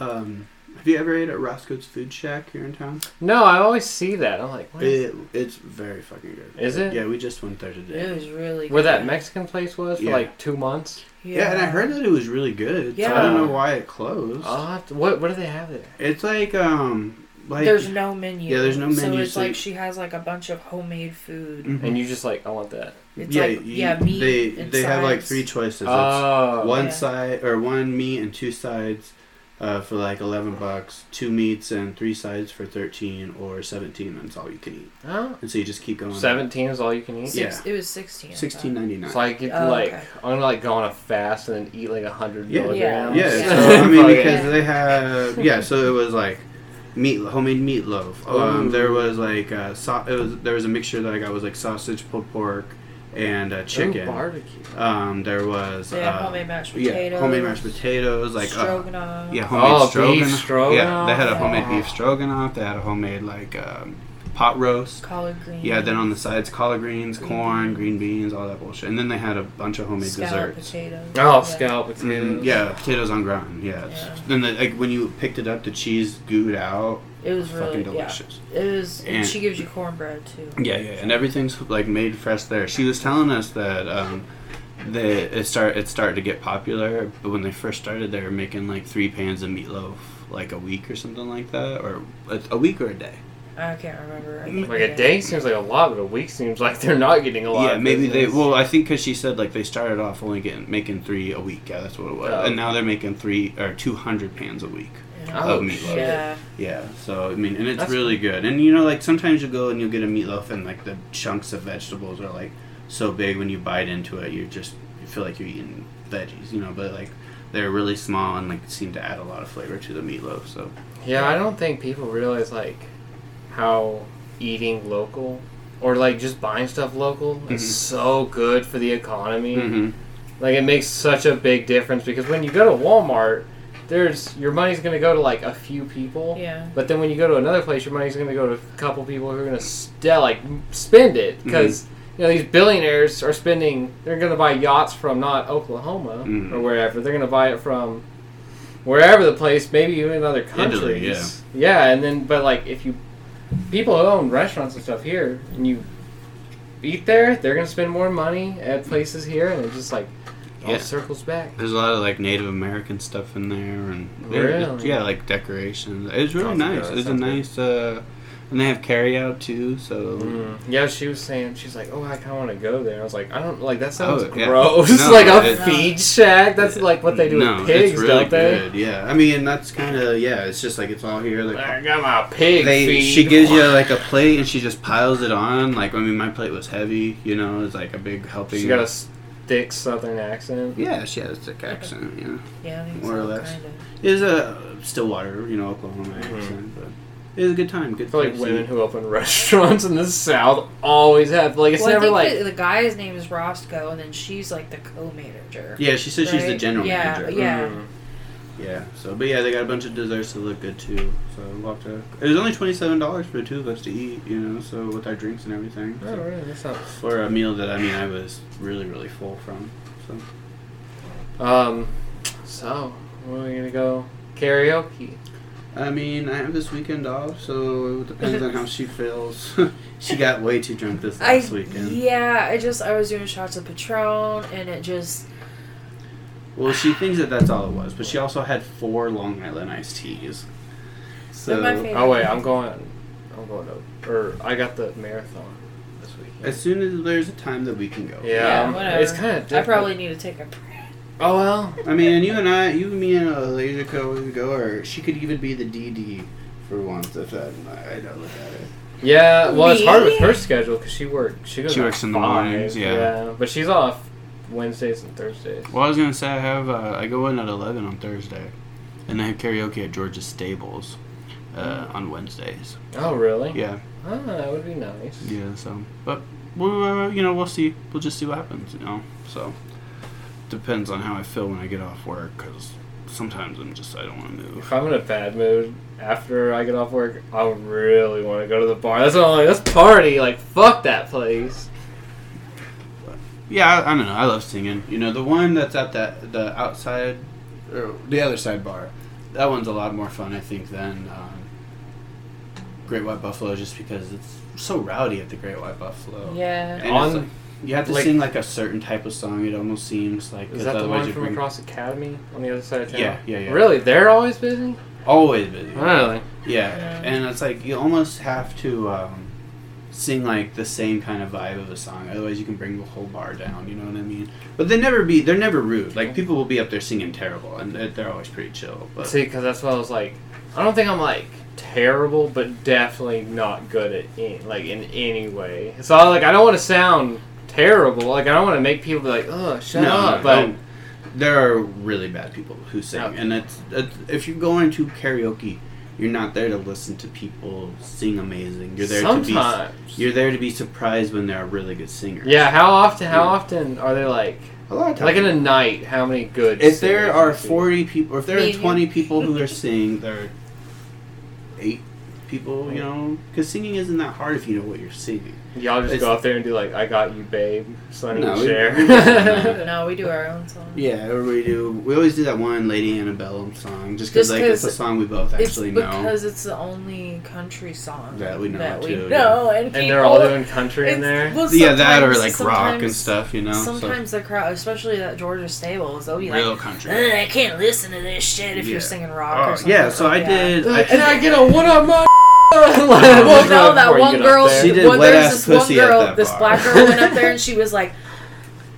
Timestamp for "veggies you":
116.10-116.60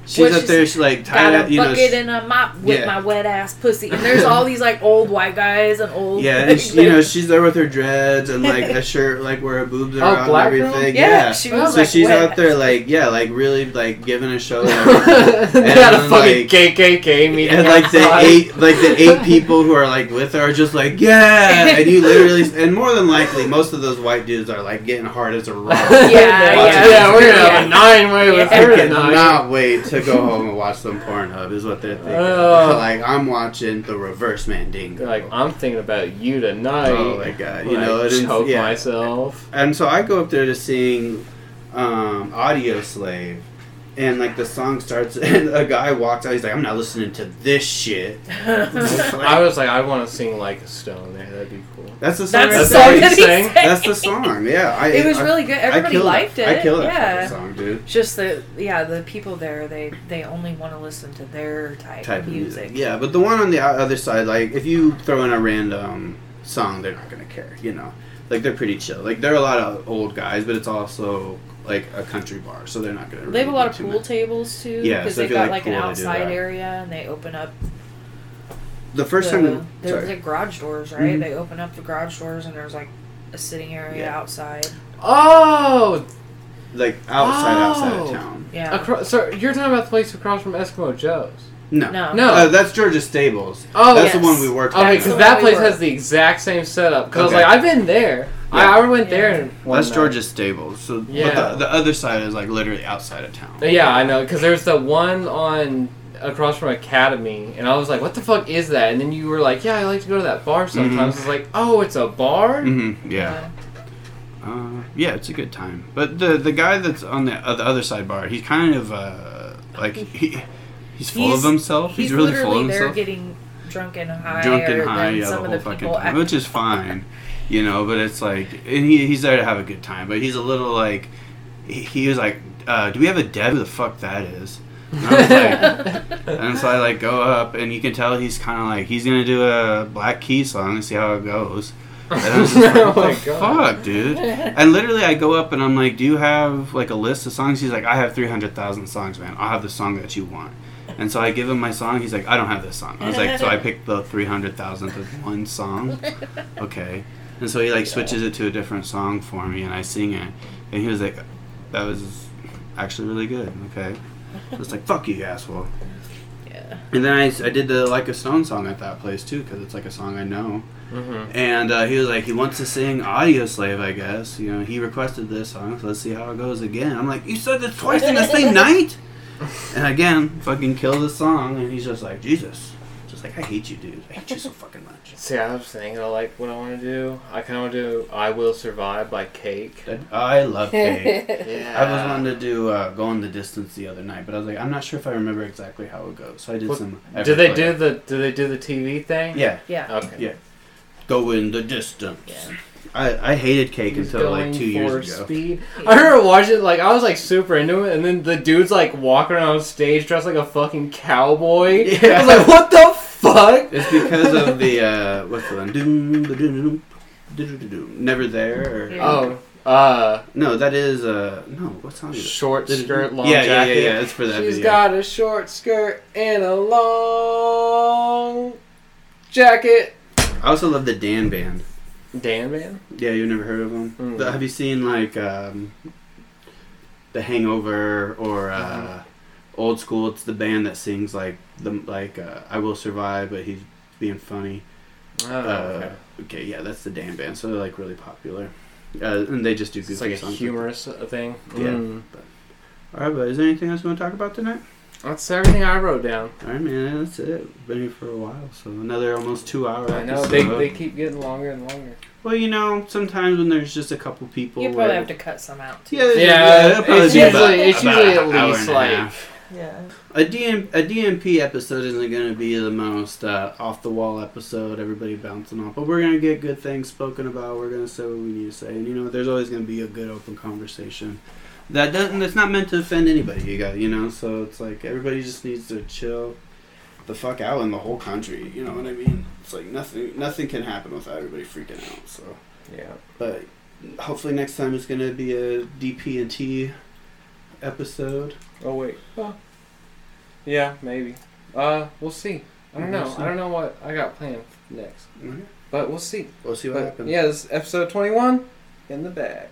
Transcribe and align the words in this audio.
she's 0.07 0.19
what 0.19 0.33
up 0.33 0.41
she 0.43 0.47
there, 0.47 0.67
she's 0.67 0.77
like 0.77 1.05
tied 1.05 1.33
"Got 1.33 1.35
up, 1.35 1.51
you 1.51 1.59
know. 1.59 1.65
bucket 1.69 1.91
she- 1.91 1.97
and 1.97 2.11
a 2.11 2.27
mop 2.27 2.57
with 2.61 2.81
Yeah. 2.81 2.87
my 2.87 3.01
wet 3.01 3.27
ass 3.27 3.55
pussy." 3.55 3.91
And 3.91 4.01
there's 4.03 4.25
all 4.25 4.45
these 4.51 4.61
like 4.61 4.83
old 4.83 5.09
white 5.11 5.35
guys 5.35 5.81
and 5.81 5.93
old. 5.93 6.23
Yeah, 6.23 6.39
and 6.49 6.61
she, 6.61 6.83
you 6.83 6.89
know 6.91 7.01
she's 7.03 7.29
there 7.29 7.43
with 7.43 7.55
her 7.57 7.67
dreads 7.67 8.31
and 8.31 8.43
like 8.43 8.65
a 8.65 8.83
shirt 8.93 9.21
like 9.23 9.41
where 9.43 9.59
her 9.59 9.67
boobs 9.67 9.97
oh, 9.97 10.01
are 10.01 10.05
Oh, 10.05 10.09
out 10.09 10.19
and 10.19 10.27
black 10.29 10.51
girl? 10.53 10.67
everything. 10.75 10.97
yeah, 10.97 11.09
Yeah, 11.09 11.33
she 11.33 11.53
was 11.53 11.73
so 11.75 11.81
like 11.81 11.89
she's 11.89 12.07
wet. 12.09 12.31
out 12.31 12.37
there 12.37 12.55
like 12.55 12.89
yeah, 12.89 13.09
like 13.09 13.31
really 13.31 13.65
like 13.73 14.05
giving 14.05 14.31
a 14.31 14.39
show. 14.39 14.65
they 14.65 14.73
and 14.73 15.67
had 15.79 15.95
a 15.95 16.09
fucking 16.09 16.49
like- 16.49 16.51
KKK 16.51 17.35
meeting. 17.35 17.57
and 17.59 17.67
like 17.69 17.91
the 17.91 18.09
eight, 18.21 18.57
like 18.57 18.77
the 18.77 18.95
eight 19.01 19.23
people 19.23 19.63
who 19.63 19.73
are 19.73 19.87
like 19.87 20.11
with 20.11 20.33
her 20.33 20.41
are 20.41 20.53
just 20.53 20.75
like 20.75 21.01
yeah, 21.01 21.77
and 21.79 21.91
you 21.91 22.01
literally, 22.01 22.43
and 22.63 22.75
more 22.75 22.95
than 22.95 23.09
likely, 23.09 23.47
most 23.47 23.73
of 23.73 23.81
those 23.83 23.99
white 24.01 24.27
dudes 24.27 24.51
are 24.51 24.63
like 24.63 24.85
getting 24.85 25.07
hard 25.07 25.35
as 25.35 25.49
a 25.49 25.55
rock. 25.55 25.79
Yeah, 25.91 26.09
yeah, 26.11 26.89
yeah. 26.89 27.13
we're 27.13 27.21
gonna 27.21 27.33
have 27.51 27.67
a 27.67 27.69
nine 27.69 28.13
way 28.13 28.31
with 28.31 28.51
Yeah. 28.51 28.59
I 28.59 28.65
her 28.65 28.77
cannot 28.77 29.51
wait 29.51 29.85
to 29.95 30.03
go 30.05 30.23
home 30.25 30.49
and 30.49 30.57
watch 30.57 30.77
some 30.79 31.01
Pornhub. 31.01 31.53
Is 31.53 31.65
what 31.65 31.81
they're 31.83 31.97
thinking. 31.97 32.15
Oh. 32.15 32.77
Like 32.85 33.03
I'm 33.03 33.27
watching 33.27 33.83
the 33.83 33.97
Reverse 33.97 34.47
Mandingo. 34.47 35.07
Like, 35.07 35.27
I'm 35.33 35.53
thinking 35.53 35.81
about 35.81 36.17
you 36.17 36.41
tonight. 36.41 36.91
Oh 36.91 37.19
my 37.19 37.31
God, 37.31 37.65
you 37.67 37.73
Like, 37.79 37.87
know, 37.87 38.01
it 38.05 38.13
is- 38.13 38.23
choke 38.23 38.49
yeah. 38.49 38.63
myself. 38.63 39.49
And 39.53 39.75
so 39.75 39.89
I 39.89 40.03
go 40.03 40.21
up 40.23 40.31
there 40.31 40.45
to 40.45 40.55
sing 40.55 41.25
um, 41.73 42.33
Audioslave. 42.33 43.41
And 43.97 44.19
like 44.19 44.35
the 44.37 44.45
song 44.45 44.81
starts, 44.81 45.17
and 45.31 45.51
a 45.51 45.65
guy 45.65 45.93
walks 45.93 46.27
out. 46.27 46.33
He's 46.33 46.43
like, 46.43 46.53
"I'm 46.53 46.63
not 46.63 46.77
listening 46.77 47.13
to 47.13 47.27
this 47.27 47.65
shit." 47.65 48.19
I 48.29 49.41
was 49.41 49.57
like, 49.57 49.69
I 49.69 49.81
want 49.83 50.09
to 50.09 50.13
sing 50.15 50.37
like 50.39 50.63
a 50.63 50.67
stone 50.67 51.15
there. 51.15 51.31
That'd 51.31 51.51
be 51.51 51.63
cool. 51.77 51.85
That's 52.01 52.19
the 52.19 52.27
song. 52.27 52.49
That's 52.49 52.55
I 52.55 52.59
the 52.59 52.69
That's 52.69 52.73
song 52.73 53.01
that 53.01 53.11
he 53.13 53.17
he 53.17 53.23
sang? 53.23 53.45
sang. 53.45 53.55
That's 53.55 53.87
the 53.87 53.95
song. 53.95 54.47
Yeah, 54.47 54.77
I, 54.79 54.89
It 54.89 55.07
was 55.07 55.19
I- 55.19 55.23
really 55.23 55.45
good. 55.45 55.59
Everybody 55.59 55.93
killed 55.93 56.05
liked 56.07 56.37
that. 56.37 56.49
it. 56.49 56.59
I 56.59 56.63
killed 56.63 56.81
that 56.83 56.93
yeah. 56.93 57.29
fucking 57.29 57.37
song, 57.39 57.53
dude. 57.55 57.87
Just 57.87 58.17
the 58.17 58.43
yeah, 58.59 58.83
the 58.85 59.03
people 59.05 59.37
there 59.37 59.69
they 59.69 59.93
they 60.09 60.25
only 60.25 60.55
want 60.55 60.73
to 60.73 60.79
listen 60.79 61.15
to 61.15 61.25
their 61.27 61.77
type, 61.77 62.03
Type 62.05 62.23
of 62.23 62.27
of 62.29 62.33
music. 62.35 62.63
music. 62.71 62.77
Yeah, 62.79 62.97
but 62.99 63.13
the 63.13 63.21
one 63.21 63.39
on 63.41 63.51
the 63.51 63.61
other 63.61 63.97
side, 63.97 64.27
like 64.27 64.53
if 64.53 64.67
you 64.67 64.97
throw 65.01 65.23
in 65.25 65.33
a 65.33 65.39
random 65.39 66.19
song, 66.43 66.83
they're 66.83 66.97
not 66.97 67.09
gonna 67.11 67.25
care, 67.27 67.57
you 67.63 67.73
know. 67.73 67.93
like 68.29 68.43
they're 68.43 68.55
pretty 68.57 68.77
chill. 68.77 69.03
Like 69.03 69.21
they're 69.21 69.35
a 69.37 69.41
lot 69.41 69.59
of 69.61 69.89
old 69.89 70.15
guys, 70.17 70.45
but 70.45 70.57
it's 70.57 70.67
also 70.69 71.39
like 71.65 71.87
a 71.97 72.03
country 72.03 72.39
bar, 72.39 72.67
so 72.67 72.81
they're 72.81 72.93
not 72.93 73.11
gonna. 73.11 73.31
They 73.31 73.41
have 73.41 73.49
a 73.49 73.57
lot 73.57 73.69
of 73.69 73.77
pool 73.77 73.93
much. 73.99 74.05
tables 74.07 74.63
too. 74.63 74.81
Yeah, 74.85 75.01
because 75.01 75.15
so 75.17 75.21
they've 75.23 75.31
got 75.31 75.51
like 75.51 75.65
like 75.65 75.67
an 75.67 75.81
pool, 75.81 75.91
they 75.95 76.03
do 76.03 76.09
outside 76.09 76.31
area 76.33 76.65
and 76.83 76.93
they 76.93 77.07
open 77.07 77.35
up 77.35 77.53
The 78.95 79.05
first 79.05 79.31
the, 79.31 79.41
time, 79.41 79.67
there's 79.83 80.09
like 80.09 80.23
garage 80.25 80.61
doors, 80.61 80.93
right? 80.93 81.03
Mhm. 81.15 81.21
They 81.21 81.35
open 81.35 81.59
up 81.61 81.75
the 81.75 81.83
garage 81.83 82.19
doors 82.19 82.47
and 82.47 82.55
there's 82.55 82.75
like 82.75 82.89
a 83.33 83.39
sitting 83.39 83.75
area 83.75 84.05
Yeah. 84.05 84.19
outside. 84.19 84.67
Oh, 85.03 86.05
like 86.75 86.97
outside, 87.09 87.57
outside 87.61 87.93
of 87.93 88.09
Oh. 88.09 88.13
town. 88.13 88.45
Yeah. 88.53 88.75
across, 88.75 89.09
so 89.09 89.29
you're 89.31 89.53
talking 89.53 89.73
about 89.73 89.85
the 89.85 89.91
place 89.91 90.15
across 90.15 90.43
from 90.43 90.53
Eskimo 90.53 90.97
Joe's? 90.97 91.31
No, 91.71 91.91
No. 91.91 92.13
No. 92.13 92.29
Uh, 92.35 92.47
that's 92.49 92.73
Georgia 92.73 93.01
Stables. 93.01 93.67
Oh, 93.75 93.95
that's 93.95 94.13
the 94.13 94.21
one 94.21 94.39
we 94.41 94.49
worked. 94.49 94.77
Okay, 94.77 94.97
because 94.97 95.17
that 95.17 95.41
the 95.41 95.45
way 95.45 95.51
we 95.51 95.57
place 95.57 95.57
were. 95.65 95.71
has 95.71 95.79
the 95.81 95.89
exact 95.91 96.41
same 96.43 96.65
setup. 96.65 97.07
Because 97.11 97.29
Okay. 97.33 97.37
like 97.43 97.47
I've 97.47 97.63
been 97.63 97.87
there. 97.87 98.29
Yeah. 98.53 98.59
I, 98.59 98.79
I 98.79 98.87
went 98.89 99.11
there. 99.11 99.31
Yeah. 99.31 99.37
And 99.37 99.51
one 99.65 99.79
That's 99.79 99.89
night. 99.91 99.95
Georgia 99.95 100.23
Stables. 100.23 100.81
So, 100.81 101.05
Yeah. 101.09 101.35
but 101.35 101.53
the, 101.53 101.57
the 101.59 101.73
other 101.73 101.95
side 101.95 102.23
is 102.23 102.35
like 102.35 102.49
literally 102.49 102.85
outside 102.85 103.25
of 103.25 103.33
town. 103.33 103.57
Yeah, 103.63 103.89
I 103.95 104.03
know. 104.05 104.23
Because 104.23 104.41
there's 104.41 104.65
the 104.65 104.77
one 104.77 105.27
on 105.29 105.89
across 106.21 106.59
from 106.59 106.69
Academy, 106.71 107.55
and 107.59 107.69
I 107.69 107.77
was 107.77 107.89
like, 107.89 108.01
"What 108.01 108.15
the 108.15 108.23
fuck 108.23 108.49
is 108.49 108.69
that?" 108.69 108.93
And 108.93 109.01
then 109.01 109.13
you 109.13 109.29
were 109.29 109.41
like, 109.41 109.65
"Yeah, 109.65 109.77
I 109.77 109.85
like 109.85 110.03
to 110.03 110.09
go 110.09 110.17
to 110.19 110.23
that 110.23 110.45
bar 110.45 110.69
sometimes." 110.69 111.15
Mhm. 111.15 111.19
It's 111.19 111.27
like, 111.27 111.49
"Oh, 111.53 111.81
it's 111.81 111.97
a 111.97 112.07
bar." 112.07 112.63
Mm-hmm. 112.63 113.11
Yeah. 113.11 113.51
Uh, 114.45 114.83
yeah, 114.95 115.15
it's 115.15 115.29
a 115.29 115.33
good 115.33 115.51
time. 115.53 115.85
But 115.95 116.19
the 116.19 116.37
the 116.39 116.53
guy 116.53 116.79
that's 116.79 117.03
on 117.03 117.25
the, 117.25 117.33
uh, 117.35 117.55
the 117.57 117.65
other 117.65 117.83
side 117.83 118.07
bar, 118.07 118.27
he's 118.29 118.43
kind 118.43 118.75
of 118.75 118.93
uh, 118.93 119.55
like 119.79 119.95
he 120.21 120.43
he's 120.97 121.11
full 121.11 121.25
He's- 121.29 121.39
of 121.39 121.45
himself. 121.51 121.91
He's, 121.93 122.11
He's, 122.11 122.13
really 122.13 122.33
full 122.35 122.59
of 122.61 122.69
there 122.69 122.77
himself. 122.89 122.95
getting 122.95 123.37
drunk 123.69 123.97
and 123.97 124.11
higher 124.11 124.43
Drunk 124.43 124.69
and 124.69 124.83
high, 124.83 125.07
than 125.07 125.15
yeah, 125.17 125.21
the 125.25 125.27
some 125.31 125.45
whole 125.45 125.47
of 125.47 125.53
the 125.53 125.59
fucking 125.65 125.79
people. 125.81 125.95
time, 125.95 126.07
at- 126.07 126.15
which 126.15 126.33
is 126.33 126.47
fine, 126.47 127.05
you 127.49 127.63
know. 127.63 127.85
But 127.87 127.99
it's 127.99 128.21
like, 128.23 128.53
and 128.53 128.85
he, 128.85 129.07
he's 129.07 129.23
there 129.23 129.37
to 129.37 129.45
have 129.45 129.59
a 129.59 129.63
good 129.63 129.83
time. 129.83 130.09
But 130.09 130.21
he's 130.23 130.35
a 130.35 130.43
little 130.43 130.73
like, 130.73 131.09
he, 131.67 131.83
he 131.83 132.09
was 132.09 132.19
like, 132.19 132.37
uh, 132.67 132.91
"Do 132.91 133.01
we 133.01 133.07
have 133.07 133.17
a 133.17 133.23
dead? 133.25 133.53
Who 133.53 133.59
the 133.59 133.67
fuck 133.67 134.01
that 134.01 134.23
is?" 134.23 134.61
And 134.93 135.07
I 135.07 135.21
was 135.21 135.31
like, 135.31 136.27
and 136.41 136.59
so 136.59 136.69
I 136.69 136.79
like 136.79 137.01
go 137.01 137.23
up, 137.23 137.55
and 137.55 137.73
you 137.73 137.81
can 137.81 137.93
tell 137.93 138.17
he's 138.17 138.39
kind 138.39 138.61
of 138.61 138.67
like 138.67 138.87
he's 138.87 139.05
gonna 139.05 139.25
do 139.25 139.43
a 139.45 139.85
Black 139.93 140.21
Key 140.21 140.45
song 140.45 140.75
and 140.75 140.85
see 140.85 140.95
how 140.95 141.15
it 141.15 141.25
goes. 141.25 141.73
And 142.11 142.21
I 142.21 142.39
was 142.41 142.53
just 142.53 142.65
like, 142.65 142.77
Oh 142.77 142.87
what 142.93 142.97
my 142.97 143.15
the 143.15 143.27
God. 143.27 143.41
fuck, 143.77 143.83
dude? 143.85 144.19
And 144.19 144.73
literally, 144.73 145.03
I 145.03 145.15
go 145.15 145.33
up 145.35 145.53
and 145.53 145.63
I'm 145.63 145.75
like, 145.75 145.97
"Do 145.97 146.05
you 146.05 146.19
have 146.19 146.75
like 146.75 146.91
a 146.91 146.95
list 146.95 147.27
of 147.27 147.33
songs?" 147.33 147.61
He's 147.61 147.71
like, 147.73 147.85
"I 147.85 147.97
have 147.97 148.15
three 148.15 148.27
hundred 148.29 148.55
thousand 148.55 148.87
songs, 148.89 149.19
man. 149.19 149.35
I'll 149.39 149.49
have 149.49 149.63
the 149.63 149.71
song 149.71 149.97
that 150.03 150.15
you 150.15 150.25
want." 150.27 150.53
And 150.97 151.11
so 151.11 151.19
I 151.21 151.33
give 151.33 151.49
him 151.49 151.59
my 151.59 151.73
song. 151.73 152.01
He's 152.01 152.13
like, 152.13 152.29
"I 152.29 152.37
don't 152.37 152.47
have 152.47 152.63
this 152.63 152.77
song." 152.77 152.99
I 153.01 153.09
was 153.09 153.17
like, 153.17 153.39
"So 153.41 153.47
I 153.49 153.57
picked 153.57 153.87
the 153.87 154.03
three 154.05 154.27
hundred 154.27 154.55
thousandth 154.57 154.97
of 154.97 155.25
one 155.25 155.47
song." 155.47 155.99
Okay. 156.59 157.03
And 157.41 157.51
so 157.51 157.61
he 157.61 157.73
like 157.73 157.87
switches 157.87 158.23
it 158.23 158.35
to 158.35 158.47
a 158.47 158.51
different 158.51 158.87
song 158.87 159.21
for 159.21 159.47
me, 159.47 159.63
and 159.63 159.73
I 159.73 159.83
sing 159.83 160.13
it. 160.13 160.33
And 160.73 160.83
he 160.83 160.87
was 160.87 161.01
like, 161.01 161.17
"That 161.73 161.85
was 161.85 162.27
actually 162.77 163.09
really 163.09 163.27
good." 163.27 163.53
Okay. 163.73 163.95
So 164.51 164.57
it's 164.59 164.73
like, 164.73 164.85
"Fuck 164.85 165.09
you, 165.09 165.23
asshole." 165.25 165.67
yeah. 166.55 166.79
And 166.93 167.05
then 167.05 167.13
I, 167.13 167.27
I 167.45 167.51
did 167.51 167.69
the 167.69 167.87
Like 167.87 168.09
a 168.09 168.15
Stone 168.15 168.45
song 168.45 168.67
at 168.67 168.79
that 168.79 169.01
place 169.01 169.25
too, 169.25 169.43
because 169.43 169.61
it's 169.63 169.75
like 169.75 169.85
a 169.85 169.91
song 169.91 170.17
I 170.17 170.25
know. 170.25 170.63
Mm-hmm. 170.91 171.37
And 171.37 171.73
uh, 171.73 171.87
he 171.87 171.99
was 171.99 172.09
like, 172.09 172.25
he 172.25 172.33
wants 172.33 172.59
to 172.59 172.67
sing 172.67 173.01
Audioslave, 173.01 173.81
I 173.81 173.93
guess. 173.93 174.39
You 174.39 174.53
know, 174.53 174.65
he 174.65 174.79
requested 174.79 175.29
this 175.29 175.51
song, 175.51 175.79
so 175.81 175.89
let's 175.89 176.01
see 176.01 176.13
how 176.13 176.31
it 176.31 176.39
goes 176.39 176.61
again. 176.61 176.97
I'm 176.97 177.09
like, 177.09 177.27
you 177.27 177.37
said 177.37 177.61
this 177.61 177.77
twice 177.77 178.03
in 178.03 178.15
the 178.15 178.27
same 178.27 178.55
night? 178.65 178.97
And 179.75 179.87
again, 179.87 180.41
fucking 180.41 180.77
kill 180.77 181.01
the 181.01 181.11
song, 181.11 181.57
and 181.59 181.73
he's 181.73 181.85
just 181.85 182.03
like, 182.03 182.21
Jesus. 182.21 182.74
Just 183.25 183.37
like, 183.37 183.45
I 183.45 183.49
hate 183.49 183.71
you, 183.71 183.77
dude. 183.77 184.03
I 184.11 184.15
hate 184.15 184.31
you 184.31 184.39
so 184.39 184.51
fucking 184.51 184.85
much. 184.85 184.95
See, 185.17 185.37
I 185.39 185.53
was 185.55 185.67
thinking, 185.67 185.99
I 186.01 186.07
like, 186.07 186.33
what 186.39 186.51
I 186.51 186.57
want 186.57 186.79
to 186.81 186.85
do. 186.87 187.21
I 187.33 187.41
kind 187.43 187.57
of 187.57 187.63
want 187.63 187.73
to 187.73 187.83
do 188.05 188.09
"I 188.13 188.31
Will 188.31 188.55
Survive" 188.55 189.11
by 189.11 189.25
Cake. 189.27 189.85
I 190.13 190.43
love 190.45 190.71
cake. 190.71 191.27
Yeah. 191.47 191.75
I 191.81 191.91
was 191.91 192.09
wanting 192.11 192.35
to 192.35 192.39
do 192.41 192.69
uh, 192.71 192.91
Go 192.91 193.05
on 193.05 193.21
the 193.21 193.29
Distance 193.29 193.75
the 193.75 193.89
other 193.89 194.03
night, 194.03 194.27
but 194.27 194.35
I 194.35 194.39
was 194.39 194.47
like, 194.47 194.59
I'm 194.59 194.71
not 194.71 194.85
sure 194.85 194.99
if 194.99 195.07
I 195.07 195.13
remember 195.13 195.43
exactly 195.45 195.87
how 195.87 196.07
it 196.09 196.17
goes. 196.17 196.43
So 196.43 196.55
I 196.55 196.59
did 196.59 196.69
Well, 196.69 196.79
some. 196.79 197.01
Do 197.25 197.35
they 197.35 197.49
Everplay. 197.51 197.55
do 197.55 197.73
the 197.75 197.91
Do 198.07 198.19
they 198.19 198.33
do 198.33 198.49
the 198.49 198.59
TV 198.59 199.05
thing? 199.05 199.39
Yeah. 199.39 199.59
Yeah. 199.69 199.97
Okay. 199.99 200.17
Yeah. 200.19 200.33
Go 201.07 201.31
in 201.31 201.51
the 201.51 201.63
distance. 201.63 202.21
Yeah. 202.27 202.57
I, 202.97 203.33
I 203.33 203.35
hated 203.35 203.73
cake 203.73 203.95
He's 203.95 204.15
until 204.15 204.31
like 204.31 204.53
two 204.53 204.65
years 204.67 205.13
ago. 205.13 205.25
Speed. 205.25 205.63
I 205.85 205.97
remember 205.97 206.25
watching 206.25 206.55
it, 206.55 206.63
like 206.63 206.79
I 206.79 206.93
was 206.95 207.03
like 207.03 207.17
super 207.17 207.57
into 207.57 207.83
it, 207.85 207.95
and 207.97 208.05
then 208.05 208.23
the 208.23 208.37
dude's 208.37 208.71
like 208.71 208.95
walking 208.95 209.35
around 209.37 209.63
stage 209.63 210.07
dressed 210.07 210.27
like 210.27 210.37
a 210.37 210.47
fucking 210.47 210.91
cowboy. 210.93 211.99
Yeah. 212.03 212.21
I 212.23 212.27
was 212.27 212.37
like, 212.39 212.47
what 212.49 212.71
the 212.71 212.93
fuck? 213.25 213.73
It's 213.73 213.91
because 213.91 214.33
of 214.49 214.59
the 214.59 214.81
uh, 214.81 215.27
what's 215.27 215.49
the 215.49 215.57
one? 215.57 216.85
Never 218.05 218.27
there. 218.29 218.61
Or, 218.85 218.91
Yeah. 218.91 219.07
Oh, 219.11 219.39
uh, 219.71 220.23
No, 220.35 220.57
that 220.57 220.75
is 220.75 221.05
uh 221.05 221.43
no. 221.49 221.67
What 221.83 221.95
song 221.95 222.13
is 222.13 222.19
it? 222.19 222.29
short 222.29 222.69
skirt, 222.69 223.13
long 223.15 223.27
yeah, 223.27 223.45
jacket. 223.45 223.77
yeah, 223.77 223.83
yeah, 223.83 223.91
yeah. 223.95 224.01
It's 224.03 224.13
for 224.13 224.27
that 224.27 224.41
She's 224.43 224.57
video. 224.57 224.71
got 224.71 224.93
a 224.95 225.03
short 225.03 225.49
skirt 225.51 226.03
and 226.15 226.43
a 226.45 226.55
long 226.55 228.53
jacket. 229.31 229.95
I 230.43 230.49
also 230.51 230.69
love 230.69 230.85
the 230.85 230.95
Dan 230.95 231.31
Band. 231.31 231.63
Dan 232.21 232.51
Band? 232.53 232.79
Yeah, 232.99 233.11
you've 233.11 233.29
never 233.29 233.43
heard 233.45 233.61
of 233.63 233.71
them. 233.73 233.97
Mm. 233.99 234.19
The- 234.19 234.31
have 234.33 234.43
you 234.43 234.49
seen 234.49 234.85
like 234.85 235.17
um, 235.17 235.73
the 237.15 237.23
Hangover 237.23 238.15
or 238.19 238.51
uh, 238.51 238.59
Uh-huh. 238.59 239.03
Old 239.57 239.81
School? 239.81 240.09
It's 240.09 240.25
the 240.25 240.33
band 240.33 240.67
that 240.67 240.77
sings 240.77 241.15
like 241.15 241.37
the 241.61 241.71
like 241.71 242.19
uh, 242.19 242.41
I 242.51 242.59
Will 242.59 242.77
Survive, 242.77 243.31
but 243.31 243.45
he's 243.45 243.61
being 244.01 244.19
funny. 244.19 244.63
Oh, 245.25 245.31
Uh, 245.31 245.43
okay. 245.43 245.93
okay, 246.23 246.45
yeah, 246.45 246.61
that's 246.63 246.83
the 246.85 246.91
Dan 246.91 247.17
Band. 247.17 247.39
So 247.39 247.49
they're 247.49 247.57
like 247.57 247.79
really 247.79 247.95
popular, 247.95 248.51
uh, 249.01 249.27
and 249.29 249.45
they 249.45 249.55
just 249.55 249.73
do 249.73 249.81
goofy 249.81 249.93
It's 249.93 250.01
like 250.03 250.11
a 250.13 250.19
songs. 250.19 250.39
humorous 250.39 250.89
uh, 250.89 251.07
thing. 251.07 251.37
Yeah. 251.57 251.69
Mm. 251.69 252.03
All 252.97 253.01
right, 253.09 253.15
but 253.15 253.29
is 253.29 253.37
there 253.37 253.47
anything 253.47 253.71
else 253.71 253.83
you 253.83 253.89
want 253.89 253.99
to 253.99 254.05
talk 254.05 254.13
about 254.13 254.35
tonight? 254.35 254.61
That's 255.03 255.31
everything 255.31 255.63
I 255.65 255.79
wrote 255.79 256.03
down. 256.03 256.31
All 256.47 256.53
right, 256.53 256.61
man, 256.61 257.05
that's 257.05 257.19
it. 257.19 257.67
Been 257.67 257.83
here 257.83 257.91
for 257.91 258.09
a 258.09 258.17
while, 258.17 258.49
so 258.53 258.71
another 258.71 259.15
almost 259.17 259.47
two 259.47 259.69
hour. 259.69 259.91
I 259.93 260.03
know 260.05 260.25
they, 260.25 260.45
they 260.45 260.71
keep 260.71 260.97
getting 260.97 261.21
longer 261.21 261.51
and 261.51 261.69
longer. 261.69 261.97
Well, 262.23 262.35
you 262.35 262.49
know, 262.49 262.87
sometimes 262.89 263.37
when 263.37 263.51
there's 263.51 263.75
just 263.75 263.93
a 263.93 263.99
couple 263.99 264.27
people. 264.29 264.63
You 264.63 264.71
probably 264.71 264.87
where- 264.87 264.95
have 264.97 265.09
to 265.09 265.15
cut 265.15 265.41
some 265.43 265.61
out 265.61 265.85
too. 265.85 265.97
Yeah, 265.97 266.13
Yeah, 266.15 266.67
it'll 266.71 266.83
probably 266.85 267.05
it's 267.05 267.15
be 267.15 267.21
about- 267.21 267.51
usually- 267.51 267.71
it's 267.71 267.83
about 267.83 268.05
usually 268.05 268.19
at 268.39 268.47
least, 268.49 268.69
a 268.69 268.73
like- 268.73 268.91
half. 268.93 269.31
Yeah. 269.55 269.83
A, 270.15 270.25
DM, 270.25 270.69
a 270.75 270.83
DMP 270.83 271.39
episode 271.39 271.85
isn't 271.85 272.11
going 272.11 272.29
to 272.29 272.35
be 272.35 272.57
the 272.57 272.71
most 272.71 273.23
uh, 273.25 273.53
off 273.59 273.83
the 273.83 273.91
wall 273.91 274.21
episode, 274.21 274.81
everybody 274.81 275.17
bouncing 275.17 275.61
off, 275.65 275.75
but 275.75 275.87
we're 275.87 276.01
going 276.01 276.13
to 276.15 276.21
get 276.21 276.41
good 276.41 276.59
things 276.59 276.89
spoken 276.89 277.27
about. 277.27 277.57
We're 277.59 277.71
going 277.71 277.83
to 277.87 277.89
say 277.89 278.03
what 278.05 278.15
we 278.17 278.23
need 278.33 278.47
to 278.47 278.53
say, 278.53 278.69
and 278.69 278.87
you 278.89 278.95
know, 278.95 279.09
there's 279.09 279.29
always 279.29 279.51
going 279.51 279.63
to 279.63 279.67
be 279.67 279.81
a 279.83 279.87
good 279.87 280.11
open 280.11 280.37
conversation. 280.37 281.21
That 281.71 281.93
doesn't. 281.93 282.19
That's 282.19 282.35
not 282.35 282.51
meant 282.51 282.69
to 282.71 282.81
offend 282.81 283.09
anybody. 283.09 283.43
You 283.53 283.59
got, 283.59 283.77
you 283.79 283.89
know. 283.89 284.11
So 284.11 284.43
it's 284.43 284.61
like 284.61 284.85
everybody 284.85 285.23
just 285.23 285.45
needs 285.45 285.69
to 285.69 285.83
chill 285.83 286.37
the 287.07 287.15
fuck 287.15 287.41
out 287.41 287.63
in 287.63 287.71
the 287.71 287.79
whole 287.79 287.97
country. 287.97 288.51
You 288.55 288.65
know 288.65 288.73
what 288.75 288.87
I 288.87 288.93
mean? 288.93 289.25
It's 289.43 289.53
like 289.53 289.67
nothing. 289.67 290.19
Nothing 290.19 290.49
can 290.49 290.63
happen 290.63 290.93
without 290.93 291.17
everybody 291.19 291.45
freaking 291.45 291.83
out. 291.91 292.07
So, 292.07 292.23
Yeah. 292.77 292.93
but 293.19 293.45
hopefully 293.99 294.35
next 294.35 294.57
time 294.57 294.75
it's 294.75 294.85
going 294.87 295.01
to 295.01 295.13
be 295.15 295.33
a 295.33 295.65
DP 295.65 296.21
and 296.21 296.31
T 296.31 296.71
episode. 297.63 298.35
Oh 298.65 298.75
wait. 298.75 298.97
Well, 299.17 299.37
yeah, 300.45 300.75
maybe. 300.83 301.15
Uh, 301.55 301.87
we'll 302.01 302.11
see. 302.11 302.43
I 302.75 302.81
don't 302.81 302.91
We'll 302.91 303.05
know. 303.05 303.11
see. 303.11 303.23
I 303.23 303.27
don't 303.29 303.37
know 303.37 303.49
what 303.49 303.77
I 303.85 303.95
got 303.95 304.17
planned 304.17 304.43
next, 304.71 305.07
Okay. 305.25 305.43
but 305.71 305.89
we'll 305.89 305.99
see. 305.99 306.29
We'll 306.43 306.57
see 306.57 306.69
what 306.69 306.75
But 306.79 306.85
happens. 306.85 307.09
yeah, 307.11 307.23
this 307.23 307.45
is 307.45 307.51
episode 307.53 307.91
twenty-one 307.91 308.49
in 308.89 309.03
the 309.05 309.11
bag. 309.11 309.49